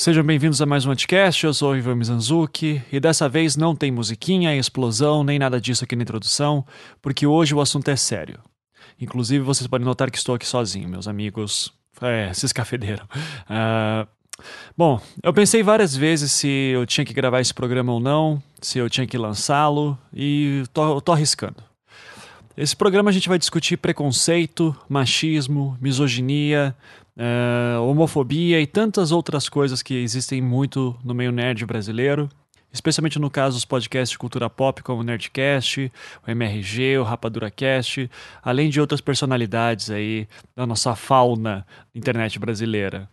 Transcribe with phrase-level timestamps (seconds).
[0.00, 3.76] Sejam bem-vindos a mais um Anticast, eu sou o Ivan Mizanzuki e dessa vez não
[3.76, 6.64] tem musiquinha, explosão, nem nada disso aqui na introdução,
[7.02, 8.40] porque hoje o assunto é sério.
[8.98, 13.06] Inclusive, vocês podem notar que estou aqui sozinho, meus amigos é, se escafederam.
[13.44, 14.08] Uh,
[14.74, 18.78] bom, eu pensei várias vezes se eu tinha que gravar esse programa ou não, se
[18.78, 21.62] eu tinha que lançá-lo, e tô, tô arriscando.
[22.56, 26.74] Esse programa a gente vai discutir preconceito, machismo, misoginia,
[27.20, 32.28] uh, homofobia e tantas outras coisas que existem muito no meio nerd brasileiro,
[32.72, 35.92] especialmente no caso dos podcasts de cultura pop como o Nerdcast,
[36.26, 38.10] o MRG, o RapaduraCast,
[38.42, 43.08] além de outras personalidades aí da nossa fauna internet brasileira.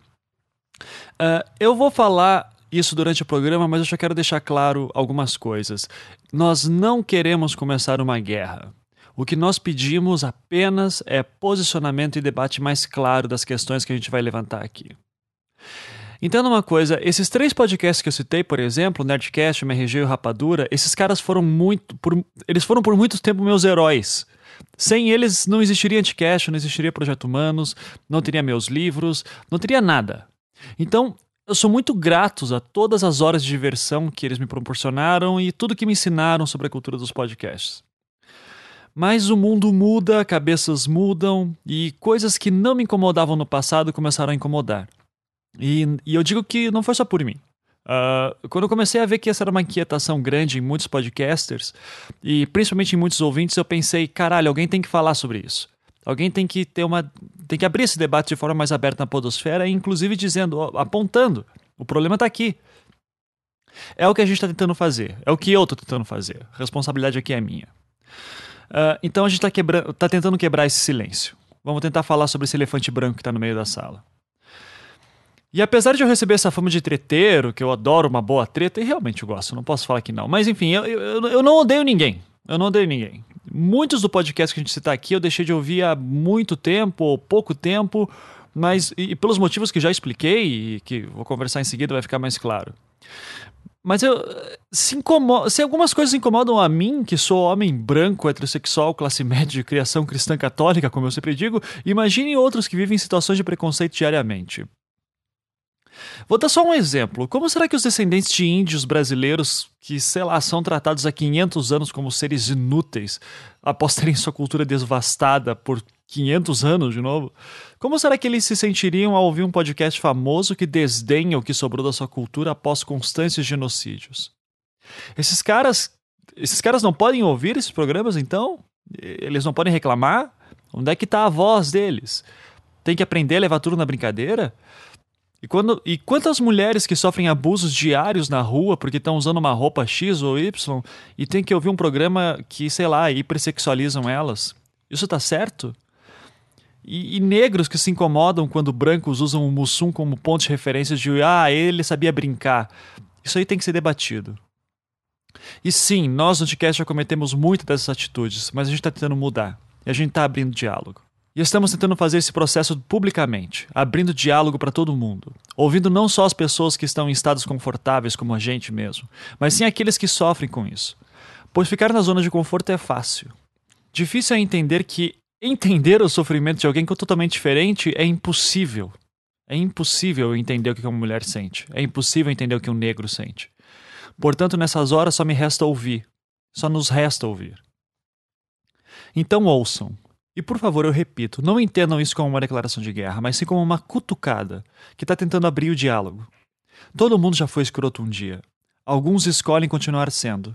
[1.20, 5.36] Uh, eu vou falar isso durante o programa, mas eu já quero deixar claro algumas
[5.36, 5.88] coisas.
[6.32, 8.72] Nós não queremos começar uma guerra.
[9.18, 13.96] O que nós pedimos apenas é posicionamento e debate mais claro das questões que a
[13.96, 14.92] gente vai levantar aqui.
[16.22, 20.68] Entenda uma coisa, esses três podcasts que eu citei, por exemplo, Nerdcast, MRG e Rapadura,
[20.70, 24.24] esses caras foram muito, por, eles foram por muito tempo meus heróis.
[24.76, 27.74] Sem eles não existiria Anticast, não existiria Projeto Humanos,
[28.08, 30.28] não teria meus livros, não teria nada.
[30.78, 35.40] Então, eu sou muito grato a todas as horas de diversão que eles me proporcionaram
[35.40, 37.87] e tudo que me ensinaram sobre a cultura dos podcasts.
[38.98, 44.32] Mas o mundo muda, cabeças mudam e coisas que não me incomodavam no passado começaram
[44.32, 44.88] a incomodar.
[45.56, 47.36] E, e eu digo que não foi só por mim.
[47.86, 51.72] Uh, quando eu comecei a ver que essa era uma inquietação grande em muitos podcasters,
[52.24, 55.68] e principalmente em muitos ouvintes, eu pensei: caralho, alguém tem que falar sobre isso.
[56.04, 57.08] Alguém tem que ter uma.
[57.46, 61.46] tem que abrir esse debate de forma mais aberta na Podosfera, inclusive dizendo, apontando:
[61.78, 62.56] o problema está aqui.
[63.96, 65.16] É o que a gente está tentando fazer.
[65.24, 66.44] É o que eu estou tentando fazer.
[66.52, 67.68] A responsabilidade aqui é minha.
[68.70, 71.36] Uh, então a gente está tá tentando quebrar esse silêncio.
[71.64, 74.02] Vamos tentar falar sobre esse elefante branco que está no meio da sala.
[75.52, 78.80] E apesar de eu receber essa fama de treteiro, que eu adoro uma boa treta,
[78.80, 80.28] e realmente eu gosto, não posso falar que não.
[80.28, 82.20] Mas enfim, eu, eu, eu não odeio ninguém.
[82.46, 83.24] Eu não odeio ninguém.
[83.50, 87.04] Muitos do podcast que a gente cita aqui eu deixei de ouvir há muito tempo,
[87.04, 88.08] ou pouco tempo,
[88.54, 90.44] mas e, e pelos motivos que já expliquei
[90.76, 92.74] e que vou conversar em seguida vai ficar mais claro.
[93.84, 94.16] Mas eu.
[94.70, 99.46] Se, incomoda, se algumas coisas incomodam a mim, que sou homem branco, heterossexual, classe média,
[99.46, 103.44] de criação cristã católica, como eu sempre digo, imagine outros que vivem em situações de
[103.44, 104.66] preconceito diariamente.
[106.28, 107.26] Vou dar só um exemplo.
[107.28, 111.72] Como será que os descendentes de índios brasileiros, que, sei lá, são tratados há 500
[111.72, 113.20] anos como seres inúteis,
[113.62, 117.32] após terem sua cultura devastada por 500 anos de novo,
[117.78, 121.52] como será que eles se sentiriam ao ouvir um podcast famoso que desdenha o que
[121.52, 124.32] sobrou da sua cultura após constantes genocídios?
[125.16, 125.92] Esses caras,
[126.34, 128.58] esses caras não podem ouvir esses programas então?
[129.00, 130.32] Eles não podem reclamar?
[130.72, 132.24] Onde é que está a voz deles?
[132.82, 134.54] Tem que aprender a levar tudo na brincadeira?
[135.40, 139.52] E, quando, e quantas mulheres que sofrem abusos diários na rua porque estão usando uma
[139.52, 140.82] roupa X ou Y
[141.16, 144.54] e tem que ouvir um programa que, sei lá, hipersexualizam elas?
[144.90, 145.74] Isso tá certo?
[146.84, 150.96] E, e, negros que se incomodam quando brancos usam o Mussum como ponto de referência
[150.96, 152.68] de ah, ele sabia brincar.
[153.22, 154.36] Isso aí tem que ser debatido.
[155.62, 159.14] E sim, nós no podcast já cometemos muitas dessas atitudes, mas a gente está tentando
[159.14, 159.60] mudar.
[159.84, 161.02] E a gente está abrindo diálogo.
[161.38, 166.24] E estamos tentando fazer esse processo publicamente, abrindo diálogo para todo mundo, ouvindo não só
[166.24, 170.08] as pessoas que estão em estados confortáveis como a gente mesmo, mas sim aqueles que
[170.08, 170.96] sofrem com isso.
[171.52, 173.30] Pois ficar na zona de conforto é fácil.
[173.92, 178.92] Difícil é entender que Entender o sofrimento de alguém que é totalmente diferente é impossível.
[179.48, 181.64] É impossível entender o que uma mulher sente.
[181.72, 183.48] É impossível entender o que um negro sente.
[184.20, 186.04] Portanto, nessas horas só me resta ouvir.
[186.56, 187.62] Só nos resta ouvir.
[189.14, 189.96] Então ouçam.
[190.38, 193.44] E por favor, eu repito, não entendam isso como uma declaração de guerra, mas sim
[193.44, 194.62] como uma cutucada
[194.96, 196.24] que está tentando abrir o diálogo.
[196.96, 198.40] Todo mundo já foi escroto um dia.
[198.86, 200.54] Alguns escolhem continuar sendo.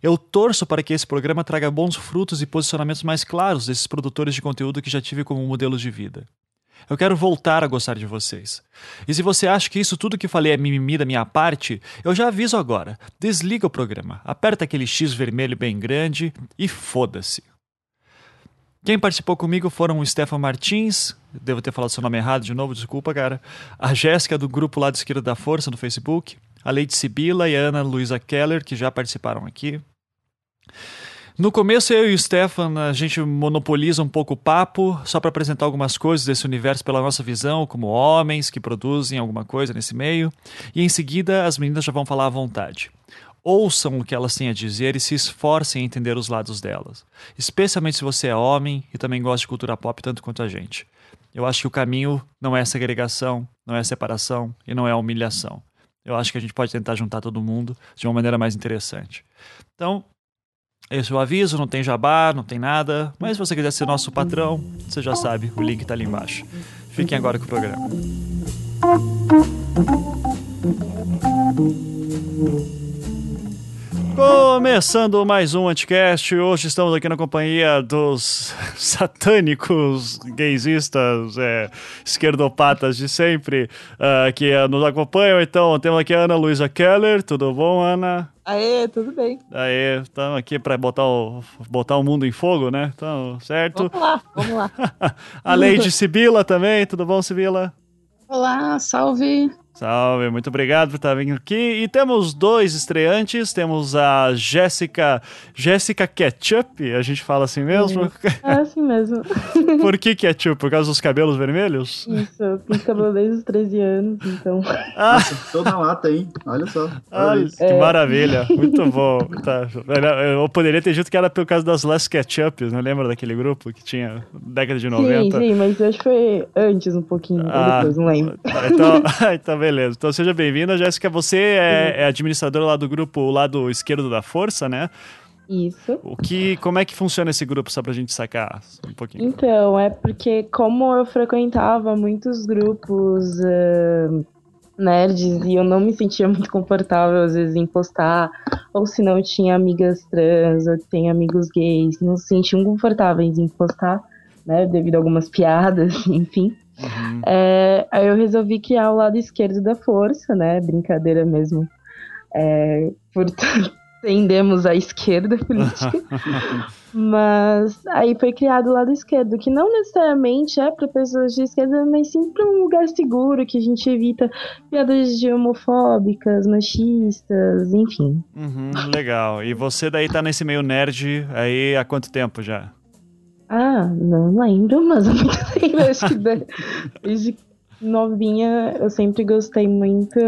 [0.00, 4.32] Eu torço para que esse programa traga bons frutos e posicionamentos mais claros desses produtores
[4.32, 6.28] de conteúdo que já tive como modelo de vida.
[6.88, 8.62] Eu quero voltar a gostar de vocês.
[9.08, 12.14] E se você acha que isso tudo que falei é mimimi da minha parte, eu
[12.14, 12.96] já aviso agora.
[13.18, 17.42] Desliga o programa, aperta aquele X vermelho bem grande e foda-se.
[18.86, 22.72] Quem participou comigo foram o Stefan Martins, devo ter falado seu nome errado de novo,
[22.72, 23.42] desculpa, cara.
[23.76, 26.36] A Jéssica do grupo Lado Esquerdo da Força no Facebook
[26.66, 29.80] a Lady Sibila e a Ana Luisa Keller, que já participaram aqui.
[31.38, 35.28] No começo, eu e o Stefan, a gente monopoliza um pouco o papo, só para
[35.28, 39.94] apresentar algumas coisas desse universo pela nossa visão, como homens que produzem alguma coisa nesse
[39.94, 40.32] meio.
[40.74, 42.90] E em seguida, as meninas já vão falar à vontade.
[43.48, 47.06] Ouçam o que elas têm a dizer e se esforcem em entender os lados delas.
[47.38, 50.84] Especialmente se você é homem e também gosta de cultura pop tanto quanto a gente.
[51.32, 55.62] Eu acho que o caminho não é segregação, não é separação e não é humilhação.
[56.04, 59.24] Eu acho que a gente pode tentar juntar todo mundo de uma maneira mais interessante.
[59.76, 60.04] Então,
[60.90, 63.12] esse é o aviso, não tem jabá, não tem nada.
[63.16, 64.58] Mas se você quiser ser nosso patrão,
[64.88, 66.44] você já sabe, o link está ali embaixo.
[66.90, 67.88] Fiquem agora com o programa.
[74.16, 81.70] Começando mais um Anticast, hoje estamos aqui na companhia dos satânicos gaysistas, é,
[82.02, 85.38] esquerdopatas de sempre, uh, que uh, nos acompanham.
[85.38, 88.32] Então, temos aqui a Ana Luísa Keller, tudo bom, Ana?
[88.42, 89.38] Aê, tudo bem.
[89.52, 92.90] Aê, estamos aqui para botar o, botar o mundo em fogo, né?
[92.96, 93.90] Então, certo?
[93.92, 94.70] Vamos lá, vamos lá.
[95.44, 97.70] a Lady Sibila também, tudo bom, Sibila?
[98.26, 99.50] Olá, salve.
[99.76, 101.82] Salve, muito obrigado por estar vindo aqui.
[101.82, 105.20] E temos dois estreantes, temos a Jéssica,
[105.54, 108.10] Jéssica Ketchup, a gente fala assim mesmo?
[108.42, 109.22] É, assim mesmo.
[109.82, 110.56] por que Ketchup?
[110.58, 112.06] Por causa dos cabelos vermelhos?
[112.08, 114.62] Isso, eu tenho cabelo desde os 13 anos, então...
[114.96, 115.14] Ah.
[115.14, 116.26] Nossa, toda lata, hein?
[116.46, 116.88] Olha só.
[117.12, 117.78] Olha que é.
[117.78, 119.18] maravilha, muito bom.
[119.44, 119.68] Tá.
[120.32, 123.70] Eu poderia ter dito que era por causa das Last Ketchups, não lembra daquele grupo
[123.74, 125.38] que tinha década de 90?
[125.38, 128.38] Sim, sim, mas eu acho que foi antes um pouquinho, ah, depois, não lembro.
[128.72, 129.02] Então,
[129.34, 129.96] então beleza.
[129.98, 131.10] Então seja bem-vinda, Jéssica.
[131.10, 134.88] Você é, é, administradora lá do grupo lado esquerdo da Força, né?
[135.48, 135.98] Isso.
[136.02, 139.24] O que, como é que funciona esse grupo, só pra gente sacar um pouquinho?
[139.24, 144.26] Então, é porque como eu frequentava muitos grupos uh,
[144.78, 148.30] nerds e eu não me sentia muito confortável, às vezes, em postar,
[148.72, 153.48] ou se não tinha amigas trans, ou tem amigos gays, não se sentiam confortáveis em
[153.48, 154.00] postar,
[154.44, 156.56] né, devido a algumas piadas, enfim.
[156.82, 157.22] Uhum.
[157.26, 160.60] É, aí eu resolvi criar o lado esquerdo da força, né?
[160.60, 161.66] Brincadeira mesmo.
[162.34, 165.92] É, portanto, tendemos à esquerda política.
[166.92, 171.84] mas aí foi criado o lado esquerdo, que não necessariamente é para pessoas de esquerda,
[171.86, 174.30] mas sim para um lugar seguro, que a gente evita
[174.70, 178.22] piadas de homofóbicas, machistas, enfim.
[178.36, 179.42] Uhum, legal.
[179.42, 182.70] E você daí tá nesse meio nerd aí há quanto tempo já?
[183.48, 185.78] Ah, não lembro, mas há muito tempo.
[185.78, 186.14] Acho que
[187.02, 187.36] desde
[187.80, 190.18] novinha eu sempre gostei muito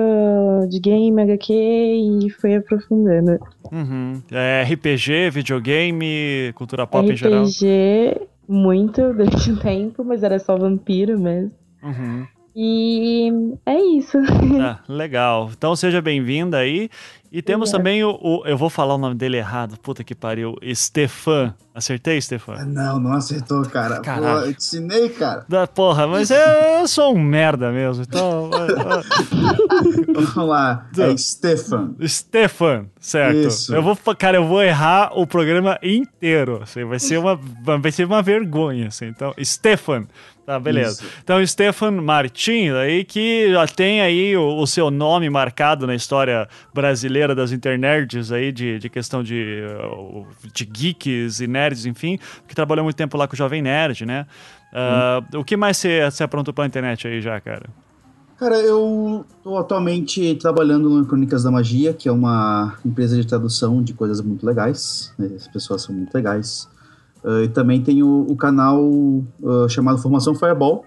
[0.68, 3.38] de game, HQ e fui aprofundando.
[3.72, 4.22] Uhum.
[4.30, 7.44] É, RPG, videogame, cultura pop RPG, em geral?
[7.44, 11.50] RPG, muito, desde um tempo, mas era só vampiro mesmo.
[11.82, 12.26] Uhum.
[12.60, 13.30] E
[13.64, 14.18] é isso.
[14.60, 15.48] Ah, legal.
[15.56, 16.90] Então seja bem-vinda aí.
[17.30, 19.78] E temos também o, o, Eu vou falar o nome dele errado.
[19.80, 20.56] Puta que pariu.
[20.74, 21.54] Stefan.
[21.74, 22.54] Acertei, Stefan?
[22.58, 24.00] Ah, não, não acertou, cara.
[24.00, 24.40] Caralho.
[24.40, 25.44] Pô, eu te ensinei, cara.
[25.48, 28.02] Da porra, mas eu, eu sou um merda mesmo.
[28.02, 28.50] Então.
[30.12, 30.88] Vamos lá.
[30.98, 31.94] É Stefan.
[32.04, 33.48] Stefan, certo.
[33.48, 33.74] Isso.
[33.74, 36.60] Eu vou, cara, eu vou errar o programa inteiro.
[36.62, 37.38] Assim, vai, ser uma,
[37.80, 38.88] vai ser uma vergonha.
[38.88, 39.06] Assim.
[39.06, 40.06] Então, Stefan.
[40.48, 41.02] Tá, beleza.
[41.02, 41.12] Isso.
[41.22, 46.48] Então, Stefan Martins, aí que já tem aí o, o, seu nome marcado na história
[46.72, 49.60] brasileira das internets aí, de, de questão de,
[50.54, 54.26] de geeks e nerds, enfim, que trabalhou muito tempo lá com o Jovem Nerd, né?
[54.72, 55.40] Uh, hum.
[55.40, 57.68] O que mais você, você aprontou pra internet aí já, cara?
[58.38, 63.82] Cara, eu tô atualmente trabalhando no Crônicas da Magia, que é uma empresa de tradução
[63.82, 65.12] de coisas muito legais.
[65.36, 66.66] As pessoas são muito legais.
[67.22, 70.84] Uh, e também tem o, o canal uh, chamado Formação Fireball.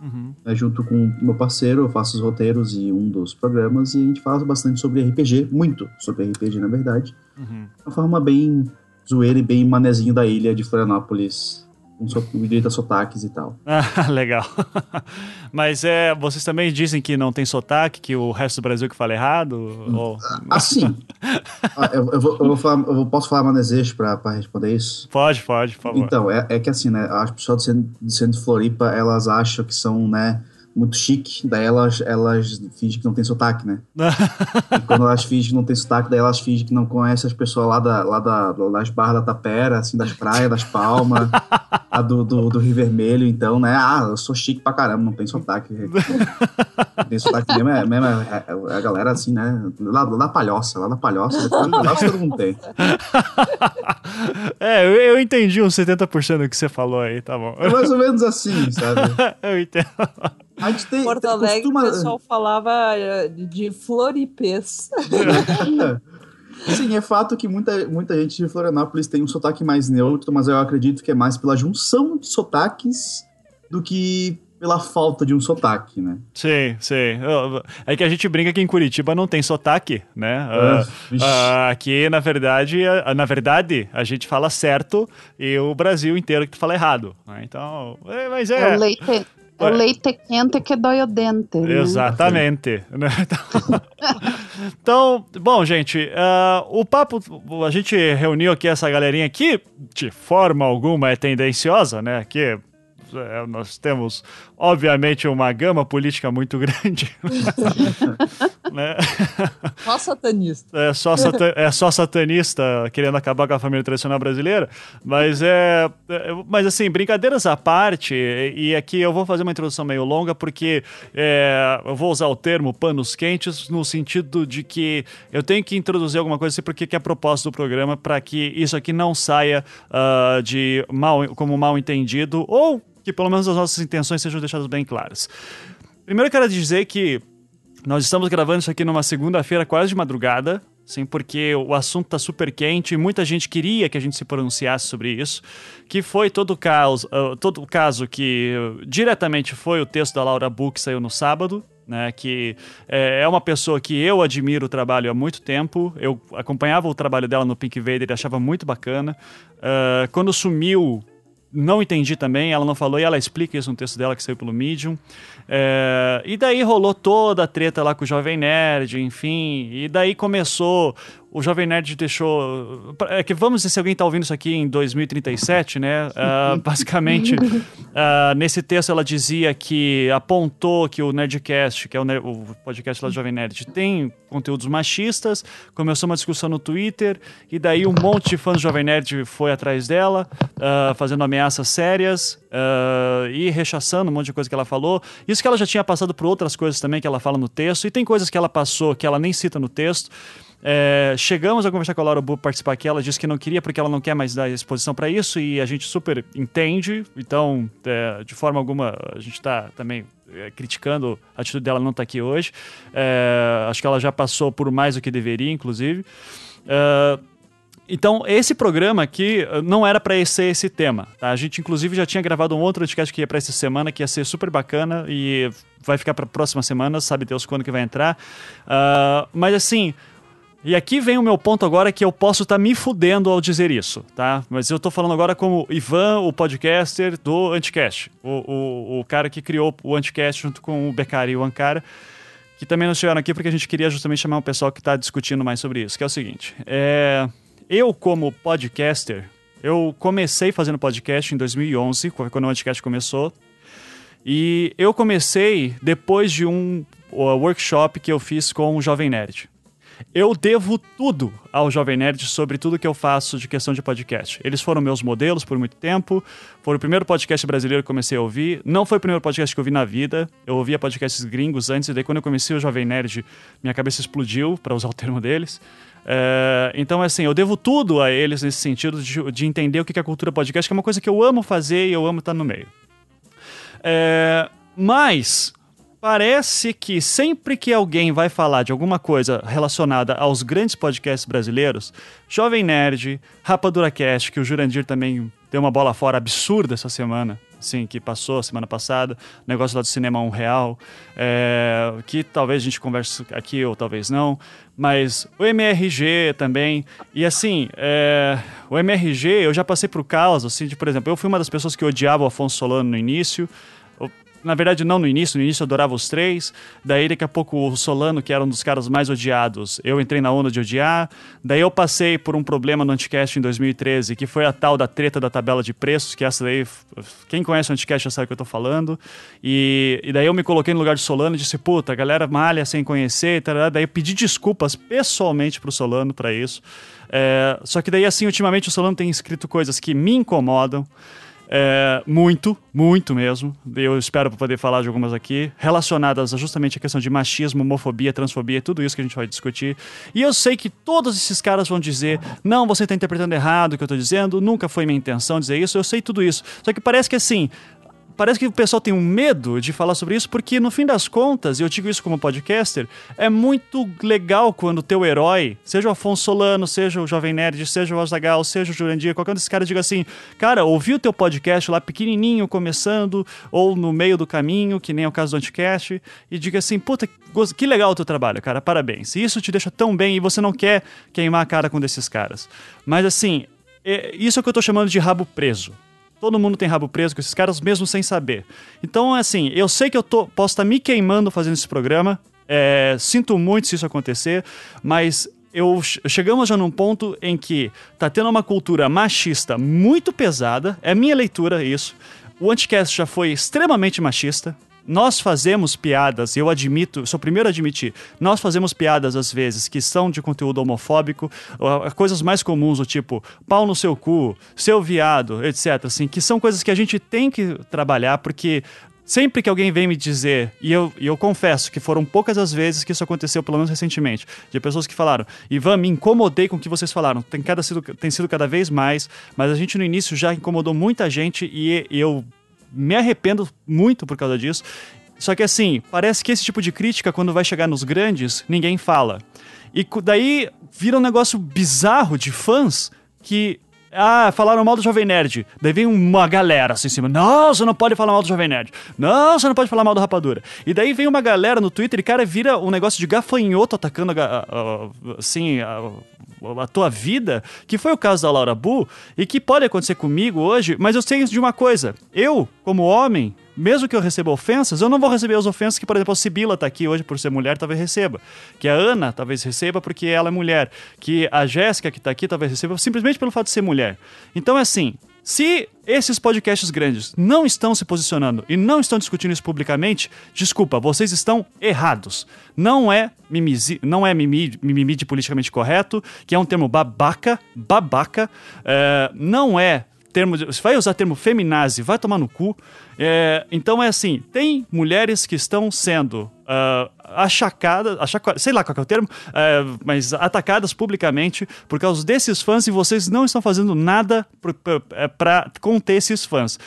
[0.00, 0.34] Uhum.
[0.44, 4.06] Né, junto com meu parceiro, eu faço os roteiros e um dos programas, e a
[4.06, 7.14] gente fala bastante sobre RPG, muito sobre RPG, na verdade.
[7.36, 7.66] Uhum.
[7.84, 8.64] Uma forma bem
[9.08, 11.65] zoeira e bem manezinho da ilha de Florianópolis,
[11.98, 13.56] com so, direito a sotaques e tal.
[13.66, 14.44] Ah, legal.
[15.52, 18.96] Mas é, vocês também dizem que não tem sotaque, que o resto do Brasil que
[18.96, 19.54] fala errado?
[19.92, 20.18] Ou...
[20.50, 20.96] Assim,
[21.92, 25.08] eu, eu, vou, eu, vou falar, eu posso falar manezejo para responder isso?
[25.08, 26.04] Pode, pode, por favor.
[26.04, 29.28] Então, é, é que assim, né, as pessoas do centro, do centro de Floripa, elas
[29.28, 30.42] acham que são, né,
[30.76, 33.78] muito chique, daí elas, elas fingem que não tem sotaque, né?
[33.96, 37.32] e quando elas fingem que não tem sotaque, daí elas fingem que não conhecem as
[37.32, 41.30] pessoas lá, da, lá da, das barras da Tapera, assim, das praias, das Palmas,
[41.90, 43.74] a do, do, do, Rio Vermelho, então, né?
[43.74, 45.72] Ah, eu sou chique pra caramba, não tem sotaque.
[46.96, 49.70] Não tem sotaque mesmo, é, mesmo é, é, a galera assim, né?
[49.78, 52.56] Lá, lá da palhoça, lá da palhoça, depois da palhoça todo mundo tem.
[54.58, 57.54] É, eu, eu entendi uns 70% do que você falou aí, tá bom.
[57.58, 59.00] É mais ou menos assim, sabe?
[59.42, 59.86] eu entendo.
[60.60, 61.80] A gente tem, Porto Alegre, costuma...
[61.82, 64.90] o pessoal falava eh, de floripês.
[66.74, 70.48] Sim, é fato que muita, muita gente de Florianópolis tem um sotaque mais neutro, mas
[70.48, 73.24] eu acredito que é mais pela junção de sotaques
[73.70, 76.18] do que pela falta de um sotaque, né?
[76.32, 77.20] Sim, sim.
[77.86, 80.48] É que a gente brinca que em Curitiba não tem sotaque, né?
[80.48, 85.08] Uh, uh, aqui, na verdade, uh, na verdade, a gente fala certo
[85.38, 87.14] e o Brasil inteiro que fala errado.
[87.26, 87.42] Né?
[87.44, 88.74] Então, é, mas é.
[88.74, 89.24] É
[89.58, 91.58] o leite, é quente que dói o dente.
[91.58, 91.80] né?
[91.80, 92.82] Exatamente.
[92.90, 93.08] né?
[94.80, 97.18] Então, então, bom, gente, uh, o papo,
[97.66, 99.60] a gente reuniu aqui essa galerinha aqui,
[99.94, 102.24] de forma alguma é tendenciosa, né?
[102.24, 102.58] Que
[103.14, 104.24] é, nós temos,
[104.56, 107.14] obviamente, uma gama política muito grande.
[108.72, 108.96] né?
[109.84, 110.78] Só satanista.
[110.78, 114.68] É só, satan é só satanista querendo acabar com a família tradicional brasileira.
[115.04, 115.90] Mas é.
[116.08, 120.34] é mas assim, brincadeiras à parte, e, aqui eu vou fazer uma introdução meio longa,
[120.34, 120.82] porque
[121.14, 125.76] é, eu vou usar o termo panos quentes no sentido de que eu tenho que
[125.76, 128.92] introduzir alguma coisa assim, porque que é a proposta do programa, para que isso aqui
[128.92, 134.20] não saia uh, de mal, como mal entendido, ou que pelo menos as nossas intenções
[134.20, 135.28] sejam deixadas bem claras.
[136.04, 137.22] Primeiro eu quero dizer que
[137.86, 142.18] nós estamos gravando isso aqui numa segunda-feira, quase de madrugada, sim, porque o assunto está
[142.18, 145.40] super quente e muita gente queria que a gente se pronunciasse sobre isso,
[145.88, 150.16] que foi todo o caso, uh, todo o caso que uh, diretamente foi o texto
[150.16, 152.56] da Laura Buch que saiu no sábado, né, que
[152.88, 155.94] é, é uma pessoa que eu admiro o trabalho há muito tempo.
[155.96, 159.16] Eu acompanhava o trabalho dela no Pink Vader e achava muito bacana.
[159.58, 161.04] Uh, quando sumiu
[161.56, 164.36] não entendi também, ela não falou e ela explica isso no texto dela que saiu
[164.36, 164.96] pelo Medium.
[165.48, 170.14] É, e daí rolou toda a treta lá com o Jovem Nerd, enfim, e daí
[170.14, 170.94] começou.
[171.36, 172.96] O Jovem Nerd deixou.
[173.10, 176.08] É que vamos dizer se alguém está ouvindo isso aqui em 2037, né?
[176.08, 182.06] Uh, basicamente, uh, nesse texto ela dizia que apontou que o Nerdcast, que é o,
[182.06, 185.44] Nerd, o podcast lá do Jovem Nerd, tem conteúdos machistas.
[185.74, 187.20] Começou uma discussão no Twitter,
[187.52, 191.68] e daí um monte de fãs do Jovem Nerd foi atrás dela, uh, fazendo ameaças
[191.68, 192.40] sérias
[193.34, 195.02] e rechaçando um monte de coisa que ela falou.
[195.28, 197.86] Isso que ela já tinha passado por outras coisas também que ela fala no texto,
[197.86, 200.10] e tem coisas que ela passou que ela nem cita no texto.
[200.62, 202.88] É, chegamos a conversar com a Laura Bu participar aqui.
[202.88, 205.60] Ela disse que não queria porque ela não quer mais dar exposição para isso e
[205.60, 207.04] a gente super entende.
[207.16, 211.90] Então, é, de forma alguma, a gente está também é, criticando a atitude dela não
[211.90, 212.52] estar tá aqui hoje.
[212.92, 216.04] É, acho que ela já passou por mais do que deveria, inclusive.
[216.66, 217.18] É,
[217.88, 221.06] então, esse programa aqui não era para ser esse tema.
[221.20, 221.30] Tá?
[221.30, 224.02] A gente, inclusive, já tinha gravado um outro podcast que ia para essa semana, que
[224.02, 225.48] ia ser super bacana e
[225.86, 228.18] vai ficar para próxima semana, sabe Deus quando que vai entrar.
[228.66, 229.94] Uh, mas assim,
[230.66, 233.40] e aqui vem o meu ponto agora que eu posso estar tá me fudendo ao
[233.40, 234.44] dizer isso, tá?
[234.50, 238.10] Mas eu tô falando agora como Ivan, o podcaster do Anticast.
[238.20, 241.84] O, o, o cara que criou o Anticast junto com o Becari e o Ankara.
[242.58, 244.96] Que também nos chegaram aqui porque a gente queria justamente chamar um pessoal que está
[244.96, 245.96] discutindo mais sobre isso.
[245.96, 247.28] Que é o seguinte: é,
[247.70, 249.30] eu, como podcaster,
[249.62, 253.32] eu comecei fazendo podcast em 2011, quando o Anticast começou.
[254.24, 259.48] E eu comecei depois de um workshop que eu fiz com o Jovem Nerd.
[260.14, 264.40] Eu devo tudo ao Jovem Nerd sobre tudo que eu faço de questão de podcast.
[264.44, 266.22] Eles foram meus modelos por muito tempo.
[266.62, 268.60] Foi o primeiro podcast brasileiro que comecei a ouvir.
[268.64, 270.28] Não foi o primeiro podcast que eu ouvi na vida.
[270.46, 273.24] Eu ouvia podcasts gringos antes, e daí quando eu comecei o Jovem Nerd,
[273.62, 275.60] minha cabeça explodiu, para usar o termo deles.
[276.04, 279.98] É, então, assim, eu devo tudo a eles nesse sentido de, de entender o que
[279.98, 282.20] é a cultura podcast, que é uma coisa que eu amo fazer e eu amo
[282.20, 282.66] estar no meio.
[283.82, 285.52] É, mas
[286.00, 291.92] Parece que sempre que alguém vai falar de alguma coisa relacionada aos grandes podcasts brasileiros,
[292.28, 297.40] Jovem Nerd, Rapadura Cast, que o Jurandir também deu uma bola fora absurda essa semana,
[297.58, 300.78] sim, que passou semana passada, negócio lá do cinema um real,
[301.16, 304.38] é, que talvez a gente converse aqui ou talvez não,
[304.76, 306.84] mas o MRG também,
[307.14, 308.38] e assim, é,
[308.68, 311.48] o MRG eu já passei por causa, assim, de, por exemplo, eu fui uma das
[311.48, 313.48] pessoas que odiava o Afonso Solano no início,
[314.46, 316.54] na verdade, não no início, no início eu adorava os três.
[316.84, 320.20] Daí, daqui a pouco, o Solano, que era um dos caras mais odiados, eu entrei
[320.20, 321.10] na onda de odiar.
[321.44, 324.86] Daí, eu passei por um problema no Anticast em 2013, que foi a tal da
[324.86, 326.64] treta da tabela de preços, que essa daí,
[327.28, 328.98] quem conhece o Anticast já sabe o que eu tô falando.
[329.42, 332.28] E, e daí, eu me coloquei no lugar de Solano e disse: puta, a galera
[332.28, 333.42] malha sem conhecer.
[333.42, 333.68] Tarará.
[333.68, 336.62] Daí, eu pedi desculpas pessoalmente pro Solano para isso.
[337.08, 340.86] É, só que daí, assim, ultimamente, o Solano tem escrito coisas que me incomodam.
[341.48, 343.56] É, muito, muito mesmo.
[343.74, 348.60] Eu espero poder falar de algumas aqui, relacionadas justamente a questão de machismo, homofobia, transfobia,
[348.60, 349.76] tudo isso que a gente vai discutir.
[350.14, 353.76] E eu sei que todos esses caras vão dizer: não, você está interpretando errado o
[353.76, 356.42] que eu estou dizendo, nunca foi minha intenção dizer isso, eu sei tudo isso.
[356.62, 357.48] Só que parece que assim.
[358.16, 361.06] Parece que o pessoal tem um medo de falar sobre isso, porque no fim das
[361.06, 365.88] contas, e eu digo isso como podcaster, é muito legal quando o teu herói, seja
[365.88, 369.34] o Afonso Solano, seja o Jovem Nerd, seja o Azagal, seja o Jurandir, qualquer um
[369.34, 370.04] desses caras diga assim,
[370.38, 375.04] cara, ouvi o teu podcast lá pequenininho, começando, ou no meio do caminho, que nem
[375.04, 377.08] é o caso do Anticast, e diga assim, puta,
[377.56, 379.14] que legal o teu trabalho, cara, parabéns.
[379.14, 380.82] Isso te deixa tão bem e você não quer
[381.12, 382.48] queimar a cara com desses caras.
[382.84, 383.44] Mas assim,
[383.84, 385.72] é, isso é o que eu tô chamando de rabo preso.
[386.20, 388.44] Todo mundo tem rabo preso com esses caras, mesmo sem saber.
[388.82, 392.18] Então, assim, eu sei que eu tô, posso estar tá me queimando fazendo esse programa.
[392.48, 394.44] É, sinto muito se isso acontecer,
[394.82, 400.78] mas eu chegamos já num ponto em que tá tendo uma cultura machista muito pesada.
[400.82, 401.94] É minha leitura isso.
[402.38, 404.56] O Anticast já foi extremamente machista
[404.86, 409.68] nós fazemos piadas, eu admito, sou o primeiro a admitir, nós fazemos piadas às vezes
[409.68, 411.30] que são de conteúdo homofóbico,
[411.94, 415.84] coisas mais comuns, do tipo pau no seu cu, seu viado, etc.
[415.84, 418.62] Assim, que são coisas que a gente tem que trabalhar porque
[419.04, 422.52] sempre que alguém vem me dizer, e eu, e eu confesso que foram poucas as
[422.52, 426.56] vezes que isso aconteceu, pelo menos recentemente, de pessoas que falaram, Ivan, me incomodei com
[426.56, 429.78] o que vocês falaram, tem, cada sido, tem sido cada vez mais, mas a gente
[429.78, 432.24] no início já incomodou muita gente e eu
[432.72, 434.62] me arrependo muito por causa disso.
[435.18, 438.76] Só que assim, parece que esse tipo de crítica, quando vai chegar nos grandes, ninguém
[438.76, 439.18] fala.
[439.74, 442.90] E daí vira um negócio bizarro de fãs
[443.22, 443.60] que.
[443.98, 445.46] Ah, falaram mal do Jovem Nerd.
[445.60, 447.08] Daí vem uma galera assim em cima.
[447.08, 448.70] Não, você não pode falar mal do Jovem Nerd.
[448.98, 450.42] Não, você não pode falar mal do Rapadura.
[450.66, 454.12] E daí vem uma galera no Twitter e, cara, vira um negócio de gafanhoto atacando,
[455.16, 455.60] assim,
[456.60, 460.40] a tua vida, que foi o caso da Laura Bu, e que pode acontecer comigo
[460.40, 461.94] hoje, mas eu sei de uma coisa.
[462.14, 465.86] Eu, como homem, mesmo que eu receba ofensas, eu não vou receber as ofensas que,
[465.86, 468.20] por exemplo, a Sibila está aqui hoje por ser mulher, talvez receba.
[468.58, 470.70] Que a Ana talvez receba porque ela é mulher.
[471.00, 473.96] Que a Jéssica que está aqui talvez receba simplesmente pelo fato de ser mulher.
[474.34, 474.94] Então é assim,
[475.26, 480.78] se esses podcasts grandes não estão se posicionando e não estão discutindo isso publicamente, desculpa,
[480.78, 482.28] vocês estão errados.
[482.56, 487.40] Não é mimizi, não é mimimi, mimimi de politicamente correto, que é um termo babaca,
[487.56, 488.30] babaca,
[488.64, 492.56] é, não é termo, se vai usar termo feminazi, vai tomar no cu.
[492.96, 498.74] É, então é assim, tem mulheres que estão sendo uh, achacadas, achaca, sei lá qual
[498.78, 503.42] é o termo, uh, mas atacadas publicamente por causa desses fãs e vocês não estão
[503.42, 504.26] fazendo nada
[505.18, 506.58] para conter esses fãs.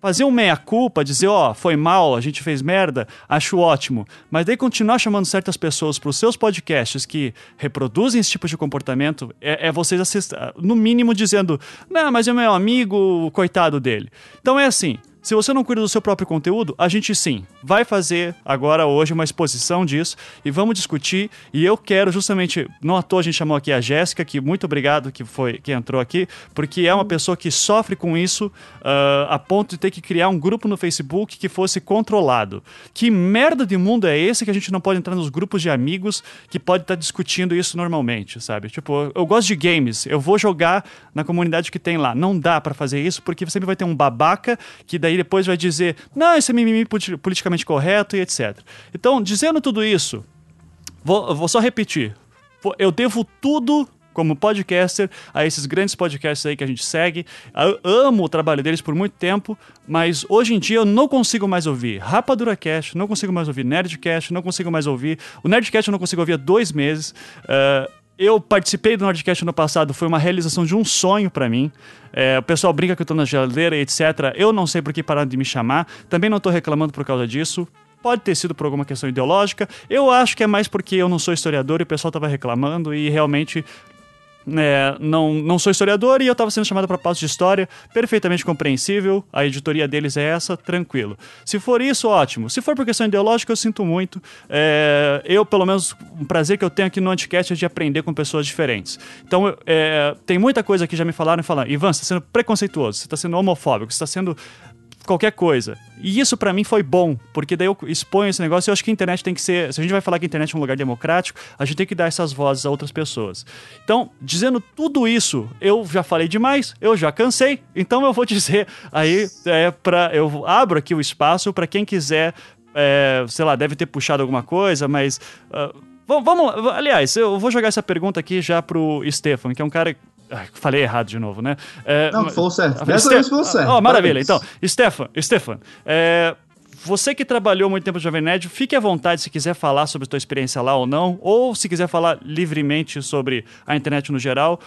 [0.00, 4.06] Fazer um meia-culpa, dizer, ó, oh, foi mal, a gente fez merda, acho ótimo.
[4.30, 8.56] Mas daí continuar chamando certas pessoas para os seus podcasts que reproduzem esse tipo de
[8.56, 10.32] comportamento, é, é vocês, assist...
[10.56, 14.08] no mínimo, dizendo, não, mas é meu amigo, coitado dele.
[14.40, 14.98] Então é assim,
[15.28, 19.12] se você não cuida do seu próprio conteúdo, a gente sim vai fazer agora hoje
[19.12, 21.30] uma exposição disso e vamos discutir.
[21.52, 24.64] E eu quero justamente, não à toa a gente chamou aqui a Jéssica, que muito
[24.64, 29.28] obrigado que foi que entrou aqui, porque é uma pessoa que sofre com isso uh,
[29.28, 32.62] a ponto de ter que criar um grupo no Facebook que fosse controlado.
[32.94, 35.68] Que merda de mundo é esse que a gente não pode entrar nos grupos de
[35.68, 38.70] amigos que pode estar tá discutindo isso normalmente, sabe?
[38.70, 42.14] Tipo, eu gosto de games, eu vou jogar na comunidade que tem lá.
[42.14, 45.56] Não dá para fazer isso porque sempre vai ter um babaca que daí depois vai
[45.56, 48.58] dizer, não, isso é mimimi politicamente correto e etc.
[48.94, 50.24] Então, dizendo tudo isso,
[51.04, 52.16] vou, vou só repetir.
[52.78, 57.24] Eu devo tudo como podcaster a esses grandes podcasts aí que a gente segue.
[57.54, 61.46] Eu amo o trabalho deles por muito tempo, mas hoje em dia eu não consigo
[61.46, 65.20] mais ouvir Rapadura Cast, não consigo mais ouvir Nerdcast, não consigo mais ouvir.
[65.40, 67.14] O Nerdcast eu não consigo ouvir há dois meses.
[67.44, 71.70] Uh, eu participei do Nordcast no passado, foi uma realização de um sonho para mim.
[72.12, 74.00] É, o pessoal brinca que eu tô na geladeira etc.
[74.34, 75.86] Eu não sei por que pararam de me chamar.
[76.08, 77.68] Também não tô reclamando por causa disso.
[78.02, 79.68] Pode ter sido por alguma questão ideológica.
[79.88, 82.92] Eu acho que é mais porque eu não sou historiador e o pessoal tava reclamando
[82.94, 83.64] e realmente
[84.56, 88.44] é, não, não sou historiador e eu estava sendo chamado para pauta de história, perfeitamente
[88.44, 91.16] compreensível, a editoria deles é essa, tranquilo.
[91.44, 92.48] Se for isso, ótimo.
[92.48, 94.22] Se for por questão ideológica, eu sinto muito.
[94.48, 98.02] É, eu, pelo menos, um prazer que eu tenho aqui no Anticast é de aprender
[98.02, 98.98] com pessoas diferentes.
[99.24, 102.20] Então, é, tem muita coisa que já me falaram e falaram, Ivan, você está sendo
[102.20, 104.36] preconceituoso, você está sendo homofóbico, você está sendo
[105.08, 105.76] qualquer coisa.
[106.00, 108.84] E isso para mim foi bom, porque daí eu exponho esse negócio e eu acho
[108.84, 109.72] que a internet tem que ser.
[109.72, 111.86] Se a gente vai falar que a internet é um lugar democrático, a gente tem
[111.86, 113.44] que dar essas vozes a outras pessoas.
[113.82, 118.68] Então, dizendo tudo isso, eu já falei demais, eu já cansei, então eu vou dizer
[118.92, 122.34] aí, é, pra, eu abro aqui o espaço para quem quiser,
[122.74, 125.20] é, sei lá, deve ter puxado alguma coisa, mas.
[125.50, 129.68] Uh, Vamos, aliás, eu vou jogar essa pergunta aqui já pro Stefan, que é um
[129.68, 129.94] cara
[130.52, 131.56] falei errado de novo, né?
[131.84, 132.84] É, não, falou certo.
[132.84, 133.70] Dessa vez falou certo.
[133.70, 134.20] Oh, maravilha.
[134.20, 136.34] Então, Stefan, Stefan é,
[136.84, 140.06] você que trabalhou muito tempo no Jovem Nerd, fique à vontade se quiser falar sobre
[140.06, 144.18] a sua experiência lá ou não, ou se quiser falar livremente sobre a internet no
[144.18, 144.60] geral.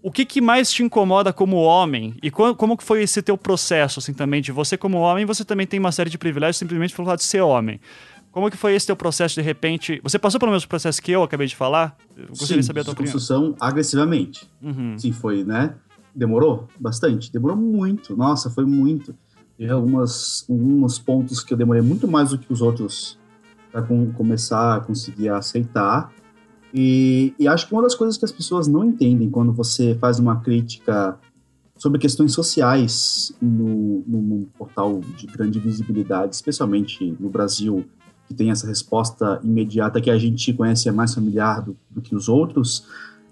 [0.00, 2.14] o que, que mais te incomoda como homem?
[2.22, 5.44] E como, como que foi esse teu processo, assim, também, de você como homem, você
[5.44, 7.80] também tem uma série de privilégios simplesmente pelo fato de ser homem.
[8.30, 10.00] Como que foi esse teu processo, de repente...
[10.02, 11.96] Você passou pelo mesmo processo que eu acabei de falar?
[12.16, 13.12] Eu gostaria Sim, de saber a tua opinião.
[13.12, 14.48] construção agressivamente.
[14.62, 14.98] Uhum.
[14.98, 15.74] Sim, foi, né?
[16.14, 17.32] Demorou bastante.
[17.32, 18.16] Demorou muito.
[18.16, 19.14] Nossa, foi muito.
[19.56, 23.18] Teve algumas, alguns pontos que eu demorei muito mais do que os outros
[23.72, 26.12] para começar a conseguir aceitar.
[26.72, 30.18] E, e acho que uma das coisas que as pessoas não entendem quando você faz
[30.18, 31.18] uma crítica
[31.76, 37.84] sobre questões sociais no, no, num portal de grande visibilidade, especialmente no Brasil,
[38.28, 42.14] que tem essa resposta imediata que a gente conhece é mais familiar do, do que
[42.14, 42.86] os outros,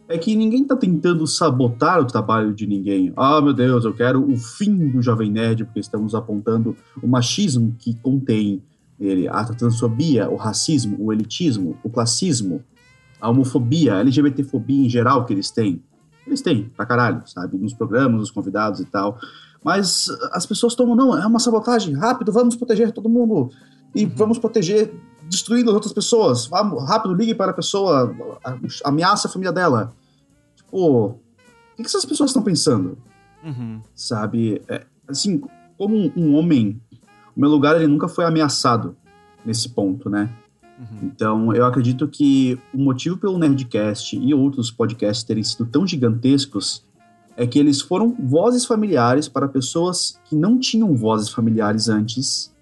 [0.09, 3.13] é que ninguém está tentando sabotar o trabalho de ninguém.
[3.15, 7.75] Ah, meu Deus, eu quero o fim do Jovem Nerd, porque estamos apontando o machismo
[7.79, 8.63] que contém
[8.99, 12.63] ele, a transfobia, o racismo, o elitismo, o classismo,
[13.21, 15.83] a homofobia, a LGBTfobia em geral que eles têm.
[16.27, 17.59] Eles têm, pra caralho, sabe?
[17.59, 19.19] Nos programas, nos convidados e tal.
[19.63, 23.51] Mas as pessoas tomam, não, é uma sabotagem, rápido, vamos proteger todo mundo.
[23.97, 24.93] E vamos proteger
[25.29, 26.47] destruindo as outras pessoas.
[26.47, 28.15] Vamos, rápido, ligue para a pessoa,
[28.85, 29.93] ameaça a família dela.
[30.55, 31.19] Tipo, o
[31.77, 32.99] que que essas pessoas estão pensando?
[33.45, 33.81] Uhum.
[33.95, 34.61] sabe?
[34.69, 35.41] É, assim,
[35.79, 36.81] como um, um homem,
[37.37, 38.97] o meu lugar ele nunca foi ameaçado
[39.45, 40.29] nesse ponto, né?
[40.79, 40.99] Uhum.
[41.05, 46.85] Então, eu acredito que o motivo pelo Nerdcast e outros podcasts terem sido tão gigantescos
[47.37, 52.53] é que eles foram vozes familiares para pessoas que não tinham vozes familiares antes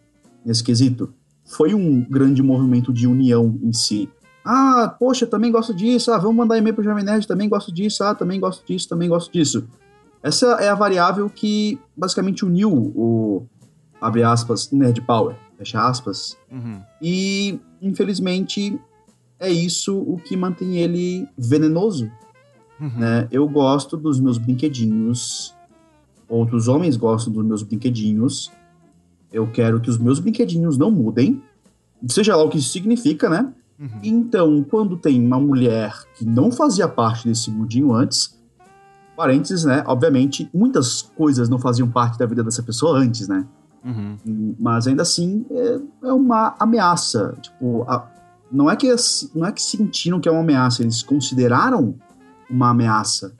[0.44, 1.14] nesse quesito.
[1.56, 4.08] Foi um grande movimento de união em si.
[4.44, 6.10] Ah, poxa, também gosto disso.
[6.12, 8.02] Ah, vamos mandar e-mail pro Jovem Nerd, também gosto disso.
[8.04, 9.66] Ah, também gosto disso, também gosto disso.
[10.22, 13.46] Essa é a variável que basicamente uniu o,
[14.00, 16.80] abre aspas, Nerd Power, fecha aspas, Uhum.
[17.00, 18.78] e, infelizmente,
[19.38, 22.10] é isso o que mantém ele venenoso.
[22.80, 22.88] Uhum.
[22.98, 23.28] Né?
[23.30, 25.54] Eu gosto dos meus brinquedinhos,
[26.28, 28.50] outros homens gostam dos meus brinquedinhos.
[29.34, 31.42] Eu quero que os meus brinquedinhos não mudem,
[32.08, 33.52] seja lá o que isso significa, né?
[33.78, 33.88] Uhum.
[34.02, 38.38] Então, quando tem uma mulher que não fazia parte desse mundinho antes,
[39.16, 39.82] parênteses, né?
[39.86, 43.44] Obviamente, muitas coisas não faziam parte da vida dessa pessoa antes, né?
[43.84, 44.54] Uhum.
[44.58, 47.34] mas ainda assim é, é uma ameaça.
[47.42, 48.08] Tipo, a-
[48.50, 48.86] não, é que,
[49.34, 51.94] não é que sentiram que é uma ameaça, eles consideraram
[52.48, 53.34] uma ameaça.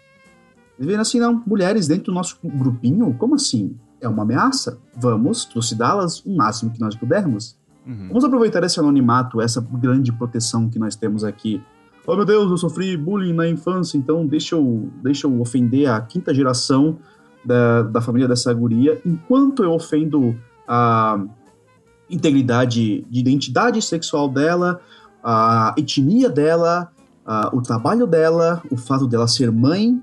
[0.76, 3.74] Eles viram assim, não, mulheres dentro do nosso grupinho, como assim?
[4.04, 4.78] É uma ameaça?
[4.96, 7.56] Vamos trucidá-las o máximo que nós pudermos.
[7.86, 8.08] Uhum.
[8.08, 11.62] Vamos aproveitar esse anonimato, essa grande proteção que nós temos aqui.
[12.06, 16.00] Oh meu Deus, eu sofri bullying na infância, então deixa eu, deixa eu ofender a
[16.02, 16.98] quinta geração
[17.44, 20.34] da, da família dessa guria, enquanto eu ofendo
[20.68, 21.18] a
[22.10, 24.80] integridade de identidade sexual dela,
[25.22, 26.90] a etnia dela,
[27.24, 30.02] a- o trabalho dela, o fato dela ser mãe,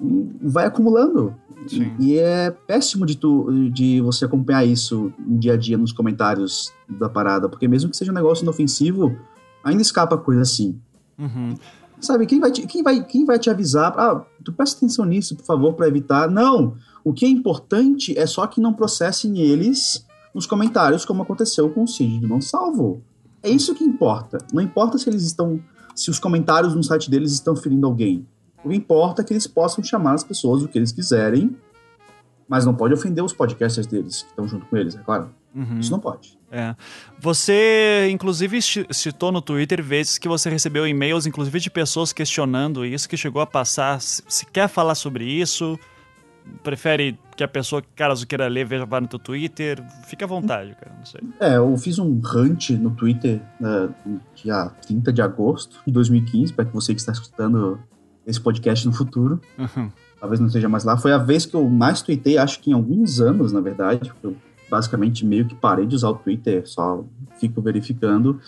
[0.00, 1.34] e vai acumulando.
[1.66, 1.92] Sim.
[1.98, 6.72] E é péssimo de, tu, de você acompanhar isso no dia a dia nos comentários
[6.88, 9.16] da parada, porque mesmo que seja um negócio inofensivo,
[9.62, 10.80] ainda escapa coisa assim.
[11.18, 11.54] Uhum.
[12.00, 13.92] Sabe, quem vai te, quem vai, quem vai te avisar?
[13.98, 16.30] Ah, tu presta atenção nisso, por favor, para evitar.
[16.30, 16.76] Não!
[17.04, 21.84] O que é importante é só que não processem eles nos comentários, como aconteceu com
[21.84, 23.02] o Cid do Não Salvo.
[23.42, 24.38] É isso que importa.
[24.52, 25.60] Não importa se eles estão.
[25.94, 28.26] se os comentários no site deles estão ferindo alguém.
[28.64, 31.56] O que importa é que eles possam chamar as pessoas o que eles quiserem,
[32.48, 35.30] mas não pode ofender os podcasters deles, que estão junto com eles, é claro.
[35.54, 35.78] Uhum.
[35.80, 36.38] Isso não pode.
[36.52, 36.74] É.
[37.18, 42.84] Você, inclusive, ci- citou no Twitter vezes que você recebeu e-mails, inclusive, de pessoas questionando
[42.84, 44.00] isso, que chegou a passar.
[44.00, 45.78] Se, quer falar sobre isso,
[46.62, 50.74] prefere que a pessoa, caso queira ler, veja lá no teu Twitter, fica à vontade,
[50.74, 51.20] cara, não sei.
[51.40, 56.64] É, eu fiz um rant no Twitter no dia 30 de agosto de 2015, para
[56.64, 57.78] que você que está escutando
[58.26, 59.90] esse podcast no futuro, Uhum.
[60.20, 60.96] talvez não esteja mais lá.
[60.96, 64.12] Foi a vez que eu mais tuitei, acho que em alguns anos, na verdade.
[64.22, 64.36] Eu
[64.70, 67.04] basicamente meio que parei de usar o Twitter, só
[67.40, 68.38] fico verificando.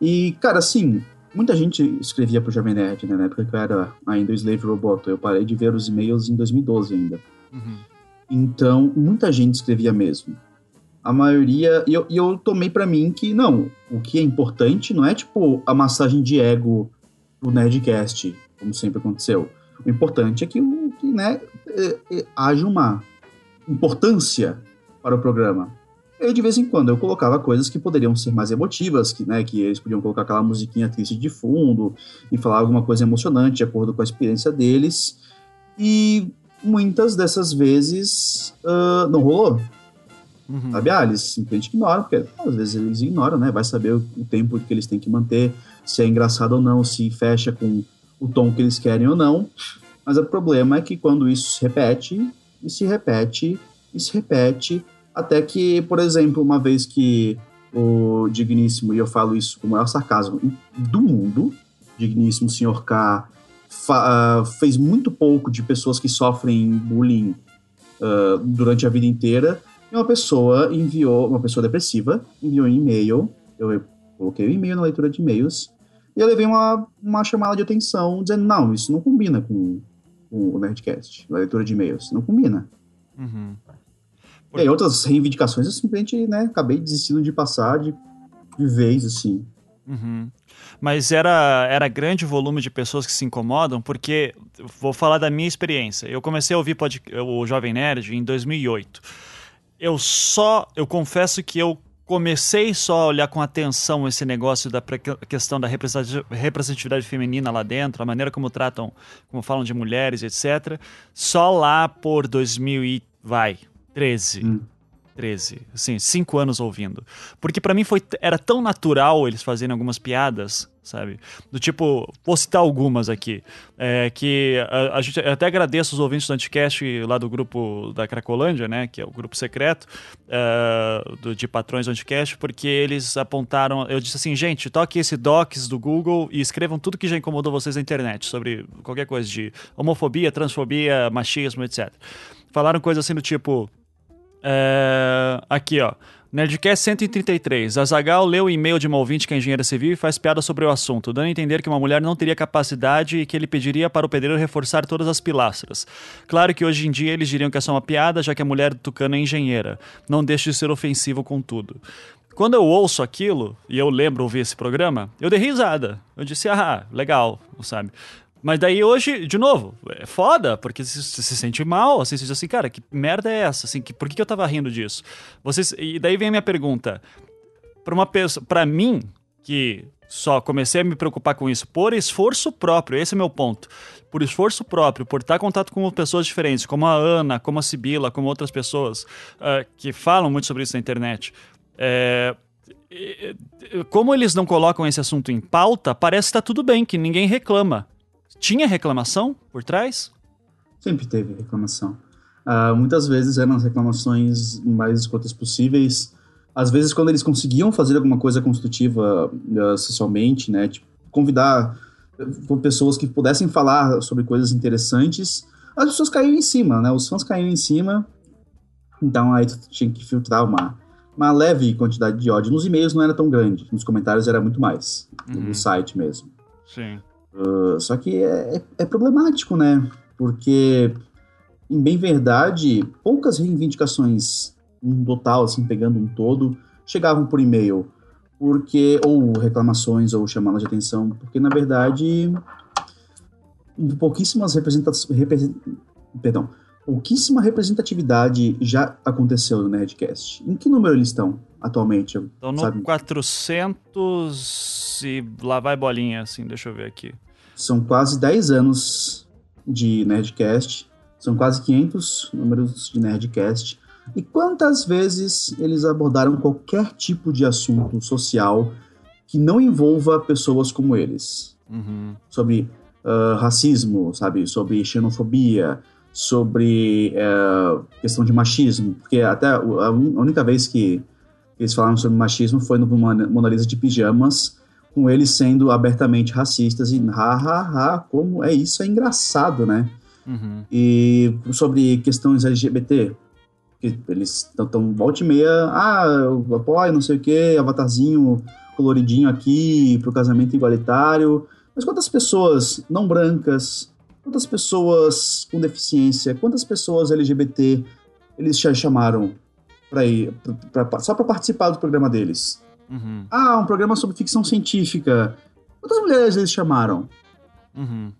[0.00, 1.02] E, cara, assim,
[1.34, 4.64] muita gente escrevia pro Jovem Nerd, né, na época que eu era ainda o Slave
[4.66, 5.10] Roboto.
[5.10, 7.18] Eu parei de ver os e-mails em 2012 ainda.
[7.52, 7.76] Uhum.
[8.30, 10.36] Então, muita gente escrevia mesmo.
[11.02, 11.84] A maioria.
[11.86, 15.14] E eu, e eu tomei pra mim que, não, o que é importante não é
[15.14, 16.90] tipo a massagem de ego
[17.40, 19.48] do Nerdcast, como sempre aconteceu.
[19.84, 20.60] O importante é que,
[21.00, 23.02] que né, é- é- haja uma
[23.68, 24.58] importância
[25.02, 25.70] para o programa.
[26.18, 29.44] E de vez em quando eu colocava coisas que poderiam ser mais emotivas, que, né,
[29.44, 31.94] que eles podiam colocar aquela musiquinha triste de fundo
[32.32, 35.18] e falar alguma coisa emocionante de acordo com a experiência deles.
[35.78, 36.32] E
[36.64, 39.60] muitas dessas vezes ah, não rolou,
[40.48, 40.70] Uhum.
[40.70, 40.90] sabe?
[40.90, 43.50] Ah, eles simplesmente ignoram, porque às vezes eles ignoram, né?
[43.50, 45.52] Vai saber o, o tempo que eles têm que manter,
[45.84, 47.82] se é engraçado ou não, se fecha com
[48.20, 49.48] o tom que eles querem ou não.
[50.04, 52.30] Mas o problema é que quando isso se repete,
[52.62, 53.58] e se repete,
[53.92, 57.38] e se repete, até que, por exemplo, uma vez que
[57.72, 60.40] o digníssimo, e eu falo isso com o maior sarcasmo
[60.76, 61.52] do mundo,
[61.98, 63.28] digníssimo senhor K
[63.90, 67.34] uh, fez muito pouco de pessoas que sofrem bullying
[68.00, 73.30] uh, durante a vida inteira, e uma pessoa enviou, uma pessoa depressiva, enviou um e-mail,
[73.58, 73.82] eu
[74.18, 75.70] coloquei o um e-mail na leitura de e-mails,
[76.16, 79.80] e eu levei uma, uma chamada de atenção, dizendo, não, isso não combina com,
[80.30, 82.68] com o Nerdcast, a leitura de e-mails, não combina.
[83.18, 83.54] Uhum.
[84.54, 87.94] E aí, outras reivindicações eu simplesmente, né, acabei desistindo de passar de,
[88.58, 89.44] de vez, assim.
[89.86, 90.30] Uhum.
[90.80, 94.34] Mas era, era grande o volume de pessoas que se incomodam, porque
[94.80, 96.06] vou falar da minha experiência.
[96.06, 99.00] Eu comecei a ouvir pod, o Jovem Nerd em 2008.
[99.78, 104.82] Eu só, eu confesso que eu comecei só a olhar com atenção esse negócio da
[105.28, 108.92] questão da representatividade feminina lá dentro, a maneira como tratam,
[109.28, 110.80] como falam de mulheres, etc.
[111.12, 113.58] Só lá por 2000 e vai,
[113.92, 114.46] 13.
[114.46, 114.60] Hum.
[115.16, 117.04] 13, assim, cinco anos ouvindo.
[117.40, 121.18] Porque para mim foi, era tão natural eles fazerem algumas piadas, sabe?
[121.50, 123.42] Do tipo, vou citar algumas aqui,
[123.78, 128.06] é, que a, a gente até agradeço os ouvintes do Anticast lá do grupo da
[128.06, 129.86] Cracolândia, né, que é o grupo secreto
[130.28, 135.16] uh, do, de patrões do Anticast, porque eles apontaram, eu disse assim, gente, toque esse
[135.16, 139.28] docs do Google e escrevam tudo que já incomodou vocês na internet, sobre qualquer coisa
[139.28, 141.90] de homofobia, transfobia, machismo, etc.
[142.52, 143.68] Falaram coisas assim do tipo
[144.42, 145.40] é...
[145.48, 145.92] Aqui, ó.
[146.32, 147.78] Nerdcast 133.
[147.78, 150.64] Azagal leu o e-mail de uma ouvinte que é engenheira civil e faz piada sobre
[150.64, 153.88] o assunto, dando a entender que uma mulher não teria capacidade e que ele pediria
[153.88, 155.86] para o pedreiro reforçar todas as pilastras.
[156.26, 158.44] Claro que hoje em dia eles diriam que é só uma piada, já que a
[158.44, 159.78] mulher do Tucano é engenheira.
[160.08, 161.80] Não deixe de ser ofensivo com tudo.
[162.34, 165.98] Quando eu ouço aquilo, e eu lembro ouvir esse programa, eu dei risada.
[166.14, 167.90] Eu disse, ah, legal, sabe?
[168.42, 172.30] Mas daí hoje, de novo, é foda, porque você se sente mal, assim, você diz
[172.30, 173.66] assim, cara, que merda é essa?
[173.66, 175.02] Assim, que, por que, eu tava rindo disso?
[175.42, 177.02] Vocês, e daí vem a minha pergunta.
[177.84, 179.00] Pra uma pessoa, pra mim,
[179.42, 183.68] que só comecei a me preocupar com isso por esforço próprio, esse é meu ponto.
[184.10, 187.62] Por esforço próprio, por estar em contato com pessoas diferentes, como a Ana, como a
[187.62, 191.32] Sibila, como outras pessoas uh, que falam muito sobre isso na internet.
[191.76, 192.36] É,
[193.90, 197.26] como eles não colocam esse assunto em pauta, parece que está tudo bem, que ninguém
[197.26, 197.86] reclama.
[198.38, 200.10] Tinha reclamação por trás?
[200.80, 201.96] Sempre teve reclamação.
[202.46, 206.14] Uh, muitas vezes eram as reclamações mais escutas possíveis.
[206.54, 211.76] Às vezes, quando eles conseguiam fazer alguma coisa construtiva uh, socialmente, né, tipo, convidar
[212.18, 215.46] uh, pessoas que pudessem falar sobre coisas interessantes,
[215.76, 216.90] as pessoas caíam em cima, né?
[216.90, 218.06] Os fãs caíam em cima.
[219.02, 220.78] Então aí tu tinha que filtrar uma,
[221.16, 222.50] uma leve quantidade de ódio.
[222.50, 225.42] Nos e-mails não era tão grande, nos comentários era muito mais, uhum.
[225.42, 226.30] no site mesmo.
[226.66, 226.98] Sim.
[227.36, 229.86] Uh, só que é, é, é, problemático, né?
[230.16, 230.94] Porque,
[231.68, 237.88] em bem verdade, poucas reivindicações, um total, assim, pegando um todo, chegavam por e-mail.
[238.38, 242.32] Porque, ou reclamações, ou chamadas de atenção, porque, na verdade,
[243.98, 245.18] pouquíssimas representações.
[245.18, 245.54] Represent,
[246.22, 246.48] perdão.
[246.86, 250.42] Pouquíssima representatividade já aconteceu no Nerdcast.
[250.48, 252.16] Em que número eles estão atualmente?
[252.16, 252.80] Estão no sabe?
[252.80, 257.12] 400 e lá vai bolinha, assim, deixa eu ver aqui.
[257.56, 259.26] São quase 10 anos
[259.66, 260.88] de Nerdcast,
[261.18, 263.80] são quase 500 números de Nerdcast.
[264.14, 268.72] E quantas vezes eles abordaram qualquer tipo de assunto social
[269.26, 271.56] que não envolva pessoas como eles?
[271.68, 272.14] Uhum.
[272.28, 272.70] Sobre
[273.04, 274.46] uh, racismo, sabe?
[274.46, 275.80] Sobre xenofobia,
[276.12, 278.94] sobre uh, questão de machismo.
[278.94, 281.02] Porque até a única vez que
[281.58, 284.58] eles falaram sobre machismo foi no Mona Lisa de Pijamas,
[284.96, 289.90] com eles sendo abertamente racistas e ha, ha, ha, como é isso, é engraçado, né?
[290.26, 290.64] Uhum.
[290.72, 293.14] E sobre questões LGBT,
[293.78, 298.42] que eles estão volta e meia, ah, eu apoio, não sei o que, avatarzinho
[298.74, 301.46] coloridinho aqui pro casamento igualitário.
[301.74, 303.92] Mas quantas pessoas não brancas,
[304.24, 307.84] quantas pessoas com deficiência, quantas pessoas LGBT
[308.38, 309.32] eles já chamaram
[309.90, 310.32] para ir,
[310.72, 312.64] pra, pra, só para participar do programa deles?
[312.88, 313.26] Uhum.
[313.30, 315.36] Ah, um programa sobre ficção científica.
[315.80, 317.08] Quantas mulheres eles chamaram?
[317.74, 318.12] Uhum.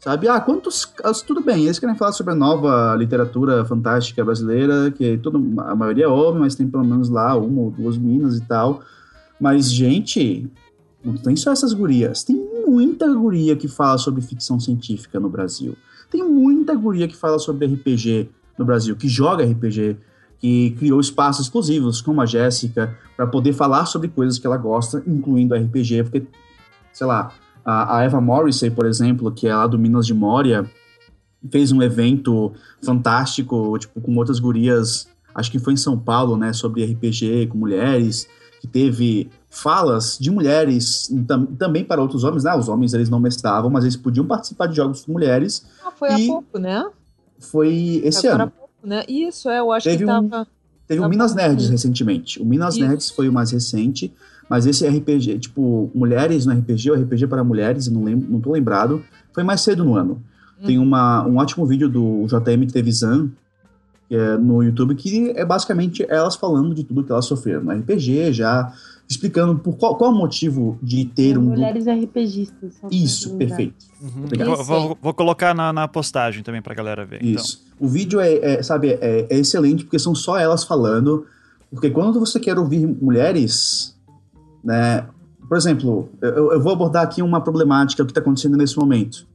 [0.00, 0.28] Sabe?
[0.28, 0.92] Ah, quantos.
[1.26, 6.04] Tudo bem, eles querem falar sobre a nova literatura fantástica brasileira, que tudo, a maioria
[6.04, 8.82] é homem, mas tem pelo menos lá uma ou duas minas e tal.
[9.40, 10.50] Mas, gente,
[11.04, 12.24] não tem só essas gurias.
[12.24, 15.76] Tem muita guria que fala sobre ficção científica no Brasil.
[16.10, 19.96] Tem muita guria que fala sobre RPG no Brasil, que joga RPG
[20.42, 25.00] que criou espaços exclusivos, como a Jéssica, para poder falar sobre coisas que ela gosta,
[25.06, 26.26] incluindo RPG, porque,
[26.92, 27.32] sei lá,
[27.64, 30.68] a, a Eva Morrissey, por exemplo, que é lá do Minas de Moria,
[31.48, 32.52] fez um evento
[32.84, 37.56] fantástico, tipo, com outras gurias, acho que foi em São Paulo, né, sobre RPG com
[37.56, 38.26] mulheres,
[38.60, 42.54] que teve falas de mulheres tam, também para outros homens, né?
[42.56, 45.64] Os homens eles não mestravam, mas eles podiam participar de jogos com mulheres.
[45.84, 46.84] Ah, foi E- há pouco, né?
[47.38, 48.52] Foi esse Agora ano.
[48.84, 49.02] Né?
[49.08, 50.46] Isso, é, eu acho Teve que um- tava.
[50.86, 51.34] Teve o Tá Minas.
[51.34, 52.40] Nerds recentemente.
[52.42, 52.84] O Minas Isso.
[52.86, 54.12] Nerds foi o mais recente,
[54.50, 58.52] mas esse RPG, tipo, mulheres no RPG, ou RPG para mulheres, não lembro, não tô
[58.52, 60.22] lembrado, foi mais cedo no ano.
[60.60, 60.66] Hum.
[60.66, 63.30] Tem uma, um ótimo vídeo do JM Trevisan,
[64.08, 67.70] que é no YouTube, que é basicamente elas falando de tudo que elas sofreram no
[67.72, 68.70] RPG, já
[69.08, 71.58] explicando por qual, qual o motivo de ter um grupo.
[71.60, 72.74] Mulheres RPGistas.
[72.90, 73.84] Isso, perfeito.
[74.00, 74.24] Uhum.
[74.24, 74.48] Obrigado.
[74.48, 77.16] Vou, vou- vou colocar na, na postagem também pra galera ver.
[77.22, 77.42] então.
[77.42, 77.62] Isso.
[77.78, 81.26] O vídeo é, é, sabe, é, é excelente porque são só elas falando.
[81.70, 83.96] Porque quando você quer ouvir mulheres,
[84.62, 85.06] né?
[85.48, 89.26] Por exemplo, eu, eu vou abordar aqui uma problemática que está acontecendo nesse momento.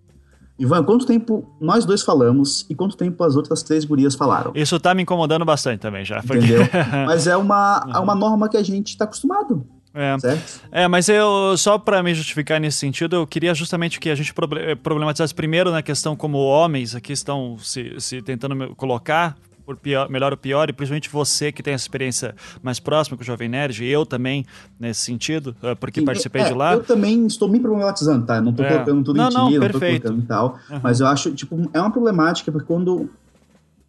[0.60, 4.52] Ivan, quanto tempo nós dois falamos e quanto tempo as outras três gurias falaram?
[4.56, 6.22] Isso tá me incomodando bastante também já.
[6.24, 6.62] porque- Entendeu?
[7.06, 10.17] Mas é uma, é uma norma que a gente está acostumado, É.
[10.20, 10.62] certo?
[10.72, 14.34] É, mas eu, só pra me justificar nesse sentido, eu queria justamente que a gente
[14.34, 19.36] proble- problematizasse primeiro na questão como homens aqui estão se, se tentando colocar,
[19.67, 23.21] por pior- melhor ou pior, e principalmente você que tem essa experiência mais próxima com
[23.23, 24.45] o Jovem Nerd, e eu também
[24.80, 26.73] nesse sentido, eh, porque E- participei é, de lá.
[26.73, 28.39] Eu também estou me problematizando, tá?
[28.39, 28.69] Não estou É.
[28.71, 30.58] colocando tudo Não, em ti, não, não, colocando e tal.
[30.71, 30.80] Aham.
[30.82, 33.10] Mas eu acho, tipo, é uma problemática porque quando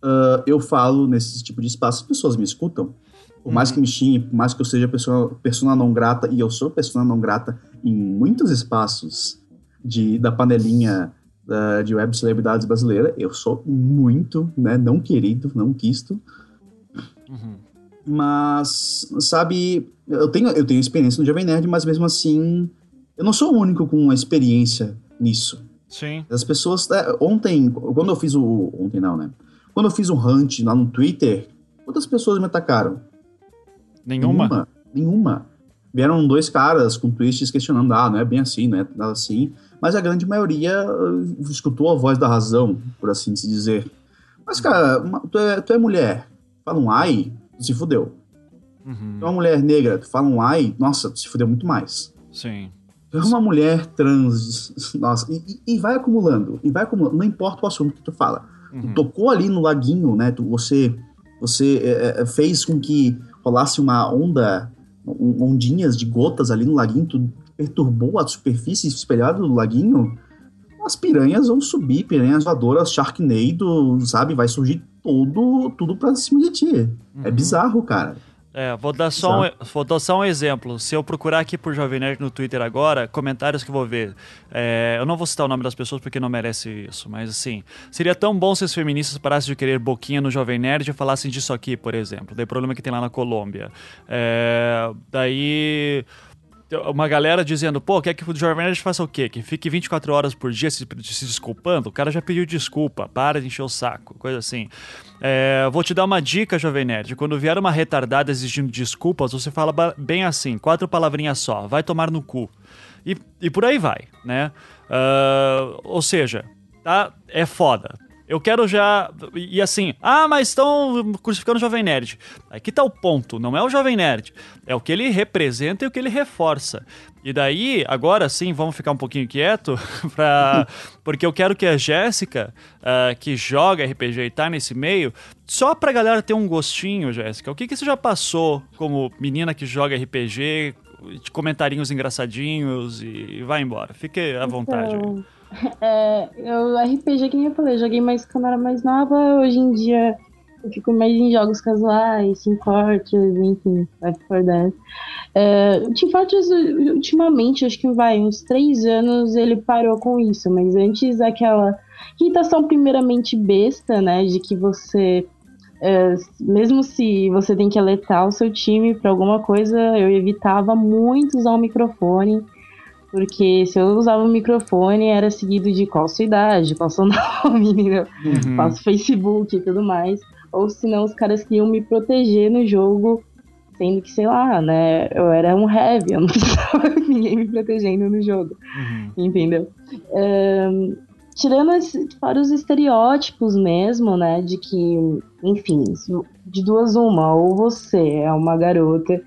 [0.03, 2.93] ah, eu falo nesse tipo de espaço, as pessoas me escutam.
[3.45, 3.75] Por mais Uhum.
[3.77, 6.71] que me xingue, por mais que eu seja pessoa, persona não grata, e eu sou
[6.71, 9.39] persona não grata em muitos espaços
[9.85, 11.13] de, da panelinha
[11.49, 16.21] ah, de web celebridades brasileira, eu sou muito, né, não querido, não quisto.
[17.29, 17.55] Uhum.
[18.07, 22.69] Mas, sabe, eu tenho, eu tenho experiência no Jovem Nerd, mas mesmo assim,
[23.17, 25.63] eu não sou o único com uma experiência nisso.
[25.89, 26.25] Sim.
[26.31, 26.91] As pessoas.
[26.91, 28.71] é, ontem, quando eu fiz o.
[28.79, 29.31] Ontem não, né?
[29.73, 31.49] Quando eu fiz o hunt lá no Twitter,
[31.85, 33.01] quantas pessoas me atacaram?
[34.05, 34.49] Nenhuma?
[34.49, 34.69] Nenhuma.
[34.95, 35.47] Nenhuma.
[35.93, 39.53] Vieram dois caras com tweets questionando, ah, não é bem assim, não é assim.
[39.81, 43.91] Mas a grande maioria uh, escutou a voz da razão, por assim se dizer.
[44.47, 46.27] Mas, cara, uma- tu é, tu é mulher,
[46.65, 48.13] fala um ai, tu se fudeu.
[48.85, 49.17] Uhum.
[49.21, 52.13] Tu é uma mulher negra, tu fala um ai, nossa, tu se fudeu muito mais.
[52.33, 52.71] Sim.
[53.11, 57.65] Tu é uma mulher trans, nossa, e, e- vai acumulando, e vai acumulando, não importa
[57.65, 58.47] o assunto que tu fala.
[58.73, 58.81] Uhum.
[58.81, 60.31] Tu tocou ali no laguinho, né?
[60.31, 60.95] Tu, você
[61.41, 61.81] você
[62.19, 64.73] é, fez com que rolasse uma onda,
[65.07, 70.17] ondinhas de gotas ali no laguinho, tu perturbou a superfície espelhada do laguinho.
[70.87, 74.33] As piranhas vão subir, piranhas voadoras, Sharknado, sabe?
[74.33, 76.77] Vai surgir todo, tudo pra cima de ti.
[77.25, 77.35] É Uhum.
[77.35, 78.17] bizarro, cara.
[78.55, 80.79] É, vou dar, só um, vou dar só um exemplo.
[80.81, 84.15] Se eu procurar aqui por Jovem Nerd no Twitter agora, comentários que eu vou ver.
[84.51, 87.63] É, eu não vou citar o nome das pessoas porque não merece isso, mas assim,
[87.91, 91.31] seria tão bom se as feministas parassem de querer boquinha no Jovem Nerd e falassem
[91.31, 92.35] disso aqui, por exemplo.
[92.35, 93.71] Daí problema que tem lá na Colômbia.
[94.09, 96.05] É, daí
[96.91, 99.29] uma galera dizendo, pô, quer que o Jovem Nerd faça o quê?
[99.29, 101.89] Que fique 24 horas por dia se, se desculpando?
[101.89, 104.69] O cara já pediu desculpa, para de encher o saco, coisa assim.
[105.21, 107.17] É, vou te dar uma dica, Jovem Nerd.
[107.17, 112.11] Quando vier uma retardada exigindo desculpas, você fala bem assim, quatro palavrinhas só, vai tomar
[112.11, 112.51] no cu.
[113.07, 114.53] E, e por aí vai, né?
[114.91, 116.45] Ah, ou seja,
[116.85, 117.13] tá?
[117.29, 117.95] É foda.
[118.29, 119.11] Eu quero já.
[119.35, 122.19] E assim, ah, mas estão crucificando o Jovem Nerd.
[122.51, 124.35] Aqui tá o ponto, não é o Jovem Nerd.
[124.67, 126.85] É o que ele representa e o que ele reforça.
[127.25, 129.79] E daí, agora sim, vamos ficar um pouquinho quieto,
[130.15, 130.67] pra,
[131.03, 135.13] porque eu quero que a Jéssica, ah, que joga RPG e tá nesse meio,
[135.47, 139.55] só pra galera ter um gostinho, Jéssica, o que, que você já passou como menina
[139.55, 140.75] que joga RPG,
[141.23, 143.95] de comentarinhos engraçadinhos e vai embora?
[143.95, 144.95] Fique à vontade.
[144.95, 145.38] aí.
[145.81, 149.73] É, eu RPG, que nem eu falei, joguei mais quando era mais nova, hoje em
[149.73, 150.17] dia
[150.63, 154.73] eu fico mais em jogos casuais, Team Fortress, enfim, Left 4 Dead.
[155.35, 160.51] É, o Team Fortress, ultimamente, acho que vai, uns três anos ele parou com isso,
[160.51, 161.79] mas antes aquela
[162.21, 165.27] irritação primeiramente besta, né, de que você,
[165.81, 170.75] é, mesmo se você tem que alertar o seu time pra alguma coisa, eu evitava
[170.75, 172.45] muito usar o microfone,
[173.11, 177.07] porque se eu usava o microfone, era seguido de qual sua idade, qual seu
[177.45, 178.07] nome, entendeu?
[178.25, 178.57] Uhum.
[178.57, 180.21] Qual seu Facebook e tudo mais.
[180.53, 183.23] Ou senão os caras queriam me proteger no jogo,
[183.77, 185.09] sendo que, sei lá, né?
[185.15, 189.13] Eu era um heavy, eu não precisava de ninguém me protegendo no jogo, Uhum.
[189.25, 189.69] entendeu?
[190.15, 190.95] Ahn,
[191.35, 194.43] tirando esse, fora os estereótipos mesmo, né?
[194.43, 195.85] De que, enfim,
[196.47, 199.21] de duas uma, ou você é uma garota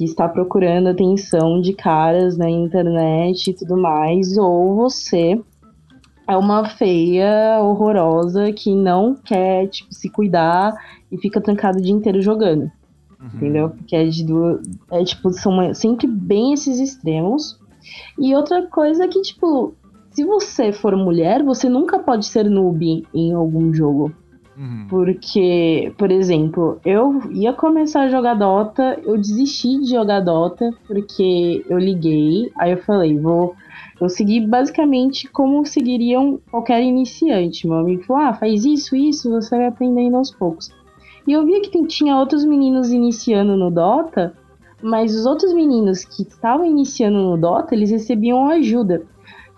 [0.00, 5.38] que está procurando atenção de caras na internet e tudo mais, ou você
[6.26, 10.72] é uma feia horrorosa que não quer, tipo, se cuidar
[11.12, 12.72] e fica trancada o dia inteiro jogando.
[13.34, 13.68] Entendeu?
[13.68, 14.62] Porque é de duas.
[14.90, 17.60] É, tipo, são sempre bem esses extremos.
[18.18, 19.74] E outra coisa é que, tipo,
[20.12, 24.14] se você for mulher, você nunca pode ser noob em algum jogo.
[24.60, 24.86] Uhum.
[24.90, 31.64] Porque, por exemplo, eu ia começar a jogar Dota, eu desisti de jogar Dota porque
[31.66, 33.54] eu liguei, aí eu falei, vou.
[33.98, 37.66] Eu segui basicamente como seguiriam qualquer iniciante.
[37.66, 40.70] Meu amigo falou: ah, faz isso, isso, você vai aprendendo aos poucos.
[41.26, 44.34] E eu via que tem- tinha outros meninos iniciando no Dota,
[44.82, 49.02] mas os outros meninos que estavam iniciando no Dota, eles recebiam ajuda.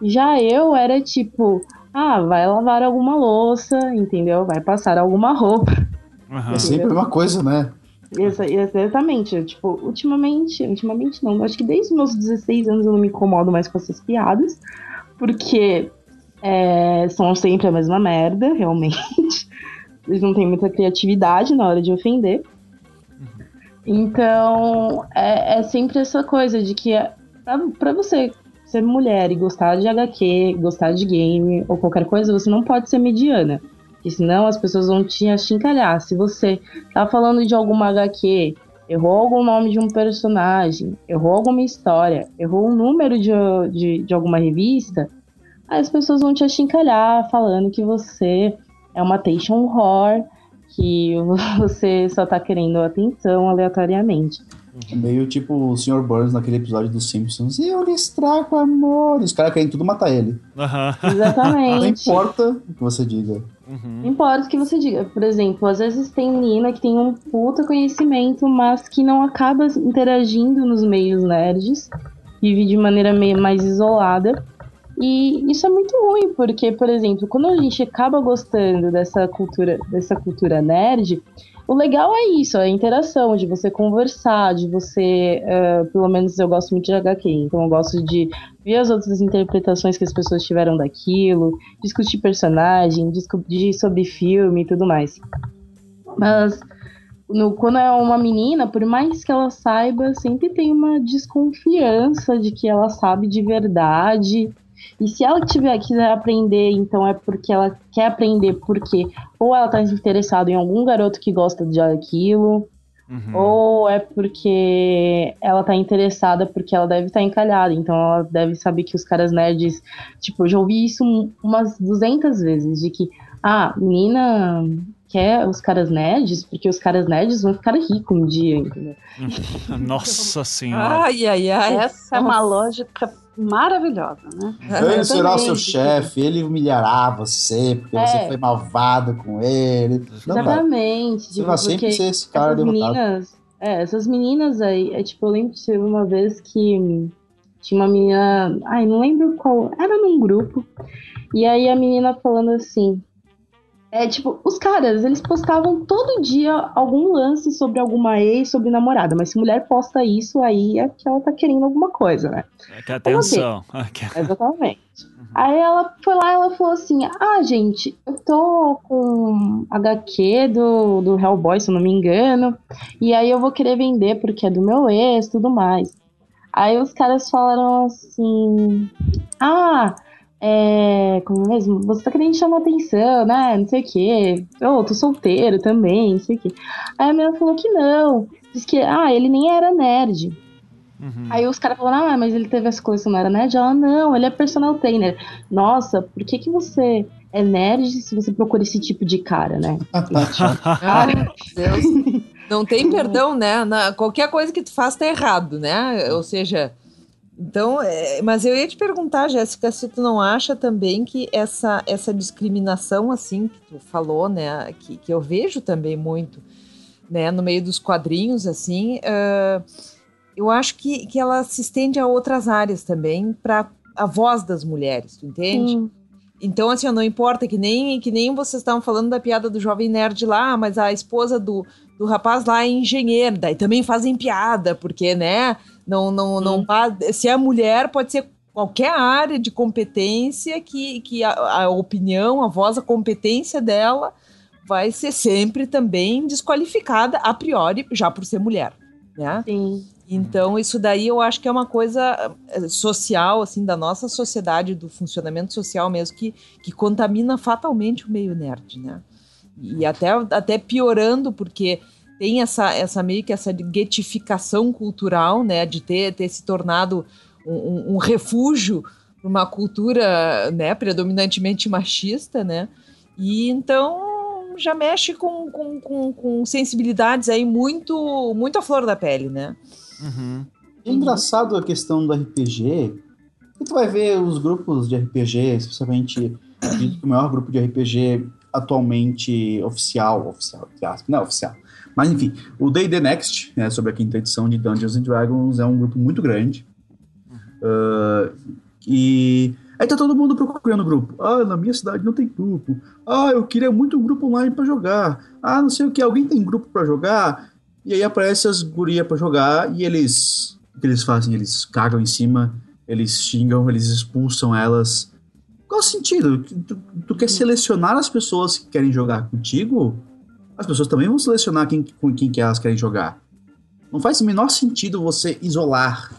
[0.01, 1.63] Já eu era tipo,
[1.95, 4.45] ah, vai lavar alguma louça, entendeu?
[4.45, 5.73] Vai passar alguma roupa.
[6.31, 6.55] Aham.
[6.55, 7.71] É sempre uma coisa, né?
[8.19, 9.43] Exa- exatamente.
[9.45, 13.51] Tipo, ultimamente, ultimamente não, acho que desde os meus 16 anos eu não me incomodo
[13.51, 14.59] mais com essas piadas,
[15.19, 15.91] porque
[16.43, 18.99] é, são sempre a mesma merda, realmente.
[20.09, 22.43] Eles não têm muita criatividade na hora de ofender.
[23.87, 27.13] Então, é, é sempre essa coisa de que é-
[27.79, 28.33] pra você
[28.73, 32.89] ser mulher e gostar de HQ, gostar de game ou qualquer coisa, você não pode
[32.89, 33.61] ser mediana.
[33.93, 36.01] Porque senão as pessoas vão te achincalhar.
[36.01, 36.61] Se você
[36.93, 38.57] tá falando de alguma HQ,
[38.89, 43.31] errou algum nome de um personagem, errou alguma história, errou um número de,
[43.71, 45.09] de, de alguma revista,
[45.69, 48.57] aí as pessoas vão te achincalhar falando que você
[48.95, 50.25] é uma attention whore,
[50.75, 51.15] que
[51.59, 54.43] você só tá querendo atenção aleatoriamente.
[54.91, 56.03] Meio tipo o Sr.
[56.03, 57.59] Burns naquele episódio dos Simpsons.
[57.59, 59.21] Eu lhe estrago amor.
[59.21, 60.39] Os caras querem tudo matar ele.
[60.57, 62.09] Não Exatamente.
[62.09, 63.43] importa o que você diga.
[63.69, 64.01] Uhum.
[64.03, 65.05] Não importa o que você diga.
[65.05, 69.67] Por exemplo, às vezes tem menina que tem um puta conhecimento, mas que não acaba
[69.67, 71.91] interagindo nos meios nerds,
[72.41, 74.43] vive de maneira meio mais isolada.
[74.99, 79.79] E isso é muito ruim, porque, por exemplo, quando a gente acaba gostando dessa cultura,
[79.91, 81.23] dessa cultura nerd,
[81.69, 85.41] o legal é isso, a interação, de você conversar, de você.
[85.45, 88.29] eh, pelo menos eu gosto muito de HQ, então eu gosto de
[88.65, 94.67] ver as outras interpretações que as pessoas tiveram daquilo, discutir personagem, discutir sobre filme e
[94.67, 95.19] tudo mais.
[96.19, 96.61] Mas
[97.29, 102.53] no- quando é uma menina, por mais que ela saiba, sempre tem uma desconfiança de
[102.53, 104.51] que ela sabe de verdade.
[105.01, 109.07] E se ela tiver, quiser aprender, então é porque ela quer aprender porque
[109.39, 112.69] ou ela tá interessada em algum garoto que gosta de aquilo,
[113.11, 113.35] Uhum.
[113.37, 118.85] ou é porque ela tá interessada porque ela deve estar encalhada, então ela deve saber
[118.85, 119.83] que os caras nerds,
[120.21, 123.11] tipo, eu já ouvi isso um- umas 200 vezes, de que,
[123.43, 124.65] ah, menina
[125.11, 128.97] quer os caras nerds porque os caras nerds vão ficar ricos um dia, entendeu?
[129.79, 131.01] Nossa senhora.
[131.03, 131.77] Ai, ai, ai.
[131.77, 134.55] Essa é uma lógica maravilhosa, né?
[134.93, 138.07] Ele será o seu chefe, ele humilhará você, porque É.
[138.07, 139.99] você foi malvado com ele.
[140.27, 141.23] Não, Exatamente.
[141.25, 142.93] você tipo, vai sempre ser esse cara essas derrotado.
[142.95, 147.11] meninas, é, essas meninas aí, é tipo, eu lembro que teve uma vez que
[147.61, 150.65] tinha uma menina, ai, não lembro qual, era num grupo,
[151.35, 153.01] e aí a menina falando assim,
[153.93, 159.15] é tipo, os caras, eles postavam todo dia algum lance sobre alguma ex, sobre namorada,
[159.15, 162.45] mas se mulher posta isso, aí é que ela tá querendo alguma coisa, né?
[162.79, 163.63] É que atenção.
[163.93, 164.81] Que- Exatamente.
[165.35, 171.19] Aí ela foi lá ela falou assim: Ah, gente, eu tô com HQ do, do
[171.19, 172.57] Hellboy, se eu não me engano.
[173.01, 175.95] E aí eu vou querer vender porque é do meu ex tudo mais.
[176.53, 178.91] Aí os caras falaram assim:
[179.41, 179.95] Ah,
[180.43, 181.23] é.
[181.25, 181.81] Como mesmo?
[181.85, 183.57] Você tá querendo chamar atenção, né?
[183.57, 184.45] Não sei o quê.
[184.61, 186.53] Eu tô solteiro também, não sei o quê.
[186.99, 188.27] Aí a menina falou que não.
[188.53, 190.37] Diz que, ah, ele nem era nerd.
[191.01, 191.27] Uhum.
[191.31, 193.57] Aí os caras falaram, ah, mas ele teve essa coleção, não era nerd?
[193.57, 195.17] Ela, não, ele é personal trainer.
[195.51, 199.79] Nossa, por que que você é nerd se você procura esse tipo de cara, né?
[200.83, 202.23] Ai, meu Deus.
[202.51, 203.65] Não tem perdão, né?
[203.65, 206.13] Na- qualquer coisa que tu faz tá errado, né?
[206.13, 206.73] Ou seja,
[207.43, 211.83] então, é, mas eu ia te perguntar, Jéssica, se tu não acha também que essa,
[211.89, 216.41] essa discriminação, assim, que tu falou, né, que, que eu vejo também muito,
[217.11, 219.61] né, no meio dos quadrinhos, assim, ah,
[220.37, 224.63] eu acho que, que ela se estende a outras áreas também, para a voz das
[224.63, 225.73] mulheres, tu entende?
[225.73, 225.91] Sim.
[226.41, 229.89] Então, assim, não importa, que nem, que nem vocês estavam falando da piada do jovem
[229.89, 231.67] nerd lá, mas a esposa do,
[231.99, 236.97] do rapaz lá é engenheiro, daí também fazem piada, porque, né, não, não, não, pa-
[237.13, 242.49] se é mulher, pode ser qualquer área de competência que, que a, a opinião, a
[242.49, 244.13] voz, a competência dela
[244.67, 248.73] vai ser sempre também desqualificada, a priori, já por ser mulher.
[249.17, 249.43] né?
[249.47, 249.87] Sim.
[250.09, 254.75] Então, isso daí eu acho que é uma coisa eh, social, assim, da nossa sociedade,
[254.75, 259.01] do funcionamento social mesmo, que, que contamina fatalmente o meio nerd, né?
[259.61, 261.81] E até, até piorando, porque
[262.23, 265.67] tem essa, essa meio que essa guetificação cultural, né?
[265.67, 267.05] De ter, ter se tornado
[267.45, 268.85] um, um- refúgio
[269.21, 270.73] para uma cultura, né?
[270.73, 272.69] Predominantemente machista, né?
[273.19, 278.95] E então já mexe com, com, com, com sensibilidades aí muito, muito à flor da
[278.95, 279.57] pele, né?
[280.01, 280.47] Uhum.
[280.85, 282.95] É engraçado a questão do RPG.
[283.61, 287.59] E tu vai ver os grupos de RPG, especialmente acredito que o maior grupo de
[287.59, 290.69] RPG atualmente oficial, oficial,
[291.09, 291.57] não é oficial.
[291.97, 295.65] Mas enfim, o D&D Next, né, sobre a quinta edição de Dungeons and Dragons, é
[295.65, 296.67] um grupo muito grande.
[297.63, 298.31] Ah,
[298.87, 301.15] e aí tá todo mundo procurando grupo.
[301.23, 302.77] Ah, na minha cidade não tem grupo.
[303.07, 305.25] Ah, eu queria muito um grupo online pra jogar.
[305.43, 307.53] Ah, não sei o que, alguém tem grupo pra jogar?
[307.85, 310.59] E aí aparece as gurias pra jogar e eles.
[310.75, 311.35] O que eles fazem?
[311.35, 312.55] Eles cagam em cima,
[312.89, 315.13] eles xingam, eles expulsam elas.
[315.69, 316.39] Qual o sentido?
[316.39, 316.77] Tu,
[317.07, 319.97] tu quer selecionar as pessoas que querem jogar contigo?
[320.57, 323.19] As pessoas também vão selecionar quem, com quem que elas querem jogar.
[323.93, 326.13] Não faz o menor sentido você isolar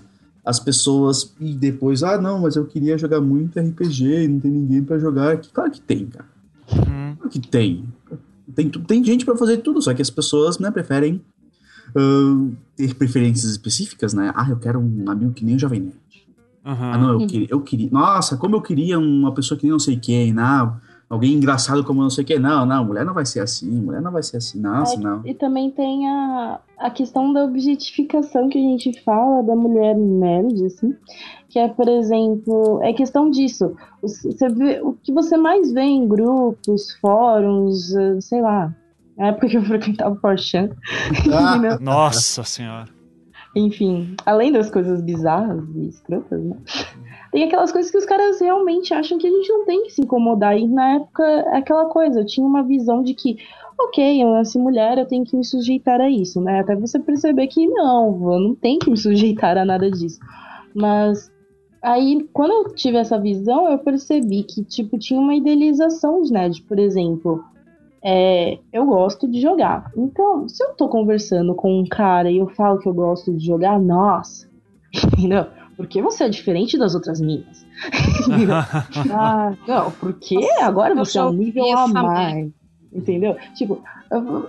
[0.46, 4.52] as pessoas e depois, ah, não, mas eu queria jogar muito RPG e não tem
[4.52, 5.38] ninguém pra jogar.
[5.38, 6.26] Claro que tem, cara.
[6.72, 7.16] Uhum.
[7.16, 7.86] Claro que tem.
[8.54, 11.22] Tem, tem gente pra fazer tudo, só que as pessoas, né, preferem
[11.96, 14.32] ah, ter preferências específicas, né?
[14.36, 15.98] Ah, eu quero um amigo que nem o Jovem Nerd.
[16.66, 17.02] Ah, Uhum.
[17.02, 17.90] não, eu queria, eu queria.
[17.92, 20.78] Nossa, como eu queria uma pessoa que nem não sei quem, não.
[21.14, 22.40] Alguém engraçado como não sei quem.
[22.40, 24.60] Não, não, mulher não vai ser assim, mulher não vai ser assim.
[24.60, 25.22] Nossa, não.
[25.24, 30.66] E também tem a, a questão da objetificação que a gente fala da mulher nerd,
[30.66, 30.96] assim,
[31.50, 33.76] que é, por exemplo, é questão disso.
[34.02, 38.74] Você vê, o que você mais vê em grupos, fóruns, eh, sei lá,
[39.16, 40.72] na época que eu frequentava o Porchan,
[41.32, 41.80] Ah, entendeu?
[41.80, 42.90] Nossa senhora.
[43.56, 46.58] Enfim, além das coisas bizarras e escrotas, né?
[47.34, 50.04] Tem aquelas coisas que os caras realmente acham que a gente não tem que se
[50.04, 50.56] incomodar.
[50.56, 53.38] E na época, é aquela coisa, eu tinha uma visão de que,
[53.76, 56.60] ok, eu nasci mulher, eu tenho que me sujeitar a isso, né?
[56.60, 60.20] Até você perceber que não, eu não tenho que me sujeitar a nada disso.
[60.76, 61.32] Mas
[61.82, 66.62] aí, quando eu tive essa visão, eu percebi que, tipo, tinha uma idealização de nerd,
[66.62, 67.44] por exemplo.
[68.06, 69.92] É, eu gosto de jogar.
[69.98, 73.44] Então, se eu tô conversando com um cara e eu falo que eu gosto de
[73.44, 74.48] jogar, nossa,
[74.94, 75.48] entendeu?
[75.76, 77.66] Porque você é diferente das outras minas.
[79.12, 82.52] ah, não, porque agora você é um nível a mais.
[82.92, 83.36] Entendeu?
[83.56, 83.82] Tipo,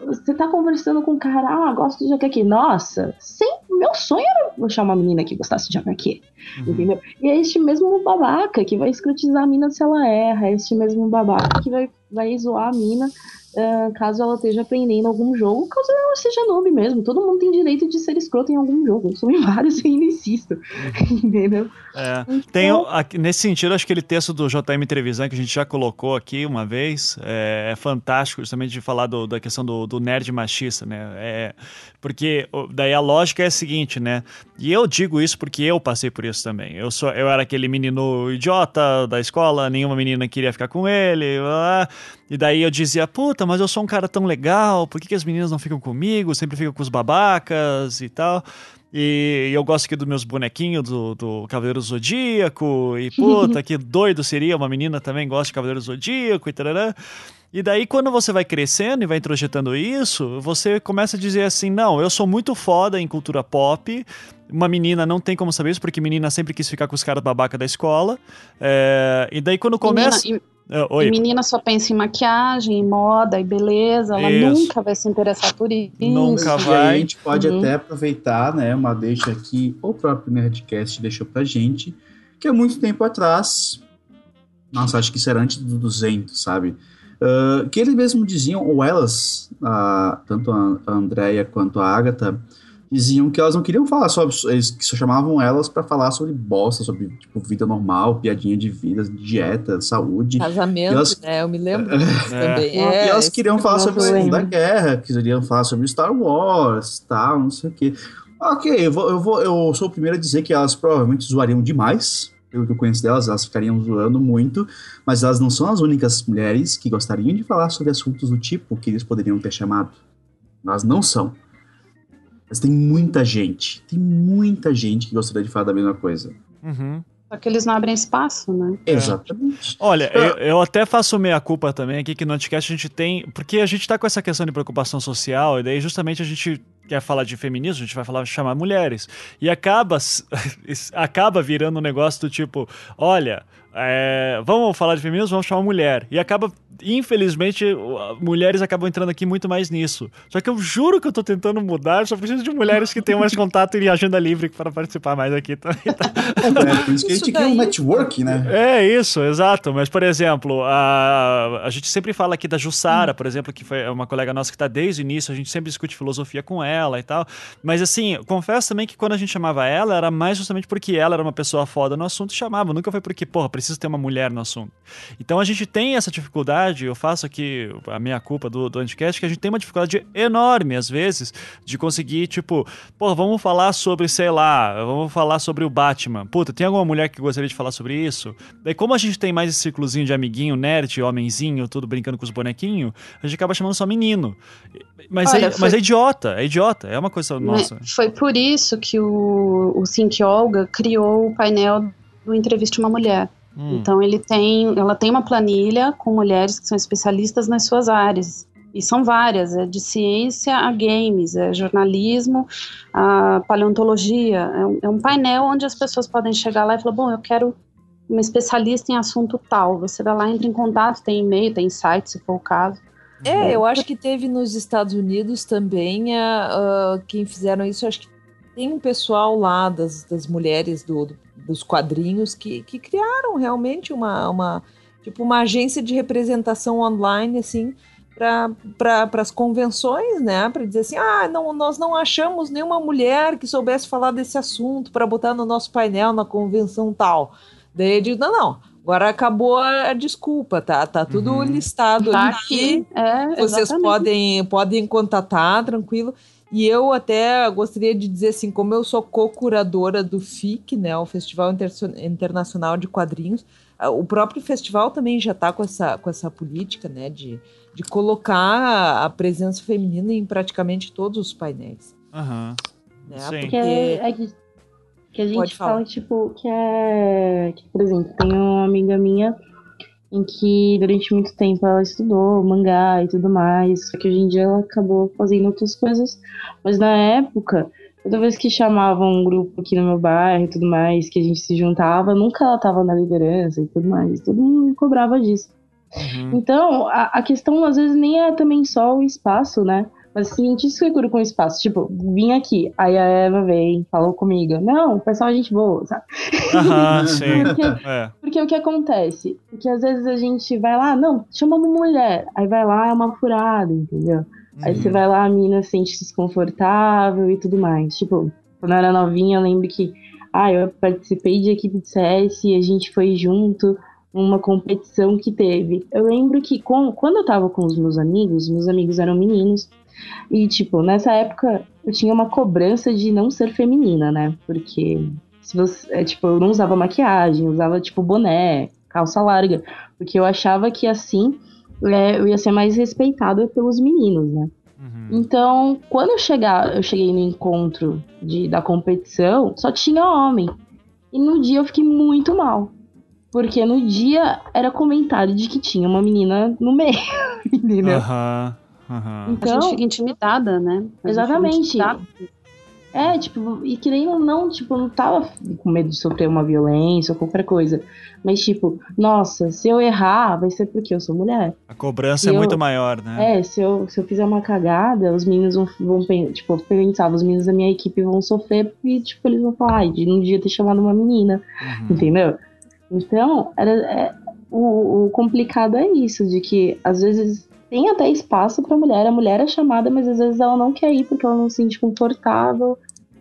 [0.06, 2.44] você tá conversando com um cara, ah, gosto de aqui.
[2.44, 6.20] Nossa, sempre, meu sonho era achar uma menina que gostasse de jogar aqui.
[6.66, 7.00] Entendeu?
[7.22, 10.48] E é este mesmo babaca que vai escrotizar a mina se ela erra.
[10.48, 13.08] É este mesmo babaca que vai, vai zoar a mina
[13.56, 17.02] ah, caso ela esteja aprendendo algum jogo, caso ela seja noob mesmo.
[17.02, 19.10] Todo mundo tem direito de ser escroto em algum jogo.
[19.10, 20.56] Eu sou em vários e ainda insisto.
[21.10, 21.68] Entendeu?
[21.94, 22.20] É.
[22.28, 25.52] Então, Tem, aqui- nesse sentido, acho que aquele texto do JM Trevisan que a gente
[25.54, 29.86] já colocou aqui uma vez é, é fantástico, justamente de falar do- da questão do,
[29.86, 31.12] do nerd machista, né?
[31.16, 31.54] É,
[32.00, 34.22] porque daí a lógica é a seguinte, né?
[34.58, 36.74] E eu digo isso porque eu passei por isso também.
[36.74, 41.38] Eu, sou, eu era aquele menino idiota da escola, nenhuma menina queria ficar com ele,
[41.38, 41.88] blá, blá.
[42.34, 45.14] E daí eu dizia, puta, mas eu sou um cara tão legal, por que, que
[45.14, 46.34] as meninas não ficam comigo?
[46.34, 48.42] Sempre ficam com os babacas e tal.
[48.92, 52.98] E eu gosto aqui dos meus bonequinhos do, do Cavaleiro Zodíaco.
[52.98, 56.92] E puta, que doido seria uma menina também gosta de Cavaleiro Zodíaco e tarará.
[57.52, 61.70] E daí, quando você vai crescendo e vai introjetando isso, você começa a dizer assim:
[61.70, 64.04] não, eu sou muito foda em cultura pop.
[64.50, 67.22] Uma menina não tem como saber isso, porque menina sempre quis ficar com os caras
[67.22, 68.18] babaca da escola.
[68.60, 70.20] É, e daí, quando começa.
[70.24, 70.53] Menina, e,
[70.90, 71.06] oi.
[71.06, 74.16] e menina só pensa em maquiagem, em moda e beleza.
[74.18, 74.60] Ela Isso.
[74.60, 75.92] nunca vai se interessar por isso.
[76.00, 76.94] Nunca E aí vai.
[76.94, 77.58] a gente pode Uhum.
[77.58, 81.94] até aproveitar, né, uma deixa que o próprio Nerdcast deixou pra gente,
[82.40, 83.80] que há muito tempo atrás,
[84.72, 86.74] nossa, acho que isso era antes do 200, sabe?
[87.20, 92.38] Ah, que eles mesmos diziam, ou elas, ah, tanto a a Andrea quanto a Agatha,
[92.90, 96.32] diziam que elas não queriam falar sobre, eles que só chamavam elas pra falar sobre
[96.32, 100.38] bosta, sobre tipo, vida normal, piadinha de vida, dieta, saúde.
[100.38, 101.42] Casamento, elas- né?
[101.42, 102.54] Eu me lembro disso É.
[102.54, 102.74] também.
[102.74, 104.06] e É, elas esse queriam falar sobre a.
[104.06, 107.94] Segunda Guerra, queriam falar sobre Star Wars, tal, não sei o quê.
[108.40, 111.62] Ok, eu, vou, eu, vou, eu sou o primeiro a dizer que elas provavelmente zoariam
[111.62, 112.32] demais.
[112.50, 114.64] Pelo que eu conheço delas, elas ficariam zoando muito,
[115.04, 118.76] mas elas não são as únicas mulheres que gostariam de falar sobre assuntos do tipo
[118.76, 119.90] que eles poderiam ter chamado.
[120.64, 121.32] Elas não são.
[122.54, 126.32] Mas tem muita gente, tem muita gente que gostaria de falar da mesma coisa.
[126.62, 127.02] Uhum.
[127.28, 128.78] Só que eles não abrem espaço, né?
[128.86, 129.76] Exatamente.
[129.80, 133.28] Olha, eu, eu até faço meia culpa também aqui que no Anticast a gente tem.
[133.30, 136.62] Porque a gente tá com essa questão de preocupação social, e daí justamente a gente
[136.86, 139.08] quer falar de feminismo, a gente vai falar chamar mulheres.
[139.40, 139.98] E acaba,
[140.94, 143.42] acaba virando um negócio do tipo, olha,
[143.74, 146.06] é, vamos falar de feminismo, vamos chamar mulher.
[146.08, 146.52] E acaba
[146.82, 147.64] infelizmente,
[148.20, 150.10] mulheres acabam entrando aqui muito mais nisso.
[150.28, 153.20] Só que eu juro que eu tô tentando mudar, só preciso de mulheres que tenham
[153.20, 155.82] mais contato e agenda livre para participar mais aqui também.
[155.84, 156.12] Tá?
[156.42, 158.46] É, por isso que a gente quer um network, né?
[158.50, 159.72] É isso, exato.
[159.72, 163.14] Mas, por exemplo, a, a gente sempre fala aqui da Jussara, hum.
[163.14, 165.70] por exemplo, que foi uma colega nossa que tá desde o início, a gente sempre
[165.70, 167.26] discute filosofia com ela e tal.
[167.62, 171.14] Mas, assim, confesso também que quando a gente chamava ela, era mais justamente porque ela
[171.14, 172.72] era uma pessoa foda no assunto e chamava.
[172.72, 174.72] Nunca foi porque, porra, precisa ter uma mulher no assunto.
[175.20, 178.78] Então a gente tem essa dificuldade dificuldade, eu faço aqui a minha culpa do, do
[178.78, 181.32] Anticast, que a gente tem uma dificuldade enorme, às vezes,
[181.64, 182.66] de conseguir, tipo,
[182.98, 186.26] pô, vamos falar sobre, sei lá, vamos falar sobre o Batman.
[186.26, 188.34] Puta, tem alguma mulher que gostaria de falar sobre isso?
[188.62, 192.24] Daí, como a gente tem mais esse ciclozinho de amiguinho, nerd, homenzinho, tudo brincando com
[192.24, 192.92] os bonequinhos,
[193.22, 194.36] a gente acaba chamando só menino.
[195.10, 195.60] Mas, Olha, é, foi...
[195.60, 197.78] mas é idiota, é idiota, é uma coisa nossa.
[197.94, 201.92] Foi por isso que o, o Think Olga criou o painel
[202.24, 203.28] do Entrevista uma Mulher.
[203.56, 203.76] Hum.
[203.76, 208.48] Então ele tem, ela tem uma planilha com mulheres que são especialistas nas suas áreas.
[208.74, 212.48] E são várias, é de ciência a games, é jornalismo,
[212.92, 214.50] a paleontologia.
[214.52, 217.18] É um, é um painel onde as pessoas podem chegar lá e falar, bom, eu
[217.18, 217.54] quero
[218.08, 219.78] uma especialista em assunto tal.
[219.78, 222.80] Você vai lá, entra em contato, tem e-mail, tem site, se for o caso.
[223.24, 228.08] É, eu acho que teve nos Estados Unidos também, uh, quem fizeram isso, acho que
[228.54, 231.16] tem um pessoal lá das, das mulheres do, do
[231.46, 234.62] dos quadrinhos que, que criaram realmente uma, uma,
[235.02, 237.74] tipo, uma agência de representação online, assim,
[238.16, 240.48] para as convenções, né?
[240.48, 244.90] Para dizer assim, ah, não, nós não achamos nenhuma mulher que soubesse falar desse assunto
[244.92, 247.32] para botar no nosso painel na convenção tal.
[247.74, 250.86] Daí eu digo, não, não, agora acabou a, a desculpa, tá?
[250.86, 251.42] Tá tudo uhum.
[251.42, 252.86] listado tá aqui.
[252.94, 256.14] É, Vocês podem, podem contatar, tranquilo.
[256.54, 261.04] E eu até gostaria de dizer assim, como eu sou co-curadora do FIC, né, o
[261.04, 263.44] Festival Inter Internacional de Quadrinhos,
[263.80, 267.40] o próprio festival também já está com essa, com essa política, né, de,
[267.74, 271.92] de colocar a presença feminina em praticamente todos os painéis.
[272.14, 272.50] Aham.
[272.50, 273.10] Uhum.
[273.10, 273.40] Né, Sim.
[273.40, 273.56] Porque...
[273.56, 274.12] É, é
[275.12, 277.52] que a gente fala, tipo, que é.
[277.56, 279.36] Que, por exemplo, tem uma amiga minha
[280.14, 284.28] em que durante muito tempo ela estudou mangá e tudo mais, só que hoje em
[284.28, 286.20] dia ela acabou fazendo outras coisas,
[286.62, 287.68] mas na época,
[288.02, 291.22] toda vez que chamavam um grupo aqui no meu bairro e tudo mais, que a
[291.22, 295.50] gente se juntava, nunca ela tava na liderança e tudo mais, todo mundo cobrava disso.
[295.96, 296.38] Uhum.
[296.38, 299.86] Então, a, a questão às vezes nem é também só o espaço, né?
[300.14, 301.60] Mas assim, isso seguro com espaço.
[301.60, 304.60] Tipo, vim aqui, aí a Eva veio, falou comigo.
[304.60, 306.04] Não, o pessoal é gente boa, sabe?
[306.54, 307.42] Aham, sim.
[307.44, 308.10] porque, é.
[308.20, 309.38] porque o que acontece?
[309.50, 312.26] Porque às vezes a gente vai lá, não, chama uma mulher.
[312.36, 314.18] Aí vai lá, é uma furada, entendeu?
[314.18, 314.62] Uhum.
[314.62, 317.98] Aí você vai lá, a mina sente desconfortável e tudo mais.
[317.98, 319.92] Tipo, quando eu era novinha, eu lembro que,
[320.32, 323.76] ah, eu participei de equipe de CS e a gente foi junto
[324.14, 325.84] uma competição que teve.
[325.90, 329.68] Eu lembro que com, quando eu tava com os meus amigos, meus amigos eram meninos,
[330.30, 334.34] e, tipo, nessa época eu tinha uma cobrança de não ser feminina, né?
[334.46, 335.06] Porque
[335.40, 339.62] se você, é, tipo, eu não usava maquiagem, usava, tipo, boné, calça larga,
[339.98, 341.38] porque eu achava que assim
[341.84, 344.48] é, eu ia ser mais respeitada pelos meninos, né?
[344.78, 345.08] Uhum.
[345.18, 350.48] Então, quando eu chegar, eu cheguei no encontro de, da competição, só tinha homem.
[351.12, 352.70] E no dia eu fiquei muito mal.
[353.30, 356.98] Porque no dia era comentário de que tinha uma menina no meio,
[357.52, 357.96] entendeu?
[357.96, 358.56] Aham.
[358.58, 358.63] Uhum.
[358.88, 359.32] Uhum.
[359.32, 360.84] Então, a gente fica intimidada, né?
[361.04, 361.78] Exatamente.
[362.94, 365.28] É, tipo, e que nem não, tipo, não tava
[365.58, 367.82] com medo de sofrer uma violência ou qualquer coisa.
[368.22, 371.54] Mas, tipo, nossa, se eu errar, vai ser porque eu sou mulher.
[371.68, 373.38] A cobrança se é eu, muito maior, né?
[373.38, 376.00] É, se eu, se eu fizer uma cagada, os meninos vão, vão
[376.32, 379.78] tipo, eu pensava, os meninos da minha equipe vão sofrer e, tipo, eles vão falar,
[379.78, 381.96] ai, de não devia ter chamado uma menina, uhum.
[381.96, 382.38] entendeu?
[382.88, 384.14] Então, era, é,
[384.48, 389.04] o, o complicado é isso, de que, às vezes, tem até espaço para mulher.
[389.04, 391.56] A mulher é chamada, mas às vezes ela não quer ir porque ela não se
[391.56, 392.78] sente confortável,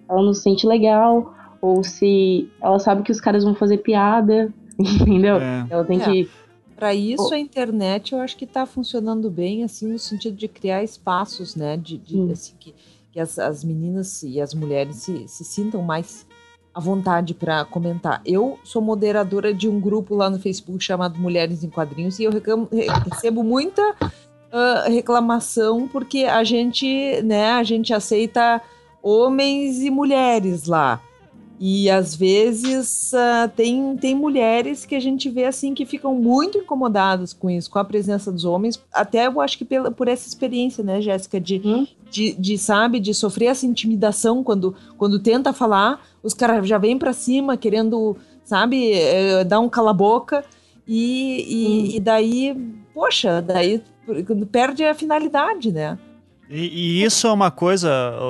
[0.08, 4.54] ela não se sente legal, ou se ela sabe que os caras vão fazer piada,
[4.78, 5.38] entendeu?
[5.38, 5.66] É.
[5.68, 6.06] Ela tem é.
[6.06, 6.30] que.
[6.76, 10.84] Para isso, a internet eu acho que está funcionando bem, assim, no sentido de criar
[10.84, 11.76] espaços, né?
[11.76, 12.76] De, de assim, que,
[13.12, 16.28] que as, as, meninas e as mulheres se, se sintam mais
[16.76, 18.22] à vontade para comentar.
[18.24, 22.32] Eu sou moderadora de um grupo lá no Facebook chamado Mulheres em Quadrinhos e eu
[23.10, 23.95] recebo muita
[24.54, 28.62] uh, reclamação porque a gente, né, a gente aceita
[29.01, 31.01] homens e mulheres lá.
[31.60, 36.58] E às vezes uh, tem, tem mulheres que a gente vê assim que ficam muito
[36.58, 38.82] incomodadas com isso, com a presença dos homens.
[38.91, 41.88] Até eu acho que pela, por essa experiência, né, Jéssica, de, hum?
[42.10, 46.97] de, de, sabe, de sofrer essa intimidação quando, quando tenta falar, os caras já vêm
[46.97, 50.43] para cima querendo, sabe, eh, dar um cala-boca.
[50.86, 51.95] E, e, hum.
[51.95, 52.58] e daí,
[52.93, 53.82] poxa, daí
[54.51, 55.97] perde a finalidade, né?
[56.49, 57.89] E, e, isso é uma coisa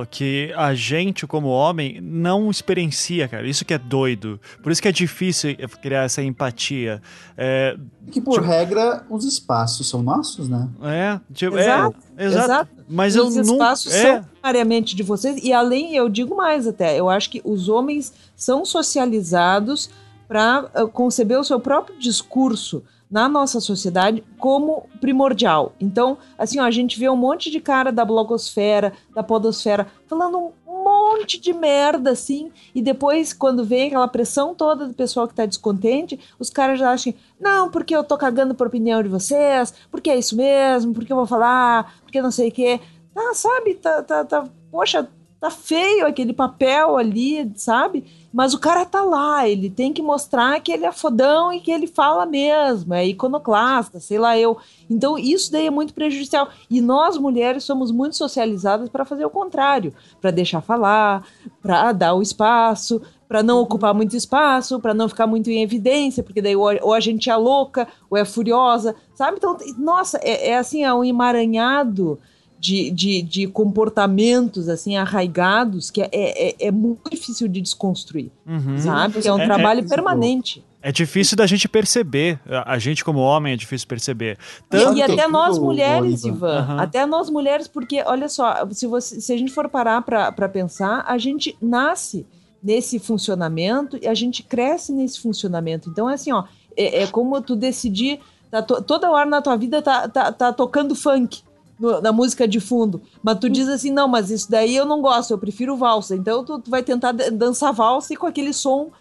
[0.09, 3.47] que a gente, como homem, não experiencia, cara.
[3.47, 4.39] Isso que é doido.
[4.61, 7.01] Por isso que é difícil criar essa empatia.
[7.35, 7.75] É,
[8.11, 10.69] que, por tipo, regra, os espaços são nossos, né?
[10.83, 12.45] É, tipo, exato, é, exato.
[12.45, 12.69] exato.
[12.87, 14.01] Mas os eu espaços não, é.
[14.03, 15.43] são primariamente de vocês.
[15.43, 19.89] E além, eu digo mais até, eu acho que os homens são socializados
[20.27, 25.73] para uh, conceber o seu próprio discurso na nossa sociedade como primordial.
[25.79, 30.51] Então, assim, ó, a gente vê um monte de cara da blogosfera, da podosfera, falando
[30.65, 35.35] um monte de merda, assim, e depois, quando vem aquela pressão toda do pessoal que
[35.35, 39.71] tá descontente, os caras já acham, não, porque eu tô cagando por opinião de vocês,
[39.91, 42.79] porque é isso mesmo, porque eu vou falar, porque não sei o quê.
[43.15, 45.07] Ah, sabe, tá, tá, tá, poxa,
[45.39, 48.05] tá feio aquele papel ali, sabe?
[48.33, 51.71] Mas o cara tá lá, ele tem que mostrar que ele é fodão e que
[51.71, 54.57] ele fala mesmo, é iconoclasta, sei lá eu.
[54.89, 56.49] Então isso daí é muito prejudicial.
[56.67, 61.23] E nós mulheres somos muito socializadas para fazer o contrário, para deixar falar,
[61.61, 66.23] para dar o espaço, para não ocupar muito espaço, para não ficar muito em evidência,
[66.23, 69.37] porque daí ou a gente é louca ou é furiosa, sabe?
[69.37, 72.19] Então, nossa, é, é assim, é um emaranhado
[72.63, 78.77] de, de, de comportamentos assim arraigados que é, é, é muito difícil de desconstruir, uhum.
[78.77, 79.21] sabe?
[79.21, 80.63] Que é um é, trabalho é, permanente.
[80.81, 82.39] É difícil da gente perceber.
[82.65, 84.37] A gente, como homem, é difícil perceber.
[84.69, 84.97] Tanto...
[84.97, 86.65] E até nós mulheres, Ivan.
[86.69, 86.79] Uhum.
[86.79, 91.03] Até nós mulheres, porque, olha só, se, você, se a gente for parar para pensar,
[91.05, 92.25] a gente nasce
[92.61, 95.89] nesse funcionamento e a gente cresce nesse funcionamento.
[95.89, 96.45] Então, é assim, ó,
[96.77, 98.21] é, é como tu decidir.
[98.49, 101.43] Tá to, toda hora na tua vida tá, tá, tá tocando funk
[101.79, 103.01] no, na música de fundo.
[103.21, 106.15] Mas tu diz assim, não, mas isso daí eu não gosto, eu prefiro valsa.
[106.15, 108.91] Então tu, tu vai tentar dançar valsa e com aquele som,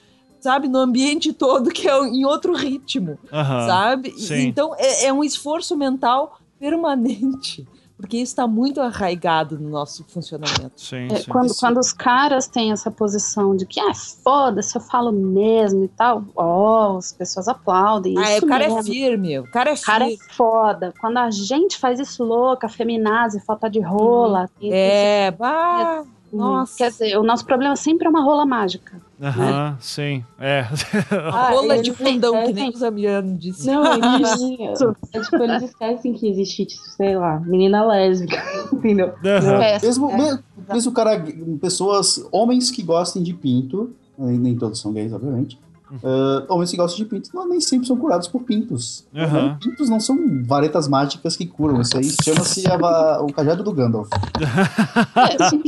[0.40, 4.12] sabe, no ambiente todo, que é em outro ritmo, uhum, sabe?
[4.18, 4.46] Sim.
[4.46, 7.66] Então é, é um esforço mental permanente
[8.02, 10.72] porque isso está muito arraigado no nosso funcionamento.
[10.76, 11.30] Sim, é, sim.
[11.30, 15.88] Quando, quando os caras têm essa posição de que, ah, foda-se, eu falo mesmo e
[15.88, 18.18] tal, ó, oh, as pessoas aplaudem.
[18.18, 18.80] Ah, isso o cara é mesmo.
[18.80, 19.82] é firme, o cara é firme.
[19.82, 20.94] O cara é foda.
[21.00, 24.50] Quando a gente faz isso louca, feminazi, falta de rola.
[24.60, 24.70] Uhum.
[24.72, 26.78] É, bah, nossa.
[26.78, 29.00] Quer dizer, o nosso problema sempre é uma rola mágica.
[29.20, 30.24] Aham, uhum, sim.
[30.40, 30.66] É.
[31.32, 33.66] A rola de fundão, que nem os Amiano disse.
[33.66, 33.82] Não,
[34.72, 34.96] isso.
[35.12, 39.08] é, tipo, eles esquecem que existe, tipo, sei lá, menina lésbica, entendeu?
[39.08, 39.58] Uhum.
[39.82, 41.22] Mesmo, mesmo, mesmo cara,
[41.60, 45.58] pessoas, homens que gostem de pinto, nem todos são gays, obviamente,
[46.02, 49.04] Uh, homens que gostam de pintos não, nem sempre são curados por pintos.
[49.12, 49.58] Uhum.
[49.58, 51.80] Pintos não são varetas mágicas que curam.
[51.80, 52.64] Isso aí chama-se
[53.20, 54.08] o cajado do Gandalf.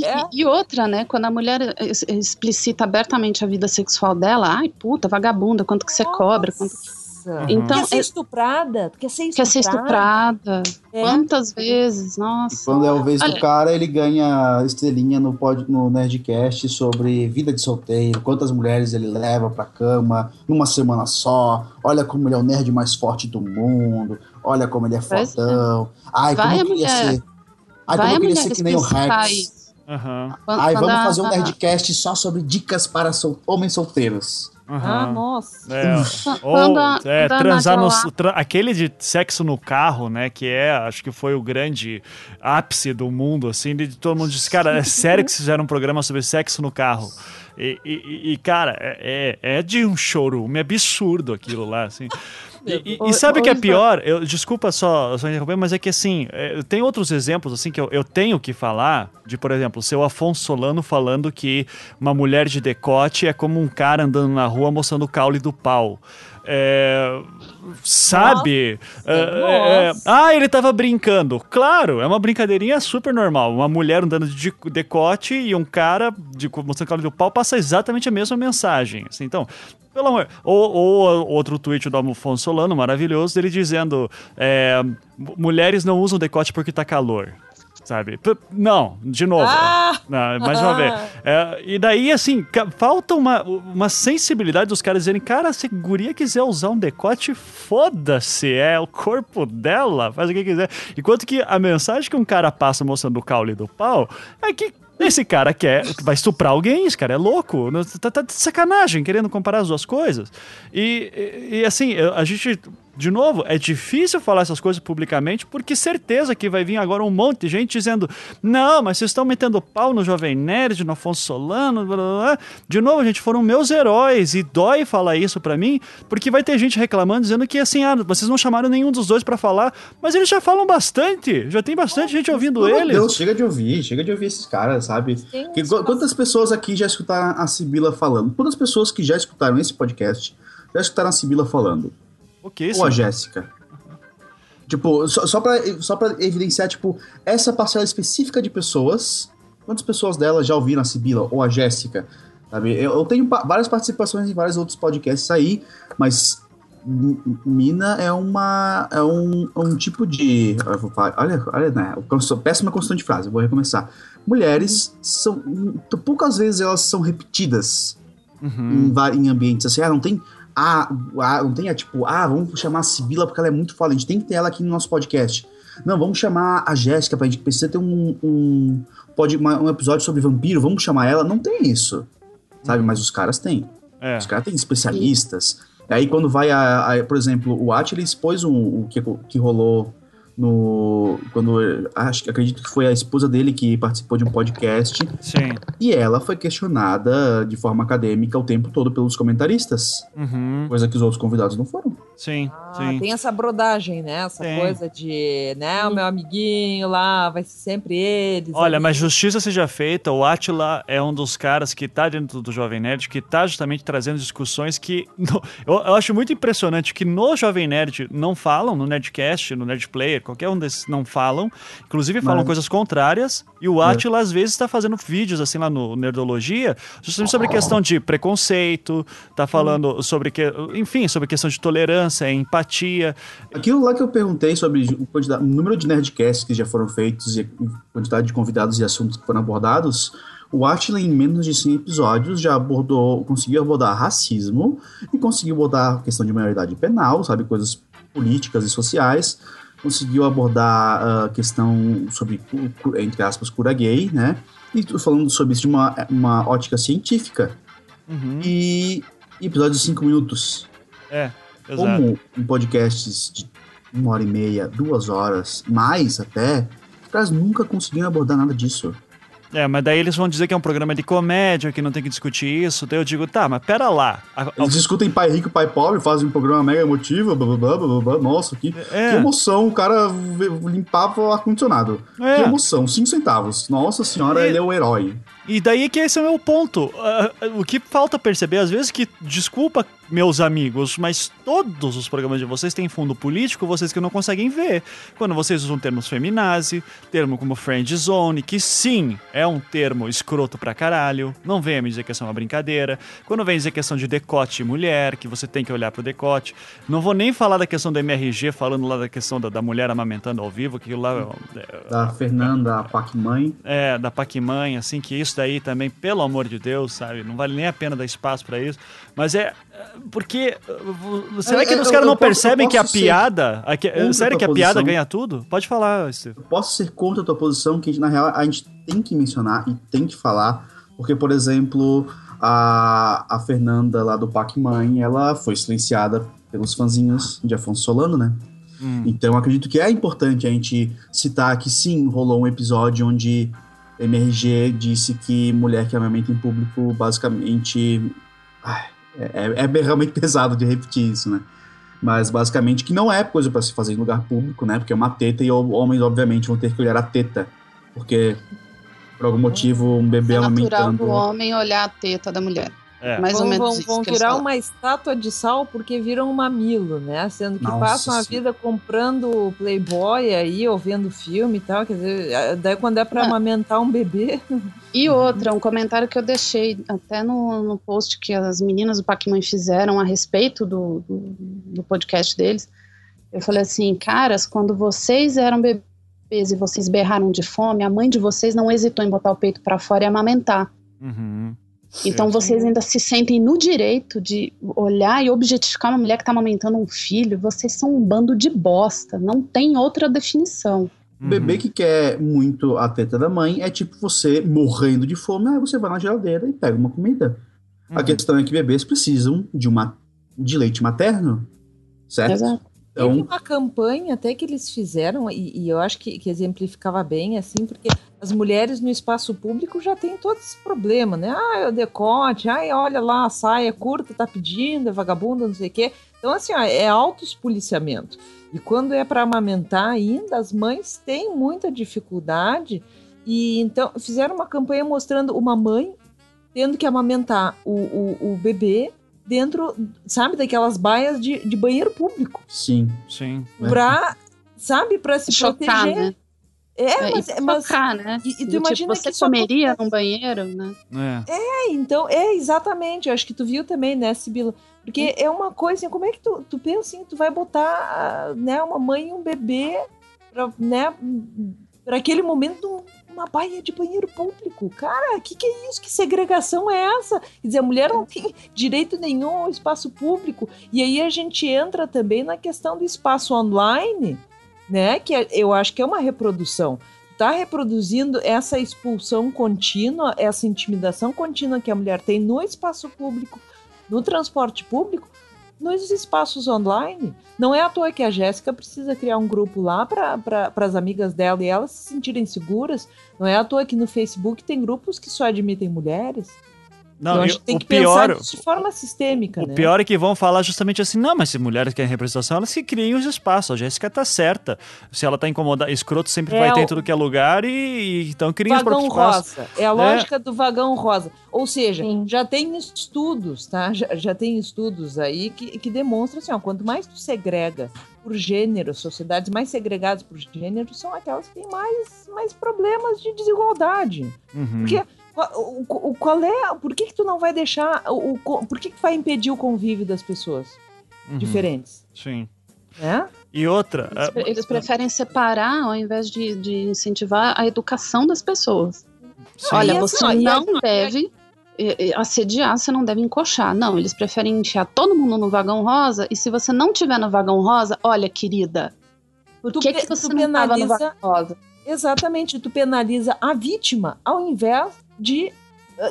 [0.04, 1.04] É, e outra, né?
[1.04, 1.74] Quando a mulher
[2.08, 7.03] explicita abertamente a vida sexual dela, ai, puta, vagabunda, quanto que você cobra, quanto que
[7.26, 7.46] Uhum.
[7.48, 8.92] Então, quer ser estuprada?
[8.98, 9.36] Quer ser estuprada?
[9.36, 10.62] Quer ser estuprada.
[10.92, 11.00] É.
[11.00, 12.16] Quantas vezes?
[12.16, 12.54] Nossa.
[12.54, 13.34] E quando é o vez Olha.
[13.34, 18.94] do cara, ele ganha estrelinha no, pod, no Nerdcast sobre vida de solteiro, quantas mulheres
[18.94, 21.66] ele leva pra cama numa semana só.
[21.82, 24.18] Olha como ele é o nerd mais forte do mundo.
[24.42, 25.00] Olha como ele é, é.
[25.00, 25.88] fodão.
[26.12, 27.12] Ai, Vai como eu queria mulher.
[27.12, 27.22] ser.
[27.86, 29.64] Ai, Vai como eu queria ser que nem o Rex.
[29.86, 30.32] Uhum.
[30.46, 34.53] Aí vamos fazer um Nerdcast só sobre dicas para sol homens solteiros.
[34.66, 34.76] Uhum.
[34.82, 35.76] Ah, nossa.
[35.76, 35.94] É,
[36.42, 40.30] ou, é, transar no, tra, aquele de sexo no carro, né?
[40.30, 42.02] Que é, acho que foi o grande
[42.40, 46.02] ápice do mundo, assim, de todo mundo disse, cara, é sério que fizeram um programa
[46.02, 47.08] sobre sexo no carro?
[47.58, 52.08] E, e, e cara, é, é, é de um chorume absurdo aquilo lá, assim.
[52.66, 54.00] E, e, sabe o que é pior?
[54.04, 57.80] Eu, desculpa só, só interromper, mas é que assim, é, tem outros exemplos assim que
[57.80, 61.66] eu, eu tenho que falar, de por exemplo, o seu Afonso Solano falando que
[62.00, 65.52] uma mulher de decote é como um cara andando na rua mostrando o caule do
[65.52, 65.98] pau.
[66.46, 67.20] É,
[67.82, 68.78] sabe?
[69.06, 71.40] É, é, ah, ele tava brincando.
[71.50, 73.54] Claro, é uma brincadeirinha super normal.
[73.54, 78.08] Uma mulher andando de decote e um cara de, mostrando caule do pau passa exatamente
[78.08, 79.06] a mesma mensagem.
[79.08, 79.46] Assim, então,
[79.92, 80.28] pelo amor.
[80.42, 84.82] Ou, ou outro tweet do Afonso Solano, maravilhoso, dele dizendo: é,
[85.16, 87.32] mulheres não usam decote porque tá calor
[87.84, 88.18] sabe?
[88.50, 89.46] Não, de novo.
[89.46, 90.00] Ah!
[90.08, 90.94] Não, mais uma vez.
[91.24, 92.44] É, e daí, assim,
[92.76, 97.34] falta uma, uma sensibilidade dos caras dizerem, cara, se a guria quiser usar um decote,
[97.34, 100.68] foda-se, é o corpo dela, faz o que quiser.
[100.96, 104.08] Enquanto que a mensagem que um cara passa mostrando o caule do pau
[104.42, 107.68] é que Esse cara quer, vai estuprar alguém, esse cara é louco,
[108.00, 110.32] tá, tá de sacanagem, querendo comparar as duas coisas.
[110.72, 111.12] E,
[111.50, 112.58] e, e assim, a gente
[112.96, 117.10] de novo, é difícil falar essas coisas publicamente, porque certeza que vai vir agora um
[117.10, 118.08] monte de gente dizendo:
[118.42, 122.38] não, mas vocês estão metendo pau no Jovem Nerd, no Afonso Solano, blá, blá, blá.
[122.68, 126.58] De novo, gente, foram meus heróis, e dói falar isso para mim, porque vai ter
[126.58, 130.14] gente reclamando, dizendo que assim, ah, vocês não chamaram nenhum dos dois para falar, mas
[130.14, 132.96] eles já falam bastante, já tem bastante gente ouvindo Meu eles.
[132.96, 135.16] Deus, chega de ouvir, chega de ouvir esses caras, sabe?
[135.54, 138.32] Que, quantas pessoas aqui já escutaram a Sibila falando?
[138.34, 140.36] Quantas pessoas que já escutaram esse podcast
[140.74, 141.92] já escutaram a Sibila falando?
[142.80, 143.50] Ou a Jéssica.
[144.68, 149.30] Tipo, só, só, pra, só pra evidenciar, tipo, essa parcela específica de pessoas,
[149.66, 152.06] quantas pessoas delas já ouviram a Sibila ou a Jéssica?
[152.50, 152.72] Sabe?
[152.74, 155.62] Eu, eu tenho várias participações em vários outros podcasts aí,
[155.98, 156.42] mas
[157.46, 160.54] Mina é uma é um, um tipo de
[161.16, 161.94] olha olha né
[162.42, 163.88] péssima construção de frase vou recomeçar
[164.26, 165.42] mulheres são
[166.04, 167.96] poucas vezes elas são repetidas
[168.42, 168.92] uhum.
[169.14, 170.20] em, em ambientes assim ah, não tem
[170.56, 170.88] ah,
[171.18, 173.96] ah, não tem, tipo, ah, vamos chamar a Sibila porque ela é muito foda, a
[173.96, 175.46] gente tem que ter ela aqui no nosso podcast.
[175.84, 178.84] Não, vamos chamar a Jéssica, a gente precisa ter um, um,
[179.16, 181.24] pode, uma, um episódio sobre vampiro, vamos chamar ela.
[181.24, 182.06] Não tem isso,
[182.62, 182.82] sabe?
[182.82, 183.68] Mas os caras têm.
[184.00, 184.18] É.
[184.18, 185.60] Os caras têm especialistas.
[185.88, 189.92] Aí quando vai, a, a, por exemplo, o Atila expôs um, o que, que rolou
[190.36, 194.98] no quando acho acredito que foi a esposa dele que participou de um podcast.
[195.20, 195.54] Sim.
[195.80, 200.66] E ela foi questionada de forma acadêmica o tempo todo pelos comentaristas, uhum.
[200.68, 201.96] coisa que os outros convidados não foram.
[202.16, 202.98] Sim, ah, sim.
[203.00, 204.24] Tem essa brodagem, né?
[204.24, 204.58] Essa tem.
[204.58, 208.52] coisa de, né, o meu amiguinho lá, vai ser sempre ele.
[208.54, 212.52] Olha, mas justiça seja feita, o Atila é um dos caras que tá dentro do
[212.52, 215.06] Jovem Nerd, que tá justamente trazendo discussões que.
[215.24, 219.64] No, eu, eu, acho muito impressionante que no Jovem Nerd não falam, no Nerdcast, no
[219.64, 221.50] Nerd Player, qualquer um desses não falam.
[221.86, 222.46] Inclusive falam mas...
[222.46, 223.42] coisas contrárias.
[223.58, 224.20] E o Atila, é.
[224.20, 229.46] às vezes, está fazendo vídeos assim lá no Nerdologia, justamente sobre questão de preconceito, tá
[229.46, 230.42] falando sobre que.
[230.74, 233.16] Enfim, sobre questão de tolerância tolerância, é empatia.
[233.54, 237.36] Aquilo lá que eu perguntei sobre o, o número de nerdcasts que já foram feitos
[237.36, 237.44] e a
[237.92, 240.12] quantidade de convidados e assuntos que foram abordados,
[240.52, 244.78] o Atila, em menos de 100 episódios, já abordou, conseguiu abordar racismo
[245.12, 247.82] e conseguiu abordar a questão de maioridade penal, sabe, coisas
[248.12, 249.40] políticas e sociais,
[249.82, 252.40] conseguiu abordar a uh, questão sobre,
[252.96, 254.36] entre aspas, cura gay, né,
[254.72, 257.50] e falando sobre isso de uma, uma ótica científica.
[258.08, 258.40] Uhum.
[258.44, 259.02] E
[259.40, 260.68] episódios de 5 minutos.
[261.10, 261.30] É.
[261.68, 262.02] Exato.
[262.02, 263.48] Como em podcasts de
[263.92, 266.66] uma hora e meia, duas horas, mais até,
[267.04, 268.94] os caras nunca conseguiram abordar nada disso.
[269.54, 272.02] É, mas daí eles vão dizer que é um programa de comédia, que não tem
[272.02, 272.86] que discutir isso.
[272.86, 274.20] Daí eu digo, tá, mas pera lá.
[274.58, 278.18] Eles discutem pai rico, pai pobre, fazem um programa mega emotivo, blá, blá, blá, blá,
[278.18, 279.10] Nossa, que, é.
[279.10, 279.68] que emoção.
[279.68, 280.08] O cara
[280.64, 282.00] limpava o ar-condicionado.
[282.20, 282.36] É.
[282.36, 283.68] Que emoção, cinco centavos.
[283.68, 284.48] Nossa senhora, e...
[284.48, 285.14] ele é o herói.
[285.46, 286.86] E daí que esse é o meu ponto.
[286.86, 292.38] Uh, o que falta perceber, às vezes, que, desculpa, meus amigos, mas todos os programas
[292.38, 294.82] de vocês têm fundo político, vocês que não conseguem ver.
[295.16, 300.58] Quando vocês usam termos feminazi, termo como friend zone, que sim, é um termo escroto
[300.58, 302.98] pra caralho, não venha me dizer que é uma brincadeira.
[303.26, 306.54] Quando vem dizer questão de decote mulher, que você tem que olhar pro decote.
[306.88, 309.90] Não vou nem falar da questão do MRG, falando lá da questão da, da mulher
[309.90, 311.28] amamentando ao vivo, que lá...
[311.56, 313.54] É, da Fernanda, a Pac-Mãe.
[313.64, 317.24] É, da Pac-Mãe, assim, que isso isso daí também, pelo amor de Deus, sabe?
[317.24, 318.78] Não vale nem a pena dar espaço para isso.
[319.16, 319.52] Mas é.
[320.10, 320.56] Porque.
[321.40, 323.64] Será é, que os caras não posso, percebem que a piada.
[323.66, 325.44] A, sério que a piada ganha tudo?
[325.50, 326.36] Pode falar, Steve.
[326.38, 329.68] Eu posso ser contra a tua posição, que na real a gente tem que mencionar
[329.68, 330.68] e tem que falar.
[330.96, 332.06] Porque, por exemplo,
[332.40, 338.32] a, a Fernanda lá do Pac-Man, ela foi silenciada pelos fãzinhos de Afonso Solano, né?
[338.80, 339.02] Hum.
[339.06, 343.50] Então acredito que é importante a gente citar que sim, rolou um episódio onde
[343.98, 348.12] MRG disse que mulher que amamenta em público, basicamente.
[348.62, 348.86] Ai,
[349.18, 351.40] é, é, é realmente pesado de repetir isso, né?
[352.02, 354.78] Mas basicamente que não é coisa para se fazer em lugar público, né?
[354.78, 357.46] Porque é uma teta e homens, obviamente, vão ter que olhar a teta.
[357.94, 358.36] Porque,
[359.16, 360.74] por algum motivo, um bebê é amamentando.
[360.74, 362.70] É natural do homem olhar a teta da mulher.
[363.04, 363.18] É.
[363.18, 366.32] Mais vão, ou menos vão, isso vão virar uma estátua de sal porque viram um
[366.32, 367.28] mamilo, né?
[367.28, 371.84] Sendo que Nossa passam a vida comprando Playboy aí, ou vendo filme e tal.
[371.84, 373.26] Quer dizer, daí quando é para ah.
[373.26, 374.40] amamentar um bebê.
[374.94, 379.04] E outra, um comentário que eu deixei até no, no post que as meninas do
[379.04, 382.70] Pac-Man fizeram a respeito do, do, do podcast deles.
[383.30, 388.08] Eu falei assim, caras, quando vocês eram bebês e vocês berraram de fome, a mãe
[388.08, 390.72] de vocês não hesitou em botar o peito para fora e amamentar.
[391.02, 391.54] Uhum.
[392.04, 396.32] Então vocês ainda se sentem no direito de olhar e objetificar uma mulher que está
[396.32, 397.38] amamentando um filho.
[397.38, 399.18] Vocês são um bando de bosta.
[399.18, 400.90] Não tem outra definição.
[401.20, 401.58] Bebê Uhum.
[401.60, 405.78] que quer muito a teta da mãe é tipo você morrendo de fome, aí você
[405.78, 407.38] vai na geladeira e pega uma comida.
[407.90, 408.04] A Uhum.
[408.04, 409.96] questão é que bebês precisam de uma
[410.36, 411.46] de leite materno,
[412.08, 412.32] certo?
[412.32, 412.64] Exato.
[412.94, 417.02] Teve Então, uma campanha até que eles fizeram, e, e eu acho que, que exemplificava
[417.02, 417.88] bem, assim, porque
[418.20, 421.34] as mulheres no espaço público já têm todo esse problema, né?
[421.36, 425.54] Ah, é o decote, ai, olha lá, a saia curta, tá pedindo, é vagabunda, não
[425.54, 425.92] sei o quê.
[426.18, 428.16] Então, assim, ó, é altos policiamento.
[428.52, 432.80] E quando é para amamentar ainda, as mães têm muita dificuldade.
[433.26, 435.94] E então fizeram uma campanha mostrando uma mãe
[436.52, 438.92] tendo que amamentar o, o, o bebê
[439.26, 439.74] dentro,
[440.06, 442.42] sabe, daquelas baias de, de banheiro público.
[442.48, 442.88] sim.
[443.08, 443.46] Sim.
[443.62, 443.68] É.
[443.68, 444.16] Pra,
[444.56, 445.96] sabe, pra se Chocar, proteger.
[446.10, 446.14] né?
[446.76, 448.18] É, É, mas, e mas chocar, né?
[448.24, 450.74] e- e tu Do imagina tipo, você comeria num banheiro, né?
[451.28, 451.32] É.
[451.32, 453.08] É, então, é exatamente.
[453.08, 454.52] Eu acho que tu viu também, né, Sibila?
[454.84, 457.62] Porque é uma coisa, assim, como é que tu, tu pensa assim, tu vai botar,
[457.62, 459.78] ah, né, uma mãe e um bebê
[460.32, 460.92] pra, né,
[461.84, 462.82] para aquele momento
[463.14, 464.68] uma baia de banheiro público.
[464.70, 465.80] Cara, que que é isso?
[465.80, 467.20] Que segregação é essa?
[467.20, 470.48] Quer dizer, a mulher não tem direito nenhum ao espaço público.
[470.72, 474.18] E aí a gente entra também na questão do espaço online,
[474.68, 476.78] né, que é- eu acho que é uma reprodução
[477.14, 483.38] está reproduzindo essa expulsão contínua, essa intimidação contínua que a mulher tem no espaço público,
[483.88, 485.08] no transporte público,
[485.60, 487.14] nos espaços online.
[487.38, 491.14] Não é à toa que a Jéssica precisa criar um grupo lá para as amigas
[491.14, 492.88] dela e elas se sentirem seguras.
[493.18, 496.30] Não é à toa que no Facebook tem grupos que só admitem mulheres.
[497.00, 499.54] Não, eu e acho que tem o que pior, pensar de forma sistêmica, o né?
[499.54, 502.62] pior é que vão falar justamente assim, não, mas se mulheres querem representação, elas que
[502.62, 503.50] criem os espaços.
[503.52, 504.58] A Jéssica tá certa.
[504.92, 507.44] Se ela tá incomodada, escroto sempre É, vai ter em o- tudo que é lugar
[507.44, 508.92] e, e então criem os Vagão próprios
[509.24, 509.36] espaços.
[509.36, 509.48] rosa.
[509.58, 511.10] É a lógica do vagão rosa.
[511.32, 512.04] Ou seja, Sim.
[512.06, 513.72] já tem estudos, tá?
[513.72, 517.70] Já, já tem estudos aí que, que demonstram assim, ó, quanto mais tu segrega
[518.02, 523.12] por gênero, sociedades mais segregadas por gênero são aquelas que têm mais, mais problemas de
[523.14, 524.12] desigualdade.
[524.34, 524.60] Uhum.
[524.60, 524.82] Porque
[525.14, 528.58] qual- o, o- qual é, por que que tu não vai deixar, o, o- por
[528.58, 530.48] que que tu vai impedir o convívio das pessoas
[531.08, 531.18] Uhum.
[531.18, 532.28] diferentes, Sim.
[532.78, 533.08] né?
[533.32, 533.90] E outra.
[533.94, 538.86] Eles, pre- eles preferem separar ao invés de, de incentivar a educação das pessoas.
[539.36, 539.48] sim.
[539.54, 541.12] Olha, assim, você não assim, ó, deve
[541.96, 543.54] assediar, você não deve encoxar.
[543.54, 547.10] Não, eles preferem enfiar todo mundo no vagão rosa e se você não tiver no
[547.10, 548.74] vagão rosa, olha, querida,
[549.42, 551.36] por Tu que, que você tu não estava no penaliza- vagão rosa?
[551.66, 555.32] Exatamente, tu penaliza a vítima ao invés de,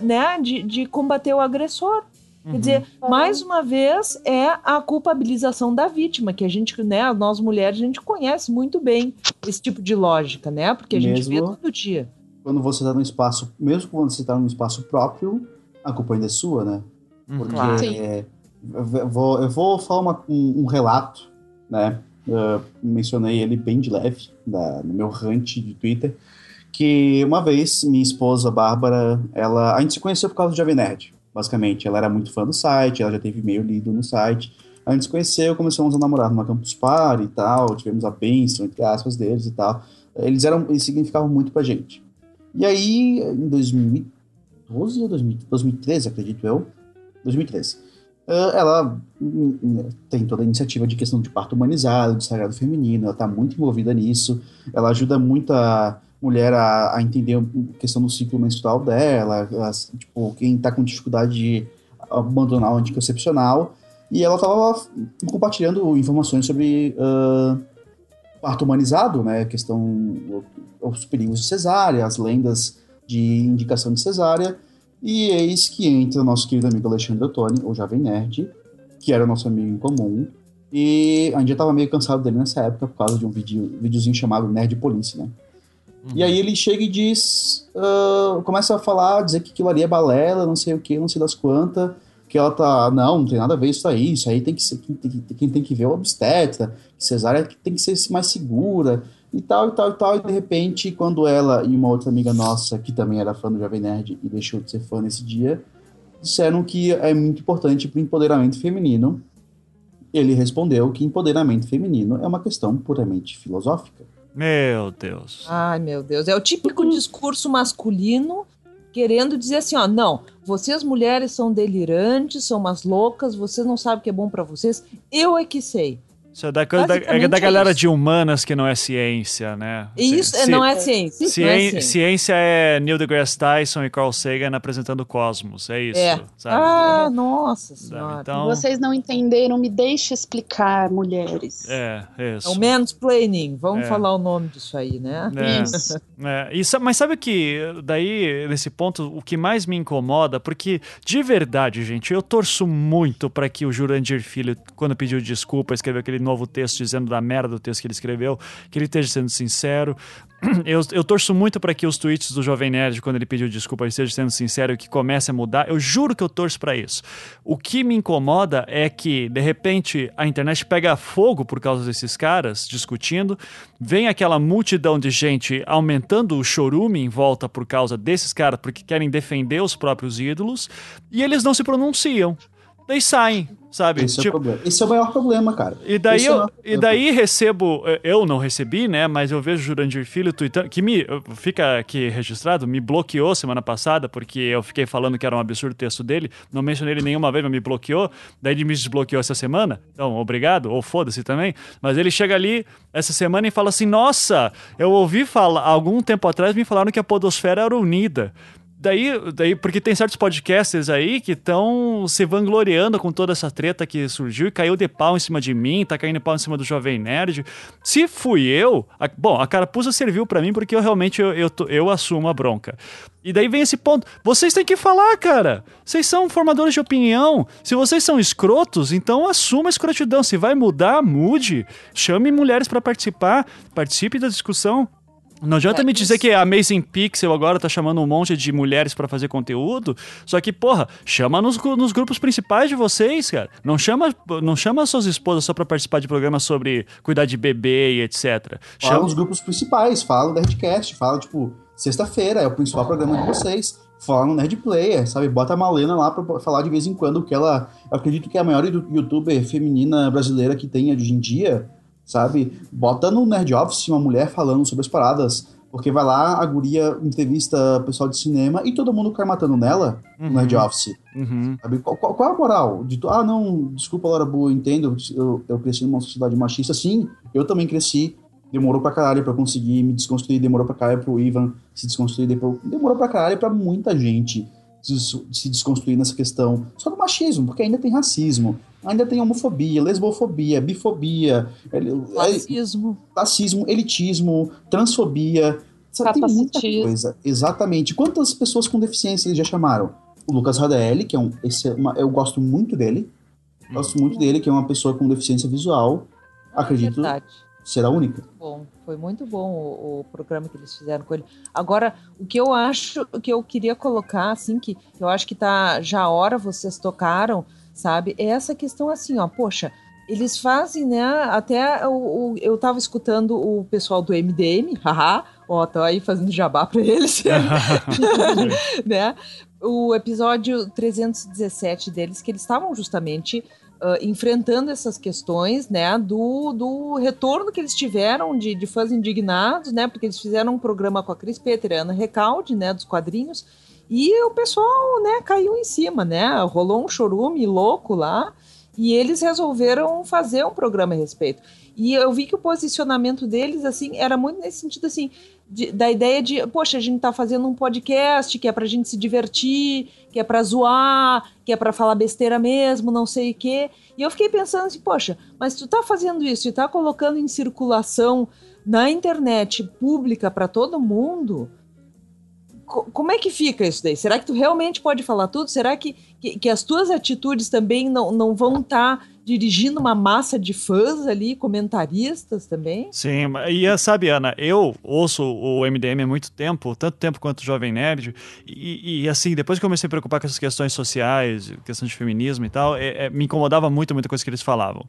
[0.01, 2.03] né, de, de combater o agressor.
[2.43, 2.59] Quer Uhum.
[2.59, 7.79] dizer, mais uma vez é a culpabilização da vítima, que a gente, né, nós mulheres,
[7.79, 9.13] a gente conhece muito bem
[9.47, 10.73] esse tipo de lógica, né?
[10.73, 12.09] Porque a gente vê Mesmo- todo dia.
[12.43, 15.47] quando você tá no espaço, mesmo quando você tá no espaço próprio,
[15.85, 16.81] a culpa ainda é sua, né?
[17.29, 17.37] Uhum.
[17.37, 17.85] Porque Claro.
[17.85, 18.25] É,
[18.73, 21.29] eu vou, eu vou falar uma- um, um relato,
[21.69, 21.99] né?
[22.27, 26.15] Eu mencionei ele bem de leve da- no meu rant de Twitter,
[26.73, 30.73] que uma vez minha esposa, Bárbara, ela, a gente se conheceu por causa do Jovem
[30.73, 31.87] Nerd, basicamente.
[31.87, 34.51] Ela era muito fã do site, ela já teve e-mail lido no site.
[34.83, 38.65] A gente se conheceu, começamos a namorar numa campus party e tal, tivemos a bênção,
[38.65, 39.83] entre aspas, deles e tal.
[40.15, 42.03] Eles eram, eles significavam muito pra gente.
[42.55, 46.67] E aí, em 2012 ou 2000 2013, acredito eu,
[47.23, 47.77] 2013,
[48.27, 52.53] ah, ela hum, hum, tem toda a iniciativa de questão de parto humanizado, de sagrado
[52.53, 54.41] feminino, ela está muito envolvida nisso,
[54.73, 57.43] ela ajuda muito a mulher a, a entender a
[57.77, 59.49] questão do ciclo menstrual dela,
[59.99, 61.67] tipo, quem está com dificuldade de
[62.09, 63.75] abandonar o anticoncepcional,
[64.09, 64.81] e ela estava
[65.29, 67.57] compartilhando informações sobre ah,
[68.41, 70.15] parto humanizado, né, questão,
[70.81, 74.57] os perigos de cesárea, as lendas de indicação de cesárea,
[75.01, 78.49] e eis que entra o nosso querido amigo Alexandre Ottoni, o Jovem Nerd,
[79.01, 80.25] que era nosso amigo em comum,
[80.71, 83.77] e a gente já tava meio cansado dele nessa época por causa de um vídeo,
[83.81, 85.27] videozinho chamado Nerd Police, né?
[86.13, 89.87] E aí ele chega e diz, ah, começa a falar, dizer que aquilo ali é
[89.87, 91.91] balela, não sei o que, não sei das quantas,
[92.27, 94.63] que ela tá, não, não tem nada a ver isso aí, isso aí tem que
[94.63, 97.81] ser, quem tem que, quem tem que ver é o obstetra, que cesárea tem que
[97.81, 101.75] ser mais segura, e tal, e tal, e tal, e de repente, quando ela e
[101.75, 104.79] uma outra amiga nossa, que também era fã do Jovem Nerd e deixou de ser
[104.81, 105.63] fã nesse dia,
[106.21, 109.21] disseram que é muito importante para o empoderamento feminino,
[110.13, 114.05] ele respondeu que empoderamento feminino é uma questão puramente filosófica.
[114.35, 115.45] Meu Deus.
[115.47, 116.27] Ai, meu Deus.
[116.27, 118.45] É o típico discurso masculino
[118.93, 123.99] querendo dizer assim, ó, não, vocês mulheres são delirantes, são umas loucas, vocês não sabem
[123.99, 125.99] o que é bom pra vocês, eu é que sei.
[126.33, 129.87] Isso é da, da, é da galera é de humanas que não é ciência, né?
[129.95, 131.27] Isso, Ci, não é ciência.
[131.27, 131.81] Ciência, é ciência.
[131.81, 135.99] ciência é Neil deGrasse Tyson e Carl Sagan apresentando o Cosmos, é isso.
[135.99, 136.19] É.
[136.35, 136.55] Sabe?
[136.55, 138.21] Ah, nossa senhora.
[138.21, 138.45] Então...
[138.45, 141.69] Vocês não entenderam, me deixe explicar, mulheres.
[141.69, 142.03] É,
[142.37, 142.47] isso.
[142.47, 143.87] É o mansplaining, vamos é.
[143.87, 145.31] falar o nome disso aí, né?
[145.35, 145.61] É.
[145.61, 146.01] Isso.
[146.23, 146.49] É.
[146.51, 151.83] Isso, mas sabe que, daí, nesse ponto, o que mais me incomoda, porque, de verdade,
[151.83, 156.47] gente, eu torço muito para que o Jurandir Filho, quando pediu desculpa, escreveu aquele novo
[156.47, 158.39] texto dizendo da merda do texto que ele escreveu,
[158.71, 159.95] que ele esteja sendo sincero.
[160.65, 163.87] Eu, eu torço muito para que os tweets do Jovem Nerd, quando ele pediu desculpa,
[163.87, 165.69] esteja sendo sincero e que comece a mudar.
[165.69, 167.01] Eu juro que eu torço para isso.
[167.45, 172.17] O que me incomoda é que, de repente, a internet pega fogo por causa desses
[172.17, 173.39] caras discutindo,
[173.79, 178.83] vem aquela multidão de gente aumentando o chorume em volta por causa desses caras, porque
[178.83, 180.69] querem defender os próprios ídolos,
[181.09, 182.37] e eles não se pronunciam.
[182.87, 184.05] Daí saem, sabe?
[184.05, 184.59] Esse, tipo, é, o tipo, problema.
[184.63, 185.77] Esse é o maior problema, cara.
[185.83, 189.07] E daí, é eu, e daí recebo, eh, eu não recebi, né?
[189.07, 191.05] Mas eu vejo o Jurandir Filho tweetando, que me,
[191.35, 195.73] fica aqui registrado, me bloqueou semana passada, porque eu fiquei falando que era um absurdo
[195.73, 198.09] o texto dele, não mencionei ele nenhuma vez, mas me bloqueou,
[198.41, 202.65] daí ele me desbloqueou essa semana, então obrigado, ou foda-se também, mas ele chega ali
[202.93, 206.99] essa semana e fala assim, nossa, eu ouvi falar, algum tempo atrás me falaram que
[206.99, 208.31] a podosfera era unida.
[208.83, 213.87] Daí, daí, porque tem certos podcasters aí que estão se vangloriando com toda essa treta
[213.87, 216.37] que surgiu e caiu de pau em cima de mim, tá caindo de pau em
[216.37, 217.45] cima do Jovem Nerd.
[217.81, 221.49] Se fui eu, a, bom, a carapuça serviu para mim porque eu realmente eu, eu,
[221.69, 222.77] eu, assumo a bronca.
[223.23, 224.05] E daí vem esse ponto.
[224.21, 225.63] Vocês têm que falar, cara.
[225.85, 227.47] Vocês são formadores de opinião.
[227.63, 230.21] Se vocês são escrotos, então assuma a escrotidão.
[230.21, 231.65] Se vai mudar, mude.
[231.93, 233.47] Chame mulheres para participar.
[233.73, 234.89] Participe da discussão.
[235.43, 238.51] Não adianta é, me dizer que a Amazing Pixel agora tá chamando um monte de
[238.51, 243.49] mulheres para fazer conteúdo, só que, porra, chama nos, nos grupos principais de vocês, cara.
[243.63, 247.95] Não chama, não chama suas esposas só para participar de programas sobre cuidar de bebê
[247.95, 248.23] e etc.
[248.79, 248.99] Fala chama...
[249.01, 253.81] nos grupos principais, fala da Redcast, fala, tipo, sexta-feira é o principal programa de vocês.
[253.99, 255.29] Fala no Nerd Player, sabe?
[255.29, 257.69] Bota a Malena lá pra falar de vez em quando que ela.
[257.89, 261.69] Eu acredito que é a maior youtuber feminina brasileira que tem hoje em dia
[262.05, 262.59] sabe?
[262.71, 266.97] Bota no Nerd Office uma mulher falando sobre as paradas, porque vai lá, a guria
[267.01, 270.27] entrevista pessoal de cinema e todo mundo cai matando nela uhum.
[270.27, 270.95] no Nerd Office.
[271.15, 271.57] Uhum.
[271.61, 271.79] Sabe?
[271.79, 272.83] Qual, qual, qual, é a moral?
[272.83, 277.45] De, ah, não, desculpa, Laura Boa, entendo, eu, eu cresci numa sociedade machista, sim, eu
[277.45, 278.15] também cresci,
[278.51, 282.27] demorou pra caralho pra conseguir me desconstruir, demorou pra caralho pro Ivan se desconstruir,
[282.63, 284.47] demorou pra caralho pra muita gente
[284.83, 290.61] se desconstruir nessa questão só do machismo, porque ainda tem racismo, ainda tem homofobia, lesbofobia,
[290.61, 291.49] bifobia,
[292.15, 295.59] racismo, racismo elitismo, transfobia.
[295.91, 297.15] Sabe, tem muita coisa.
[297.23, 297.93] Exatamente.
[297.93, 299.93] Quantas pessoas com deficiência eles já chamaram?
[300.25, 301.31] O Lucas Radelli, que é um.
[301.43, 303.09] Esse é uma, eu gosto muito dele.
[303.71, 306.07] Gosto muito dele, que é uma pessoa com deficiência visual.
[306.55, 306.95] Acredito.
[306.95, 307.25] Verdade
[307.63, 308.23] será única.
[308.37, 311.23] Bom, foi muito bom o, o, programa que eles fizeram com ele.
[311.53, 315.33] Agora, o que eu acho, o que eu queria colocar, assim, que eu acho que
[315.33, 318.15] tá já a hora vocês tocaram, sabe?
[318.17, 319.71] É essa questão assim, ó, poxa,
[320.07, 321.01] eles fazem, né?
[321.01, 326.65] Até o, eu tava escutando o pessoal do MDM, haha, ó, tô aí fazendo jabá
[326.65, 327.23] para eles,
[328.85, 329.15] né?
[329.61, 333.43] O episódio 317 deles, que eles estavam justamente
[333.83, 339.71] uh, enfrentando essas questões, né, do, do retorno que eles tiveram de, de fãs indignados,
[339.71, 342.73] né, porque eles fizeram um programa com a Cris Peter e a Ana Recalde, né,
[342.73, 343.45] dos quadrinhos,
[343.95, 348.33] e o pessoal, né, caiu em cima, né, rolou um chorume louco lá,
[348.75, 351.43] e eles resolveram fazer um programa a respeito.
[351.77, 355.11] E eu vi que o posicionamento deles, assim, era muito nesse sentido, assim,
[355.47, 358.89] de, da ideia de, poxa, a gente tá fazendo um podcast que é pra gente
[358.89, 363.35] se divertir, que é pra zoar, que é pra falar besteira mesmo, não sei o
[363.35, 363.69] quê.
[363.95, 367.27] E eu fiquei pensando assim, poxa, mas tu tá fazendo isso e tá colocando em
[367.27, 368.27] circulação
[368.65, 371.47] na internet pública para todo mundo,
[372.81, 373.95] como é que fica isso daí?
[373.95, 375.49] Será que tu realmente pode falar tudo?
[375.49, 379.95] Será que, que, que as tuas atitudes também não, não vão estar tá dirigindo uma
[379.95, 382.89] massa de fãs ali, comentaristas também?
[382.91, 387.43] Sim, e sabe, Ana, eu ouço o MDM há muito tempo, tanto tempo quanto o
[387.43, 388.13] Jovem Nerd,
[388.45, 392.45] e, e assim, depois que comecei a preocupar com essas questões sociais, questão de feminismo
[392.45, 394.85] e tal, é, é, me incomodava muito muita coisa que eles falavam.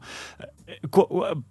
[0.66, 0.80] É,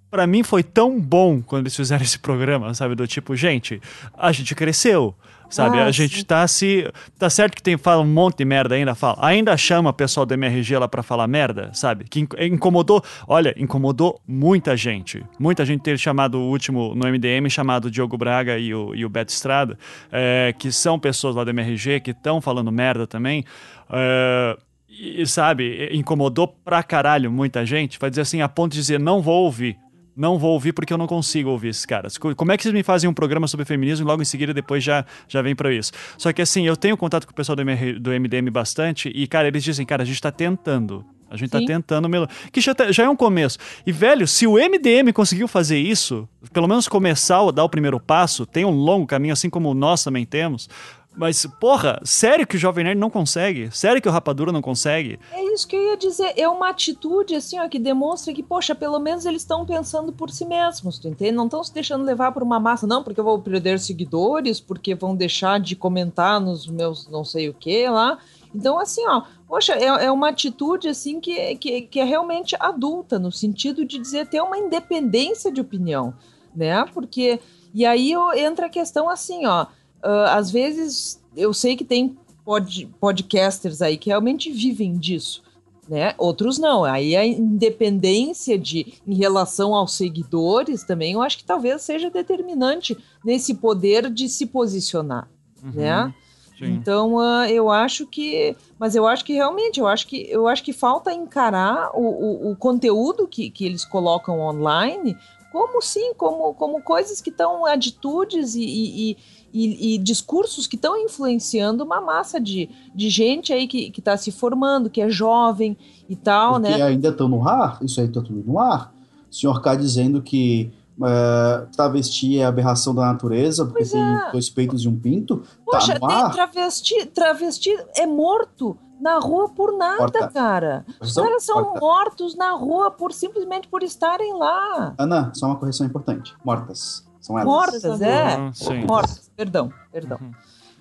[0.10, 3.82] Para mim foi tão bom quando eles fizeram esse programa, sabe, do tipo, gente,
[4.14, 5.16] a gente cresceu,
[5.54, 6.26] Sabe, ah, a gente sim.
[6.26, 6.92] tá se.
[7.20, 9.18] Tá certo que tem fala um monte de merda ainda, fala.
[9.22, 12.06] Ainda chama o pessoal do MRG lá pra falar merda, sabe?
[12.06, 13.04] Que incomodou.
[13.28, 15.24] Olha, incomodou muita gente.
[15.38, 19.10] Muita gente ter chamado o último no MDM, chamado Diogo Braga e o, e o
[19.10, 19.78] Beto Estrada,
[20.12, 23.46] é, que são pessoas lá do MRG que estão falando merda também.
[23.92, 24.58] É,
[24.90, 28.00] e, sabe, incomodou pra caralho muita gente.
[28.00, 29.78] Vai dizer assim, a ponto de dizer, não vou ouvir
[30.15, 32.18] não vou ouvir porque eu não consigo ouvir esses caras.
[32.18, 34.84] Como é que vocês me fazem um programa sobre feminismo e logo em seguida depois
[34.84, 35.91] já, já vem para isso?
[36.18, 39.27] Só que assim, eu tenho contato com o pessoal do, MR, do MDM bastante e,
[39.27, 41.06] cara, eles dizem, cara, a gente tá tentando.
[41.34, 41.65] A gente tá Sim.
[41.65, 42.07] tá tentando.
[42.07, 42.27] Melo...
[42.52, 43.57] Que já, tá, já é um começo.
[43.88, 47.99] E, velho, se o MDM conseguiu fazer isso, pelo menos começar a dar o primeiro
[47.99, 50.69] passo, tem um longo caminho, assim como nós também temos.
[51.15, 53.69] Mas, porra, sério que o Jovem Nerd não consegue?
[53.72, 55.19] Sério que o Rapadura não consegue?
[55.31, 56.34] É isso que eu ia dizer.
[56.35, 60.31] É uma atitude, assim, ó, que demonstra que, poxa, pelo menos eles estão pensando por
[60.31, 61.31] si mesmos, tu entende?
[61.34, 64.95] Não estão se deixando levar por uma massa, não, porque eu vou perder seguidores, porque
[64.95, 68.18] vão deixar de comentar nos meus não sei o que lá.
[68.53, 73.19] Então, assim, ó, poxa, é, é uma atitude, assim, que, que, que é realmente adulta,
[73.19, 76.14] no sentido de dizer ter uma independência de opinião,
[76.56, 76.85] né?
[76.94, 77.40] Porque.
[77.76, 79.65] E aí entra a questão assim, ó.
[80.04, 82.16] Ah, às vezes eu sei que tem
[82.46, 85.42] pod, podcasters aí que realmente vivem disso,
[85.88, 86.14] né?
[86.18, 86.84] Outros não.
[86.84, 92.98] Aí a independência de em relação aos seguidores também, eu acho que talvez seja determinante
[93.24, 95.30] nesse poder de se posicionar,
[95.62, 96.14] né?
[96.58, 96.66] Sim.
[96.66, 98.56] Então, ah, eu acho que.
[98.78, 102.52] Mas eu acho que realmente, eu acho que, eu acho que falta encarar o, o,
[102.52, 105.18] o conteúdo que, que eles colocam online
[105.54, 109.18] como sim, como, como coisas que estão, atitudes e, e,
[109.54, 114.32] e, e- discursos que estão influenciando uma massa de, de gente aí que está se
[114.32, 115.78] formando, que é jovem
[116.10, 116.82] e tal, Porque né?
[116.82, 118.94] ainda estão no ar, isso aí está tudo no ar.
[119.32, 120.72] O senhor K dizendo que
[121.04, 124.32] é, travesti é aberração da natureza, porque Pois tem é.
[124.32, 125.44] dois peitos e um pinto.
[125.66, 126.32] Poxa, tá tem ar.
[126.32, 130.28] travesti, travesti é morto na rua por nada, Corta.
[130.30, 130.86] cara.
[131.02, 131.80] Os caras são Corta.
[131.80, 134.94] mortos na rua por simplesmente por estarem lá.
[134.98, 136.34] Ana, só uma correção importante.
[136.46, 137.03] Mortas.
[137.24, 137.54] São elas.
[137.54, 138.36] Mortas, é.
[138.36, 138.84] Ah, sim.
[138.86, 140.18] Mortas, perdão, perdão.
[140.22, 140.32] Uhum.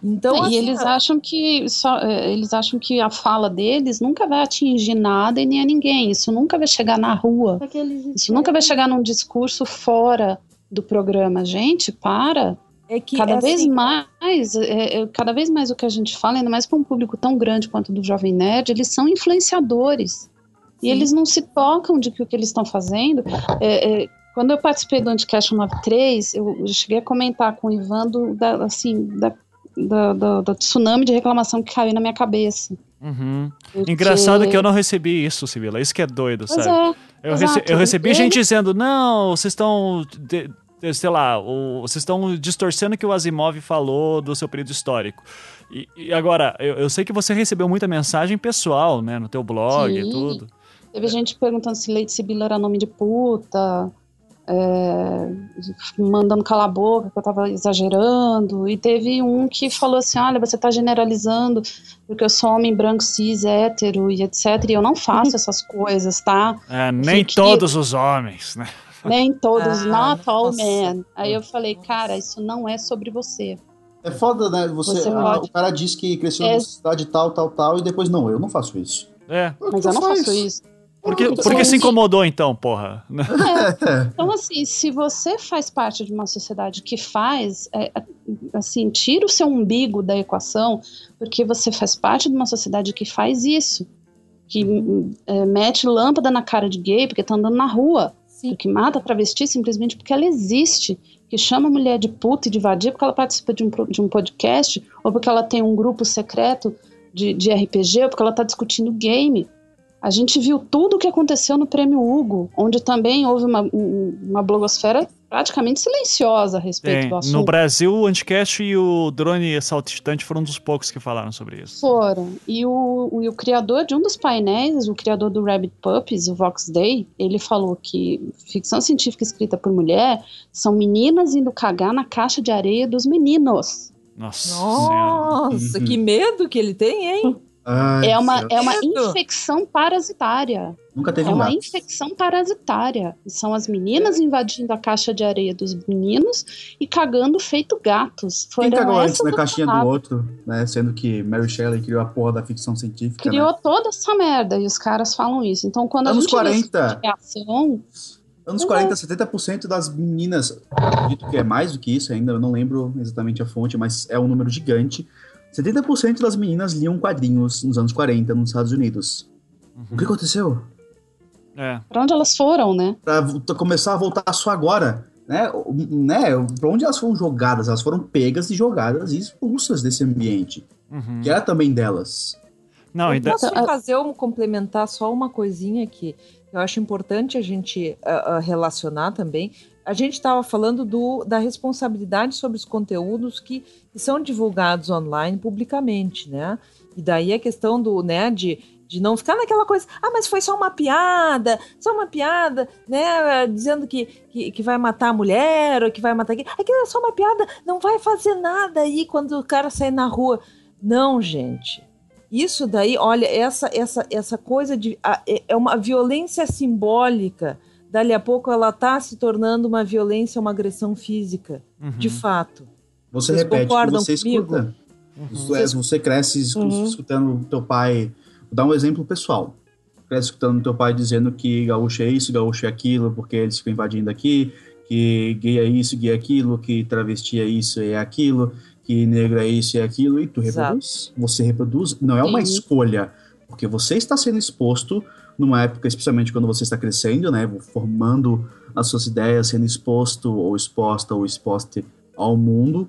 [0.03, 4.27] Então, e assim, eles acham que só, eh, eles acham que a fala deles nunca
[4.27, 6.11] vai atingir nada e nem a ninguém.
[6.11, 7.61] Isso nunca vai chegar na rua.
[8.13, 11.45] Isso nunca vai chegar num discurso fora do programa.
[11.45, 12.59] Gente, para.
[12.89, 15.89] é que Cada é vez assim, mais, é, é, cada vez mais o que a
[15.89, 18.89] gente fala, ainda mais para um público tão grande quanto o do Jovem Nerd, eles
[18.89, 20.29] são influenciadores.
[20.83, 20.91] E Sim.
[20.91, 23.23] eles não se tocam de que o que eles estão fazendo.
[24.33, 28.07] É, é, quando eu participei do Anticast 93, eu, cheguei a comentar com o Ivan
[28.07, 29.33] do, da, assim, da,
[29.77, 32.77] da, da- da tsunami de reclamação que caiu na minha cabeça.
[33.01, 33.51] Uhum.
[33.73, 35.81] Porque- Engraçado que eu não recebi isso, Sibila.
[35.81, 36.97] Isso que é doido, Pois sabe?
[37.23, 40.05] é, Eu, rece- eu recebi Ele- gente dizendo, não, vocês estão,
[40.93, 45.23] sei lá, o- vocês estão distorcendo o que o Asimov falou do seu período histórico.
[45.71, 49.43] E, e agora, eu, eu sei que você recebeu muita mensagem pessoal, né, no teu
[49.43, 50.11] blog e Sim.
[50.11, 50.47] tudo.
[50.93, 53.91] Teve gente perguntando se Leite Sibila era nome de puta,
[54.47, 55.29] é,
[55.99, 58.69] mandando calar a boca, que eu tava exagerando.
[58.69, 61.63] E teve um que falou assim: olha, você tá generalizando,
[62.07, 64.47] porque eu sou homem branco, cis, hétero e etc.
[64.69, 66.57] E eu não faço essas coisas, tá?
[66.69, 68.69] É, nem Fique- todos os homens, né?
[69.05, 70.63] Nem todos, Ah, not all nossa.
[70.63, 71.05] men.
[71.17, 73.57] Aí eu falei, cara, isso não é sobre você.
[74.05, 74.69] É foda, né?
[74.69, 76.51] Você, Você ah, O cara diz que cresceu É.
[76.53, 79.11] numa cidade tal, tal, tal, e depois, não, eu não faço isso.
[79.29, 79.55] É.
[79.73, 80.63] Mas eu não faço isso.
[81.03, 83.05] Porque, Porque se você- incomodou então, porra.
[84.13, 87.91] Então, assim, se você faz parte de uma sociedade que faz, é,
[88.53, 90.81] assim, tira o seu umbigo da equação,
[91.19, 93.87] porque você faz parte de uma sociedade que faz isso.
[94.47, 94.65] Que
[95.27, 98.13] é, mete lâmpada na cara de gay porque tá andando na rua.
[98.29, 98.55] Sim.
[98.55, 100.99] Que mata travesti simplesmente porque ela existe.
[101.29, 104.01] Que chama a mulher de puta e de vadia porque ela participa de um, de
[104.01, 106.75] um podcast, ou porque ela tem um grupo secreto
[107.13, 109.49] de, de RPG, ou porque ela tá discutindo game.
[110.03, 114.19] A gente viu tudo o que aconteceu no Prêmio Hugo, onde também houve uma, um-
[114.31, 117.33] uma blogosfera praticamente silenciosa a respeito do assunto.
[117.33, 121.63] No Brasil, o Anticast e o Drone Saltitante foram um dos poucos que falaram sobre
[121.63, 121.81] isso.
[121.81, 122.31] Foram.
[122.47, 126.27] E o, o, e o criador de um dos painéis, o criador do Rabbit Puppies,
[126.29, 128.21] o Vox Day, ele falou que
[128.51, 130.23] ficção científica escrita por mulher
[130.53, 133.91] são meninas indo cagar na caixa de areia dos meninos.
[134.17, 134.55] Nossa.
[134.61, 137.37] Nossa, que medo que ele tem, hein?
[137.65, 140.77] Ai, É uma, é uma infecção parasitária.
[140.95, 141.57] Nunca teve É um uma gato.
[141.57, 143.17] infecção parasitária.
[143.27, 148.45] São as meninas invadindo a caixa de areia dos meninos e cagando feito gatos.
[148.47, 150.67] Quem Foram cagou antes na caixinha do outro, né?
[150.67, 153.59] Sendo que Mary Shelley criou a porra da ficção científica, Criou né?
[153.63, 155.67] toda essa merda e os caras falam isso.
[155.67, 156.89] Então, quando Anos a gente vê esse 40.
[156.89, 157.81] tipo de reação,
[158.45, 158.69] Anos Uhum.
[158.69, 162.93] 40, 70% das meninas, acredito que é mais do que isso ainda, eu não lembro
[163.01, 165.07] exatamente a fonte, mas é um número gigante.
[165.53, 169.31] 70% das meninas liam quadrinhos nos anos 40 nos Estados Unidos.
[169.91, 170.63] O que aconteceu?
[171.57, 171.81] É.
[171.89, 172.97] pra onde elas foram, né?
[173.05, 173.23] Pra
[173.57, 175.51] começar a voltar só agora, né?
[175.91, 176.31] Né?
[176.59, 177.69] Pra onde elas foram jogadas?
[177.69, 181.21] Elas foram pegas e jogadas e expulsas desse ambiente, Uhum.
[181.23, 182.35] que era também delas.
[182.95, 186.15] Não, eu e da- posso Então, fazer um complementar só uma coisinha aqui.
[186.53, 189.53] eu acho importante a gente uh, uh, relacionar também.
[189.85, 193.65] A gente estava falando do, da responsabilidade sobre os conteúdos que,
[193.97, 196.59] são divulgados online publicamente, né?
[196.97, 200.41] E daí a questão do, né, de, de não ficar naquela coisa, ah, mas foi
[200.41, 203.47] só uma piada, só uma piada, né?
[203.47, 206.35] Dizendo que, que, que vai matar a mulher ou que vai matar.
[206.35, 210.07] Aquilo é só uma piada, não vai fazer nada aí quando o cara sair na
[210.07, 210.41] rua.
[210.81, 211.83] Não, gente.
[212.31, 217.59] Isso daí, olha, essa essa essa coisa de é, é uma violência simbólica.
[217.93, 221.91] Dali a pouco ela está se tornando uma violência, uma agressão física, uhum.
[221.91, 222.67] de fato.
[223.13, 224.57] Você Vocês repete, concordam você comigo?
[224.57, 224.75] escuta.
[225.15, 225.27] Uhum.
[225.31, 226.85] Você, você cresce uhum.
[226.85, 228.11] escutando teu pai.
[228.45, 229.55] Vou dar um exemplo pessoal.
[230.09, 233.75] Cresce escutando teu pai dizendo que gaúcho é isso, gaúcho é aquilo, porque eles ficam
[233.75, 234.51] invadindo aqui,
[234.89, 238.55] que gay é isso, gay é aquilo, que travesti é isso, é aquilo,
[238.85, 241.11] que negro é isso e é aquilo, e tu reproduz.
[241.11, 241.21] Exato.
[241.21, 242.55] Você reproduz, não é uma Sim.
[242.55, 243.13] escolha,
[243.47, 245.05] porque você está sendo exposto
[245.39, 250.57] numa época, especialmente quando você está crescendo, né, formando as suas ideias, sendo exposto ou
[250.57, 251.83] exposta ou exposta
[252.17, 252.89] ao mundo,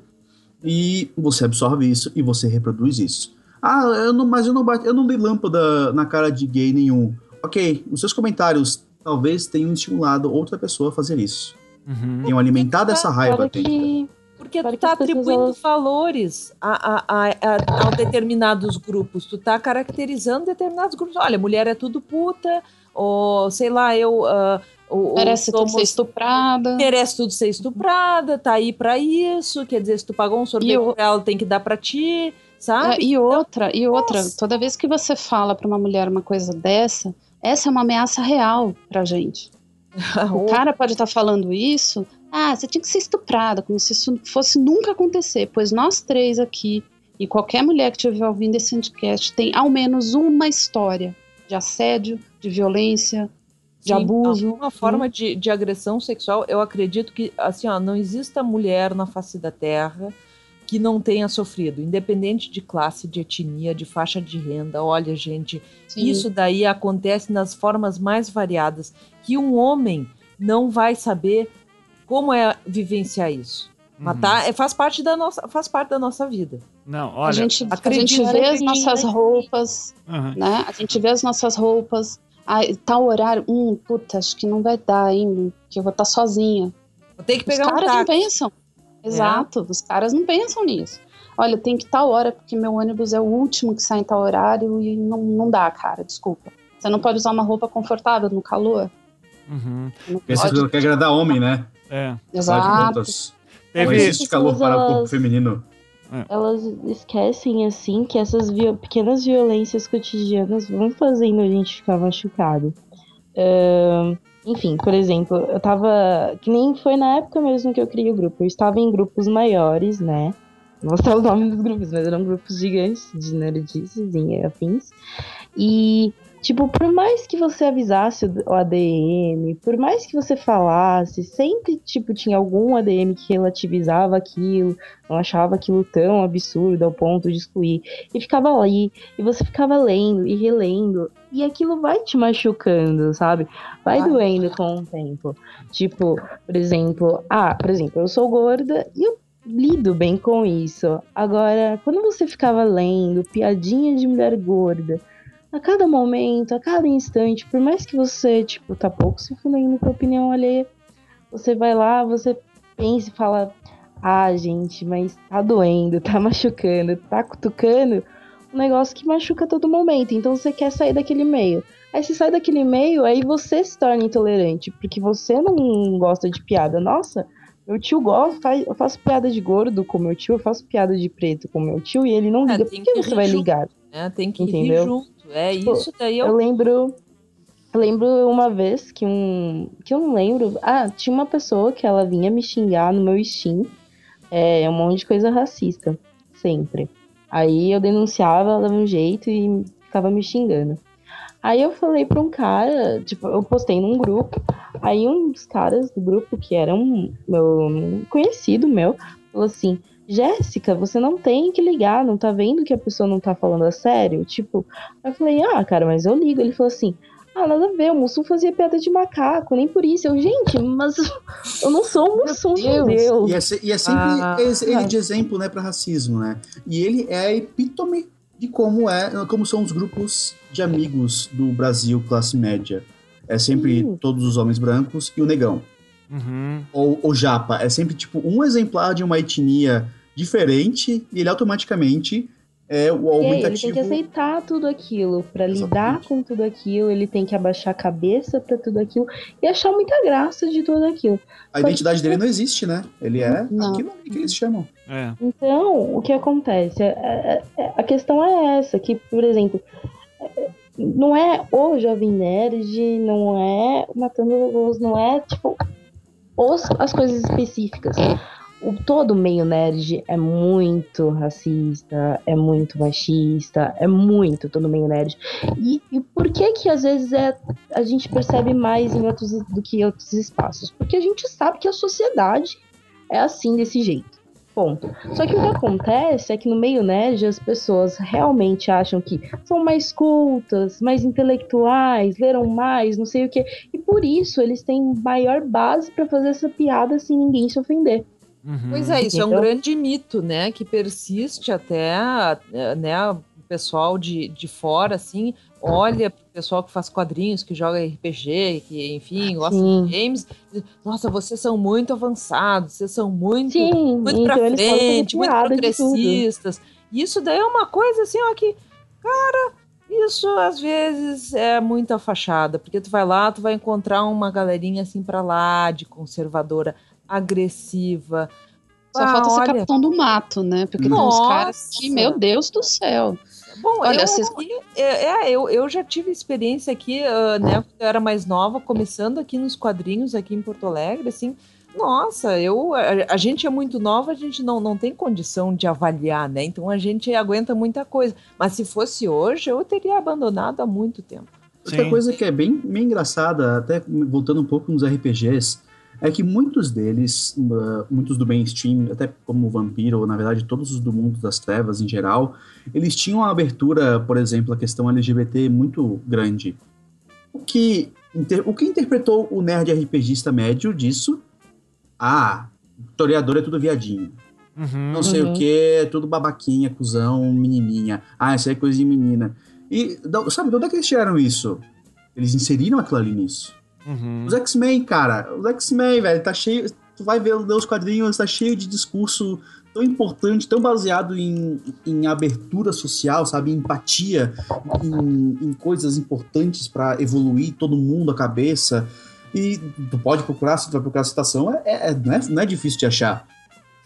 [0.63, 3.35] e você absorve isso e você reproduz isso.
[3.61, 6.73] Ah, eu não, mas eu não, bate, eu não dei lâmpada na cara de gay
[6.73, 7.15] nenhum.
[7.43, 11.55] Ok, os seus comentários talvez tenham estimulado outra pessoa a fazer isso.
[11.87, 12.23] Uhum.
[12.23, 13.49] Tenham alimentado essa raiva.
[13.49, 14.07] Que
[14.43, 15.59] porque tu tá atribuindo elas...
[15.59, 19.25] valores a, a, a, a, determinados grupos.
[19.25, 21.15] Tu tá caracterizando determinados grupos.
[21.15, 22.61] Olha, mulher é tudo puta,
[22.93, 24.21] ou sei lá, eu.
[24.21, 26.75] Uh, merece tudo ser estuprada.
[26.75, 29.65] Merece tudo ser estuprada, tá aí pra isso.
[29.65, 30.93] Quer dizer, se tu pagou um sorteio eu...
[30.93, 32.95] pra ela, tem que dar pra ti, sabe?
[32.95, 34.37] É, e outra, e outra, Nossa.
[34.37, 38.21] toda vez que você fala pra uma mulher uma coisa dessa, essa é uma ameaça
[38.21, 39.51] real pra gente.
[40.33, 42.05] o cara pode estar tá falando isso,
[42.35, 46.39] ah, você tinha que ser estuprada, como se isso fosse nunca acontecer, pois nós três
[46.39, 46.83] aqui
[47.19, 51.15] e qualquer mulher que estiver ouvindo esse podcast tem ao menos uma história
[51.47, 53.29] de assédio, de violência,
[53.79, 54.51] de Sim, abuso.
[54.51, 59.05] Uma forma de, de agressão sexual, eu acredito que assim, ó, não exista mulher na
[59.05, 60.11] face da terra
[60.65, 64.83] que não tenha sofrido, independente de classe, de etnia, de faixa de renda.
[64.83, 66.09] Olha, gente, Sim.
[66.09, 68.91] isso daí acontece nas formas mais variadas,
[69.21, 70.07] que um homem
[70.39, 71.47] não vai saber
[72.13, 73.71] como é vivenciar isso?
[73.97, 74.05] Uhum.
[74.05, 76.59] Matar é, faz parte da nossa faz parte da nossa vida.
[76.85, 80.35] Não, olha, a gente, a gente vê as nossas roupas, uhum.
[80.35, 80.63] né?
[80.67, 82.19] A gente vê as nossas roupas.
[82.45, 86.05] Ah, tal horário, hum, puta, acho que não vai dar ainda, que eu vou estar
[86.05, 86.71] sozinha.
[87.17, 88.51] Vou ter que pegar os caras um não pensam.
[89.01, 89.07] É.
[89.07, 89.71] Exato, é.
[89.71, 90.99] os caras não pensam nisso.
[91.35, 94.19] Olha, tem que tal hora, porque meu ônibus é o último que sai em tal
[94.19, 96.51] horário e não, não dá, cara, desculpa.
[96.77, 98.91] Você não pode usar uma roupa confortável no calor.
[99.49, 99.91] Uhum.
[100.05, 101.65] Porque você quer agradar homem, né?
[101.89, 102.15] É.
[102.33, 103.03] Exato.
[103.71, 103.85] Teve...
[103.85, 105.63] Não existe calor para o corpo feminino.
[106.11, 106.25] É.
[106.29, 112.71] Elas esquecem, assim, que essas vi pequenas violências cotidianas vão fazendo a gente ficar machucado.
[113.35, 114.15] Uh,
[114.45, 116.37] enfim, por exemplo, eu tava.
[116.39, 118.43] Que nem foi na época mesmo que eu criei o grupo.
[118.43, 120.33] Eu estava em grupos maiores, né?
[120.83, 124.91] Não vou citar o nome dos grupos, mas eram grupos gigantes de nerdices e afins.
[125.57, 131.77] E Tipo, por mais que você avisasse o ADM, por mais que você falasse, sempre,
[131.77, 134.77] tipo, tinha algum ADM que relativizava aquilo,
[135.09, 137.81] não achava aquilo tão absurdo ao ponto de excluir.
[138.13, 143.47] E ficava ali, e você ficava lendo e relendo, e aquilo vai te machucando, sabe?
[143.85, 144.09] Vai Ai.
[144.09, 145.33] doendo com o tempo.
[145.71, 151.01] Tipo, por exemplo, ah, por exemplo, eu sou gorda e eu lido bem com isso.
[151.15, 154.99] Agora, quando você ficava lendo piadinha de mulher gorda,
[155.53, 159.77] a cada momento, a cada instante, por mais que você, tipo, tá pouco se fudendo
[159.77, 160.65] com a opinião alheia,
[161.31, 162.35] você vai lá, você
[162.75, 163.53] pensa e fala,
[164.01, 168.03] ah, gente, mas tá doendo, tá machucando, tá cutucando,
[168.51, 171.63] um negócio que machuca a todo momento, então você quer sair daquele meio.
[171.93, 176.41] Aí você sai daquele meio, aí você se torna intolerante, porque você não gosta de
[176.41, 176.79] piada.
[176.79, 177.27] Nossa,
[177.67, 181.07] meu tio gosta, eu faço piada de gordo com meu tio, eu faço piada de
[181.09, 182.63] preto com meu tio, e ele não é, liga.
[182.63, 183.69] É, Por que, você vai ligar?
[183.91, 185.03] É, tem que Entendeu?
[185.29, 186.27] É tipo, isso daí eu...
[186.27, 186.95] eu lembro
[187.73, 189.67] eu lembro uma vez que um.
[189.83, 190.59] Que eu não lembro.
[190.61, 193.65] Ah, tinha uma pessoa que ela vinha me xingar no meu Steam.
[194.29, 195.97] É, um monte de coisa racista.
[196.35, 196.87] Sempre.
[197.31, 200.77] Aí eu denunciava, ela dava um jeito e ficava me xingando.
[201.41, 204.39] Aí eu falei pra um cara, tipo, eu postei num grupo.
[204.79, 208.95] Aí um dos caras do grupo, que era um meu um conhecido meu,
[209.31, 213.19] falou assim: Jéssica, você não tem que ligar, não tá vendo que a pessoa não
[213.19, 214.25] tá falando a sério?
[214.25, 214.65] Tipo,
[215.03, 216.41] eu falei, ah, cara, mas eu ligo.
[216.41, 216.93] Ele falou assim,
[217.35, 220.07] ah, nada a ver, o Mussum fazia piada de macaco, nem por isso.
[220.07, 220.95] Eu, gente, mas
[221.63, 223.29] eu não sou o Mussum, meu Deus.
[223.29, 223.51] Deus.
[223.51, 224.83] E, é, e é sempre ah, ele é.
[224.83, 226.39] de exemplo, né, para racismo, né?
[226.67, 228.07] E ele é a epítome
[228.37, 232.83] de como é, como são os grupos de amigos do Brasil classe média.
[233.27, 233.97] é sempre Sim.
[233.99, 235.61] todos os homens brancos e o negão.
[236.13, 236.63] Uhum.
[236.71, 239.85] Ou o japa, é sempre tipo um exemplar de uma etnia
[240.15, 242.29] diferente e ele automaticamente
[242.69, 243.61] é o E aí, ele aumentativo.
[243.61, 245.23] tem que aceitar tudo aquilo.
[245.33, 249.05] Pra lidar com tudo aquilo, ele tem que abaixar a cabeça pra tudo aquilo
[249.41, 251.19] e achar muita graça de tudo aquilo.
[251.53, 252.83] A identidade dele não existe, né?
[253.01, 253.73] Ele é Não.
[253.73, 254.67] aquilo ali que eles chamam.
[254.87, 255.11] É.
[255.21, 256.81] Então, o que acontece?
[256.81, 259.59] É- é- é- a questão é essa, que, por exemplo,
[260.21, 265.55] é- não é o Jovem Nerd, não é o Matando Robôs, não é, tipo,
[266.37, 267.95] os- as coisas específicas.
[268.61, 275.17] O, todo meio nerd é muito racista, é muito machista, é muito todo meio nerd.
[275.57, 277.37] E, e por que que às vezes é,
[277.75, 280.71] a gente percebe mais em outros do que em outros espaços?
[280.71, 282.57] Porque a gente sabe que a sociedade
[283.11, 284.12] é assim, desse jeito.
[284.53, 284.95] Ponto.
[285.15, 289.19] Só que o que acontece é que no meio nerd as pessoas realmente acham que
[289.43, 293.43] são mais cultas, mais intelectuais, leram mais, não sei o que.
[293.73, 298.05] E por isso eles têm maior base pra fazer essa piada sem ninguém se ofender.
[298.45, 298.69] Uhum.
[298.71, 300.51] Pois é, isso é um grande mito, né?
[300.51, 301.95] Que persiste até,
[302.51, 303.09] eh, né?
[303.11, 308.63] O pessoal de, de fora, assim, olha pro pessoal que faz quadrinhos, que joga RPG,
[308.67, 309.85] que, enfim, gosta Sim.
[309.85, 310.27] de games.
[310.51, 315.15] diz, Nossa, vocês são muito avançados, vocês são muito, Sim, muito pra então fazer frente,
[315.15, 316.61] muito progressistas.
[316.91, 318.55] E isso daí é uma coisa, assim, ó, que,
[319.01, 319.53] cara,
[319.89, 324.81] isso às vezes é muita fachada, porque tu vai lá, tu vai encontrar uma galerinha
[324.83, 326.75] assim pra lá, de conservadora,
[327.07, 328.29] agressiva.
[328.95, 330.65] Só Ah, falta ser olha, capitão do mato, né?
[330.67, 331.95] Porque tem uns caras que, Nossa.
[331.95, 333.17] meu Deus do céu.
[333.61, 337.53] Bom, Olha, eu, vocês- aqui, é, é, eu, eu já tive experiência aqui, ah, né,
[337.55, 341.35] quando eu era mais nova, começando aqui nos quadrinhos aqui em Porto Alegre, assim,
[341.75, 345.67] nossa, eu, a, a gente é muito nova, a gente não, não tem condição de
[345.67, 350.59] avaliar, né, então a gente aguenta muita coisa, mas se fosse hoje, eu teria abandonado
[350.61, 351.27] há muito tempo.
[351.65, 351.89] Outra Sim.
[351.89, 355.59] coisa que é bem, bem engraçada, até voltando um pouco nos RPGs,
[356.03, 357.33] é que muitos deles,
[357.89, 361.39] muitos do mainstream, até como o Vampiro, ou na verdade todos os do mundo das
[361.39, 362.35] trevas em geral,
[362.73, 366.57] eles tinham uma abertura, por exemplo, a questão LGBT muito grande.
[367.31, 367.89] O que,
[368.45, 371.21] o que interpretou o nerd RPGista médio disso?
[371.97, 372.47] Ah,
[372.91, 374.11] historiador é tudo viadinho.
[374.57, 374.91] Uhum.
[374.91, 375.31] Não sei Uhum.
[375.31, 378.03] o que, tudo babaquinha, cuzão, menininha.
[378.19, 379.35] Ah, isso aí é coisa de menina.
[379.71, 379.97] E,
[380.29, 381.59] sabe, de onde é que eles tiraram isso?
[382.15, 383.55] Eles inseriram aquilo ali nisso.
[383.85, 384.25] Uhum.
[384.27, 386.69] Os X-Men, cara, os X-Men, velho, tá cheio.
[386.95, 389.39] Tu vai ver os quadrinhos, tá cheio de discurso
[389.73, 393.51] tão importante, tão baseado em, em abertura social, sabe?
[393.51, 394.33] Em empatia,
[394.83, 398.87] em, em coisas importantes pra evoluir todo mundo a cabeça.
[399.33, 399.57] E
[399.89, 402.77] tu pode procurar, se tu vai procurar citação, é, é- não, é, não é difícil
[402.79, 403.25] de achar.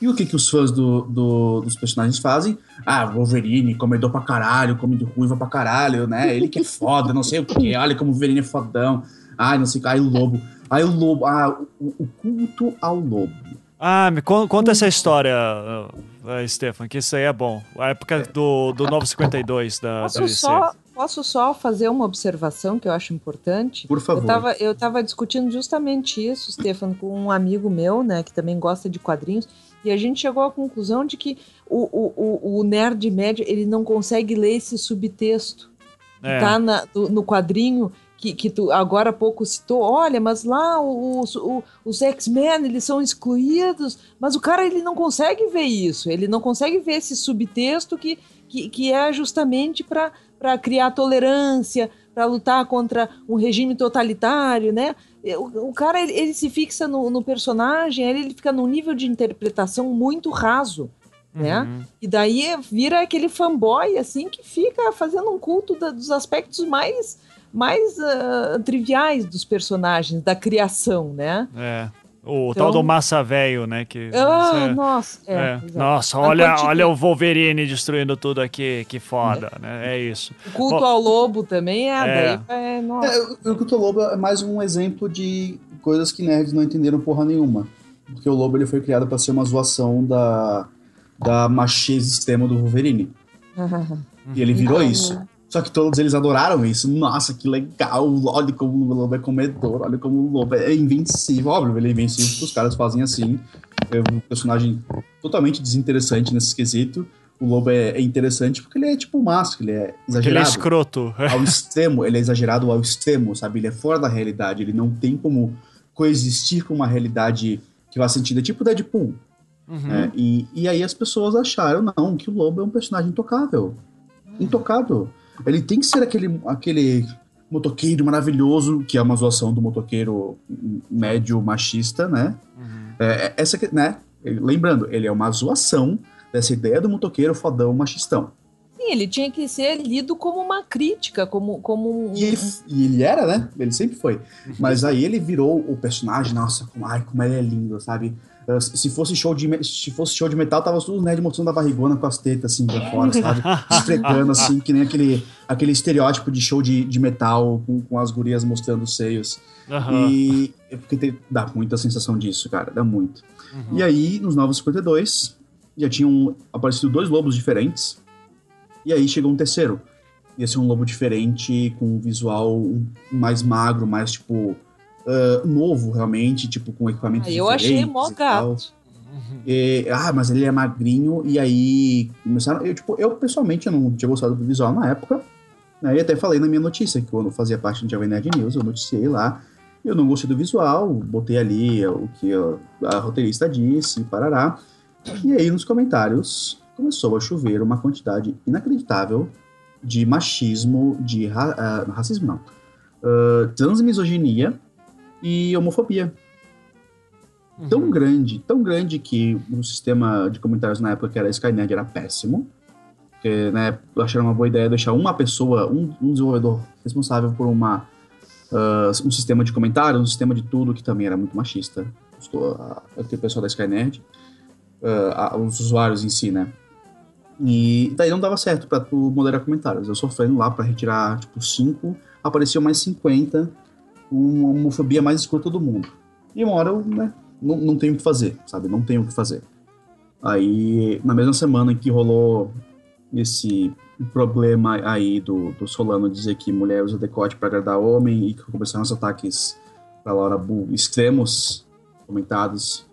[0.01, 2.57] E o que, que os fãs do, do- dos personagens fazem?
[2.85, 6.35] Ah, Wolverine, comedor pra caralho, come de ruiva pra caralho, né?
[6.35, 9.03] Ele que é foda, não sei o que, olha como o Wolverine é fodão.
[9.37, 10.41] Ai, não sei o que, ai, o lobo.
[10.69, 13.33] Ai, o lobo, ah, o, o culto ao lobo.
[13.79, 17.61] Ah, me con- conta essa história, uh, Stefan, que isso aí é bom.
[17.77, 20.33] A época do, do Novo 52 da Posso DC.
[20.35, 23.87] só, posso só fazer uma observação que eu acho importante?
[23.87, 24.23] Por favor.
[24.23, 28.57] Eu tava, eu tava discutindo justamente isso, Stefan, com um amigo meu, né, que também
[28.59, 29.47] gosta de quadrinhos,
[29.85, 31.37] e a gente chegou à conclusão de que
[31.69, 35.69] o, o, o, o nerd médio, ele não consegue ler esse subtexto
[36.19, 36.39] que É.
[36.39, 40.81] tá na- no, no quadrinho que, que tu agora há pouco citou, olha, mas lá
[40.81, 46.09] os, o- os X-Men, eles são excluídos, mas o cara, ele não consegue ver isso,
[46.09, 48.17] ele não consegue ver esse subtexto que,
[48.47, 54.95] que, que é justamente para criar tolerância, para lutar contra um regime totalitário, né?
[55.37, 58.95] O, o cara, ele, ele se fixa no, no personagem, ele, ele fica num nível
[58.95, 60.89] de interpretação muito raso,
[61.33, 61.61] né?
[61.61, 61.83] Uhum.
[62.01, 67.19] E daí vira aquele fanboy, assim, que fica fazendo um culto da- dos aspectos mais,
[67.57, 71.47] mais ah, triviais dos personagens, da criação, né?
[71.55, 71.89] É.
[72.29, 73.85] O Então- tal do massa velho, né?
[73.85, 75.61] Que, Ah, é- nossa, é, é.
[75.73, 79.93] Nossa, olha, quantidade- olha o Wolverine destruindo tudo aqui, que foda, né?
[79.95, 80.33] É isso.
[80.45, 82.37] O culto Bom, ao lobo também é, É.
[82.47, 83.07] daí é, nossa.
[83.13, 86.61] É, o- o culto ao lobo é mais um exemplo de coisas que nerds não
[86.63, 87.65] entenderam porra nenhuma.
[88.05, 90.67] Porque o lobo ele foi criado pra ser uma zoação da,
[91.17, 93.09] da macheza extrema do Wolverine.
[94.35, 95.17] E ele virou isso.
[95.57, 96.87] Só que todos eles adoraram isso.
[96.87, 98.07] Nossa, que legal.
[98.25, 99.81] Olha como o lobo é comedor.
[99.81, 101.49] Olha como o lobo é invencível.
[101.49, 103.39] Óbvio, ele é invencível porque os caras fazem assim.
[103.89, 104.83] É um personagem
[105.19, 107.07] totalmente desinteressante nesse quesito.
[107.39, 110.49] O lobo é, é interessante porque ele é tipo máscara, ele é Ele é exagerado
[110.49, 111.15] escroto.
[111.31, 113.59] ao extremo, ele é exagerado ao extremo, sabe?
[113.59, 115.55] Ele é fora da realidade, ele não tem como
[115.91, 117.59] coexistir com uma realidade
[117.89, 118.39] que faz sentido.
[118.39, 119.15] É tipo Deadpool.
[119.67, 119.79] Uhum.
[119.79, 120.11] né?
[120.15, 123.75] E, e aí as pessoas acharam, não, que o Lobo é um personagem intocável.
[124.39, 125.09] Intocável.
[125.45, 127.05] Ele tem que ser aquele, aquele
[127.49, 130.37] motoqueiro maravilhoso, que é uma zoação do motoqueiro
[130.89, 132.35] médio machista, né?
[132.57, 132.93] Uhum.
[132.99, 133.97] É, essa, né?
[134.23, 135.99] Lembrando, ele é uma zoação
[136.33, 138.31] dessa ideia do motoqueiro fodão machistão.
[138.77, 142.15] Sim, ele tinha que ser lido como uma crítica, como, como um...
[142.15, 142.37] E ele,
[142.67, 143.49] e ele era, né?
[143.57, 144.19] Ele sempre foi.
[144.59, 148.15] Mas aí ele virou o personagem, nossa, como, ai, como ele é lindo, sabe?
[148.61, 151.53] Se fosse show de se fosse show de metal, tava todos os nerds mostrando a
[151.53, 153.41] barrigona com as tetas assim pra fora, sabe?
[153.69, 158.09] Esfregando assim, que nem aquele, aquele estereótipo de show de, de metal com, com as
[158.09, 159.39] gurias mostrando os seios.
[159.69, 160.07] Aham.
[160.09, 163.21] E porque tem- dá muita sensação disso, cara, dá muito.
[163.53, 163.77] Uhum.
[163.77, 165.35] E aí, nos Novos 52,
[165.77, 167.97] já tinham aparecido dois lobos diferentes.
[168.85, 169.81] E aí chegou um terceiro.
[170.37, 172.63] Ia ser um lobo diferente, com um visual
[173.11, 174.55] mais magro, mais tipo.
[175.07, 178.75] Ah, novo, realmente, tipo, com equipamentos Ah, eu achei mó gato.
[179.45, 182.65] E, ah, mas ele é magrinho, e aí começaram.
[182.65, 185.21] Eu, tipo, eu pessoalmente eu não tinha gostado do visual na época.
[185.81, 188.29] Né, e até falei na minha notícia, que quando eu fazia parte do Jovem Nerd
[188.35, 189.41] News, eu noticiei lá.
[189.85, 192.31] Eu não gostei do visual, botei ali o que
[192.83, 194.57] a, roteirista disse, parará.
[195.23, 199.29] E aí nos comentários começou a chover uma quantidade inacreditável
[199.81, 202.39] de machismo, de ra- ah, racismo não,
[203.03, 204.59] ah, transmisoginia
[205.29, 206.13] e homofobia
[207.69, 211.83] tão grande, tão grande que o sistema de comentários na época que era Skynet era
[211.83, 212.47] péssimo.
[213.11, 217.87] Porque, né, acharam uma boa ideia deixar uma pessoa, um, um desenvolvedor responsável por uma,
[218.53, 221.85] ah, um sistema de comentários, um sistema de tudo que também era muito machista.
[222.19, 224.01] Estou- a- Aquele pessoal da Skynet,
[225.15, 226.47] a- os usuários em si, né?
[227.43, 229.87] E daí não dava certo pra tu moderar comentários.
[229.87, 233.49] Eu sofrendo lá pra retirar, tipo, 5, apareceu mais 50,
[234.11, 235.89] uma homofobia mais escrota do mundo.
[236.35, 238.67] E uma hora eu, né, não, não tenho o que fazer, sabe?
[238.67, 239.41] Não tenho o que fazer.
[240.21, 242.51] Aí, na mesma semana que rolou
[243.13, 243.73] esse
[244.13, 248.43] problema aí do, do Solano dizer que mulher usa decote pra agradar homem e que
[248.43, 249.59] começaram os ataques
[250.03, 251.65] da Laura Bull extremos
[252.05, 252.85] comentados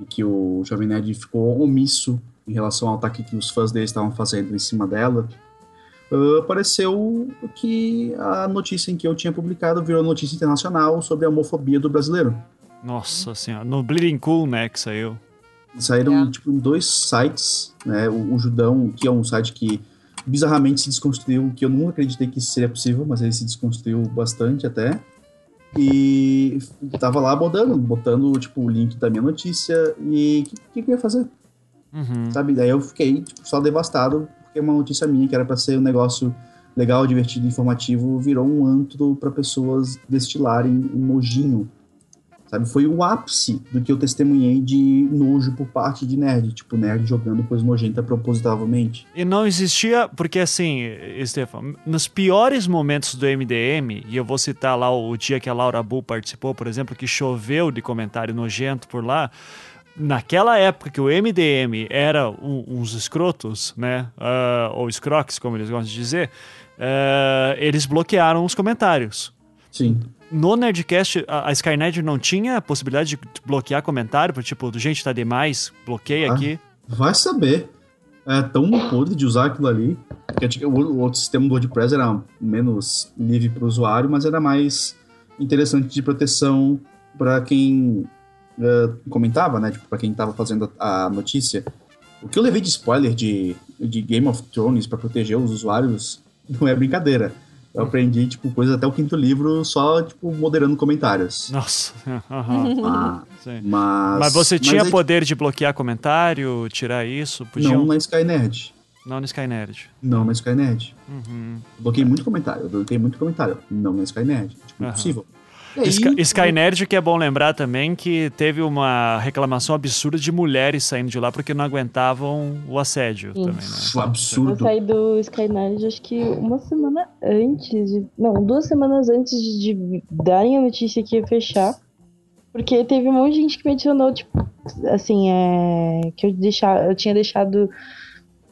[0.00, 3.84] e que o Jovem Nerd ficou omisso em relação ao ataque que os fãs dele
[3.84, 5.28] estavam fazendo em cima dela,
[6.14, 11.28] ah, apareceu que a notícia em que eu tinha publicado virou notícia internacional sobre a
[11.28, 12.34] homofobia do brasileiro.
[12.82, 13.64] Nossa senhora.
[13.64, 15.18] No Bleeding Cool, né, que saiu.
[15.78, 16.30] Saíram, É.
[16.30, 18.08] tipo, em dois sites, né?
[18.08, 19.80] O, o Judão, que é um site que
[20.26, 24.00] bizarramente se desconstruiu, que eu nunca acreditei que isso seria possível, mas ele se desconstruiu
[24.02, 25.00] bastante até.
[25.76, 26.58] E
[27.00, 30.90] tava lá botando, botando, tipo, o link da minha notícia e o que, que, que
[30.90, 31.26] eu ia fazer,
[31.92, 32.30] Uhum.
[32.30, 32.52] sabe?
[32.54, 35.80] Daí eu fiquei, tipo, só devastado, porque uma notícia minha, que era pra ser um
[35.80, 36.32] negócio
[36.76, 41.68] legal, divertido, informativo, virou um antro pra pessoas destilarem um nojinho
[42.54, 42.68] Sabe?
[42.68, 46.52] Foi o ápice do que eu testemunhei de nojo por parte de nerd.
[46.52, 49.06] Tipo, nerd jogando coisa nojenta propositavelmente.
[49.14, 50.84] E não existia, porque assim,
[51.24, 55.52] Stefan, nos piores momentos do MDM, e eu vou citar lá o dia que a
[55.52, 59.30] Laura Bull participou, por exemplo, que choveu de comentário nojento por lá.
[59.96, 64.08] Naquela época que o MDM era um- uns escrotos, né?
[64.18, 66.30] ah, ou escroques, como eles gostam de dizer,
[66.78, 69.32] ah, eles bloquearam os comentários.
[69.70, 70.00] Sim.
[70.32, 75.12] No Nerdcast, a, a Skynet não tinha a possibilidade de bloquear comentário, tipo, gente tá
[75.12, 76.34] demais, bloqueia Ah.
[76.34, 76.58] aqui.
[76.88, 77.68] Vai saber.
[78.26, 79.98] É tão podre de usar aquilo ali.
[80.26, 84.96] Porque o outro sistema do WordPress era menos livre para o usuário, mas era mais
[85.38, 86.80] interessante de proteção
[87.18, 88.06] para quem
[88.60, 89.70] eh, comentava, né?
[89.70, 91.64] Tipo, para quem estava fazendo a, a notícia.
[92.22, 96.20] O que eu levei de spoiler de, de Game of Thrones para proteger os usuários
[96.48, 97.32] não é brincadeira.
[97.74, 101.50] Eu aprendi, tipo, coisas até o quinto livro só, tipo, moderando comentários.
[101.50, 101.92] Nossa.
[102.30, 103.60] aham, Ah, sim.
[103.64, 104.20] mas...
[104.20, 107.44] Mas você tinha aí, poder de bloquear comentário, tirar isso?
[107.46, 108.72] Podia Não na Skynet.
[109.04, 109.90] não no Skynet.
[110.00, 110.94] Não na Skynet.
[111.08, 111.58] Uhum.
[111.80, 113.58] Bloqueei muito comentário, eu bloqueei muito comentário.
[113.68, 114.54] Não na Skynet.
[114.68, 114.90] Tipo, Aham.
[114.90, 115.26] impossível.
[115.76, 120.30] E aí, Sky, Skynerd, que é bom lembrar também que teve uma reclamação absurda de
[120.30, 123.44] mulheres saindo de lá porque não aguentavam o assédio Sim.
[123.44, 123.76] também, né?
[123.94, 124.62] Eu absurdo.
[124.62, 128.06] saí do Skynerd acho que uma semana antes de.
[128.16, 131.74] Não, duas semanas antes de, de darem a notícia que ia fechar.
[132.52, 134.48] Porque teve um monte de gente que me adicionou, tipo,
[134.88, 136.12] assim, é.
[136.16, 137.68] Que eu, deixar, eu tinha deixado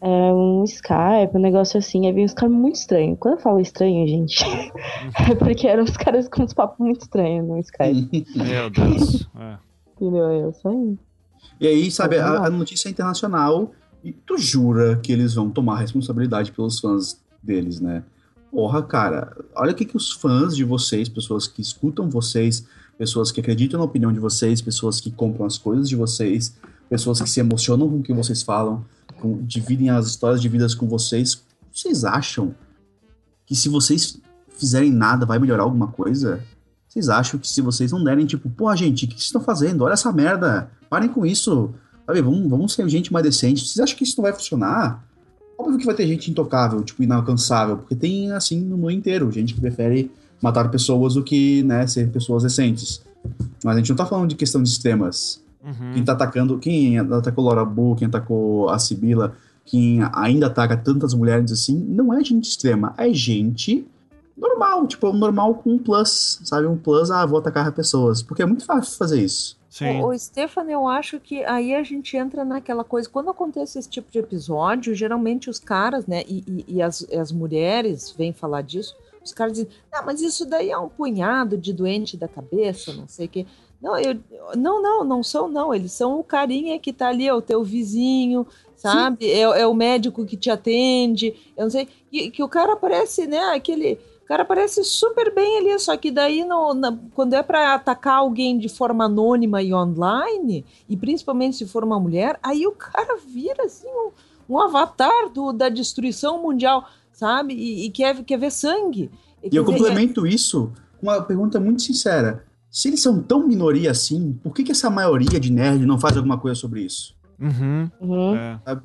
[0.02, 2.06] é, um Skype, um negócio assim.
[2.06, 3.16] Aí veio uns caras muito estranhos.
[3.20, 4.44] Quando eu falo estranho, gente,
[5.30, 8.26] é porque eram uns caras com uns papos muito estranhos no Skype.
[8.34, 9.28] Meu Deus.
[9.38, 9.56] É.
[9.94, 10.26] Entendeu?
[10.26, 10.98] Aí Eu saí.
[11.60, 13.70] E aí, sabe, a, a notícia é internacional
[14.02, 18.02] e tu jura que eles vão tomar responsabilidade pelos fãs deles, né?
[18.50, 22.66] Porra, cara, olha o que, que os fãs de vocês, pessoas que escutam vocês,
[22.98, 26.56] pessoas que acreditam na opinião de vocês, pessoas que compram as coisas de vocês,
[26.90, 28.84] pessoas que se emocionam com o que vocês falam,
[29.42, 31.42] dividem as histórias de vidas com vocês,
[31.72, 32.54] vocês acham
[33.46, 34.18] que se vocês
[34.56, 36.42] fizerem nada, vai melhorar alguma coisa?
[36.88, 39.82] Vocês acham que se vocês não derem, tipo, pô, gente, o que vocês estão fazendo?
[39.82, 41.72] Olha essa merda, parem com isso.
[42.06, 43.66] Sabe, vamos, vamos ser gente mais decente.
[43.66, 45.02] Vocês acham que isso não vai funcionar?
[45.58, 49.54] Óbvio que vai ter gente intocável, tipo, inalcançável, porque tem, assim, no mundo inteiro, gente
[49.54, 50.10] que prefere
[50.42, 53.00] matar pessoas do que, né, ser pessoas decentes.
[53.64, 55.40] Mas a gente não tá falando de questão de sistemas.
[55.64, 55.92] Uhum.
[55.94, 61.14] Quem tá atacando, quem atacou Laura Bull, quem atacou a Sibila, quem ainda ataca tantas
[61.14, 63.86] mulheres assim, não é gente extrema, é gente
[64.36, 66.66] normal, tipo, um normal com um plus, sabe?
[66.66, 68.22] Um plus, ah, vou atacar pessoas.
[68.22, 69.56] Porque é muito fácil fazer isso.
[69.70, 70.00] Sim.
[70.00, 73.08] O, o Stefano, eu acho que aí a gente entra naquela coisa.
[73.08, 77.32] Quando acontece esse tipo de episódio, geralmente os caras, né, e, e, e as, as
[77.32, 78.94] mulheres vêm falar disso,
[79.24, 83.06] os caras dizem, ah, mas isso daí é um punhado de doente da cabeça, não
[83.06, 83.46] sei o quê.
[83.82, 84.16] Não, eu,
[84.56, 85.74] não, não, não são, não.
[85.74, 88.46] Eles são o carinha que tá ali, é o teu vizinho,
[88.76, 89.28] sabe?
[89.28, 91.34] É, é, o médico que te atende.
[91.56, 91.88] Eu não sei.
[92.10, 93.40] Que, que o cara parece, né?
[93.54, 93.98] Aquele.
[94.22, 98.18] O cara parece super bem ali, só que daí no, na, quando é para atacar
[98.18, 103.18] alguém de forma anônima e online, e principalmente se for uma mulher, aí o cara
[103.18, 104.10] vira assim um,
[104.48, 107.52] um avatar do, da destruição mundial, sabe?
[107.52, 109.10] E, e quer, quer ver sangue.
[109.42, 112.44] E eu complemento isso com uma pergunta muito sincera.
[112.72, 116.16] Se eles são tão minoria assim, por que, que essa maioria de nerd não faz
[116.16, 117.14] alguma coisa sobre isso?
[117.38, 117.90] Uhum.
[118.00, 118.34] Uhum.
[118.34, 118.58] É.
[118.64, 118.82] Sabe?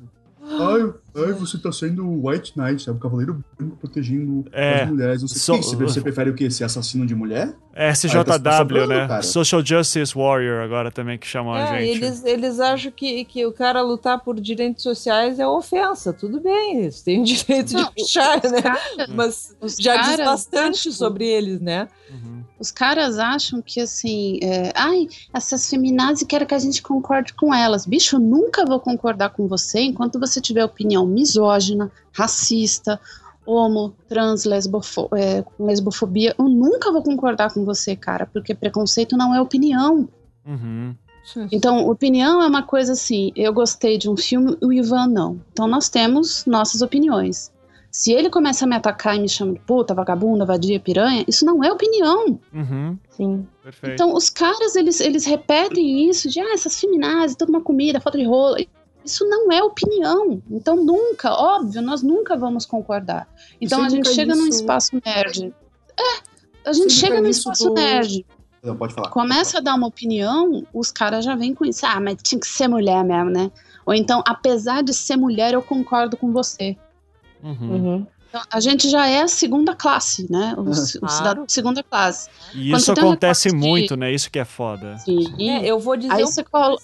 [0.50, 0.92] Ai,
[1.26, 2.96] ai, você tá sendo o White Knight, sabe?
[2.96, 4.82] O Cavaleiro Branco protegendo É.
[4.84, 5.20] as mulheres.
[5.20, 5.76] Não sei So-.
[5.76, 6.50] Você, prefere o quê?
[6.50, 7.54] Ser assassino de mulher?
[7.74, 9.08] SJW, Aí tá né?
[9.08, 9.22] cara.
[9.22, 12.02] Social Justice Warrior, agora também que chamam a É, gente.
[12.04, 16.12] eles, eles acham que, que o cara lutar por direitos sociais é ofensa.
[16.14, 18.62] Tudo bem, eles têm o direito Não, de puxar, né?
[18.62, 21.88] caras- Mas já diz caras bastante acham- sobre eles, né?
[22.10, 22.37] Uhum.
[22.58, 27.54] Os caras acham que assim, é, ai, essas feminazes querem que a gente concorde com
[27.54, 27.86] elas.
[27.86, 33.00] Bicho, eu nunca vou concordar com você enquanto você tiver opinião misógina, racista,
[33.46, 36.34] homo, trans, lesbofo é, com lesbofobia.
[36.38, 40.08] Eu nunca vou concordar com você, cara, porque preconceito não é opinião.
[40.44, 40.94] Uhum.
[41.52, 45.40] Então, opinião é uma coisa assim, eu gostei de um filme, o Ivan não.
[45.52, 47.52] Então nós temos nossas opiniões.
[47.98, 51.44] Se ele começa a me atacar e me chama de puta, vagabunda, vadia, piranha, isso
[51.44, 52.38] não é opinião.
[52.54, 52.96] Uhum.
[53.10, 53.44] Sim.
[53.60, 53.94] Perfeito.
[53.94, 58.16] Então, os caras, eles, eles repetem isso de, ah, essas feminazes, toda uma comida, foto
[58.16, 58.56] de rola.
[59.04, 60.40] Isso não é opinião.
[60.48, 63.26] Então, nunca, óbvio, nós nunca vamos concordar.
[63.60, 65.52] Então, a gente chega num nisso- espaço nerd.
[65.98, 68.24] É, a gente Sempre chega num espaço do- nerd.
[68.62, 69.08] Não, pode falar.
[69.10, 71.84] Começa a dar uma opinião, os caras já vêm com isso.
[71.84, 73.50] Ah, mas tinha que ser mulher mesmo, né?
[73.84, 76.76] Ou então, apesar de ser mulher, eu concordo com você.
[77.42, 77.56] Uhum.
[77.70, 78.06] Uhum.
[78.28, 80.54] Então, a gente já é a segunda classe, né?
[80.58, 81.08] O, o Claro.
[81.08, 82.28] cidadão de segunda classe.
[82.54, 84.12] E Quando isso acontece recorte de- muito, né?
[84.12, 84.98] Isso que é foda.
[84.98, 85.48] Sim.
[85.50, 86.78] É, eu vou dizer Aí um você, colo-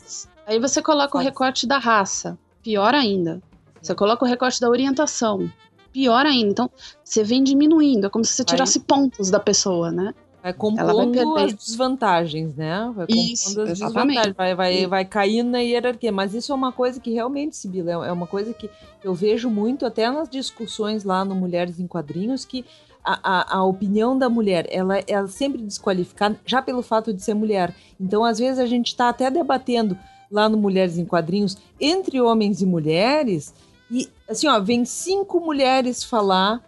[0.46, 2.38] aí você coloca o recorte da raça.
[2.62, 3.42] Pior ainda.
[3.82, 5.50] Você coloca o recorte da orientação.
[5.92, 6.48] Pior ainda.
[6.50, 6.70] Então,
[7.04, 8.06] você vem diminuindo.
[8.06, 10.14] É como se você Aí- tirasse pontos da pessoa, né?
[10.44, 12.92] Vai compondo as desvantagens, né?
[12.94, 14.06] Vai Isso, compondo as exatamente.
[14.08, 16.12] desvantagens, vai, vai, vai cair na hierarquia.
[16.12, 18.68] Mas isso é uma coisa que realmente, Sibila, é é uma coisa que
[19.02, 22.62] eu vejo muito até nas discussões lá no Mulheres em Quadrinhos, que
[23.02, 27.32] a, a, a opinião da mulher, ela é sempre desqualificada já pelo fato de ser
[27.32, 27.74] mulher.
[27.98, 29.96] Então, às vezes, a gente está até debatendo
[30.30, 33.54] lá no Mulheres em Quadrinhos entre homens e mulheres,
[33.90, 36.62] e assim, ó, vem cinco mulheres falar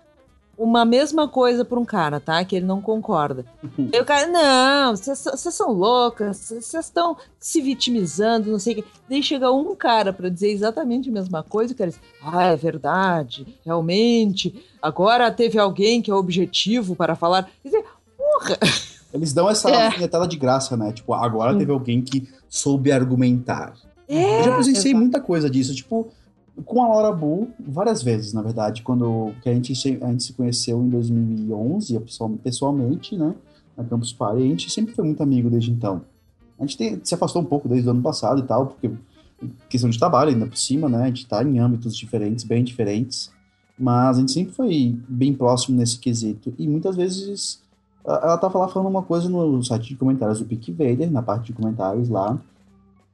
[0.58, 2.42] uma mesma coisa para um cara, tá?
[2.44, 3.44] Que ele não concorda.
[3.92, 5.18] Aí o cara, não, vocês
[5.54, 8.84] são loucas, vocês estão se vitimizando, não sei o quê.
[9.08, 12.44] Daí chega um cara para dizer exatamente a mesma coisa, e o cara diz, ah,
[12.44, 17.48] é verdade, realmente, agora teve alguém que é objetivo para falar.
[17.62, 17.84] Quer dizer,
[18.16, 18.58] porra!
[19.12, 19.86] Eles dão essa É.
[19.86, 20.92] alfinetada de graça, né?
[20.92, 23.72] Tipo, agora teve alguém que soube argumentar.
[24.08, 26.08] É, eu já presenciei muita coisa disso, tipo,
[26.64, 29.72] com a Laura Bull, várias vezes, na verdade, quando que a, gente,
[30.02, 33.34] a gente se conheceu em 2011, pessoal- pessoalmente, né,
[33.76, 36.02] na Campus Party, a gente sempre foi muito amigo desde então.
[36.58, 38.90] A gente tem- se afastou um pouco desde o ano passado e tal, porque
[39.68, 43.30] questão de trabalho ainda por cima, né, a gente tá em âmbitos diferentes, bem diferentes,
[43.78, 47.60] mas a gente sempre foi bem próximo nesse quesito, e muitas vezes
[48.02, 51.46] ela tava lá falando uma coisa no site de comentários do Pick Vader, na parte
[51.46, 52.40] de comentários lá,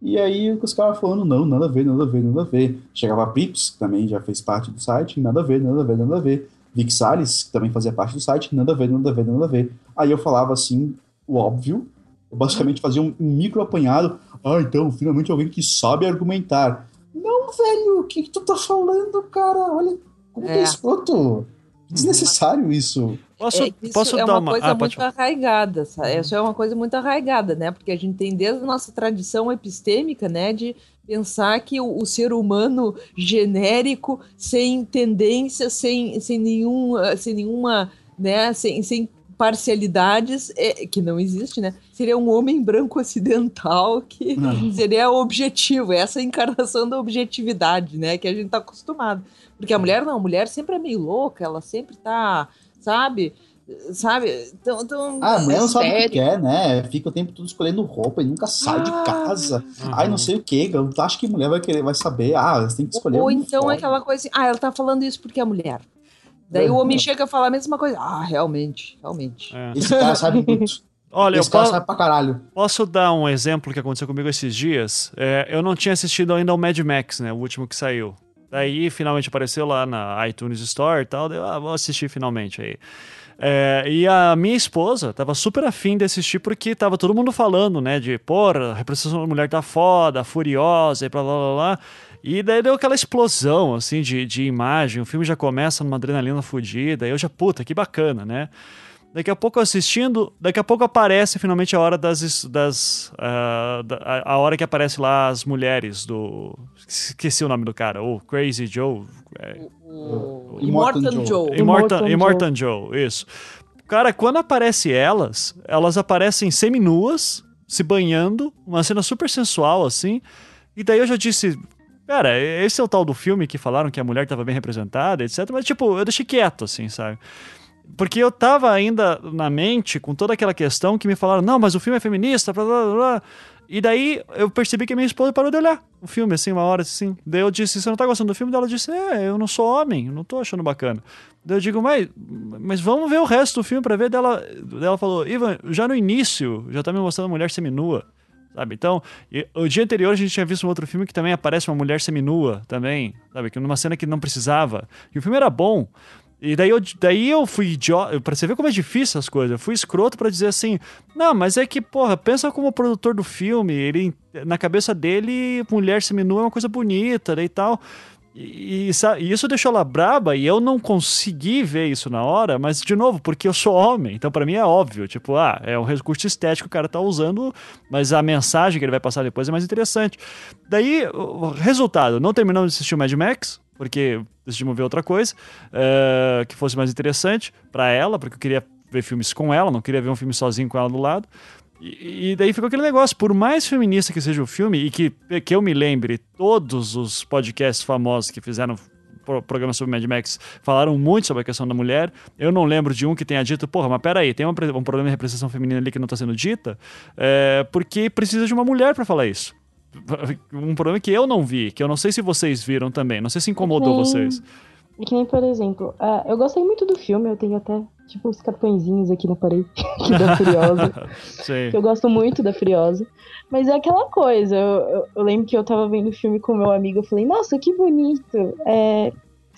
[0.02, 2.78] e aí os caras falando, não, nada a ver, nada a ver, nada a ver.
[2.92, 5.84] Chegava a Pips, que também já fez parte do site, nada a ver, nada a
[5.84, 6.50] ver, nada a ver.
[6.74, 9.44] Vic Salles, que também fazia parte do site, nada a ver, nada a ver, nada
[9.44, 9.70] a ver.
[9.96, 10.94] Aí eu falava assim,
[11.26, 11.86] o óbvio,
[12.30, 14.18] eu basicamente fazia um, um micro apanhado.
[14.42, 16.88] Ah, então, finalmente alguém que sabe argumentar.
[17.14, 19.70] Não, velho, o que, que tu tá falando, cara?
[19.70, 19.96] Olha
[20.32, 20.62] como que é É.
[20.62, 21.46] escroto.
[21.92, 23.18] Desnecessário isso.
[23.38, 24.50] Posso, É, isso posso é dar uma uma.
[24.52, 26.18] coisa Ah, muito arraigada, sabe?
[26.18, 27.70] Isso é uma coisa muito arraigada, né?
[27.70, 30.74] Porque a gente tem desde a nossa tradição epistêmica, né, de
[31.06, 37.90] pensar que o, o ser humano genérico, sem tendência, sem, sem, nenhum, eh, sem nenhuma
[38.18, 41.74] né, sem, sem parcialidades, é, que não existe, né?
[41.92, 44.72] Seria um homem branco ocidental que não.
[44.72, 48.16] seria o objetivo, essa encarnação da objetividade, né?
[48.16, 49.24] Que a gente tá acostumado.
[49.62, 52.48] Porque a mulher não, a mulher sempre é meio louca, ela sempre tá,
[52.80, 53.32] sabe?
[53.92, 54.50] Sabe?
[54.60, 56.82] Então, então, ah, a mulher não sabe o que quer, né?
[56.90, 59.64] Fica o tempo todo escolhendo roupa e nunca sai ah, de casa.
[59.84, 59.90] Uhum.
[59.92, 60.68] Ai, não sei o que.
[60.74, 62.34] Eu acho que mulher vai querer, vai saber.
[62.34, 63.20] Ah, você tem que escolher.
[63.20, 65.80] Ou então aquela coisa assim, ah, ela tá falando isso porque é mulher.
[66.50, 68.00] Daí o homem chega a falar a mesma coisa.
[68.00, 69.56] Ah, realmente, realmente.
[69.56, 69.74] É.
[69.76, 70.64] Esse cara sabe tudo.
[71.12, 72.40] Olha, Esse eu cara sabe pra caralho.
[72.52, 75.12] Posso dar um exemplo que aconteceu comigo esses dias?
[75.16, 77.32] É, eu não tinha assistido ainda ao Mad Max, né?
[77.32, 78.16] O último que saiu.
[78.52, 81.26] Daí finalmente apareceu lá na iTunes Store e tal.
[81.26, 82.76] Daí, ah, vou assistir finalmente aí.
[83.38, 87.80] É, e a minha esposa tava super afim de assistir porque tava todo mundo falando,
[87.80, 87.98] né?
[87.98, 91.78] De, porra, a representação da mulher tá foda, furiosa e blá blá blá blá.
[92.22, 95.00] E daí deu aquela explosão, assim, de, de imagem.
[95.00, 97.08] O filme já começa numa adrenalina fodida.
[97.08, 98.50] Eu já, puta, que bacana, né?
[99.14, 102.44] Daqui a pouco assistindo, daqui a pouco aparece finalmente a hora das.
[102.46, 106.58] das uh, da, a hora que aparece lá as mulheres do.
[106.88, 109.04] Esqueci o nome do cara, o Crazy Joe.
[109.38, 111.26] É, o, o, Immortan Joe.
[111.26, 111.58] Joe.
[111.58, 112.88] Immortan, Immortan Joe.
[112.88, 113.26] Joe, isso.
[113.86, 120.22] Cara, quando aparece elas, elas aparecem semi-nuas, se banhando, uma cena super sensual assim.
[120.74, 121.58] E daí eu já disse,
[122.06, 125.22] Cara, esse é o tal do filme que falaram que a mulher estava bem representada,
[125.24, 125.48] etc.
[125.52, 127.18] Mas, tipo, eu deixei quieto, assim, sabe?
[127.96, 131.74] Porque eu tava ainda na mente com toda aquela questão que me falaram, não, mas
[131.74, 133.22] o filme é feminista, blá blá blá.
[133.68, 136.82] E daí eu percebi que minha esposa parou de olhar o filme, assim, uma hora
[136.82, 137.16] assim.
[137.24, 138.52] Daí eu disse, você não tá gostando do filme?
[138.52, 141.02] Daí ela disse, é, eu não sou homem, não tô achando bacana.
[141.44, 142.08] Daí eu digo, mas,
[142.60, 144.10] mas vamos ver o resto do filme pra ver.
[144.10, 148.04] Daí ela, daí ela falou, Ivan, já no início, já tá me mostrando mulher seminua.
[148.54, 148.74] Sabe?
[148.74, 149.02] Então,
[149.54, 152.00] o dia anterior a gente tinha visto um outro filme que também aparece uma mulher
[152.00, 153.50] seminua também, sabe?
[153.50, 154.86] Que numa cena que não precisava.
[155.14, 155.88] E o filme era bom.
[156.44, 158.20] E daí eu, daí eu fui idiota.
[158.20, 159.52] Pra você ver como é difícil as coisas.
[159.52, 160.76] Eu fui escroto para dizer assim:
[161.14, 163.72] não, mas é que, porra, pensa como produtor do filme.
[163.72, 164.12] Ele,
[164.44, 167.80] na cabeça dele, mulher seminua é uma coisa bonita né, e tal.
[168.34, 172.80] E, e, isso deixou ela braba e eu não consegui ver isso na hora, mas
[172.80, 175.84] de novo, porque eu sou homem, então para mim é óbvio, tipo, ah, é um
[175.84, 177.54] recurso estético que o cara tá usando,
[177.90, 180.18] mas a mensagem que ele vai passar depois é mais interessante.
[180.68, 181.02] Daí,
[181.56, 185.34] resultado, não terminamos de assistir o Mad Max, porque decidimos ver outra coisa
[185.68, 189.80] uh, que fosse mais interessante para ela, porque eu queria ver filmes com ela, não
[189.80, 191.26] queria ver um filme sozinho com ela do lado.
[191.84, 195.12] E, daí ficou aquele negócio, por mais feminista que seja o filme, e que,
[195.44, 198.76] que eu me lembre, todos os podcasts famosos que fizeram
[199.46, 202.12] programa sobre Mad Max falaram muito sobre a questão da mulher.
[202.38, 205.04] Eu não lembro de um que tenha dito, porra, mas peraí, tem um, um problema
[205.04, 206.78] de representação feminina ali que não está sendo dita,
[207.16, 209.54] é, porque precisa de uma mulher para falar isso.
[210.52, 213.28] Um problema que eu não vi, que eu não sei se vocês viram também, não
[213.28, 214.42] sei se incomodou vocês.
[215.00, 218.28] É que nem, por exemplo, uh, eu gostei muito do filme, eu tenho até, tipo,
[218.28, 219.68] os cartõezinhos aqui na parede
[220.18, 220.92] da Furiosa.
[221.72, 223.06] eu gosto muito da Furiosa.
[223.50, 226.54] Mas é aquela coisa, eu, eu, eu, lembro que eu tava vendo o filme com
[226.54, 228.54] meu amigo, eu falei, nossa, que bonito.
[228.66, 229.12] É,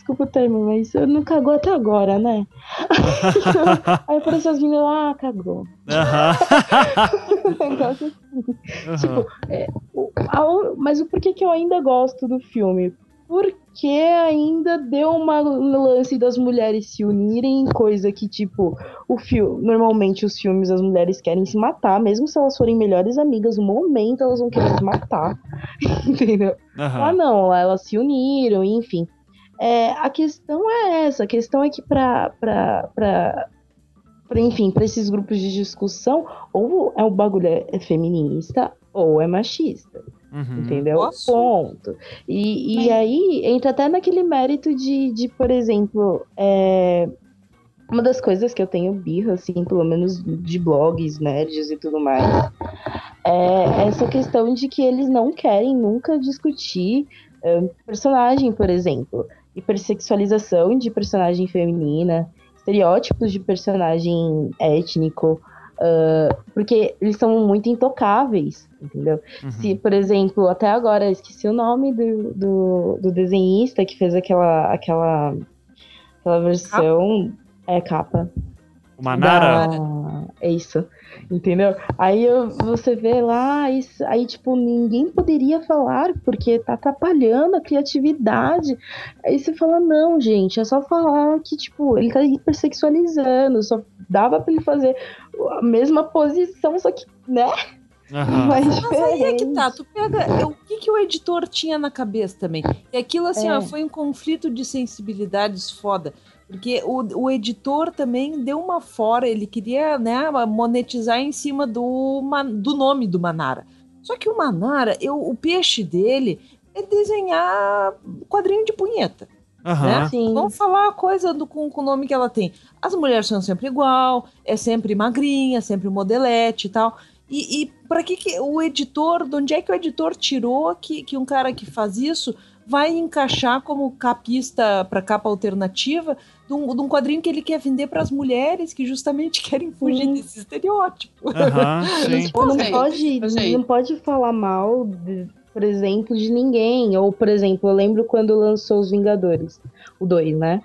[0.05, 2.47] desculpa o termo, mas eu não cagou até agora, né?
[4.07, 5.67] Aí apareceu as meninas lá, ah, cagou.
[5.89, 7.71] Uhum.
[7.71, 8.97] negócio assim.
[9.01, 12.93] Tipo, é, o, a, mas o porquê que eu ainda gosto do filme?
[13.27, 18.77] Porque ainda deu uma lance das mulheres se unirem, coisa que, tipo,
[19.09, 19.67] o filme.
[19.67, 23.65] Normalmente os filmes as mulheres querem se matar, mesmo se elas forem melhores amigas, no
[23.65, 25.39] momento elas vão querer se matar.
[26.07, 26.57] Entendeu?
[26.79, 27.05] Uhum.
[27.05, 29.07] Ah, não, lá elas se uniram, enfim.
[29.61, 33.49] É, a questão é essa, a questão é que pra, pra, pra,
[34.29, 39.27] pra enfim, para esses grupos de discussão, ou é o bagulho é feminista ou é
[39.27, 40.03] machista.
[40.35, 40.59] Uhum.
[40.59, 40.97] Entendeu?
[40.97, 41.31] Nossa.
[41.31, 41.97] Ponto.
[42.29, 47.09] E, e aí entra até naquele mérito de, de por exemplo, é,
[47.89, 52.01] uma das coisas que eu tenho birra, assim, pelo menos de blogs, nerds e tudo
[52.01, 52.51] mais,
[53.25, 57.07] é essa questão de que eles não querem nunca discutir
[57.41, 65.41] é, personagem, por exemplo, hipersexualização de personagem feminina, estereótipos de personagem étnico,
[65.81, 69.21] uh, porque eles são muito intocáveis entendeu?
[69.43, 69.51] Uhum.
[69.51, 74.73] Se, por exemplo, até agora esqueci o nome do, do, do desenhista que fez aquela,
[74.73, 75.35] aquela,
[76.21, 77.33] aquela versão.
[77.67, 78.31] É capa.
[78.97, 79.69] O Manara?
[79.69, 80.25] Da...
[80.41, 80.87] É isso.
[81.31, 81.75] Entendeu?
[81.97, 82.27] Aí
[82.63, 88.77] você vê lá, isso, aí, tipo, ninguém poderia falar porque tá atrapalhando a criatividade.
[89.25, 94.41] Aí você fala, não, gente, é só falar que, tipo, ele tá hipersexualizando, só dava
[94.41, 94.97] pra ele fazer
[95.59, 97.47] a mesma posição, só que, né?
[98.13, 98.47] Uhum.
[98.47, 100.47] Mas, Mas aí é que tá, tu pega.
[100.47, 102.63] O que, que o editor tinha na cabeça também?
[102.93, 103.57] E aquilo assim, é.
[103.57, 106.13] ó, foi um conflito de sensibilidades foda.
[106.55, 112.23] Porque o, o editor também deu uma fora, ele queria né, monetizar em cima do,
[112.53, 113.67] do nome do Manara.
[114.05, 116.39] Só que o Manara, eu, o peixe dele
[116.73, 117.95] é desenhar
[118.29, 119.29] quadrinho de punheta.
[119.65, 120.09] Aham.
[120.13, 120.33] Né?
[120.33, 122.53] Vamos falar a coisa do, com, com o nome que ela tem.
[122.81, 126.97] As mulheres são sempre igual, é sempre magrinha, sempre modelete e tal.
[127.29, 131.03] E, e para que, que o editor, de onde é que o editor tirou que,
[131.03, 132.33] que um cara que faz isso
[132.67, 136.17] vai encaixar como capista para capa alternativa
[136.47, 139.73] de um, de um, quadrinho que ele quer vender para as mulheres que justamente querem
[139.73, 140.15] fugir Sim.
[140.15, 141.31] desse estereótipo.
[142.05, 142.27] Sim.
[142.27, 143.21] Tipo, não pode,
[143.53, 146.97] não pode falar mal, de- por exemplo, de ninguém.
[146.97, 149.61] Ou, por exemplo, eu lembro quando lançou Os Vingadores,
[149.99, 150.61] o 2, né?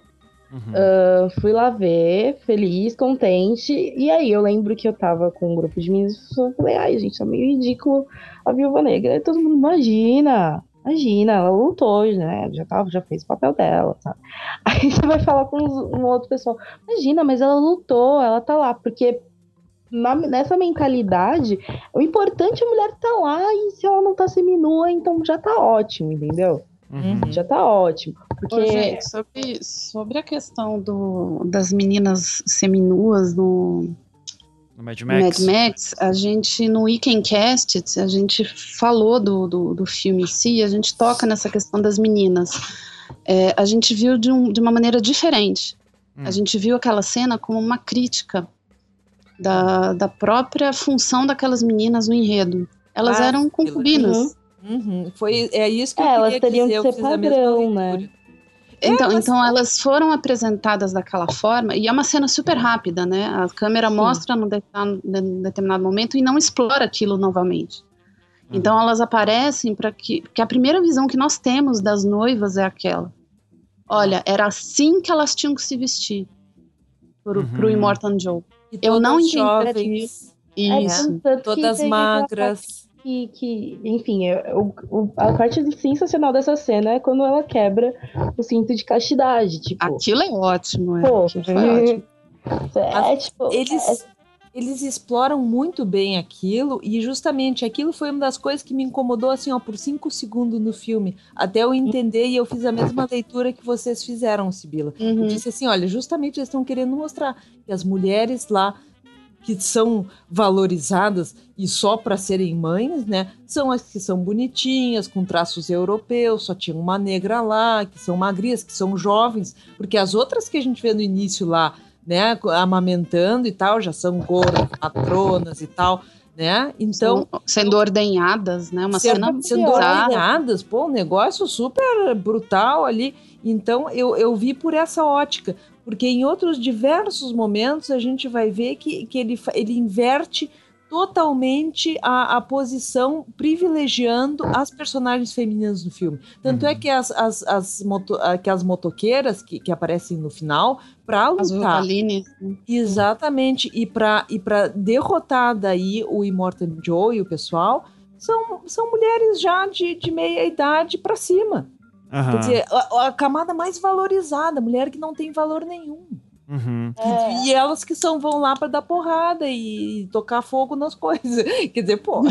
[0.52, 0.74] Uhum.
[0.74, 3.72] Eu fui lá ver, feliz, contente.
[3.96, 6.76] E aí eu lembro que eu tava com um grupo de meninas e eu falei,
[6.76, 8.08] ai, gente, tá meio ridículo
[8.44, 9.14] a Viúva Negra.
[9.14, 12.49] Aí todo mundo, imagina, imagina, ela lutou, né?
[12.53, 14.18] Já, tava, já fez o papel dela, sabe?
[14.66, 16.57] Aí você vai falar com um outro pessoal,
[16.88, 19.20] imagina, mas ela lutou, ela tá lá, porque
[19.91, 21.60] na- nessa mentalidade,
[21.94, 25.38] o importante é a mulher tá lá e se ela não tá seminua, então já
[25.38, 26.64] tá ótimo, entendeu?
[26.91, 27.32] Uhum.
[27.32, 28.16] Já tá ótimo.
[28.40, 33.90] Porque Ô, gente, sobre, sobre a questão do, das meninas seminuas no
[34.80, 35.40] No Mad Max.
[35.40, 40.64] Mad Max, a gente, no Weekendcast, a gente falou do, do, do filme em si,
[40.64, 42.52] a gente toca nessa questão das meninas.
[43.26, 45.78] É, a gente viu de, um, de uma maneira diferente.
[46.18, 46.24] Hum.
[46.26, 48.48] A gente viu aquela cena como uma crítica
[49.38, 52.66] da, da própria função daquelas meninas no enredo.
[52.96, 54.38] Elas Ah, eram sim, concubinanas.
[54.64, 55.12] Uhum.
[55.14, 58.10] Foi, é isso que eu É, elas queria teriam dizer, que eu ser padrão, né?
[58.82, 58.94] Leitura.
[58.94, 63.26] Então, então elas foram apresentadas daquela forma, e é uma cena super rápida, né?
[63.28, 64.48] A câmera mostra num
[65.42, 67.84] determinado, momento e não explora aquilo novamente.
[68.52, 70.22] Então elas aparecem para que.
[70.24, 73.14] Porque a primeira visão que nós temos das noivas é aquela.
[73.88, 76.28] Olha, era assim que elas tinham que se vestir
[77.24, 77.74] pro, pro Uhum.
[77.74, 78.42] Immortan Joe.
[78.72, 81.20] E Eu não entendi jovens, É, Isso.
[81.20, 82.89] que todas magras.
[83.10, 87.94] Que, que enfim, é- o- o- a parte sensacional dessa cena é quando ela quebra
[88.38, 91.02] o cinto de castidade, tipo, Aquilo é ótimo, é.
[91.02, 92.03] pô, Aquilo foi ótimo.
[92.76, 94.07] é, tipo, Eles,
[94.53, 99.30] eles exploram muito bem aquilo e justamente aquilo foi uma das coisas que me incomodou
[99.30, 103.07] assim, ó, por cinco segundos no filme, até eu entender e eu fiz a mesma
[103.10, 104.94] leitura que vocês fizeram, Sibila.
[104.99, 105.27] Eu Uhum.
[105.27, 108.76] disse assim, olha, justamente eles estão querendo mostrar que as mulheres lá
[109.44, 115.26] que são valorizadas e só para serem mães, né, são as que são bonitinhas, com
[115.26, 120.14] traços europeus, só tinha uma negra lá, que são magrias, que são jovens, porque as
[120.14, 121.74] outras que a gente vê no início lá,
[122.06, 126.02] né, amamentando e tal, já são gordas, matronas e tal,
[126.36, 126.74] né?
[126.80, 128.86] Então, sendo ordenhadas, né?
[128.86, 130.03] Uma ser- cena sendo bizarra.
[130.06, 133.14] ordenhadas, pô, um negócio super brutal ali.
[133.44, 138.52] Então eu, eu vi por essa ótica, porque em outros diversos momentos a gente vai
[138.52, 140.49] ver que, que ele, ele inverte
[140.90, 146.20] totalmente a, a posição privilegiando as personagens femininas do filme.
[146.41, 150.82] Tanto é que as, as, as, moto, que as motoqueiras que, que aparecem no final,
[151.06, 152.26] para As lutar Rosaline.
[152.68, 153.70] Exatamente.
[153.72, 157.86] E para e pra derrotar daí o Immortal Joe e o pessoal,
[158.18, 161.70] são, são mulheres já de, de meia idade para cima.
[162.11, 162.31] Aham.
[162.31, 166.07] Quer dizer, a, a camada mais valorizada, mulher que não tem valor nenhum.
[166.50, 166.92] Uhum.
[166.98, 167.46] É.
[167.46, 171.44] E elas que são vão lá para dar porrada e tocar fogo nas coisas.
[171.72, 172.24] Quer dizer, pô.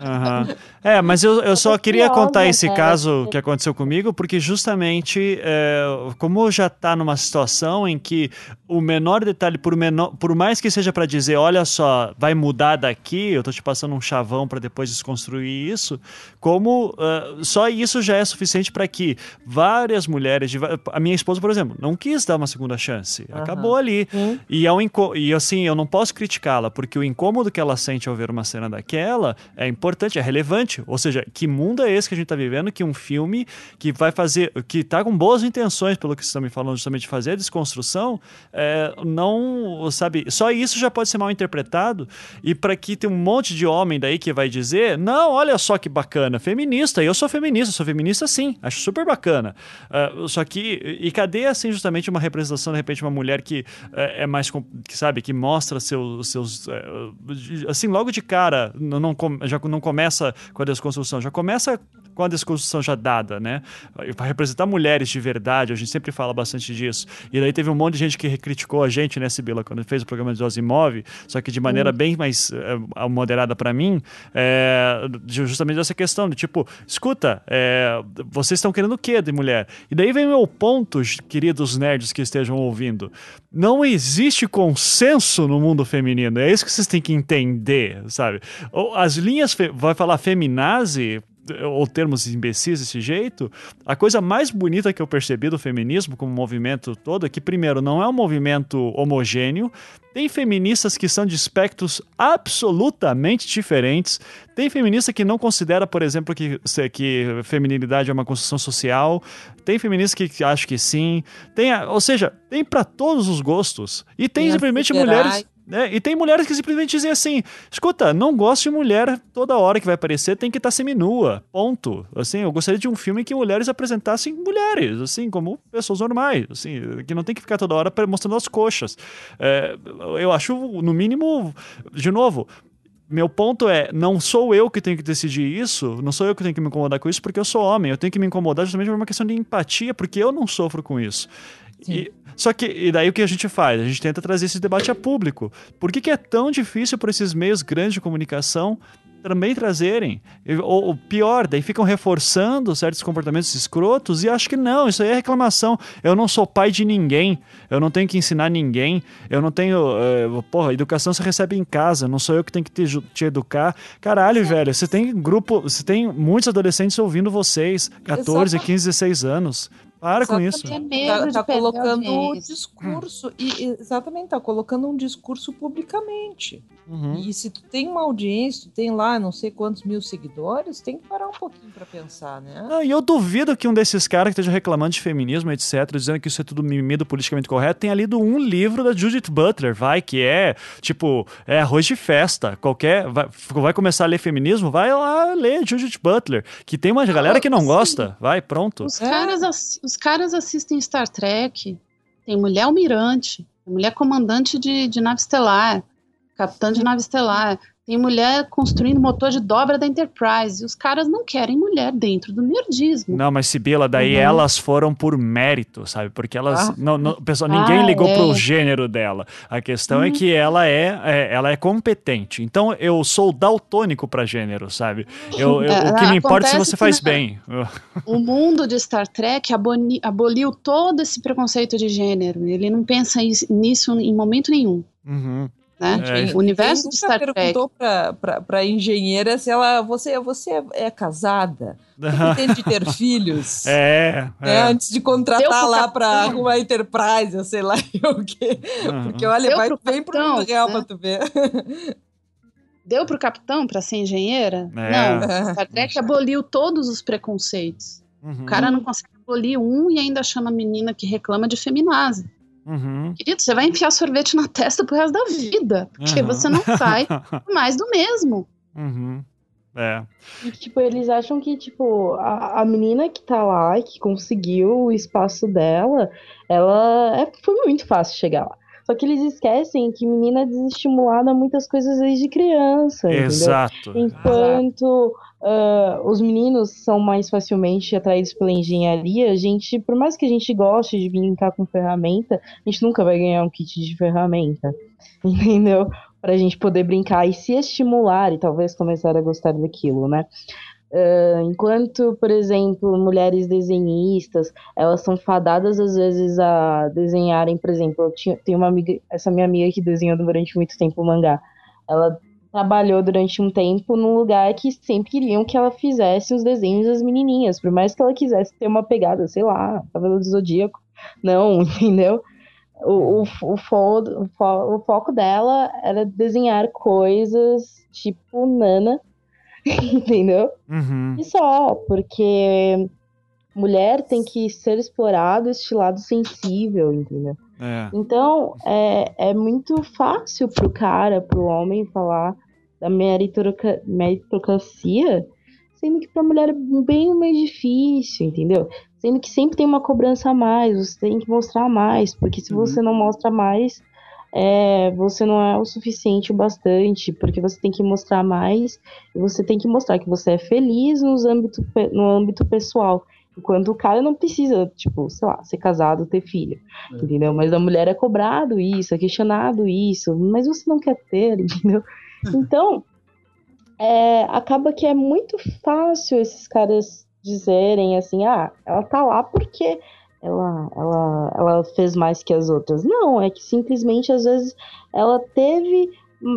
[0.00, 0.48] Aham.
[0.84, 2.74] É, mas eu, eu só Essa queria contar esse né?
[2.74, 5.84] caso que aconteceu comigo, porque justamente, é,
[6.18, 8.30] como já tá numa situação em que
[8.68, 12.76] o menor detalhe, por, menor, por mais que seja para dizer, olha só, vai mudar
[12.76, 16.00] daqui, eu tô te passando um chavão para depois desconstruir isso,
[16.40, 20.52] como ah, só isso já é suficiente para que várias mulheres,
[20.92, 23.42] a minha esposa, por exemplo, não quis dar uma segunda chance, Aham.
[23.42, 24.08] acabou ali.
[24.12, 24.38] Hum.
[24.48, 27.76] E, é um incô- e assim, eu não posso criticá-la, porque o incômodo que ela
[27.76, 30.82] sente ao ver uma cena daquela é importante, é relevante.
[30.86, 33.46] Ou seja, que mundo é esse que a gente tá vivendo que um filme
[33.78, 37.02] que vai fazer, que tá com boas intenções, pelo que vocês estão me falando, justamente
[37.02, 38.20] de fazer a desconstrução,
[38.52, 42.08] é, não, sabe, só isso já pode ser mal interpretado.
[42.42, 45.78] E para que tem um monte de homem daí que vai dizer, não, olha só
[45.78, 49.54] que bacana, feminista, eu sou feminista, sou feminista sim, acho super bacana.
[49.90, 54.24] Ah, só que, e cadê assim justamente uma representação, de repente, uma mulher que é,
[54.24, 56.84] é mais, que sabe, que mostra seus, seus é,
[57.68, 61.80] assim, logo de cara, não, não já não começa com a desconstrução, já começa
[62.16, 63.62] com a discussão já dada, né?
[64.16, 67.06] Para representar mulheres de verdade, a gente sempre fala bastante disso.
[67.30, 70.02] E daí teve um monte de gente que criticou a gente, né, Sibila, quando fez
[70.02, 71.96] o programa de Osimove, só que de maneira uhum.
[71.96, 74.00] bem mais é, moderada para mim,
[74.34, 79.68] é, justamente essa questão de tipo, escuta, é, vocês estão querendo o quê de mulher?
[79.90, 83.12] E daí vem o meu ponto, queridos nerds que estejam ouvindo.
[83.52, 86.40] Não existe consenso no mundo feminino.
[86.40, 88.40] É isso que vocês têm que entender, sabe?
[88.94, 91.22] As linhas, vai falar feminazi,
[91.64, 93.50] ou termos imbecis desse jeito,
[93.84, 97.80] a coisa mais bonita que eu percebi do feminismo como movimento todo é que, primeiro,
[97.80, 99.70] não é um movimento homogêneo,
[100.16, 104.18] tem feministas que são de espectros absolutamente diferentes.
[104.54, 106.58] Tem feminista que não considera, por exemplo, que,
[106.90, 109.22] que feminilidade é uma construção social.
[109.62, 111.22] Tem feminista que acha que sim.
[111.54, 114.06] Tem, ou seja, tem para todos os gostos.
[114.16, 115.92] E tem, tem simplesmente mulheres né?
[115.92, 119.86] E tem mulheres que simplesmente dizem assim: escuta, não gosto de mulher toda hora que
[119.86, 121.42] vai aparecer, tem que estar seminua.
[121.50, 122.06] Ponto.
[122.14, 126.80] Assim, eu gostaria de um filme que mulheres apresentassem mulheres, assim, como pessoas normais, assim,
[127.06, 128.96] que não tem que ficar toda hora mostrando as coxas.
[129.38, 129.76] É,
[130.20, 131.54] eu acho, no mínimo,
[131.92, 132.46] de novo,
[133.08, 136.42] meu ponto é, não sou eu que tenho que decidir isso, não sou eu que
[136.42, 137.90] tenho que me incomodar com isso, porque eu sou homem.
[137.90, 140.82] Eu tenho que me incomodar justamente por uma questão de empatia, porque eu não sofro
[140.82, 141.28] com isso.
[141.92, 143.80] E, só que, e daí o que a gente faz?
[143.80, 145.50] A gente tenta trazer esse debate a público.
[145.80, 148.78] Por que, que é tão difícil para esses meios grandes de comunicação
[149.28, 150.20] também trazerem.
[150.62, 155.08] Ou, ou, pior, daí ficam reforçando certos comportamentos escrotos e acho que não, isso aí
[155.08, 155.76] é reclamação.
[156.02, 157.38] Eu não sou pai de ninguém,
[157.68, 159.78] eu não tenho que ensinar ninguém, eu não tenho.
[159.78, 163.24] Uh, porra, educação você recebe em casa, não sou eu que tenho que te, te
[163.24, 163.74] educar.
[164.00, 168.66] Caralho, velho, você tem grupo, você tem muitos adolescentes ouvindo vocês, 14, Exatamente.
[168.66, 169.70] 15, 16 anos.
[170.00, 170.62] Para com isso.
[170.62, 176.62] Tá, tá colocando o discurso, e exatamente, tá colocando um discurso publicamente.
[176.88, 177.16] Uhum.
[177.16, 180.98] E se tu tem uma audiência, tu tem lá não sei quantos mil seguidores, tem
[180.98, 182.68] que parar um pouquinho para pensar, né?
[182.70, 186.20] Ah, e eu duvido que um desses caras que esteja reclamando de feminismo, etc., dizendo
[186.20, 190.00] que isso é tudo mimido politicamente correto, tenha lido um livro da Judith Butler, vai,
[190.00, 192.56] que é, tipo, é arroz de festa.
[192.56, 193.08] Qualquer.
[193.08, 196.44] Vai, vai começar a ler feminismo, vai lá ler Judith Butler.
[196.64, 198.16] Que tem uma galera que não gosta.
[198.20, 198.84] Vai, pronto.
[198.84, 201.78] Os caras, os caras assistem Star Trek,
[202.24, 205.80] tem mulher almirante, mulher comandante de, de nave estelar,
[206.36, 207.56] capitã de nave estelar,
[207.86, 210.60] tem mulher construindo motor de dobra da Enterprise.
[210.60, 213.16] E os caras não querem mulher dentro do nerdismo.
[213.16, 214.20] Não, mas Sibila, daí uhum.
[214.20, 216.10] elas foram por mérito, sabe?
[216.10, 216.70] Porque elas.
[216.70, 216.74] Ah.
[216.76, 218.14] Não, não, pessoal, ninguém ah, ligou é.
[218.16, 219.24] pro gênero dela.
[219.48, 220.06] A questão é uhum.
[220.06, 222.42] é que ela é, é, ela é competente.
[222.42, 225.06] Então eu sou daltônico para gênero, sabe?
[225.38, 227.38] Eu, eu é, o que me importa é se você faz bem.
[228.04, 232.46] O mundo de Star Trek aboli, aboliu todo esse preconceito de gênero.
[232.46, 234.84] Ele não pensa nisso em momento nenhum.
[235.04, 235.48] Uhum.
[235.78, 236.28] Né?
[236.30, 236.34] É.
[236.34, 237.34] O universo de Star Trek.
[237.34, 244.54] perguntou para engenheira se ela você você é casada, pretende ter filhos, é, né?
[244.54, 247.74] é, Antes de contratar lá para uma Enterprise, sei lá
[248.10, 248.58] o quê,
[248.90, 249.04] uhum.
[249.04, 250.72] porque olha Deu vai pro bem capitão, pro mundo real né?
[250.72, 251.20] para tu ver.
[252.82, 254.70] Deu pro capitão para ser engenheira?
[254.76, 255.26] É.
[255.26, 258.02] Não, Star Trek aboliu todos os preconceitos.
[258.22, 258.42] Uhum.
[258.42, 262.30] O cara não consegue abolir um e ainda chama a menina que reclama de feminazi.
[262.66, 263.14] Uhum.
[263.14, 265.88] Querido, você vai enfiar sorvete na testa pro resto da vida.
[265.94, 266.26] Porque uhum.
[266.26, 267.06] você não sai
[267.52, 268.48] mais do mesmo.
[268.74, 269.24] Uhum.
[269.76, 270.02] É.
[270.42, 274.92] E, tipo, eles acham que, tipo, a, a menina que tá lá, que conseguiu o
[274.92, 276.10] espaço dela,
[276.48, 278.56] ela é, foi muito fácil chegar lá.
[278.84, 283.12] Só que eles esquecem que menina é desestimulada a muitas coisas desde criança.
[283.12, 283.90] Exato.
[283.90, 284.06] Entendeu?
[284.06, 290.26] Enquanto uh, os meninos são mais facilmente atraídos pela engenharia, a gente, por mais que
[290.26, 293.96] a gente goste de brincar com ferramenta, a gente nunca vai ganhar um kit de
[293.96, 294.74] ferramenta.
[295.24, 295.88] Entendeu?
[296.20, 300.26] Pra gente poder brincar e se estimular e talvez começar a gostar daquilo, né?
[300.90, 308.04] Uh, enquanto, por exemplo, mulheres desenhistas, elas são fadadas às vezes a desenharem, por exemplo,
[308.04, 311.40] eu tinha, tenho uma amiga, essa minha amiga que desenhou durante muito tempo mangá.
[311.88, 312.18] Ela
[312.56, 317.02] trabalhou durante um tempo num lugar que sempre queriam que ela fizesse os desenhos das
[317.02, 320.80] menininhas, por mais que ela quisesse ter uma pegada, sei lá, cabelo do zodíaco.
[321.22, 322.22] Não, entendeu?
[322.82, 328.98] O, o, o, fo, o, fo, o foco dela era desenhar coisas tipo Nana,
[329.92, 330.50] entendeu?
[330.66, 331.16] Uhum.
[331.18, 332.88] E só, porque
[333.54, 337.36] mulher tem que ser explorado este lado sensível, entendeu?
[337.60, 337.90] É.
[337.92, 342.34] Então, é, é muito fácil pro cara, pro homem falar
[342.80, 345.26] da meritocracia,
[345.74, 348.68] sendo que pra mulher é bem mais difícil, entendeu?
[348.98, 352.52] Sendo que sempre tem uma cobrança a mais, você tem que mostrar mais, porque se
[352.52, 352.60] uhum.
[352.60, 353.82] você não mostra mais,
[354.34, 358.80] é, você não é o suficiente o bastante, porque você tem que mostrar mais,
[359.14, 363.04] e você tem que mostrar que você é feliz nos âmbito, no âmbito pessoal.
[363.38, 366.58] Enquanto o cara não precisa, tipo, sei lá, ser casado, ter filho,
[366.92, 366.96] é.
[366.96, 367.34] entendeu?
[367.34, 371.82] Mas a mulher é cobrado isso, é questionado isso, mas você não quer ter, entendeu?
[372.34, 372.84] Então,
[373.78, 379.80] é, acaba que é muito fácil esses caras dizerem assim, ah, ela tá lá porque
[380.22, 382.84] ela, ela, ela fez mais que as outras.
[382.84, 384.54] Não, é que simplesmente às vezes
[384.94, 385.90] ela teve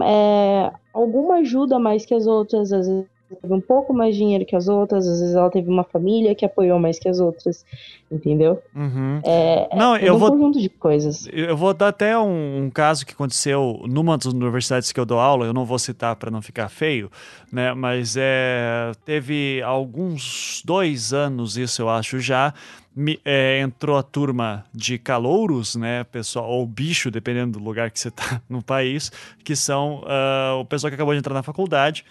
[0.04, 4.46] é, alguma ajuda mais que as outras, às vezes teve um pouco mais de dinheiro
[4.46, 7.66] que as outras, às vezes ela teve uma família que apoiou mais que as outras,
[8.12, 8.62] entendeu?
[8.76, 9.22] Uhum.
[9.24, 11.28] É, Não, é eu um vou, conjunto de coisas.
[11.32, 15.20] Eu vou dar até um, um, caso que aconteceu numa das universidades que eu dou
[15.20, 17.12] aula, eu não vou citar para não ficar feio,
[17.52, 17.74] né?
[17.74, 22.54] Mas é, teve alguns dois anos, isso eu acho já,
[22.96, 28.00] me, é, entrou a turma de calouros, né, pessoal, ou bicho, dependendo do lugar que
[28.00, 29.12] você está no país,
[29.44, 32.04] que são uh, o pessoal que acabou de entrar na faculdade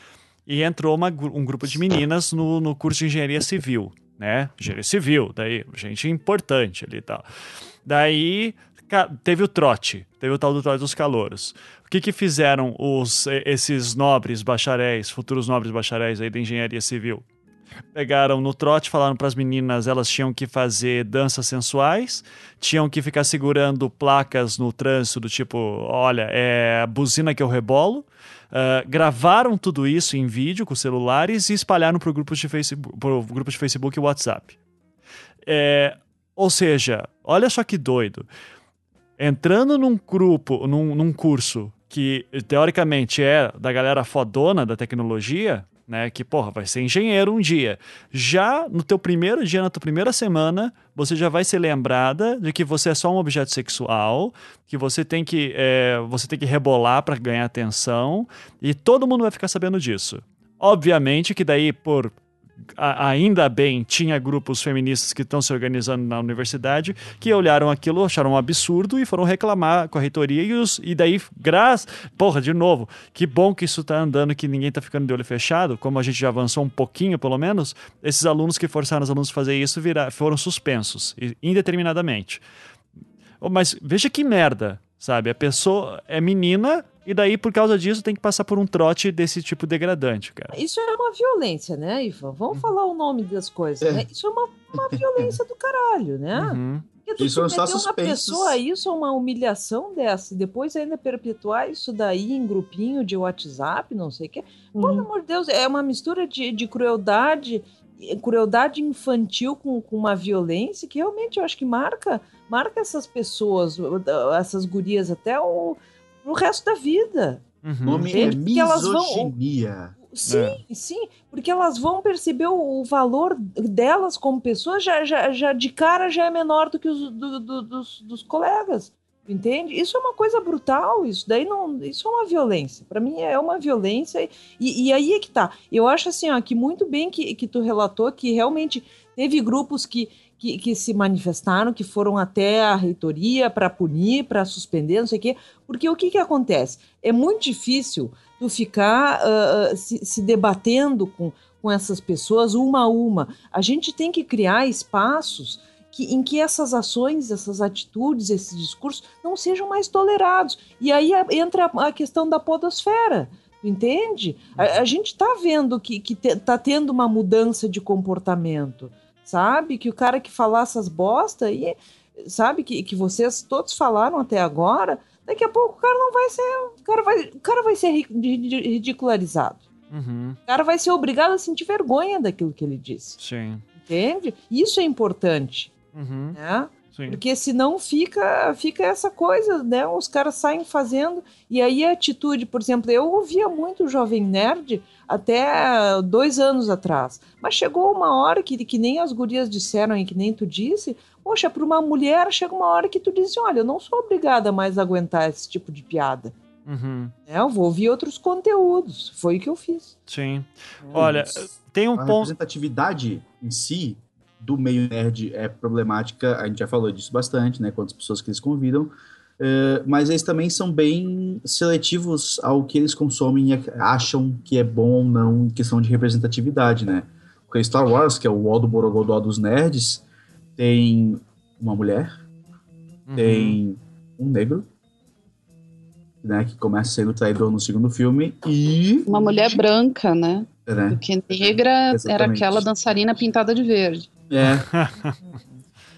[0.48, 4.48] e entrou uma, um grupo de meninas no, no curso de engenharia civil, né?
[4.58, 7.22] Engenharia civil, daí, gente importante ali e tal.
[7.84, 8.54] Daí
[9.22, 11.54] teve o trote, teve o tal do trote dos calouros.
[11.84, 17.22] O que que fizeram os, esses nobres bacharéis, futuros nobres bacharéis aí da engenharia civil?
[17.92, 22.24] Pegaram no trote, falaram para as meninas, elas tinham que fazer danças sensuais,
[22.60, 27.48] tinham que ficar segurando placas no trânsito do tipo, olha, é a buzina que eu
[27.48, 28.04] rebolo,
[28.48, 33.22] Uh, gravaram tudo isso em vídeo com celulares e espalharam para grupos de Facebook, pro
[33.22, 34.58] grupo de Facebook e WhatsApp.
[35.46, 35.98] É,
[36.34, 38.26] ou seja, olha só que doido.
[39.18, 46.10] Entrando num grupo, num, num curso que teoricamente é da galera fodona da tecnologia, né?
[46.10, 47.78] Que, porra, vai ser engenheiro um dia.
[48.12, 52.52] Já no teu primeiro dia, na tua primeira semana, você já vai ser lembrada de
[52.52, 54.32] que você é só um objeto sexual,
[54.66, 58.28] que você tem que, é, você tem que rebolar para ganhar atenção,
[58.60, 60.22] e todo mundo vai ficar sabendo disso.
[60.60, 62.12] Obviamente que daí, por
[62.76, 68.32] ainda bem, tinha grupos feministas que estão se organizando na universidade que olharam aquilo, acharam
[68.32, 71.86] um absurdo e foram reclamar com a reitoria e, os, e daí, graças.
[72.16, 75.24] Porra, de novo, que bom que isso está andando, que ninguém está ficando de olho
[75.24, 79.10] fechado, como a gente já avançou um pouquinho, pelo menos, esses alunos que forçaram os
[79.10, 82.40] alunos a fazer isso virar, foram suspensos, indeterminadamente.
[83.50, 85.30] Mas veja que merda, sabe?
[85.30, 89.10] A pessoa é menina, e daí, por causa disso, tem que passar por um trote
[89.10, 90.54] desse tipo degradante, cara.
[90.60, 92.32] Isso é uma violência, né, Ivan?
[92.32, 92.60] Vamos uhum.
[92.60, 93.92] falar o nome das coisas, é.
[93.92, 94.06] né?
[94.10, 96.38] Isso é uma, uma violência do caralho, né?
[96.52, 96.82] Uhum.
[97.18, 97.88] Isso não está suspenso.
[97.88, 103.16] uma pessoa isso é uma humilhação dessa, depois ainda perpetuar isso daí em grupinho de
[103.16, 104.44] WhatsApp, não sei o quê.
[104.74, 104.82] Uhum.
[104.82, 107.64] Pelo amor de Deus, é uma mistura de, de crueldade,
[108.20, 112.20] crueldade infantil com, com uma violência que realmente eu acho que marca,
[112.50, 113.78] marca essas pessoas,
[114.38, 115.74] essas gurias até o
[116.22, 117.42] pro resto da vida.
[117.62, 117.84] Uhum.
[117.84, 119.74] Nome é misoginia.
[119.74, 119.98] Vão...
[120.12, 120.74] Sim, é.
[120.74, 125.68] sim, porque elas vão perceber o, o, valor delas como pessoas já, já, já de
[125.68, 128.92] cara já é menor do que os do, do, dos, dos colegas.
[129.28, 129.78] Entende?
[129.78, 131.78] Isso é uma coisa brutal, isso daí não.
[131.82, 132.86] Isso é uma violência.
[132.88, 134.26] Para mim é uma violência.
[134.58, 135.52] E, e, aí é que tá.
[135.70, 138.82] Eu acho assim, ó, que muito bem que, que tu relatou que realmente
[139.14, 140.08] teve grupos que,
[140.38, 145.18] que, que, se manifestaram, que foram até a reitoria para punir, para suspender, não sei
[145.18, 145.36] o quê.
[145.66, 146.78] Porque o que, que acontece?
[147.02, 152.88] É muito difícil tu ficar uh, se, se, debatendo com, com essas pessoas uma a
[152.88, 153.28] uma.
[153.52, 155.60] A gente tem que criar espaços
[155.90, 160.56] que, em que essas ações, essas atitudes, esses discursos não sejam mais tolerados.
[160.80, 163.28] E aí entra a questão da podosfera.
[163.62, 164.36] Entende?
[164.56, 168.88] A, a gente está vendo que está te, tendo uma mudança de comportamento
[169.28, 169.76] sabe?
[169.76, 171.76] Que o cara que falar essas bosta e
[172.26, 176.30] sabe que, que vocês todos falaram até agora, daqui a pouco o cara não vai
[176.30, 179.58] ser, o cara vai, o cara vai ser ridicularizado.
[179.92, 180.34] Uhum.
[180.42, 183.16] O cara vai ser obrigado a sentir vergonha daquilo que ele disse.
[183.20, 183.62] Sim.
[183.76, 184.34] Entende?
[184.50, 185.70] Isso é importante.
[185.94, 186.32] Uhum.
[186.32, 186.68] Né?
[186.98, 187.10] Sim.
[187.10, 189.86] Porque senão fica, fica essa coisa, né?
[189.86, 191.22] Os caras saem fazendo.
[191.48, 196.68] E aí a atitude, por exemplo, eu ouvia muito o Jovem Nerd até dois anos
[196.68, 197.20] atrás.
[197.40, 200.96] Mas chegou uma hora que, que nem as gurias disseram e que nem tu disse,
[201.22, 204.50] poxa, para uma mulher chega uma hora que tu diz, olha, eu não sou obrigada
[204.50, 206.32] mais a aguentar esse tipo de piada.
[206.66, 207.08] Uhum.
[207.28, 209.12] É, eu vou ouvir outros conteúdos.
[209.14, 209.96] Foi o que eu fiz.
[210.04, 210.44] Sim.
[210.82, 211.24] É, Olha,
[211.72, 212.10] tem um a ponto.
[212.10, 213.96] A representatividade em si
[214.40, 217.70] do meio nerd é problemática, a gente já falou disso bastante, né?
[217.70, 222.94] Quantas pessoas que eles convidam, uh, mas eles também são bem seletivos ao que eles
[222.94, 227.02] consomem e acham que é bom ou não em questão de representatividade, né?
[227.46, 230.04] Porque Star Wars, que é o O do Borogodó dos nerds,
[230.54, 231.18] tem
[231.60, 232.12] uma mulher,
[233.08, 233.14] uhum.
[233.14, 233.76] tem
[234.18, 234.66] um negro,
[236.22, 239.02] né, que começa sendo traidor no segundo filme, e...
[239.06, 240.46] Uma mulher branca, né?
[240.66, 240.90] Né?
[240.90, 244.10] Porque negra era aquela dançarina pintada de verde.
[244.30, 244.58] É.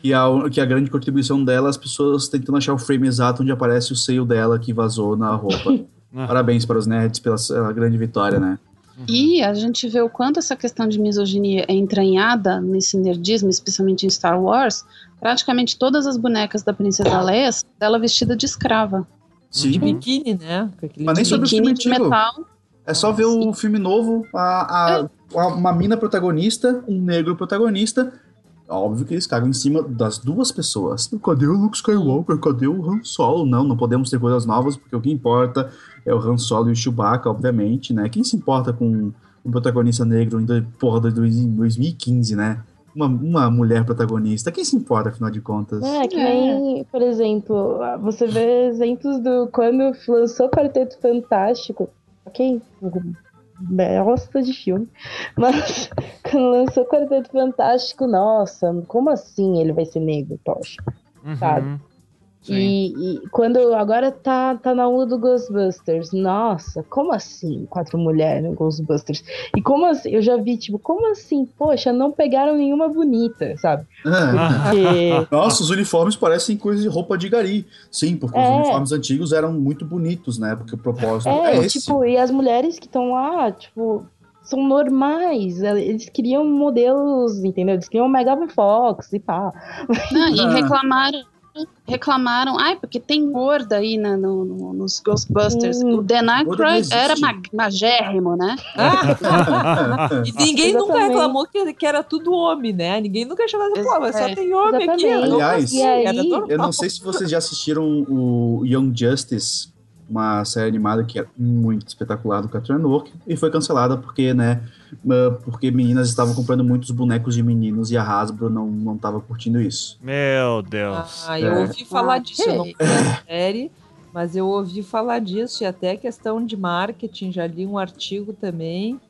[0.03, 3.53] E a, que a grande contribuição dela, as pessoas tentando achar o frame exato onde
[3.53, 5.79] aparece o seio dela que vazou na roupa.
[6.17, 6.27] Ah.
[6.27, 8.59] Parabéns para os nerds pela, pela grande vitória, né?
[9.07, 14.07] E a gente vê o quanto essa questão de misoginia é entranhada nesse nerdismo, especialmente
[14.07, 14.87] em Star Wars.
[15.21, 19.07] Praticamente todas as bonecas da Princesa Leia são dela vestida de escrava.
[19.51, 19.71] Sim.
[19.73, 20.71] De biquíni, né?
[20.99, 22.05] Mas nem sobre o Biquíni filme de antigo.
[22.09, 22.47] metal.
[22.87, 28.13] É só ver o filme novo, a, a- a- uma mina protagonista, um negro protagonista.
[28.69, 31.11] Óbvio que eles cagam em cima das duas pessoas.
[31.25, 32.39] Cadê o Luke Skywalker?
[32.39, 33.45] Cadê o Han Solo?
[33.45, 35.71] Não, não podemos ter coisas novas, porque o que importa
[36.07, 38.09] é o Han Solo e o Chewbacca, obviamente, né?
[38.09, 39.11] Quem se importa com
[39.45, 42.63] um protagonista negro em porra de dois- em 2015, né?
[42.95, 44.53] Uma, uma mulher protagonista.
[44.53, 45.83] Quem se importa, afinal de contas?
[45.83, 51.89] É, que nem, por exemplo, você vê exemplos do quando lançou Quarteto Fantástico,
[52.25, 52.61] ok?
[53.61, 54.89] Bosta de filme.
[55.37, 55.91] Mas
[56.31, 60.83] quando lançou Quarteto Fantástico, nossa, como assim ele vai ser negro, Tocha?
[61.25, 61.37] Uhum.
[61.37, 61.81] Sabe?
[62.49, 62.87] E,
[63.17, 68.55] e quando agora tá, tá na onda do Ghostbusters, nossa, como assim quatro mulheres no
[68.55, 69.23] Ghostbusters?
[69.55, 70.09] E como assim?
[70.11, 71.47] Eu já vi, tipo, como assim?
[71.59, 73.87] Poxa, não pegaram nenhuma bonita, sabe?
[74.07, 74.63] Ah.
[74.65, 75.29] Porque.
[75.31, 77.67] Nossa, os uniformes parecem coisa de roupa de gari.
[77.91, 78.55] Sim, porque os É.
[78.55, 80.57] uniformes antigos eram muito bonitos, né?
[80.57, 81.79] Porque o propósito é, É, esse.
[81.81, 84.07] tipo, e as mulheres que estão lá, tipo,
[84.43, 85.61] são normais.
[85.63, 87.75] Eles criam modelos, entendeu?
[87.75, 89.53] Eles criam o Megan Fox e pá.
[90.11, 90.49] Não, e Ah.
[90.55, 91.21] reclamaram,
[91.87, 95.83] reclamaram, ai, porque tem gorda aí na- no- no- nos Ghostbusters.
[95.83, 95.97] Hum.
[95.99, 98.57] O Dan Aykroyd era ma- magérrimo, né?
[100.27, 101.09] E ninguém nunca Exatamente.
[101.09, 103.01] reclamou que, que era tudo homem, né?
[103.01, 105.05] Ninguém nunca assim, pô, mas só É, tem homem aqui.
[105.07, 105.29] exatamente.
[105.29, 105.73] não Aliás.
[106.49, 109.69] Eu não sei se vocês já assistiram o Young Justice,
[110.11, 114.61] uma série animada que é muito espetacular do Cartoon Network, e foi cancelada porque, né,
[115.09, 119.21] ah, porque meninas estavam comprando muitos bonecos de meninos e a Hasbro não, não tava
[119.21, 119.99] curtindo isso.
[120.03, 121.27] Meu Deus.
[121.29, 121.59] Ah, eu É.
[121.61, 122.75] ouvi falar disso, eu não Ok.
[122.79, 123.73] vi a série,
[124.13, 129.01] mas eu ouvi falar disso, e até questão de marketing, já li um artigo também,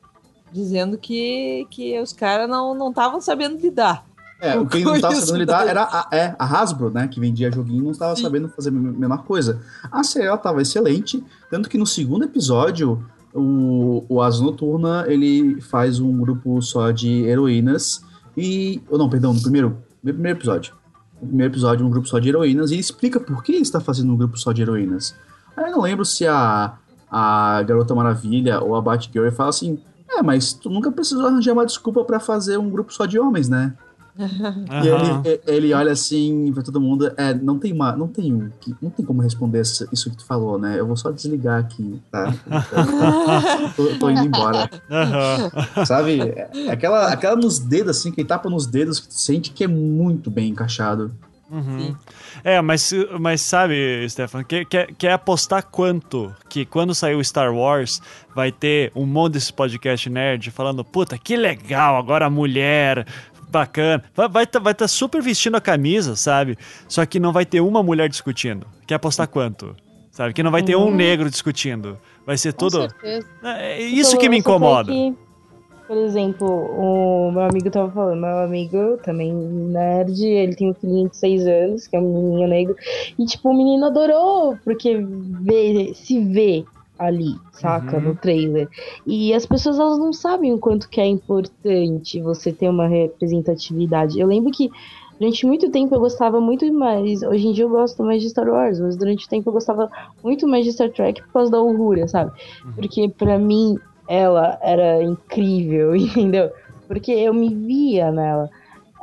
[0.51, 4.05] dizendo que, que os caras não estavam sabendo lidar.
[4.41, 7.51] É, o que não estava sabendo lidar era a, é, a Hasbro, né, que vendia
[7.51, 9.61] joguinho, não estava sabendo fazer a menor coisa.
[9.91, 13.05] A ela estava excelente, tanto que no segundo episódio,
[13.35, 18.03] o, o Asa Noturna, ele faz um grupo só de heroínas
[18.35, 18.81] e...
[18.89, 20.73] ou não, perdão, no primeiro, no primeiro episódio.
[21.21, 24.11] No primeiro episódio, um grupo só de heroínas, e explica por que ele está fazendo
[24.11, 25.15] um grupo só de heroínas.
[25.55, 26.73] Aí eu não lembro se a,
[27.11, 29.77] a Garota Maravilha ou a Batgirl fala assim,
[30.09, 33.47] é, mas tu nunca precisou arranjar uma desculpa pra fazer um grupo só de homens,
[33.47, 33.75] né?
[34.17, 35.21] E Aham.
[35.25, 38.75] ele, ele olha assim pra todo mundo, é, não tem uma, não tem um, que-
[38.81, 40.79] não tem como responder isso que tu falou, né?
[40.79, 42.33] Eu vou só desligar aqui, tá?
[43.75, 45.85] tô, tô indo embora, Aham.
[45.85, 46.19] sabe?
[46.21, 49.67] É aquela, aquela nos dedos assim, quem tapa nos dedos que tu sente que é
[49.67, 51.11] muito bem encaixado.
[51.49, 51.93] Uhum.
[52.45, 57.53] É, mas, mas sabe, Stefan, quer, quer, quer apostar quanto que quando sair o Star
[57.53, 58.01] Wars
[58.33, 63.05] vai ter um monte desse podcast nerd falando, puta, que legal, agora a mulher,
[63.51, 64.03] bacana.
[64.15, 66.57] Vai estar vai tá, vai tá super vestindo a camisa, sabe?
[66.87, 68.65] Só que não vai ter uma mulher discutindo.
[68.87, 69.75] Quer apostar quanto?
[70.11, 70.33] Sabe?
[70.33, 71.97] Que não vai ter um negro discutindo.
[72.25, 72.81] Vai ser Com tudo.
[72.81, 73.27] certeza.
[73.43, 74.91] É isso que me incomoda.
[74.91, 75.15] que,
[75.87, 81.09] por exemplo, o meu amigo tava falando, meu amigo também nerd, ele tem um filhinho
[81.09, 82.75] de 6 anos, que é um menininho negro,
[83.17, 86.63] e tipo, o menino adorou, porque vê, se vê
[87.05, 88.03] ali, saca, Uhum.
[88.03, 88.69] no trailer.
[89.05, 94.19] E as pessoas elas não sabem o quanto que é importante você ter uma representatividade.
[94.19, 94.69] Eu lembro que
[95.19, 98.47] durante muito tempo eu gostava muito mais, hoje em dia eu gosto mais de Star
[98.47, 99.89] Wars, mas durante o tempo eu gostava
[100.23, 102.31] muito mais de Star Trek por causa da Uhura, sabe?
[102.75, 106.49] Porque pra mim ela era incrível, entendeu?
[106.87, 108.49] Porque eu me via nela.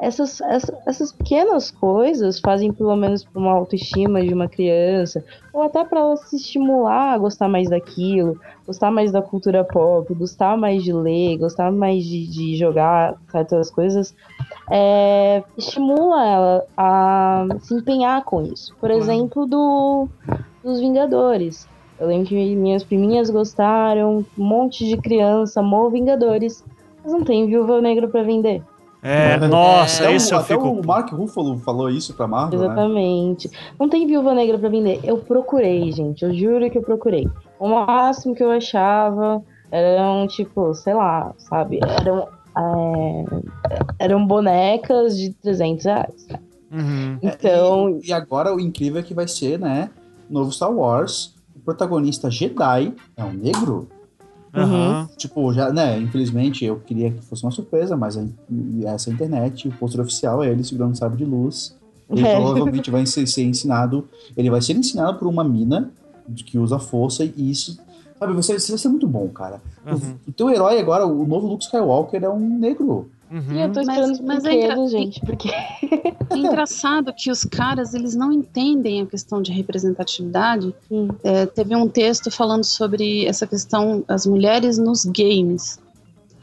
[0.01, 5.62] Essas, essa- essas pequenas coisas fazem pelo menos para uma autoestima de uma criança, ou
[5.62, 10.57] até para ela se estimular a gostar mais daquilo, gostar mais da cultura pop, gostar
[10.57, 14.15] mais de ler, gostar mais de, de jogar certas coisas,
[14.70, 18.77] é, estimula ela a se empenhar com isso.
[18.81, 20.09] Por exemplo, do,
[20.62, 21.66] dos Vingadores.
[21.99, 26.65] Eu lembro que minhas priminhas gostaram, um monte de criança amou Vingadores,
[27.03, 28.62] mas não tem Viúva Negra pra vender.
[29.03, 30.69] É, nossa, até esse o, eu até fico.
[30.69, 32.66] o Mark Ruffalo falou isso pra Marvel, né?
[32.66, 33.51] Exatamente.
[33.79, 35.01] Não tem Viúva Negra pra vender.
[35.05, 36.25] Eu procurei, gente.
[36.25, 37.29] Eu juro que eu procurei.
[37.61, 41.79] O máximo que eu achava eram, tipo, sei lá, sabe?
[42.01, 42.27] Eram,
[42.57, 43.25] é,
[44.01, 46.27] eram bonecas de 300 reais.
[46.70, 47.19] Uhum.
[47.23, 49.91] Então, E, e agora o incrível é que vai ser, né?
[50.29, 51.35] Novo Star Wars.
[51.55, 53.89] o protagonista Jedi é um negro.
[54.55, 55.09] Aham.
[55.16, 58.27] Tipo, já, né, infelizmente eu queria que fosse uma surpresa, mas a-
[58.87, 61.77] essa internet, o pôster oficial é ele segurando um sabre de luz.
[62.11, 62.37] Ele É.
[62.37, 65.91] provavelmente vai ser, ser ensinado, ele vai ser ensinado por uma mina
[66.47, 67.79] que usa força e isso,
[68.19, 69.61] sabe, ser, isso vai ser muito bom, cara.
[69.87, 70.16] Uhum.
[70.27, 73.11] O, o teu herói agora, o novo Luke Skywalker é um negro.
[73.30, 73.52] Uhum.
[73.52, 75.48] E eu tô Mas- esperando os mas é engra- gente, porque
[76.30, 80.74] É engraçado que os caras, eles não entendem a questão de representatividade.
[81.22, 85.78] É, teve um texto falando sobre essa questão, as mulheres nos games.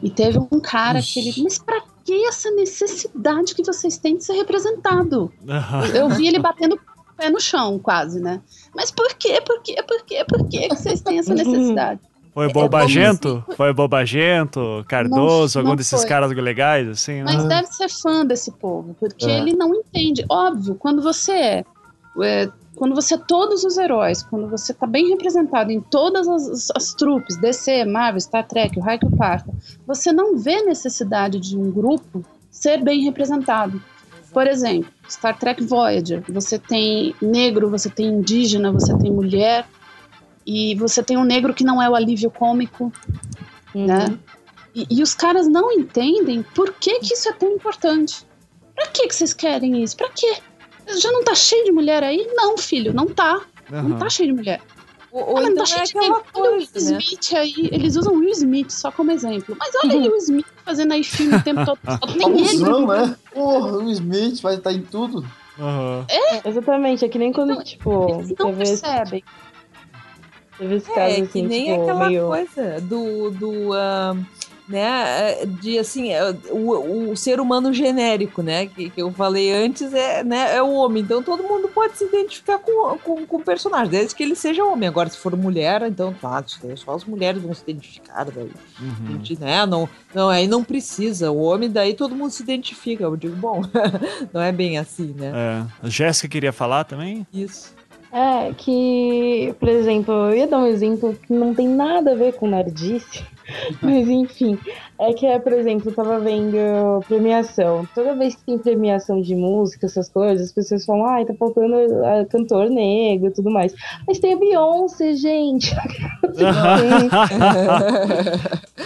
[0.02, 4.24] E teve um cara que ele, mas pra que essa necessidade que vocês têm de
[4.24, 5.32] ser representado?
[5.94, 8.42] Eu vi ele batendo o pé no chão, quase, né?
[8.76, 9.42] Mas por quê?
[9.44, 9.76] Por quê?
[9.88, 10.24] Por quê?
[10.28, 12.00] Por quê que vocês têm essa necessidade?
[12.36, 13.46] Foi É, bobagento?
[13.56, 14.84] Foi bobagento?
[14.90, 15.58] Cardoso?
[15.58, 16.10] Não, algum não desses foi.
[16.10, 17.24] caras legais, assim?
[17.24, 17.62] Mas né?
[17.62, 19.38] deve ser fã desse povo, porque É.
[19.38, 20.26] ele não entende.
[20.30, 21.66] Óbvio, quando você é,
[22.22, 26.72] é, quando você é todos os heróis, quando você tá bem representado em todas as,
[26.76, 29.50] as, trupes, DC, Marvel, Star Trek, o Raio que o Parta,
[29.88, 32.22] você não vê necessidade de um grupo
[32.52, 33.82] ser bem representado.
[34.34, 39.66] Por exemplo, Star Trek Voyager, você tem negro, você tem indígena, você tem mulher,
[40.46, 42.92] e você tem um negro que não é o alívio cômico,
[43.74, 44.18] né?
[44.74, 48.26] E, e os caras não entendem por que, que isso é tão importante.
[48.76, 49.96] Pra que, que vocês querem isso?
[49.96, 50.38] Pra quê?
[51.00, 52.30] Já não tá cheio de mulher aí?
[52.36, 53.42] Não, filho, não tá.
[53.70, 53.98] Não Aham.
[53.98, 54.62] tá cheio de mulher.
[55.12, 56.24] Ou, Ah, ou mas então não tá cheio é de negro.
[56.34, 56.98] Olha o Will coisa, né?
[57.00, 57.70] Smith aí.
[57.72, 59.56] Eles usam o Will Smith só como exemplo.
[59.58, 61.80] Mas olha aí o Will Smith fazendo aí filme o tempo todo.
[61.86, 62.46] Só tem negro.
[62.46, 63.16] Famosão, né?
[63.34, 65.26] Porra, o Smith vai estar em tudo.
[65.58, 66.06] Aham.
[66.44, 69.24] Exatamente, é que nem quando, Não, tipo, Eles não percebem.
[70.58, 72.28] Teve esse É, caso que assim, nem tipo, aquela meio...
[72.28, 74.16] coisa do, do ah,
[74.68, 79.94] né, de assim, eh, o, o ser humano genérico, né, que, que eu falei antes,
[79.94, 83.44] é, né, é o homem, então todo mundo pode se identificar com, com, com o
[83.44, 86.44] personagem, desde que ele seja homem, agora se for mulher, então tá,
[86.76, 88.50] só as mulheres vão se identificar, daí,
[88.80, 89.12] a Uhum.
[89.18, 93.16] gente, né, não, não, aí não precisa, o homem daí todo mundo se identifica, eu
[93.16, 93.62] digo, bom,
[94.34, 95.32] não é bem assim, né,
[95.82, 95.86] É.
[95.86, 97.28] A Jéssica queria falar também?
[97.32, 97.75] isso.
[98.16, 102.32] É, que, por exemplo, eu ia dar um exemplo que não tem nada a ver
[102.36, 103.26] com nerdice,
[103.84, 104.58] mas enfim,
[104.98, 106.56] é que é, por exemplo, eu tava vendo
[107.10, 107.86] premiação.
[107.94, 111.76] Toda vez que tem premiação de música, essas coisas, as pessoas falam, ai, tá faltando
[112.06, 113.76] ah, cantor negro e tudo mais.
[114.08, 115.76] Mas tem a Beyoncé, gente.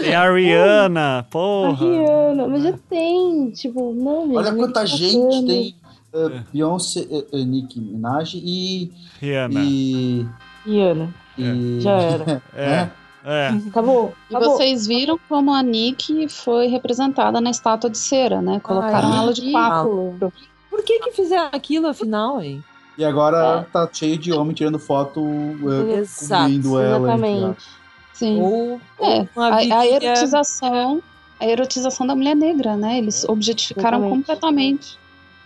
[0.01, 1.73] Tem a Rihanna, A porra.
[1.73, 4.37] Rihanna, mas já tem, tipo, não, gente.
[4.37, 5.75] Olha não quanta tá gente tem.
[6.13, 8.91] Uh, Beyoncé, uh, uh, Nicki Minaj e.
[9.19, 9.61] Rihanna.
[9.63, 10.25] E.
[10.65, 12.43] Rihanna, e- já era.
[12.55, 12.89] É.
[13.23, 13.49] É.
[13.67, 14.13] Acabou.
[14.29, 14.55] E acabou.
[14.55, 18.61] vocês viram como a Nick foi representada na estátua de cera, né?
[18.61, 20.15] Colocaram Ai, ela de papo.
[20.69, 22.63] Por que que fizeram aquilo, afinal, hein?
[22.97, 25.21] E agora tá cheio de homem tirando foto
[25.97, 27.07] Exato, cobrindo ela.
[27.07, 27.65] Exatamente.
[28.13, 28.41] Sim.
[28.41, 31.01] Ou, É, a, a erotização,
[31.39, 32.97] a erotização da mulher negra, né?
[32.97, 34.17] Eles objetificaram Exatamente.
[34.17, 34.98] completamente.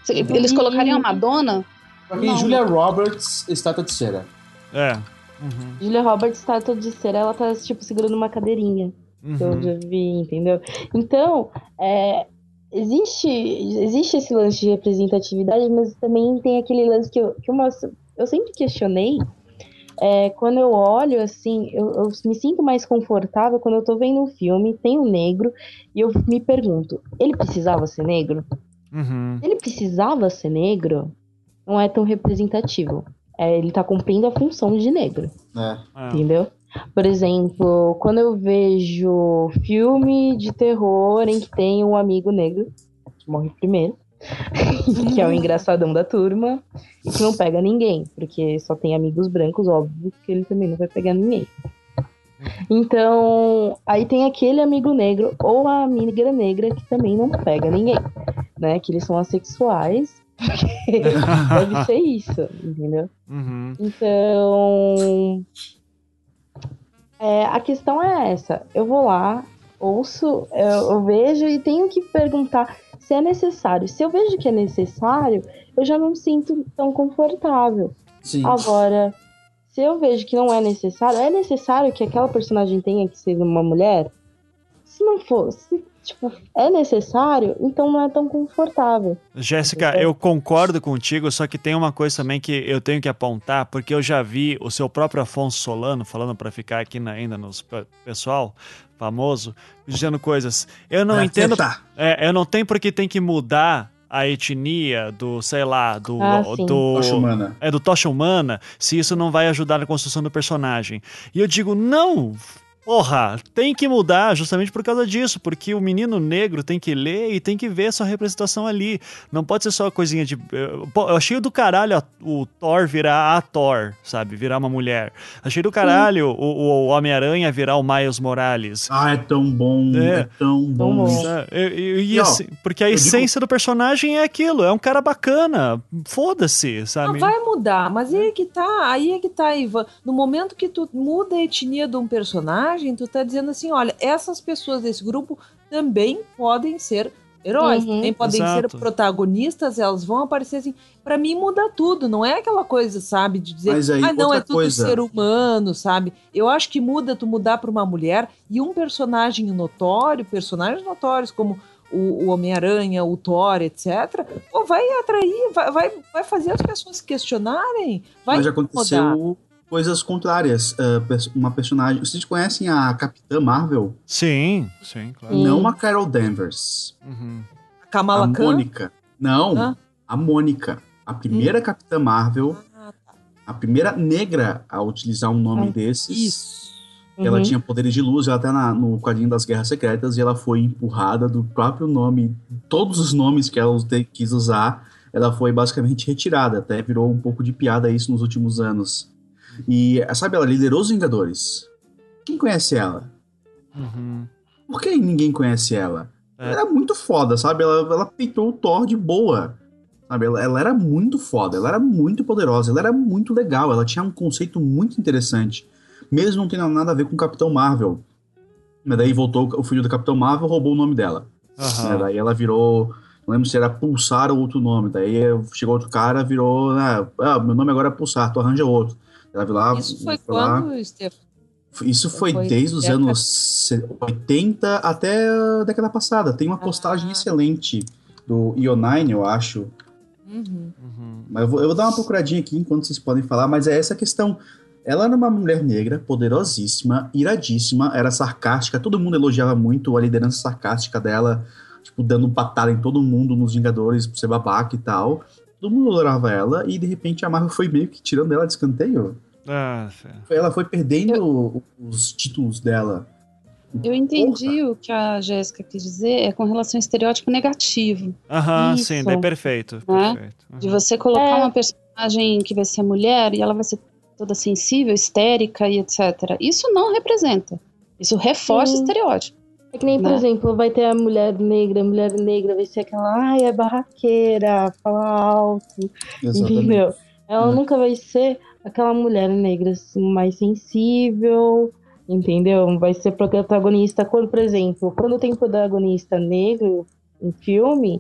[0.03, 1.65] Se- Eles E- colocariam a Madonna?
[2.07, 2.37] Pra quem Não.
[2.37, 4.25] Julia Roberts, estátua de cera.
[4.73, 4.93] É.
[5.41, 5.75] Uhum.
[5.81, 8.91] Julia Roberts tá todo de cera, ela tá, tipo, segurando uma cadeirinha.
[9.37, 9.61] que eu Uhum.
[9.61, 10.59] já vi, entendeu?
[10.93, 11.49] Então,
[11.79, 12.25] é,
[12.73, 17.55] existe, existe esse lance de representatividade, mas também tem aquele lance que eu, que eu,
[17.55, 19.17] mostro- eu sempre questionei.
[20.01, 24.23] é, quando eu olho, assim, eu, eu me sinto mais confortável quando eu tô vendo
[24.23, 25.53] um filme, tem um negro,
[25.95, 28.43] e eu me pergunto, ele precisava ser negro?
[28.93, 29.37] Uhum.
[29.39, 31.11] Se ele precisava ser negro,
[31.65, 33.03] não é tão representativo.
[33.37, 35.29] É, ele tá cumprindo a função de negro.
[35.53, 35.83] né?
[35.95, 36.07] É.
[36.09, 36.47] Entendeu?
[36.93, 42.71] Por exemplo, quando eu vejo filme de terror em que tem um amigo negro,
[43.17, 43.95] que morre primeiro,
[45.13, 46.63] que é o engraçadão da turma,
[47.05, 50.77] e que não pega ninguém, porque só tem amigos brancos, óbvio que ele também não
[50.77, 51.47] vai pegar ninguém.
[52.69, 57.99] Então, aí tem aquele amigo negro ou a amiga negra que também não pega ninguém,
[58.59, 58.79] né?
[58.79, 60.21] Que eles são assexuais.
[60.87, 63.09] Deve ser isso, entendeu?
[63.29, 63.73] Uhum.
[63.79, 65.45] Então,
[67.19, 68.65] é, a questão é essa.
[68.73, 69.45] Eu vou lá,
[69.79, 73.87] ouço, eu, eu vejo e tenho que perguntar se é necessário.
[73.87, 75.41] Se eu vejo que é necessário,
[75.77, 77.93] eu já não me sinto tão confortável.
[78.21, 78.45] Sim.
[78.45, 79.13] Agora,
[79.73, 83.35] se eu vejo que não é necessário, é necessário que aquela personagem tenha que ser
[83.35, 84.09] uma mulher?
[84.85, 89.17] Se não for, se, tipo, é necessário, então não é tão confortável.
[89.35, 93.65] Jéssica, eu concordo contigo, só que tem uma coisa também que eu tenho que apontar,
[93.65, 97.35] porque eu já vi o seu próprio Afonso Solano, falando para ficar aqui na- ainda
[97.39, 98.53] nos pe- pessoal
[98.99, 99.55] famoso,
[99.87, 100.67] dizendo coisas.
[100.89, 101.53] Eu não Vai entendo.
[101.53, 101.83] acertar.
[101.97, 106.21] É, eu não tenho porque tem que mudar a etnia do, sei lá, do.
[106.21, 107.57] Ah, do Tocha humana.
[107.59, 111.01] é do Tocha Humana, se isso não vai ajudar na construção do personagem.
[111.33, 112.35] E eu digo, não!
[112.85, 117.31] Porra, tem que mudar justamente por causa disso, porque o menino negro tem que ler
[117.33, 118.99] e tem que ver essa representação ali.
[119.31, 120.35] Não pode ser só coisinha de.
[120.51, 124.35] eh, eu achei do caralho o Thor virar a Thor, sabe?
[124.35, 125.13] Virar uma mulher.
[125.41, 128.87] Achei do caralho o, o Homem-Aranha virar o Miles Morales.
[128.91, 130.19] Ah, é tão bom, É.
[130.21, 130.95] é, tão bom.
[131.05, 131.07] bom.
[131.07, 131.47] Sabe?
[131.53, 134.77] E- e- e E, assim, porque a eu essência do personagem é aquilo, é um
[134.77, 135.81] cara bacana.
[136.05, 137.19] Foda-se, sabe?
[137.19, 139.85] vai mudar, mas aí é que tá, aí é que tá, Ivan.
[140.05, 143.95] No momento que tu muda a etnia de um personagem, tu tá dizendo assim, olha,
[143.99, 145.37] essas pessoas desse grupo
[145.69, 147.11] também podem ser
[147.45, 147.95] heróis, Uhum.
[147.95, 148.69] também podem Exato.
[148.71, 150.73] ser protagonistas, elas vão aparecer assim.
[151.03, 154.33] Pra mim muda tudo, não é aquela coisa, sabe, de dizer, Mas aí, ah, não,
[154.33, 154.87] é tudo coisa.
[154.87, 156.13] ser humano, sabe?
[156.33, 161.31] Eu acho que muda tu mudar pra uma mulher e um personagem notório, personagens notórios
[161.31, 161.59] como
[161.91, 166.97] o, o Homem-Aranha, o Thor, etc., pô, vai atrair, vai, vai, vai fazer as pessoas
[166.97, 168.03] se questionarem.
[168.25, 169.37] Vai Mas já aconteceu
[169.73, 170.75] coisas contrárias.
[171.07, 171.97] Pers- uma personagem.
[171.99, 173.95] Vocês conhecem a Capitã Marvel?
[174.05, 175.35] Sim, sim, claro.
[175.35, 176.95] Não a Carol Danvers.
[177.03, 177.41] Uhum.
[177.89, 178.43] Kamala a Khan?
[178.43, 178.91] Mônica.
[179.19, 179.75] Não, Hã?
[180.07, 180.77] a Mônica.
[181.03, 183.13] A primeira Capitã Marvel, Ah, tá.
[183.47, 186.09] a primeira negra a utilizar um nome Ah, desses.
[186.15, 186.73] Isso.
[187.17, 187.43] Ela Uhum.
[187.43, 190.59] tinha poderes de luz, ela até na- no quadrinho das Guerras Secretas, e ela foi
[190.59, 192.37] empurrada do próprio nome,
[192.69, 193.75] todos os nomes que ela
[194.13, 198.59] quis usar, ela foi basicamente retirada, até virou um pouco de piada isso nos últimos
[198.59, 199.11] anos.
[199.67, 201.67] E, sabe, ela liderou os Vingadores.
[202.25, 203.11] Quem conhece ela?
[203.75, 204.27] Uhum.
[204.67, 206.09] Por que ninguém conhece ela?
[206.37, 206.51] É.
[206.51, 207.63] Ela era muito foda, sabe?
[207.63, 209.57] Ela, ela peitou o Thor de boa.
[210.07, 210.25] Sabe?
[210.25, 214.03] Ela, ela era muito foda, ela era muito poderosa, ela era muito legal, ela tinha
[214.03, 215.67] um conceito muito interessante.
[216.11, 217.99] Mesmo não tendo nada a ver com o Capitão Marvel.
[218.85, 221.25] Mas daí voltou o filho do Capitão Marvel, roubou o nome dela.
[221.57, 221.97] Né?
[221.97, 222.93] Daí ela virou.
[223.25, 224.89] Não lembro se era Pulsar ou outro nome.
[224.89, 225.21] Daí
[225.53, 226.71] chegou outro cara, virou.
[226.71, 228.97] Ah, ah, meu nome agora é Pulsar, tu arranja outro.
[229.33, 229.73] Ela viu lá.
[229.79, 230.61] Isso foi foi lá.
[230.61, 231.17] quando, Stefan?
[231.81, 233.25] Isso foi, Foi desde os década- anos
[233.67, 236.31] se- 80 até a década passada.
[236.31, 237.11] Tem uma postagem Ah.
[237.13, 237.79] excelente
[238.27, 239.65] do Ionine, eu acho.
[240.29, 240.71] Uhum.
[240.81, 241.23] Uhum.
[241.29, 243.77] Mas eu vou, eu vou dar uma procuradinha aqui enquanto vocês podem falar, mas é
[243.77, 244.37] essa a questão.
[244.85, 250.41] Ela era uma mulher negra, poderosíssima, iradíssima, era sarcástica, todo mundo elogiava muito a liderança
[250.41, 251.45] sarcástica dela,
[251.81, 255.23] tipo, dando patada em todo mundo nos Vingadores por ser babaca e tal.
[255.59, 258.53] Todo mundo adorava ela, e de repente a Marvel foi meio que tirando ela de
[258.53, 259.15] escanteio.
[259.47, 259.89] Ah.
[260.29, 263.07] Ela foi perdendo os títulos dela.
[263.83, 268.13] Eu entendi o que a Jéssica quis dizer é com relação ao estereótipo negativo.
[268.29, 268.85] Aham, Isso.
[268.85, 269.75] sim, daí perfeito.
[269.87, 270.13] Né?
[270.13, 270.45] perfeito.
[270.51, 270.59] Uhum.
[270.59, 271.43] De você colocar É.
[271.43, 273.79] uma personagem que vai ser mulher e ela vai ser
[274.15, 276.37] toda sensível, histérica e etc.
[276.39, 277.59] Isso não representa.
[277.99, 278.83] Isso reforça o Sim.
[278.83, 279.37] estereótipo.
[279.73, 280.15] É que nem, por né?
[280.17, 284.71] exemplo, vai ter a mulher negra, a mulher negra vai ser aquela, ai, é barraqueira,
[284.83, 285.89] fala alto,
[286.23, 286.93] entendeu?
[287.27, 287.55] Ela É.
[287.55, 291.71] nunca vai ser aquela mulher negra assim, mais sensível,
[292.07, 292.79] entendeu?
[292.79, 296.85] Vai ser protagonista quando, por exemplo, quando tem protagonista negro
[297.21, 297.99] em filme,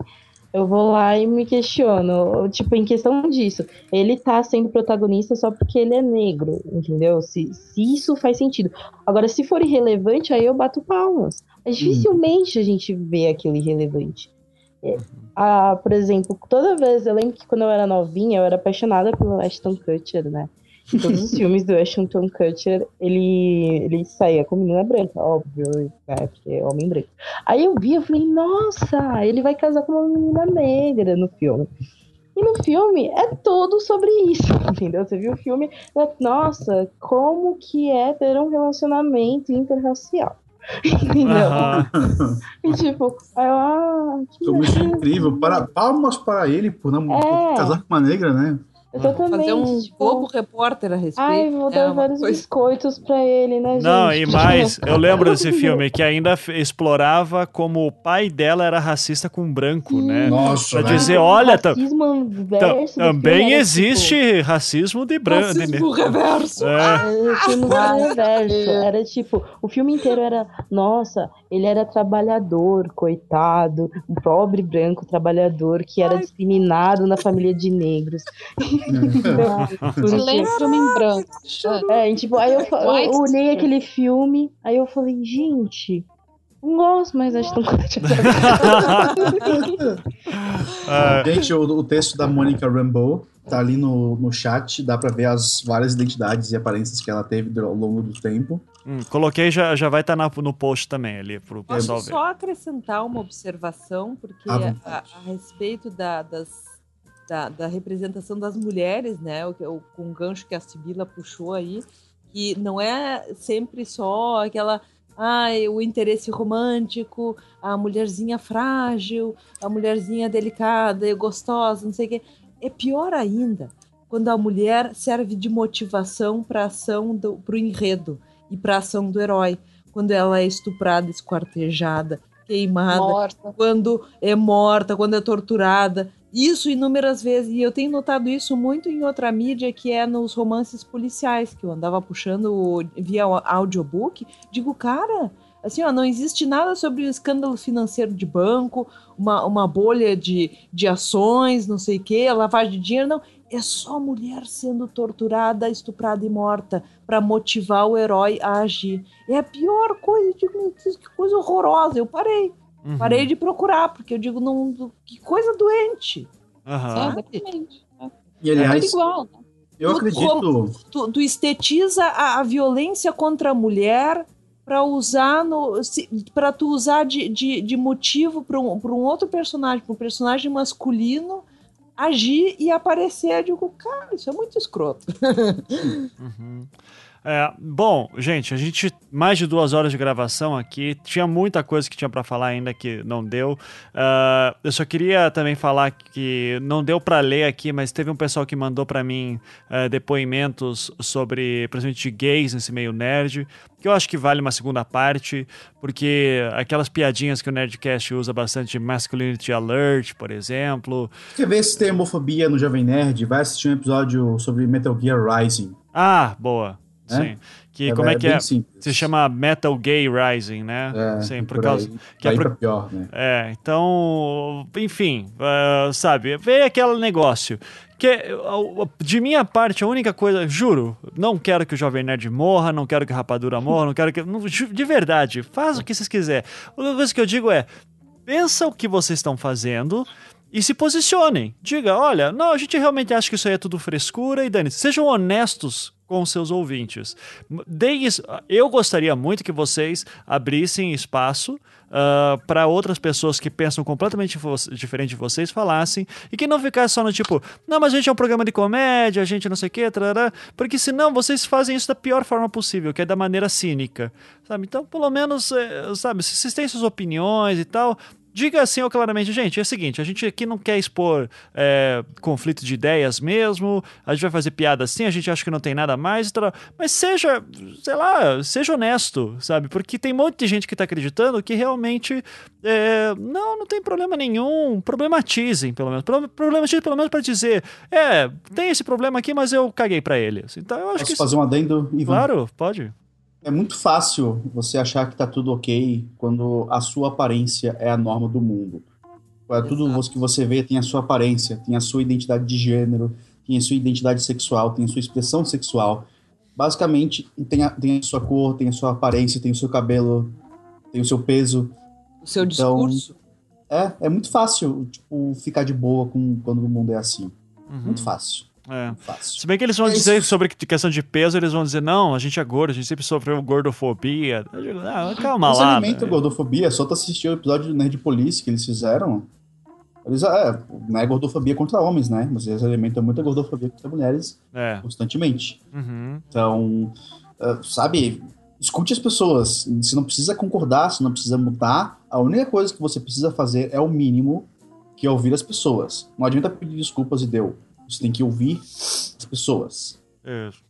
[0.53, 5.49] eu vou lá e me questiono, tipo, em questão disso, ele tá sendo protagonista só
[5.49, 7.21] porque ele é negro, entendeu?
[7.21, 8.69] Se, se isso faz sentido.
[9.05, 11.43] Agora, se for irrelevante, aí eu bato palmas.
[11.65, 14.32] Mas dificilmente a gente vê aquilo irrelevante.
[14.83, 14.97] É,
[15.35, 19.15] ah, por exemplo, toda vez, eu lembro que quando eu era novinha, eu era apaixonada
[19.15, 20.49] pelo Ashton Kutcher, né?
[20.93, 25.65] Em todos os filmes do Ashton Kutcher, ele, ele saía com menina branca, óbvio,
[26.07, 26.27] né?
[26.27, 27.07] Porque é homem branco.
[27.45, 31.67] Aí eu vi, eu falei, nossa, ele vai casar com uma menina negra no filme.
[32.35, 35.05] E no filme é todo sobre isso, entendeu?
[35.05, 35.69] Você viu o filme,
[36.19, 40.42] nossa, como que é ter um relacionamento interracial.
[40.83, 41.47] Entendeu?
[41.47, 41.87] Aham.
[42.63, 45.37] E tipo, aí eu, ah, que isso é incrível.
[45.37, 47.55] Para, palmas para ele por não É.
[47.55, 48.59] casar com uma negra, né?
[48.93, 49.37] Exatamente.
[49.37, 51.19] Fazer um tipo, Globo Repórter a respeito.
[51.19, 53.83] Ai, vou é dar uma vários coisa- biscoitos pra ele, né, gente?
[53.83, 58.79] Não, e mais, eu lembro desse filme que ainda explorava como o pai dela era
[58.79, 60.27] racista com branco, né?
[60.27, 60.95] Nossa, Pra né?
[60.97, 65.47] dizer, olha, racismo inverso também filme era, existe racismo de branco.
[65.47, 66.65] Racismo reverso.
[66.67, 66.97] É.
[67.45, 68.69] Tipo, do reverso.
[68.69, 75.83] Era tipo, o filme inteiro era, nossa, ele era trabalhador, coitado, um pobre branco trabalhador
[75.85, 78.23] que era discriminado na família de negros.
[80.07, 81.29] Silêncio em branco.
[81.91, 86.05] É, e, tipo, aí eu, eu olhei aquele filme, aí eu falei, gente,
[86.63, 88.03] não gosto mais Ashton Kutcher.
[90.87, 95.11] Ah, Gente, o, o texto da Mônica Rambeau tá ali no, no chat, dá pra
[95.11, 98.61] ver as várias identidades e aparências que ela teve ao longo do tempo.
[98.85, 102.11] Hum, coloquei, já, já vai estar tá no post também ali pro Posso pessoal ver.
[102.11, 105.11] só acrescentar uma observação, porque a, vontade.
[105.15, 106.49] a respeito da, das,
[107.27, 109.45] da, da representação das mulheres, né?
[109.45, 111.81] O, o, com o gancho que a Sibila puxou aí,
[112.31, 114.81] que não é sempre só aquela.
[115.15, 122.09] Ai, o interesse romântico, a mulherzinha frágil, a mulherzinha delicada e gostosa, não sei o
[122.09, 122.21] quê.
[122.59, 123.69] É pior ainda
[124.13, 128.19] quando a mulher serve de motivação para ação do pro enredo
[128.51, 129.57] e para ação do herói.
[129.91, 133.53] Quando ela é estuprada, esquartejada, queimada, Morta.
[133.57, 136.11] quando é morta, quando é torturada.
[136.33, 137.51] Isso inúmeras vezes.
[137.51, 141.63] E eu tenho notado isso muito em outra mídia, que é nos romances policiais, que
[141.63, 144.25] eu andava puxando via audiobook.
[144.51, 145.31] Digo, cara,
[145.63, 150.49] assim, ó, não existe nada sobre o escândalo financeiro de banco, uma, uma bolha de,
[150.73, 153.21] de ações, não sei o quê, lavagem de dinheiro, não.
[153.51, 159.05] É só mulher sendo torturada, estuprada e morta para motivar o herói a agir.
[159.29, 161.99] É a pior coisa, digo, que coisa horrorosa.
[161.99, 162.51] Eu parei.
[162.85, 162.97] Uhum.
[162.97, 166.27] Parei de procurar, porque eu digo, não, que coisa doente.
[166.65, 167.85] É, exatamente.
[168.41, 169.23] E É aliás, tudo igual.
[169.23, 169.29] né?
[169.79, 170.85] eu Tudo acredito.
[170.91, 174.25] Tu, tu estetiza a, a violência contra a mulher
[174.65, 175.79] para usar no
[176.33, 179.97] para tu usar de, de, de motivo para um, pra um outro personagem, para um
[179.97, 181.43] personagem masculino
[181.95, 183.39] agir e aparecer.
[183.39, 185.05] Eu digo, cara, isso é muito escroto.
[186.19, 186.67] Uhum.
[187.25, 191.87] É, bom, gente, a gente mais de duas horas de gravação aqui, tinha muita coisa
[191.87, 193.57] que tinha para falar ainda que não deu.
[193.93, 198.15] Ah, eu só queria também falar que não deu para ler aqui, mas teve um
[198.15, 199.39] pessoal que mandou para mim
[199.69, 203.47] ah, depoimentos sobre, principalmente de gays nesse meio nerd,
[203.79, 205.47] que eu acho que vale uma segunda parte,
[205.79, 211.09] porque aquelas piadinhas que o Nerdcast usa bastante, masculinity alert, por exemplo.
[211.35, 213.23] Quer ver se tem homofobia no Jovem Nerd?
[213.25, 215.75] Vai assistir um episódio sobre Metal Gear Rising.
[215.93, 216.82] Ah, boa.
[217.09, 217.15] É?
[217.15, 217.37] Sim.
[217.71, 218.39] Que como é que bem é?
[218.39, 218.83] simples.
[218.83, 220.93] Se chama Metal Gay Rising, né?
[220.95, 221.89] É, Sim, por por causa.
[221.89, 221.99] aí.
[222.19, 223.07] que é por- pra pior, né?
[223.11, 227.59] É, então, enfim, ah, sabe, veio aquele negócio.
[227.97, 228.19] Que,
[228.99, 232.85] de minha parte, a única coisa, juro, não quero que o Jovem Nerd morra, não
[232.85, 234.21] quero que a Rapadura morra, não quero que.
[234.21, 236.43] não, de verdade, faz o que vocês quiserem.
[236.75, 237.65] A única coisa que eu digo é:
[238.25, 240.05] pensa o que vocês estão fazendo.
[240.51, 241.55] E se posicionem.
[241.63, 244.69] Diga, olha, não, a gente realmente acha que isso aí é tudo frescura e dane
[244.69, 247.17] Sejam honestos com seus ouvintes.
[247.65, 248.07] Deem
[248.47, 251.59] eu gostaria muito que vocês abrissem espaço
[252.45, 254.37] para outras pessoas que pensam completamente
[254.71, 258.09] diferente de vocês falassem e que não ficasse só no tipo, não, mas a gente
[258.09, 259.81] é um programa de comédia, a gente não sei o que,
[260.55, 264.13] porque senão vocês fazem isso da pior forma possível, que é da maneira cínica,
[264.47, 264.65] sabe?
[264.65, 267.97] Então, pelo menos, é, sabe, se vocês têm suas opiniões e tal,
[268.33, 272.03] Diga assim ou claramente, gente, é o seguinte, a gente aqui não quer expor é,
[272.19, 275.59] conflito de ideias mesmo, a gente vai fazer piada assim, a gente acha que não
[275.59, 276.31] tem nada mais,
[276.77, 277.43] mas seja,
[277.83, 279.67] sei lá, seja honesto, sabe?
[279.67, 282.23] Porque tem um monte de gente que tá acreditando que realmente
[282.63, 287.63] é, não, não tem problema nenhum, problematizem pelo menos, Pro- problematizem pelo menos para dizer,
[287.91, 290.43] é, tem esse problema aqui, mas eu caguei para ele.
[290.57, 292.05] Então eu acho Posso que fazer um adendo, Ivan?
[292.13, 292.91] Claro, pode.
[293.43, 297.97] É muito fácil você achar que tá tudo ok quando a sua aparência é a
[297.97, 298.81] norma do mundo.
[299.49, 300.11] É tudo Exato.
[300.11, 303.15] que você vê tem a sua aparência, tem a sua identidade de gênero,
[303.45, 306.07] tem a sua identidade sexual, tem a sua expressão sexual.
[306.55, 310.31] Basicamente, tem a, tem a sua cor, tem a sua aparência, tem o seu cabelo,
[310.91, 311.69] tem o seu peso.
[312.23, 313.15] O seu Então, discurso.
[313.69, 317.31] É, é muito fácil, tipo, ficar de boa com, quando o mundo é assim.
[317.69, 317.81] Uhum.
[317.81, 318.93] Muito fácil, É.
[318.97, 319.41] fácil.
[319.41, 320.27] Se bem que eles vão É dizer isso.
[320.27, 323.03] sobre questão de peso, eles vão dizer, não, a gente é gordo, a gente sempre
[323.03, 324.45] sofreu gordofobia.
[324.53, 325.77] Digo, ah, calma Não se lá.
[325.77, 326.09] alimenta né?
[326.11, 329.23] gordofobia, só tu assistir o episódio do Nerd Police que eles fizeram.
[330.05, 330.59] Eles, é,
[330.89, 332.27] não é gordofobia contra homens, né?
[332.31, 334.79] Mas eles alimentam muita gordofobia contra mulheres É.
[334.81, 335.61] constantemente.
[335.73, 336.21] Uhum.
[336.27, 336.91] Então,
[337.39, 338.21] ah, sabe,
[338.59, 339.65] escute as pessoas.
[339.81, 341.99] Você não precisa concordar, você não precisa mudar.
[342.09, 344.45] A única coisa que você precisa fazer é o mínimo,
[344.97, 346.09] que é ouvir as pessoas.
[346.17, 347.55] Não adianta pedir desculpas e deu.
[347.89, 350.01] Você tem que ouvir as pessoas.
[350.25, 350.63] Isso.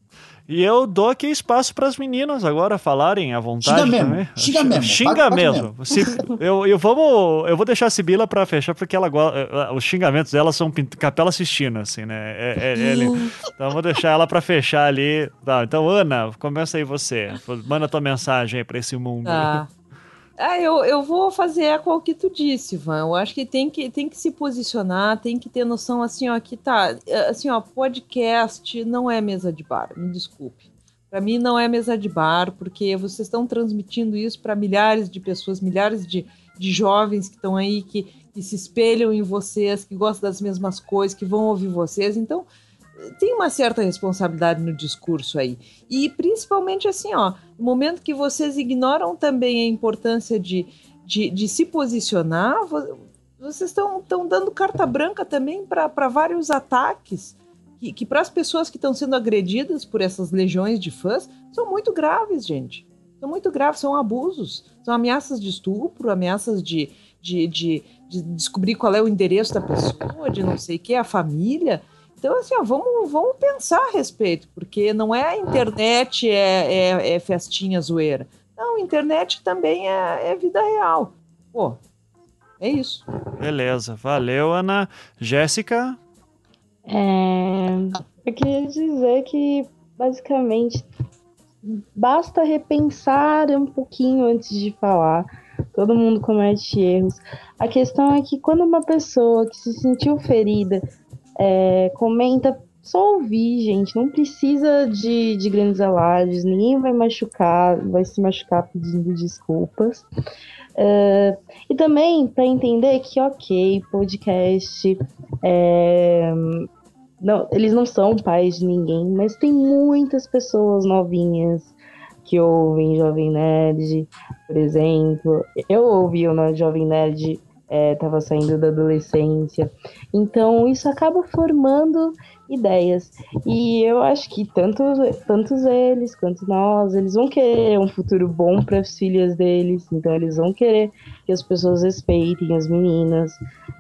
[0.46, 4.28] E eu dou aqui espaço para as meninas agora falarem à vontade Xinga mesmo, também.
[4.36, 5.86] xinga Xi- mesmo, Xinga bate mesmo.
[5.86, 9.72] Se- eu, eu, vamos, eu vou deixar a Sibila para fechar, porque ela go- eh,
[9.74, 10.70] os xingamentos dela são
[11.00, 12.34] capela assistindo, assim, né?
[12.38, 15.32] É- é- é ele- então eu vou deixar ela para fechar ali.
[15.46, 17.32] Tá, então, Ana, começa aí você.
[17.66, 19.24] Manda tua mensagem aí para esse mundo.
[19.28, 19.66] Tá.
[20.38, 23.02] Ah, eu, eu vou fazer eco ao que tu disse, Van.
[23.02, 26.40] Eu acho que tem, que tem que se posicionar, tem que ter noção assim, ó,
[26.40, 26.98] que tá.
[27.06, 30.72] eh, Assim, ó, podcast não é mesa de bar, me desculpe.
[31.10, 35.20] Para mim não é mesa de bar, porque vocês estão transmitindo isso para milhares de
[35.20, 36.26] pessoas, milhares de,
[36.58, 38.04] de jovens que estão aí, que,
[38.34, 42.18] que se espelham em vocês, que gostam das mesmas coisas, que vão ouvir vocês.
[42.18, 42.48] Então,
[43.20, 45.58] tem uma certa responsabilidade no discurso aí.
[45.90, 50.68] E principalmente assim, ó, no momento que vocês ignoram também a importância de,
[51.06, 52.58] de, de se posicionar,
[53.40, 57.36] vocês estão dando carta branca também para vários ataques
[57.84, 61.70] que, que para as pessoas que estão sendo agredidas por essas legiões de fãs são
[61.70, 62.88] muito graves, gente.
[63.20, 66.92] São muito graves, são abusos, são ameaças de estupro, ameaças de,
[67.22, 70.96] de, de, de descobrir qual é o endereço da pessoa, de não sei o que,
[70.96, 71.82] a família.
[72.24, 77.16] Então, assim, ó, vamos, vamos pensar a respeito, porque não é a internet, é, é,
[77.16, 78.26] é festinha zoeira.
[78.56, 81.12] Não, internet também é, é vida real.
[81.52, 81.74] Pô,
[82.62, 83.06] é isso.
[83.38, 84.88] Beleza, valeu, Ana.
[85.20, 85.98] Jéssica?
[86.86, 87.68] É,
[88.26, 89.68] eu queria dizer que,
[89.98, 90.82] basicamente,
[91.94, 95.26] basta repensar um pouquinho antes de falar.
[95.74, 97.20] Todo mundo comete erros.
[97.60, 100.82] A questão é que quando uma pessoa que se sentiu ferida
[101.40, 103.96] é, comenta, só ouvir, gente.
[103.96, 106.44] Não precisa de, de grandes alardes.
[106.44, 110.06] Ninguém vai machucar, vai se machucar pedindo desculpas.
[110.76, 111.38] Uh,
[111.70, 114.98] e também para entender que, ok, podcast,
[115.44, 116.34] é,
[117.22, 121.74] não, eles não são pais de ninguém, mas tem muitas pessoas novinhas
[122.26, 124.08] que ouvem Jovem Nerd,
[124.48, 125.46] por exemplo.
[125.70, 127.40] Eu ouvi o Jovem Nerd,
[127.70, 129.72] estava é, saindo da adolescência.
[130.14, 132.14] Então, isso acaba formando
[132.50, 133.12] ideias.
[133.46, 134.84] E eu acho que tanto,
[135.26, 140.14] tantos eles quanto nós, eles vão querer um futuro bom para as filhas deles, então
[140.14, 140.92] eles vão querer
[141.26, 143.32] que as pessoas respeitem as meninas.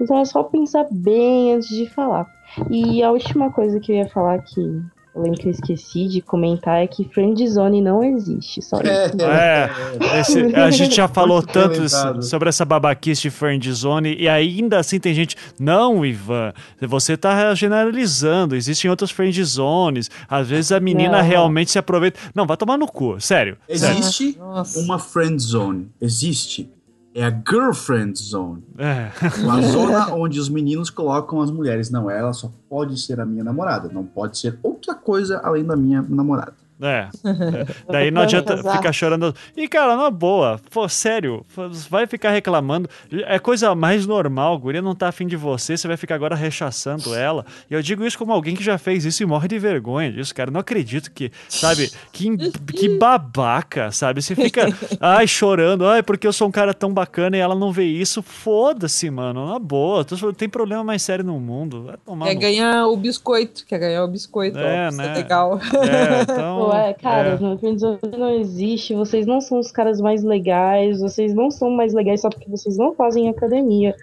[0.01, 2.27] Então é só pensar bem antes de falar.
[2.69, 4.81] E a última coisa que eu ia falar aqui
[5.15, 9.05] eu lembro que eu esqueci de comentar é que friend zone não existe, só é,
[9.05, 9.21] isso.
[9.21, 9.69] É,
[10.19, 11.83] esse, a gente já falou tanto
[12.23, 17.53] sobre essa babaquice de friend zone e ainda assim tem gente, não, Ivan, você tá
[17.53, 21.27] generalizando, existem outras friend zones, às vezes a menina não.
[21.27, 22.19] realmente se aproveita.
[22.33, 23.57] Não, vai tomar no cu, sério.
[23.69, 24.85] Existe sério.
[24.85, 26.72] uma friend zone, existe
[27.13, 28.63] é a girlfriend zone.
[28.77, 29.11] É.
[29.41, 31.89] Uma zona onde os meninos colocam as mulheres.
[31.89, 33.89] Não, ela só pode ser a minha namorada.
[33.89, 36.62] Não pode ser outra coisa além da minha namorada.
[36.81, 37.09] É.
[37.23, 37.65] é.
[37.91, 39.35] Daí não adianta ficar chorando.
[39.55, 41.45] E, cara, na boa, pô, sério,
[41.89, 42.89] vai ficar reclamando.
[43.25, 47.13] É coisa mais normal, guria não tá afim de você, você vai ficar agora rechaçando
[47.13, 47.45] ela.
[47.69, 50.33] E eu digo isso como alguém que já fez isso e morre de vergonha disso,
[50.33, 50.51] cara.
[50.51, 52.35] Não acredito que, sabe, que,
[52.73, 54.21] que babaca, sabe?
[54.21, 54.67] Você fica,
[54.99, 58.21] ai, chorando, ai, porque eu sou um cara tão bacana e ela não vê isso.
[58.21, 60.05] Foda-se, mano, na boa.
[60.35, 61.83] Tem problema mais sério no mundo.
[61.83, 62.41] Vai tomar quer no...
[62.41, 64.57] ganhar o biscoito, quer ganhar o biscoito.
[64.57, 65.07] É, ó, né?
[65.07, 65.59] É legal.
[65.59, 67.39] É, então é, cara, é.
[67.39, 71.93] no friendzone não existe, vocês não são os caras mais legais, vocês não são mais
[71.93, 73.95] legais só porque vocês não fazem academia.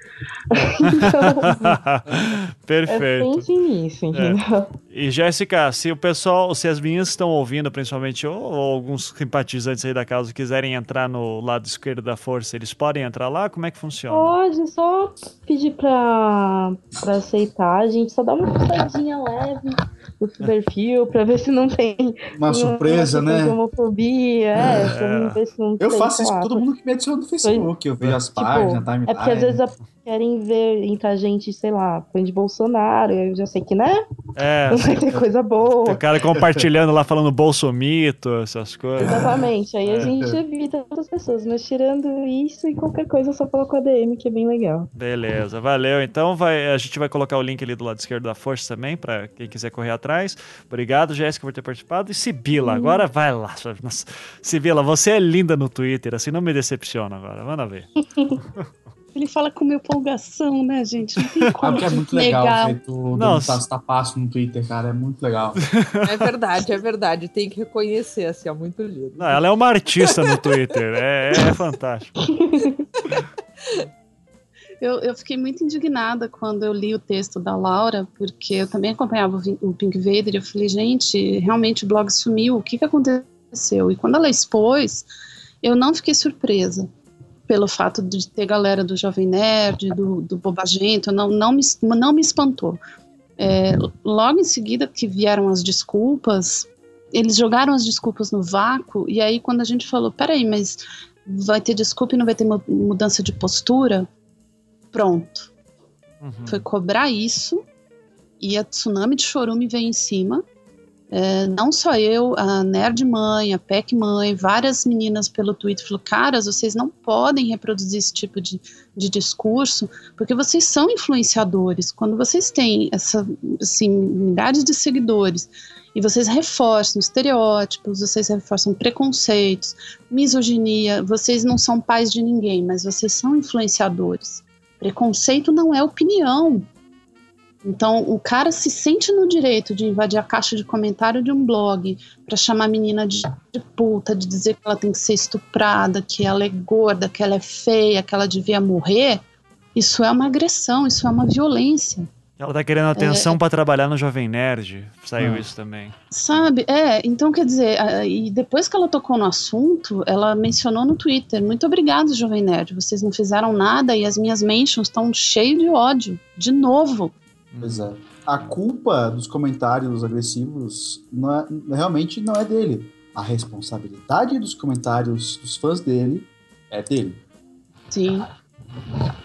[0.81, 1.41] então,
[2.67, 3.03] Perfeito.
[3.03, 4.37] É, pense nisso, entendeu?
[4.37, 4.67] É.
[4.93, 9.85] E Jéssica, se o pessoal, se as meninas estão ouvindo, principalmente, ou, ou, alguns simpatizantes
[9.85, 13.49] aí da casa quiserem entrar no lado esquerdo da força, eles podem entrar lá?
[13.49, 14.17] Como é que funciona?
[14.17, 15.15] Pode, só
[15.47, 19.71] pedir pra, pra aceitar, a gente só dá uma passadinha leve
[20.21, 21.97] no perfil pra ver se não tem
[22.37, 23.45] uma surpresa, né?
[23.45, 24.89] Homofobia, é, é.
[24.99, 27.89] Pra ver se não Eu faço isso com todo mundo que me adiciona no Facebook,
[27.89, 29.05] eu vejo as tipo, páginas, timeline.
[29.09, 29.69] É porque às vezes a
[30.11, 34.07] querem ver entrar gente, sei lá, fã de Bolsonaro, eu já sei que, né?
[34.35, 34.69] É.
[34.71, 35.85] Não vai ter coisa boa.
[35.85, 39.03] Tem o cara compartilhando lá, falando bolsomito, essas coisas.
[39.03, 39.97] Exatamente, aí é.
[39.97, 43.81] a gente evita outras pessoas, mas tirando isso e qualquer coisa, só fala com a
[43.81, 44.89] DM, que é bem legal.
[44.93, 46.03] Beleza, valeu.
[46.03, 48.97] Então vai, a gente vai colocar o link ali do lado esquerdo da Força também,
[48.97, 50.10] para quem quiser correr atrás.
[50.67, 52.11] Obrigado, Jéssica, por ter participado.
[52.11, 52.77] E Sibila, hum.
[52.77, 53.55] agora vai lá.
[54.43, 57.45] Sibila, você é linda no Twitter, assim não me decepciona agora.
[57.45, 57.87] Manda ver.
[59.15, 61.19] Ele fala com uma empolgação, né, gente?
[61.19, 61.79] Não tem como.
[61.79, 63.69] que é muito legal tu Nossa.
[63.69, 64.91] tapaço no Twitter, cara.
[64.91, 65.53] É muito legal.
[66.09, 67.29] É verdade, é verdade.
[67.29, 69.13] Tem que reconhecer, assim, é muito lindo.
[69.17, 70.95] Não, ela é uma artista no Twitter.
[70.95, 72.21] É, é fantástico.
[74.81, 78.93] Eu, eu, fiquei muito indignada quando eu li o texto da Laura, porque eu também
[78.93, 82.85] acompanhava o Pink Vader e eu falei, gente, realmente o blog sumiu, o que, que
[82.85, 83.91] aconteceu?
[83.91, 85.05] E quando ela expôs,
[85.63, 86.89] eu não fiquei surpresa
[87.47, 92.13] pelo fato de ter galera do Jovem Nerd, do, do Bobagento, não, não, me, não
[92.13, 92.79] me espantou.
[93.37, 96.67] É, logo em seguida que vieram as desculpas,
[97.13, 100.79] eles jogaram as desculpas no vácuo, e aí quando a gente falou, peraí, mas
[101.27, 104.09] vai ter desculpa e não vai ter mudança de postura?
[104.91, 105.53] Pronto.
[106.21, 106.47] Uhum.
[106.47, 107.63] Foi cobrar isso,
[108.41, 110.45] e a tsunami de chorume veio em cima,
[111.13, 116.05] É, não só eu, a Nerd Mãe, a PEC Mãe, várias meninas pelo Twitter falaram:
[116.05, 118.61] caras, vocês não podem reproduzir esse tipo de,
[118.97, 121.91] de discurso, porque vocês são influenciadores.
[121.91, 123.27] Quando vocês têm essa,
[123.61, 125.51] assim, milhares de seguidores
[125.97, 129.75] e vocês reforçam estereótipos, vocês reforçam preconceitos,
[130.09, 134.45] misoginia, vocês não são pais de ninguém, mas vocês são influenciadores.
[134.81, 136.63] Preconceito não é opinião.
[137.65, 141.45] Então, o cara se sente no direito de invadir a caixa de comentário de um
[141.45, 143.21] blog para chamar a menina de,
[143.53, 147.23] de, puta, de dizer que ela tem que ser estuprada, que ela é gorda, que
[147.23, 149.21] ela é feia, que ela devia morrer.
[149.77, 152.09] Isso é uma agressão, isso é uma violência.
[152.41, 154.89] Ela tá querendo atenção é, para trabalhar no Jovem Nerd.
[155.05, 155.37] Saiu hum.
[155.37, 155.93] isso também.
[156.09, 156.65] Sabe?
[156.67, 161.45] É, então quer dizer, e depois que ela tocou no assunto, ela mencionou no Twitter:
[161.45, 162.75] Muito obrigado, Jovem Nerd.
[162.75, 166.19] Vocês não fizeram nada e as minhas mentions estão cheias de ódio.
[166.35, 167.13] De novo.
[167.59, 167.93] Pois é.
[168.27, 172.91] A culpa dos comentários agressivos não é, realmente não é dele.
[173.15, 176.27] A responsabilidade dos comentários dos fãs dele
[176.71, 177.15] é dele.
[177.91, 178.25] Sim.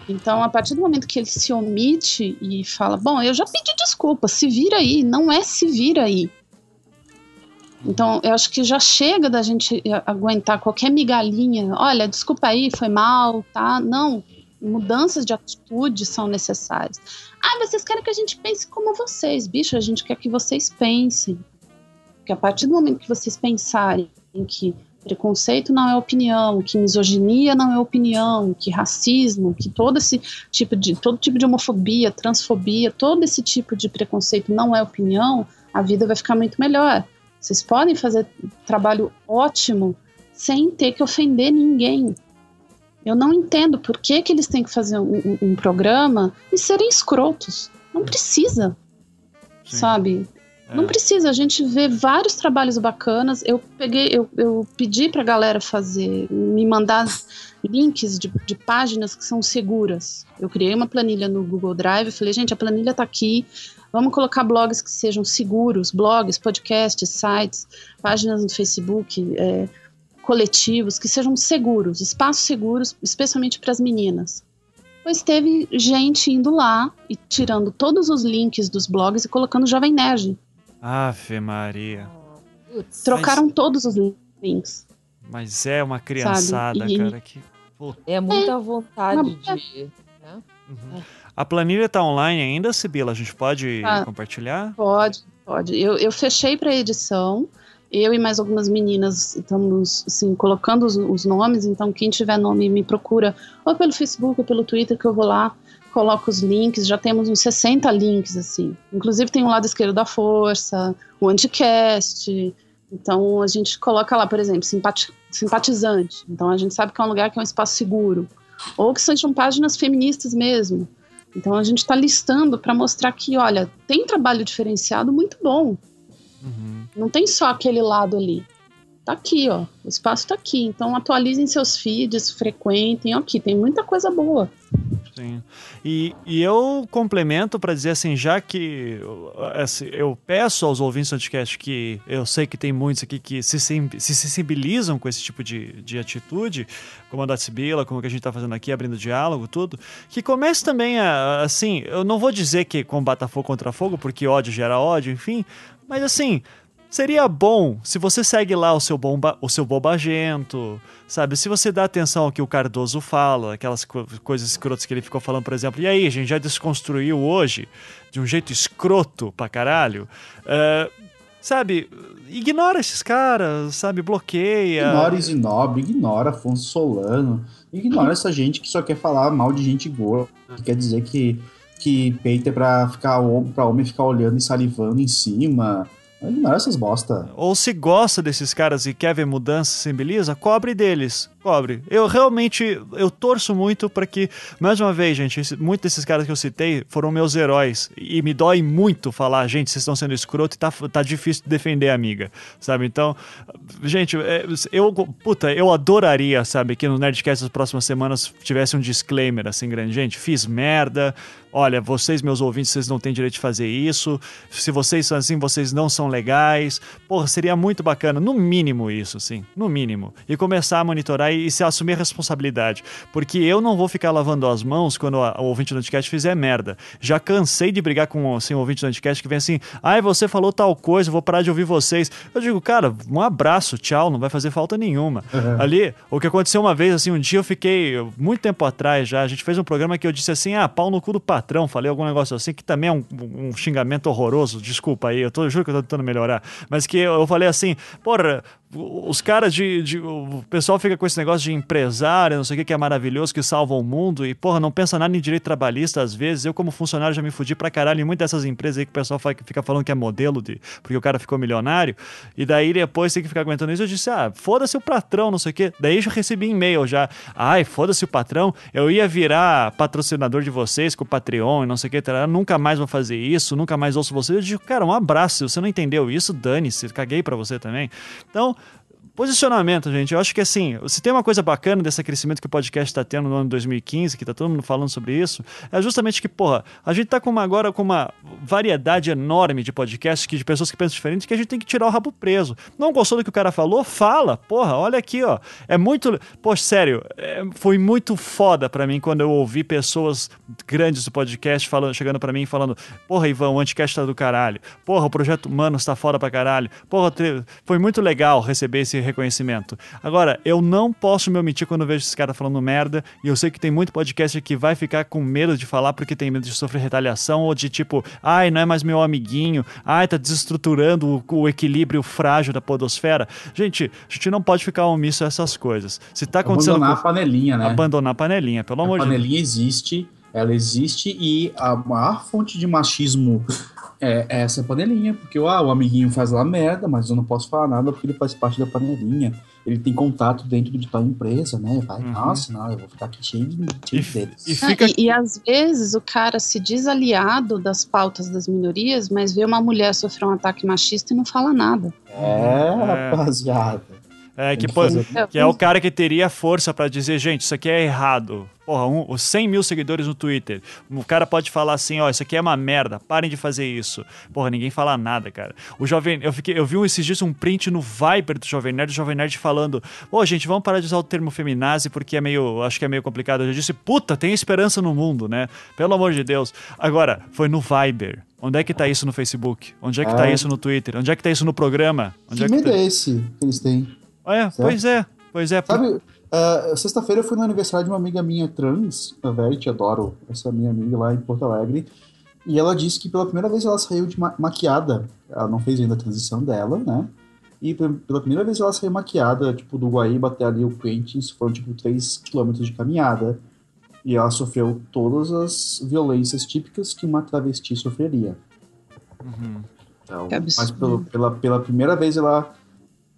[0.08, 3.74] Então, a partir do momento que ele se omite e fala: Bom, eu já pedi
[3.76, 6.30] desculpa, se vira aí, não é se vira aí.
[7.84, 11.72] Então, eu acho que já chega da gente aguentar qualquer migalhinha.
[11.76, 13.80] Olha, desculpa aí, foi mal, tá?
[13.80, 14.24] Não,
[14.60, 16.98] mudanças de atitude são necessárias.
[17.42, 19.46] Ah, vocês querem que a gente pense como vocês.
[19.46, 21.38] Bicho, a gente quer que vocês pensem.
[22.18, 24.10] Porque a partir do momento que vocês pensarem
[24.48, 24.74] que
[25.06, 30.20] preconceito não é opinião, que misoginia não é opinião, que racismo, que todo esse
[30.50, 35.46] tipo de todo tipo de homofobia, transfobia, todo esse tipo de preconceito não é opinião,
[35.72, 37.04] a vida vai ficar muito melhor.
[37.40, 38.26] Vocês podem fazer
[38.66, 39.94] trabalho ótimo
[40.32, 42.14] sem ter que ofender ninguém.
[43.04, 46.88] Eu não entendo por que, que eles têm que fazer um, um, programa e serem
[46.88, 47.70] escrotos.
[47.94, 48.76] Não precisa.
[49.64, 49.76] Sim.
[49.76, 50.28] Sabe?
[50.68, 50.74] É.
[50.74, 53.42] Não precisa, a gente vê vários trabalhos bacanas.
[53.46, 57.06] Eu peguei, eu, eu pedi pra galera fazer, me mandar
[57.64, 60.26] links de, de, páginas que são seguras.
[60.40, 63.46] Eu criei uma planilha no Google Drive, falei, gente, a planilha tá aqui.
[63.92, 67.66] Vamos colocar blogs que sejam seguros, blogs, podcasts, sites,
[68.02, 69.68] páginas no Facebook, é,
[70.22, 74.44] coletivos que sejam seguros, espaços seguros, especialmente para as meninas.
[75.04, 79.92] Pois teve gente indo lá e tirando todos os links dos blogs e colocando Jovem
[79.92, 80.36] Nerd.
[80.88, 82.08] Ave Maria.
[83.04, 83.54] Trocaram mas...
[83.54, 83.96] todos os
[84.40, 84.86] links.
[85.28, 86.96] Mas é uma criançada, e...
[86.96, 87.42] cara, que.
[88.06, 89.56] É muita é, vontade uma...
[89.56, 89.90] de.
[90.22, 90.42] Né?
[90.68, 91.02] Uhum.
[91.36, 93.10] A planilha tá online ainda, Sibila?
[93.10, 94.74] A gente pode ah, compartilhar?
[94.76, 95.76] Pode, pode.
[95.76, 97.48] Eu, eu fechei para edição
[97.90, 102.68] eu e mais algumas meninas estamos assim, colocando os, os, nomes, então quem tiver nome
[102.68, 103.34] me procura
[103.64, 105.54] ou pelo Facebook ou pelo Twitter que eu vou lá,
[105.96, 108.76] coloco os links, já temos uns 60 links assim.
[108.92, 112.54] Inclusive tem o lado esquerdo da força, o anticast.
[112.92, 116.22] Então a gente coloca lá, por exemplo, simpati simpatizante.
[116.28, 118.28] Então a gente sabe que é um lugar que é um espaço seguro.
[118.76, 120.86] Ou que sejam páginas feministas mesmo.
[121.34, 125.78] Então a gente está listando para mostrar que, olha, tem trabalho diferenciado muito bom.
[126.42, 126.84] Uhum.
[126.94, 128.44] Não tem só aquele lado ali.
[129.02, 129.64] Tá aqui, ó.
[129.82, 130.66] O espaço tá aqui.
[130.66, 133.14] Então atualizem seus feeds, frequentem.
[133.14, 134.50] Aqui, tem muita coisa boa.
[135.18, 135.42] Sim.
[135.82, 139.00] E, e eu complemento para dizer assim, já que
[139.54, 143.42] assim, eu peço aos ouvintes do podcast que eu sei que tem muitos aqui que
[143.42, 146.68] se, se sensibilizam com esse tipo de, de atitude,
[147.10, 149.78] como a da Sibila, como que a gente está fazendo aqui, abrindo diálogo, tudo,
[150.10, 154.26] que comece também a, assim, eu não vou dizer que combata fogo contra fogo, porque
[154.26, 155.46] ódio gera ódio, enfim,
[155.88, 156.42] mas assim,
[156.88, 161.36] Seria bom se você segue lá o seu, bomba, o seu bobagento, sabe?
[161.36, 165.02] Se você dá atenção ao que o Cardoso fala, aquelas co coisas escrotas que ele
[165.02, 165.82] ficou falando, por exemplo.
[165.82, 167.68] E aí, a gente já desconstruiu hoje,
[168.10, 170.08] de um jeito escroto pra caralho.
[170.42, 170.90] Uh,
[171.40, 171.90] sabe?
[172.28, 174.00] Ignora esses caras, sabe?
[174.00, 174.88] Bloqueia.
[174.88, 179.88] Ignora Zinobre, ignora Afonso Solano, ignora essa gente que só quer falar mal de gente
[179.88, 181.38] gorda, que quer dizer que,
[181.80, 183.20] que peita é pra, ficar,
[183.54, 185.88] pra homem ficar olhando e salivando em cima
[186.28, 187.28] Ignora essas bosta.
[187.34, 191.30] Ou se gosta desses caras e quer ver mudança, simboliza, cobre deles.
[191.42, 191.80] Cobre.
[191.88, 196.32] Eu realmente, eu torço muito para que, mais uma vez, gente, muitos desses caras que
[196.32, 197.88] eu citei foram meus heróis.
[197.96, 201.48] E me dói muito falar, gente, vocês estão sendo escroto e tá, tá difícil de
[201.48, 202.84] defender a amiga, sabe?
[202.84, 203.14] Então,
[203.84, 208.80] gente, é, eu, puta, eu adoraria, sabe, que no Nerdcast das próximas semanas tivesse um
[208.80, 209.92] disclaimer assim grande.
[209.92, 211.14] Gente, fiz merda,
[211.56, 214.20] olha, vocês, meus ouvintes, vocês não têm direito de fazer isso.
[214.50, 216.82] Se vocês são assim, vocês não são legais.
[217.08, 220.12] Porra, seria muito bacana, no mínimo isso, sim, no mínimo.
[220.28, 222.84] E começar a monitorar e se assumir a responsabilidade.
[223.10, 226.76] Porque eu não vou ficar lavando as mãos quando o ouvinte do Anticast fizer merda.
[227.00, 230.28] Já cansei de brigar com assim, o ouvinte do Anticast que vem assim, ai, você
[230.28, 232.10] falou tal coisa, vou parar de ouvir vocês.
[232.34, 235.24] Eu digo, cara, um abraço, tchau, não vai fazer falta nenhuma.
[235.32, 235.58] Uhum.
[235.58, 239.22] Ali, o que aconteceu uma vez, assim, um dia eu fiquei, muito tempo atrás já,
[239.22, 241.45] a gente fez um programa que eu disse assim, ah, pau no cu do patrão,
[241.68, 243.04] falei algum negócio assim, que também é um,
[243.48, 246.98] um xingamento horroroso, desculpa aí, eu tô, juro que eu tô tentando melhorar, mas que
[246.98, 248.42] eu falei assim, porra,
[248.76, 252.58] os caras de, de, O pessoal fica com esse negócio de empresário, não sei o
[252.58, 255.42] que, que é maravilhoso, que salva o mundo, e, porra, não pensa nada em direito
[255.42, 256.44] trabalhista às vezes.
[256.44, 258.92] Eu, como funcionário, já me fudi pra caralho em muitas dessas empresas aí que o
[258.92, 260.60] pessoal fica falando que é modelo de.
[260.82, 261.94] porque o cara ficou milionário.
[262.36, 263.82] E daí depois tem que ficar aguentando isso.
[263.82, 265.72] Eu disse, ah, foda-se o patrão, não sei o que.
[265.80, 267.08] Daí eu já recebi e-mail já.
[267.34, 268.54] Ai, foda-se o patrão.
[268.74, 272.02] Eu ia virar patrocinador de vocês com o Patreon e não sei o que.
[272.28, 274.36] Nunca mais vou fazer isso, nunca mais ouço vocês.
[274.36, 275.36] Eu digo, cara, um abraço.
[275.36, 276.88] Se você não entendeu isso, dane-se.
[276.88, 277.90] Caguei pra você também.
[278.28, 278.56] Então.
[279.16, 280.12] Posicionamento, gente.
[280.12, 283.02] Eu acho que assim, se tem uma coisa bacana desse crescimento que o podcast está
[283.02, 286.62] tendo no ano 2015, que tá todo mundo falando sobre isso, é justamente que, porra,
[286.84, 288.12] a gente tá com uma, agora com uma
[288.46, 291.66] variedade enorme de podcasts, que, de pessoas que pensam diferente, que a gente tem que
[291.66, 292.56] tirar o rabo preso.
[292.78, 293.82] Não gostou do que o cara falou?
[293.84, 294.36] Fala.
[294.36, 295.38] Porra, olha aqui, ó.
[295.68, 296.18] É muito.
[296.40, 300.30] Poxa, sério, é, foi muito foda para mim quando eu ouvi pessoas
[300.66, 302.76] grandes do podcast falando, chegando para mim e falando:
[303.08, 304.60] Porra, Ivan, o Anticast tá do caralho.
[304.84, 306.70] Porra, o Projeto Humano está foda pra caralho.
[306.88, 307.12] Porra,
[307.64, 309.78] foi muito legal receber esse reconhecimento.
[310.02, 313.50] Agora, eu não posso me omitir quando vejo esse cara falando merda, e eu sei
[313.50, 316.52] que tem muito podcast que vai ficar com medo de falar porque tem medo de
[316.52, 318.04] sofrer retaliação ou de tipo,
[318.36, 323.28] ai, não é mais meu amiguinho, ai, tá desestruturando o, o equilíbrio frágil da podosfera.
[323.54, 326.00] Gente, a gente não pode ficar omisso a essas coisas.
[326.12, 326.76] Se tá acontecendo.
[326.76, 327.08] Abandonar com...
[327.08, 327.66] a panelinha, né?
[327.66, 329.14] Abandonar a panelinha, pelo a amor de Deus.
[329.14, 333.44] A panelinha existe, ela existe e a maior fonte de machismo
[334.00, 337.48] é, é essa panelinha, porque ah, o amiguinho faz lá merda, mas eu não posso
[337.48, 339.32] falar nada porque ele faz parte da panelinha.
[339.66, 341.80] Ele tem contato dentro de tal empresa, né?
[341.84, 342.12] Vai, uhum.
[342.12, 344.46] nossa, não, eu vou ficar aqui cheio de, cheio e, deles.
[344.46, 344.86] E, fica...
[344.86, 349.44] e, e, às vezes o cara se diz aliado das pautas das minorias, mas vê
[349.44, 351.92] uma mulher sofrer um ataque machista e não fala nada.
[352.08, 353.10] É, é.
[353.10, 353.82] rapaziada.
[354.36, 354.82] É, que, pô,
[355.30, 358.48] que é o cara que teria força para dizer, gente, isso aqui é errado.
[358.66, 360.60] Porra, um, 100 mil seguidores no Twitter.
[360.90, 364.04] O cara pode falar assim, ó, isso aqui é uma merda, parem de fazer isso.
[364.32, 365.54] Porra, ninguém fala nada, cara.
[365.78, 366.18] O Jovem...
[366.20, 369.14] Eu, fiquei, eu vi esses dias um print no Viber do Jovem Nerd, o Jovem
[369.14, 369.80] Nerd falando,
[370.10, 372.62] ô, gente, vamos parar de usar o termo feminazi porque é meio...
[372.64, 373.44] acho que é meio complicado.
[373.44, 375.48] Eu disse, puta, tem esperança no mundo, né?
[375.76, 376.52] Pelo amor de Deus.
[376.76, 378.24] Agora, foi no Viber.
[378.40, 379.72] Onde é que tá isso no Facebook?
[379.80, 380.22] Onde é que tá é.
[380.22, 380.96] tá isso no Twitter?
[380.96, 382.14] Onde é que tá isso no programa?
[382.30, 382.76] Onde que é que medo tá...
[382.76, 383.88] é esse que eles têm?
[384.26, 385.62] É, pois é, pois é.
[385.64, 386.00] Sabe,
[386.72, 390.50] uh, sexta-feira eu fui no aniversário de uma amiga minha trans, a Verity, adoro essa
[390.52, 391.86] minha amiga lá em Porto Alegre,
[392.46, 395.08] e ela disse que pela primeira vez ela saiu de ma maquiada.
[395.28, 397.08] Ela não fez ainda a transição dela, né?
[397.60, 401.52] E pela primeira vez ela saiu maquiada, tipo, do Guaíba até ali o Quentin, foram
[401.52, 403.40] tipo 3 km de caminhada.
[404.04, 408.36] E ela sofreu todas as violências típicas que uma travesti sofreria.
[409.24, 409.62] Uhum.
[410.04, 412.54] Então, mas pelo, pela, pela primeira vez ela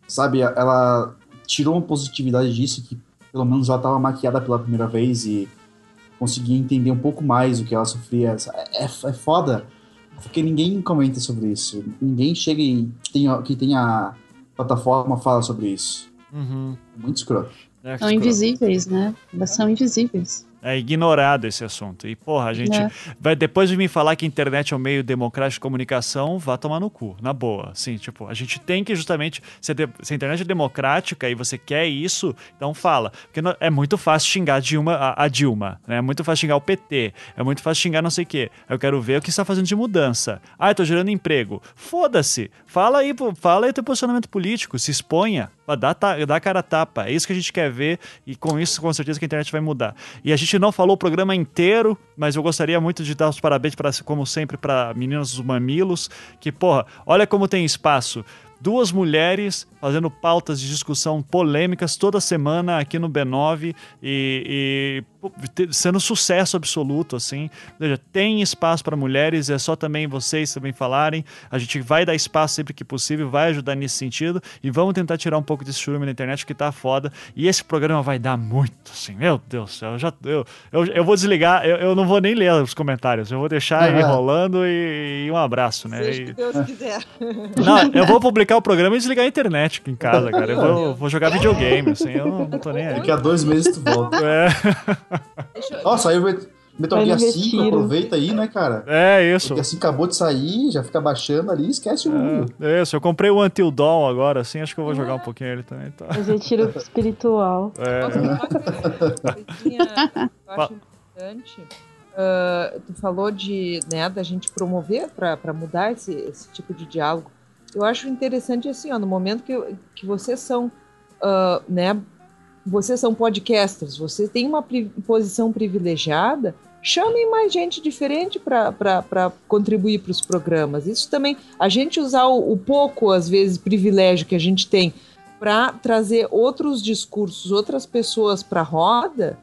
[0.07, 1.15] sabe, ela
[1.47, 2.99] tirou uma positividade disso, que
[3.33, 5.49] pelo menos ela estava maquiada pela primeira vez e
[6.19, 8.37] conseguia entender um pouco mais o que ela sofria.
[8.73, 9.67] É, é, é foda,
[10.23, 11.85] porque ninguém comenta sobre isso.
[12.01, 14.15] Ninguém chega e tem, que tem a
[14.57, 16.11] plataforma fala sobre isso.
[16.33, 16.77] Uhum.
[16.97, 17.51] Muito escroto.
[17.85, 19.15] É, são invisíveis, né?
[19.33, 22.07] Elas são invisíveis é ignorado esse assunto.
[22.07, 22.91] E, porra, a gente é.
[23.21, 26.57] vai depois de me falar que a internet é um meio democrático de comunicação, vá
[26.57, 27.71] tomar no cu, na boa.
[27.71, 31.29] Assim, tipo, a gente tem que justamente, se a, de, se a internet é democrática
[31.29, 33.11] e você quer isso, então fala.
[33.11, 35.99] Porque não, é muito fácil xingar Dilma, a, a, Dilma, né?
[35.99, 38.51] É muito fácil xingar o PT, é muito fácil xingar não sei o quê.
[38.69, 40.41] Eu quero ver o que está fazendo de mudança.
[40.59, 41.63] Ah, eu tô gerando emprego.
[41.75, 42.51] Foda-se.
[42.67, 45.95] Fala aí, fala aí teu posicionamento político, se exponha, dá,
[46.27, 47.07] dá cara a tapa.
[47.07, 49.51] É isso que a gente quer ver e com isso, com certeza, que a internet
[49.51, 49.95] vai mudar.
[50.25, 53.29] E a gente gente não falou o programa inteiro, mas eu gostaria muito de dar
[53.29, 56.09] os parabéns, pra, como sempre, para Meninas dos Mamilos,
[56.41, 58.25] que, porra, olha como tem espaço.
[58.61, 65.05] Duas mulheres fazendo pautas de discussão polêmicas toda semana aqui no B9 e, e
[65.71, 67.51] sendo sucesso absoluto, assim.
[67.73, 71.25] Ou seja, tem espaço para mulheres, é só também vocês também falarem.
[71.51, 75.17] A gente vai dar espaço sempre que possível, vai ajudar nesse sentido e vamos tentar
[75.17, 77.13] tirar um pouco desse churume na internet que tá foda.
[77.35, 79.15] E esse programa vai dar muito, assim.
[79.15, 82.21] Meu Deus do céu, eu já, eu, eu, eu vou desligar, eu, eu não vou
[82.21, 84.07] nem ler os comentários, eu vou deixar uhum.
[84.07, 86.03] rolando e, e, um abraço, né?
[86.03, 86.99] Seja que Deus quiser.
[87.59, 90.53] Não, eu vou publicar o programa e desligar a internet aqui em casa, cara.
[90.53, 92.95] Eu vou, vou jogar videogame, assim, eu não, não tô nem aí.
[92.95, 94.17] Daqui a dois meses tu volta.
[94.17, 94.49] É.
[95.85, 96.39] Nossa, aí vai,
[96.79, 97.67] Metal Gear no 5, retiro.
[97.67, 98.85] aproveita aí, né, cara?
[98.87, 99.49] É isso.
[99.49, 102.55] Porque assim acabou de sair, já fica baixando ali, esquece o mundo.
[102.61, 105.19] É isso, eu comprei o Until Dawn agora, assim, acho que eu vou jogar um
[105.19, 105.91] pouquinho ele também.
[105.91, 106.07] Tá.
[106.09, 107.73] Mas retiro espiritual.
[107.79, 108.03] É.
[108.03, 108.07] Eu
[110.57, 111.63] acho importante.
[112.17, 117.31] ah, tu falou de, né, da gente promover para mudar esse, esse tipo de diálogo.
[117.75, 120.71] Eu acho interessante assim, ó, no momento que, que vocês são,
[121.21, 121.97] ah, né,
[122.69, 130.01] vocês são podcasters, você tem uma pri- posição privilegiada, chamem mais gente diferente para contribuir
[130.01, 130.87] para os programas.
[130.87, 134.93] Isso também, a gente usar o, o pouco, às vezes, privilégio que a gente tem
[135.41, 139.39] para trazer outros discursos, outras pessoas para a roda,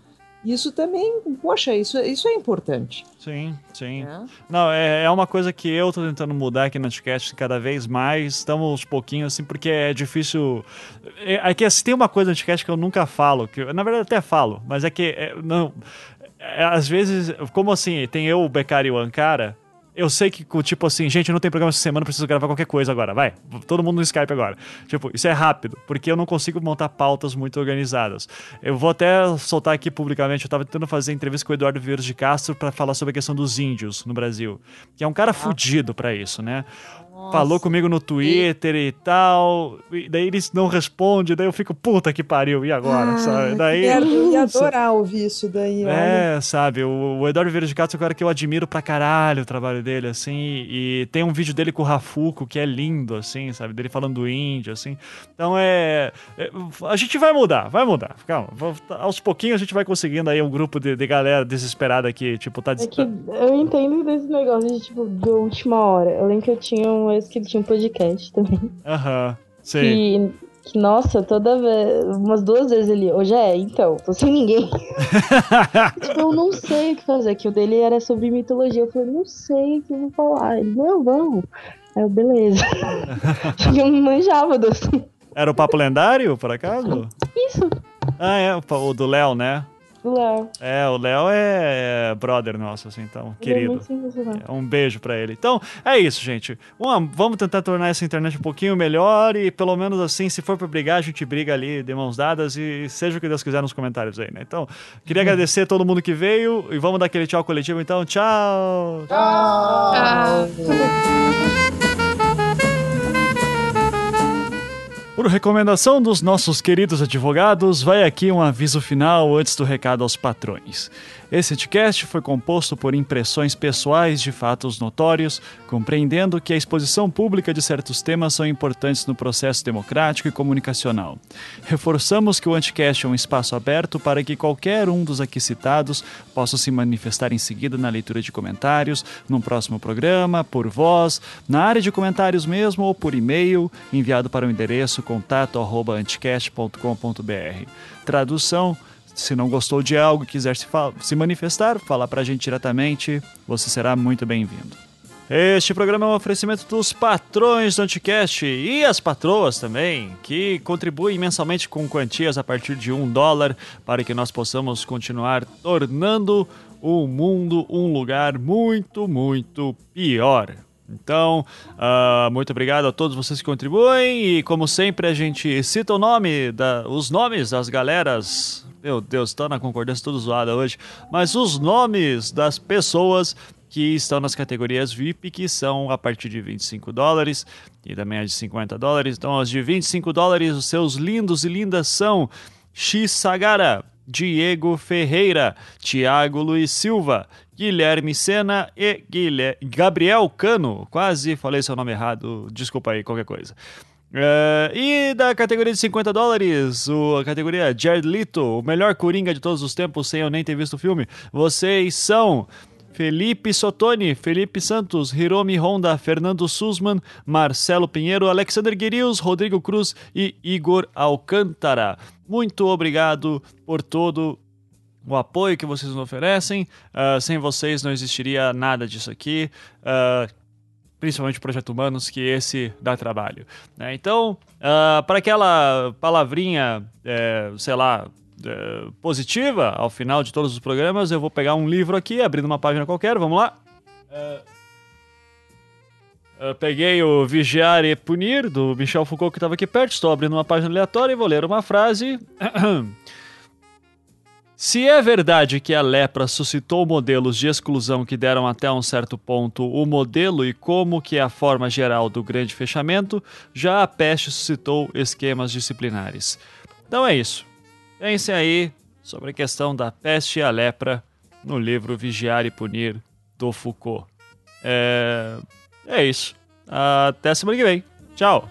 [0.46, 3.04] isso também, poxa, isso, isso é importante.
[3.20, 4.04] Sim, sim.
[4.04, 4.26] Né?
[4.50, 7.88] Não, é, é uma coisa que eu tô tentando mudar aqui no Anticast cada vez
[7.88, 8.36] mais.
[8.36, 10.64] Estamos aos pouquinhos, assim, porque é difícil.
[11.18, 13.74] É, é que assim, tem uma coisa no Anticast que eu nunca falo, que eu,
[13.74, 15.74] na verdade até falo, mas é que é, não.
[16.40, 19.58] é, às vezes, como assim, tem eu, o Beccari e o Ankara.
[19.96, 22.92] Eu sei que, tipo assim, gente, não tem programa essa semana, preciso gravar qualquer coisa
[22.92, 23.14] agora.
[23.14, 23.34] Vai,
[23.66, 24.58] todo mundo no Skype agora.
[24.88, 28.28] Tipo, isso é rápido, porque eu não consigo montar pautas muito organizadas.
[28.62, 32.02] Eu vou até soltar aqui publicamente, eu tava tentando fazer entrevista com o Eduardo Vieira
[32.02, 34.60] de Castro para falar sobre a questão dos índios no Brasil.
[34.98, 36.66] Que é um cara fudido pra isso, né?
[37.32, 42.12] Falou comigo no Twitter e tal, e daí eles não respondem, daí eu fico, puta
[42.12, 43.56] que pariu, e agora, Ah, sabe?
[43.56, 43.86] Daí...
[43.86, 45.86] Eu ia adorar ouvir isso daí.
[45.86, 45.94] olha.
[45.94, 48.82] É, sabe, o, o Eduardo Vieira de Castro é um cara que eu admiro pra
[48.82, 52.66] caralho o trabalho dele, assim, e tem um vídeo dele com o Rafuco que é
[52.66, 54.98] lindo, assim, sabe, dele falando do índio, assim.
[55.34, 56.50] Então é, é,
[56.84, 58.50] A gente vai mudar, vai mudar, calma.
[58.90, 62.62] Aos pouquinhos a gente vai conseguindo aí um grupo de, de galera desesperada que, tipo,
[62.62, 62.74] tá.
[62.74, 66.10] É que eu entendo desse negócio de, tipo, de última hora.
[66.12, 68.60] Eu lembro que eu tinha um ex que ele tinha um podcast também.
[68.86, 70.32] Aham, sim.
[70.64, 72.18] Que, que, nossa, toda vez.
[72.18, 73.12] Umas duas vezes ele.
[73.12, 74.70] Hoje é, então, tô sem ninguém.
[76.02, 77.36] tipo, eu não sei o que fazer.
[77.36, 78.84] Que o dele era sobre mitologia.
[78.84, 80.60] Eu falei, não sei o que eu vou falar.
[80.60, 81.44] Ele, não, vamos.
[81.96, 82.64] Aí eu, beleza.
[83.74, 85.06] e eu não manjava do assunto.
[85.36, 87.08] Era o Papo Lendário, por acaso?
[87.36, 87.70] Isso,
[88.18, 89.66] Ah, é, o do Léo, né?
[90.06, 90.50] Do Léo.
[90.62, 93.84] É, o Léo é brother nosso, assim, então, Ele é querido.
[93.84, 94.36] sensacional.
[94.50, 95.34] Um beijo pra ele.
[95.34, 96.58] Então, é isso, gente.
[96.80, 100.58] Uma- vamos tentar tornar essa internet um pouquinho melhor e pelo menos assim, se for
[100.58, 103.62] pra brigar, a gente briga ali de mãos dadas e seja o que Deus quiser
[103.62, 104.42] nos comentários aí, né?
[104.42, 104.68] Então,
[105.04, 108.06] queria agradecer a todo mundo que veio e vamos dar aquele tchau coletivo, então.
[108.06, 109.06] Tchau!
[109.10, 110.46] Ah,
[115.16, 120.18] Por recomendação dos nossos queridos advogados, vai aqui um aviso final antes do recado aos
[120.18, 120.92] patrões.
[121.32, 127.52] Esse podcast foi composto por impressões pessoais de fatos notórios, compreendendo que a exposição pública
[127.52, 131.18] de certos temas são importantes no processo democrático e comunicacional.
[131.64, 136.04] Reforçamos que o Anticast é um espaço aberto para que qualquer um dos aqui citados
[136.34, 141.64] possa se manifestar em seguida na leitura de comentários, num próximo programa, por voz, na
[141.64, 147.66] área de comentários mesmo ou por e-mail, enviado para o endereço contato@anticast.com.br.
[148.06, 148.78] Tradução
[149.16, 150.68] se não gostou de algo e quiser se,
[151.00, 154.76] se manifestar, falar pra gente diretamente, você será muito bem-vindo.
[155.28, 161.18] Este programa é um oferecimento dos patrões do Anticast e as patroas também, que contribuem
[161.18, 166.48] mensalmente com quantias a partir de um dólar para que nós possamos continuar tornando
[166.80, 170.56] o mundo um lugar muito, muito pior.
[170.88, 171.44] Então,
[171.76, 175.98] ah, muito obrigado a todos vocês que contribuem e, como sempre, a gente cita o
[175.98, 178.64] nome, da, os nomes das galeras.
[178.86, 180.78] Meu Deus, tá na concordância toda zoada hoje.
[181.12, 183.36] Mas os nomes das pessoas
[183.68, 187.48] que estão nas categorias VIP, que são a partir de 25 dólares
[187.84, 189.18] e também as de 50 dólares.
[189.18, 192.30] Então, as de 25 dólares, os seus lindos e lindas são
[192.72, 200.88] X Sagara, Diego Ferreira, Tiago Luiz Silva, Guilherme Sena e Guilher- Gabriel Cano.
[200.92, 203.56] Quase falei seu nome errado, desculpa aí, qualquer coisa.
[204.18, 209.34] É, e da categoria de 50 dólares, o, a categoria Jared Leto, o melhor coringa
[209.34, 212.48] de todos os tempos, sem eu nem ter visto o filme, vocês são
[212.94, 220.34] Felipe Sotoni, Felipe Santos, Hiromi Honda, Fernando Sussman, Marcelo Pinheiro, Alexander Guirius, Rodrigo Cruz e
[220.42, 221.98] Igor Alcântara.
[222.26, 224.40] Muito obrigado por todo
[225.06, 226.66] o apoio que vocês nos oferecem.
[226.94, 229.52] Ah, sem vocês não existiria nada disso aqui.
[229.84, 230.26] Ah,
[231.06, 233.46] principalmente o Projeto Humanos, que esse dá trabalho.
[233.78, 233.94] né?
[233.94, 238.08] Então, ah, para aquela palavrinha, eh, sei lá,
[238.44, 242.46] eh, positiva ao final de todos os programas, eu vou pegar um livro aqui, abrindo
[242.46, 243.56] uma página qualquer, vamos lá.
[246.40, 249.92] Eu peguei o Vigiar e Punir, do Michel Foucault, que estava aqui perto.
[249.94, 252.20] Estou abrindo uma página aleatória e vou ler uma frase.
[254.68, 259.16] Se é verdade que a lepra suscitou modelos de exclusão que deram até um certo
[259.16, 263.88] ponto o modelo e como que é a forma geral do grande fechamento, já a
[263.88, 266.40] peste suscitou esquemas disciplinares.
[266.88, 267.46] Então é isso.
[268.00, 268.72] Pensem aí
[269.04, 271.04] sobre a questão da peste e a lepra
[271.44, 273.00] no livro Vigiar e Punir
[273.38, 274.08] do Foucault.
[274.64, 275.38] É,
[275.86, 276.36] é isso.
[276.68, 277.84] Até semana que vem.
[278.16, 278.50] Tchau!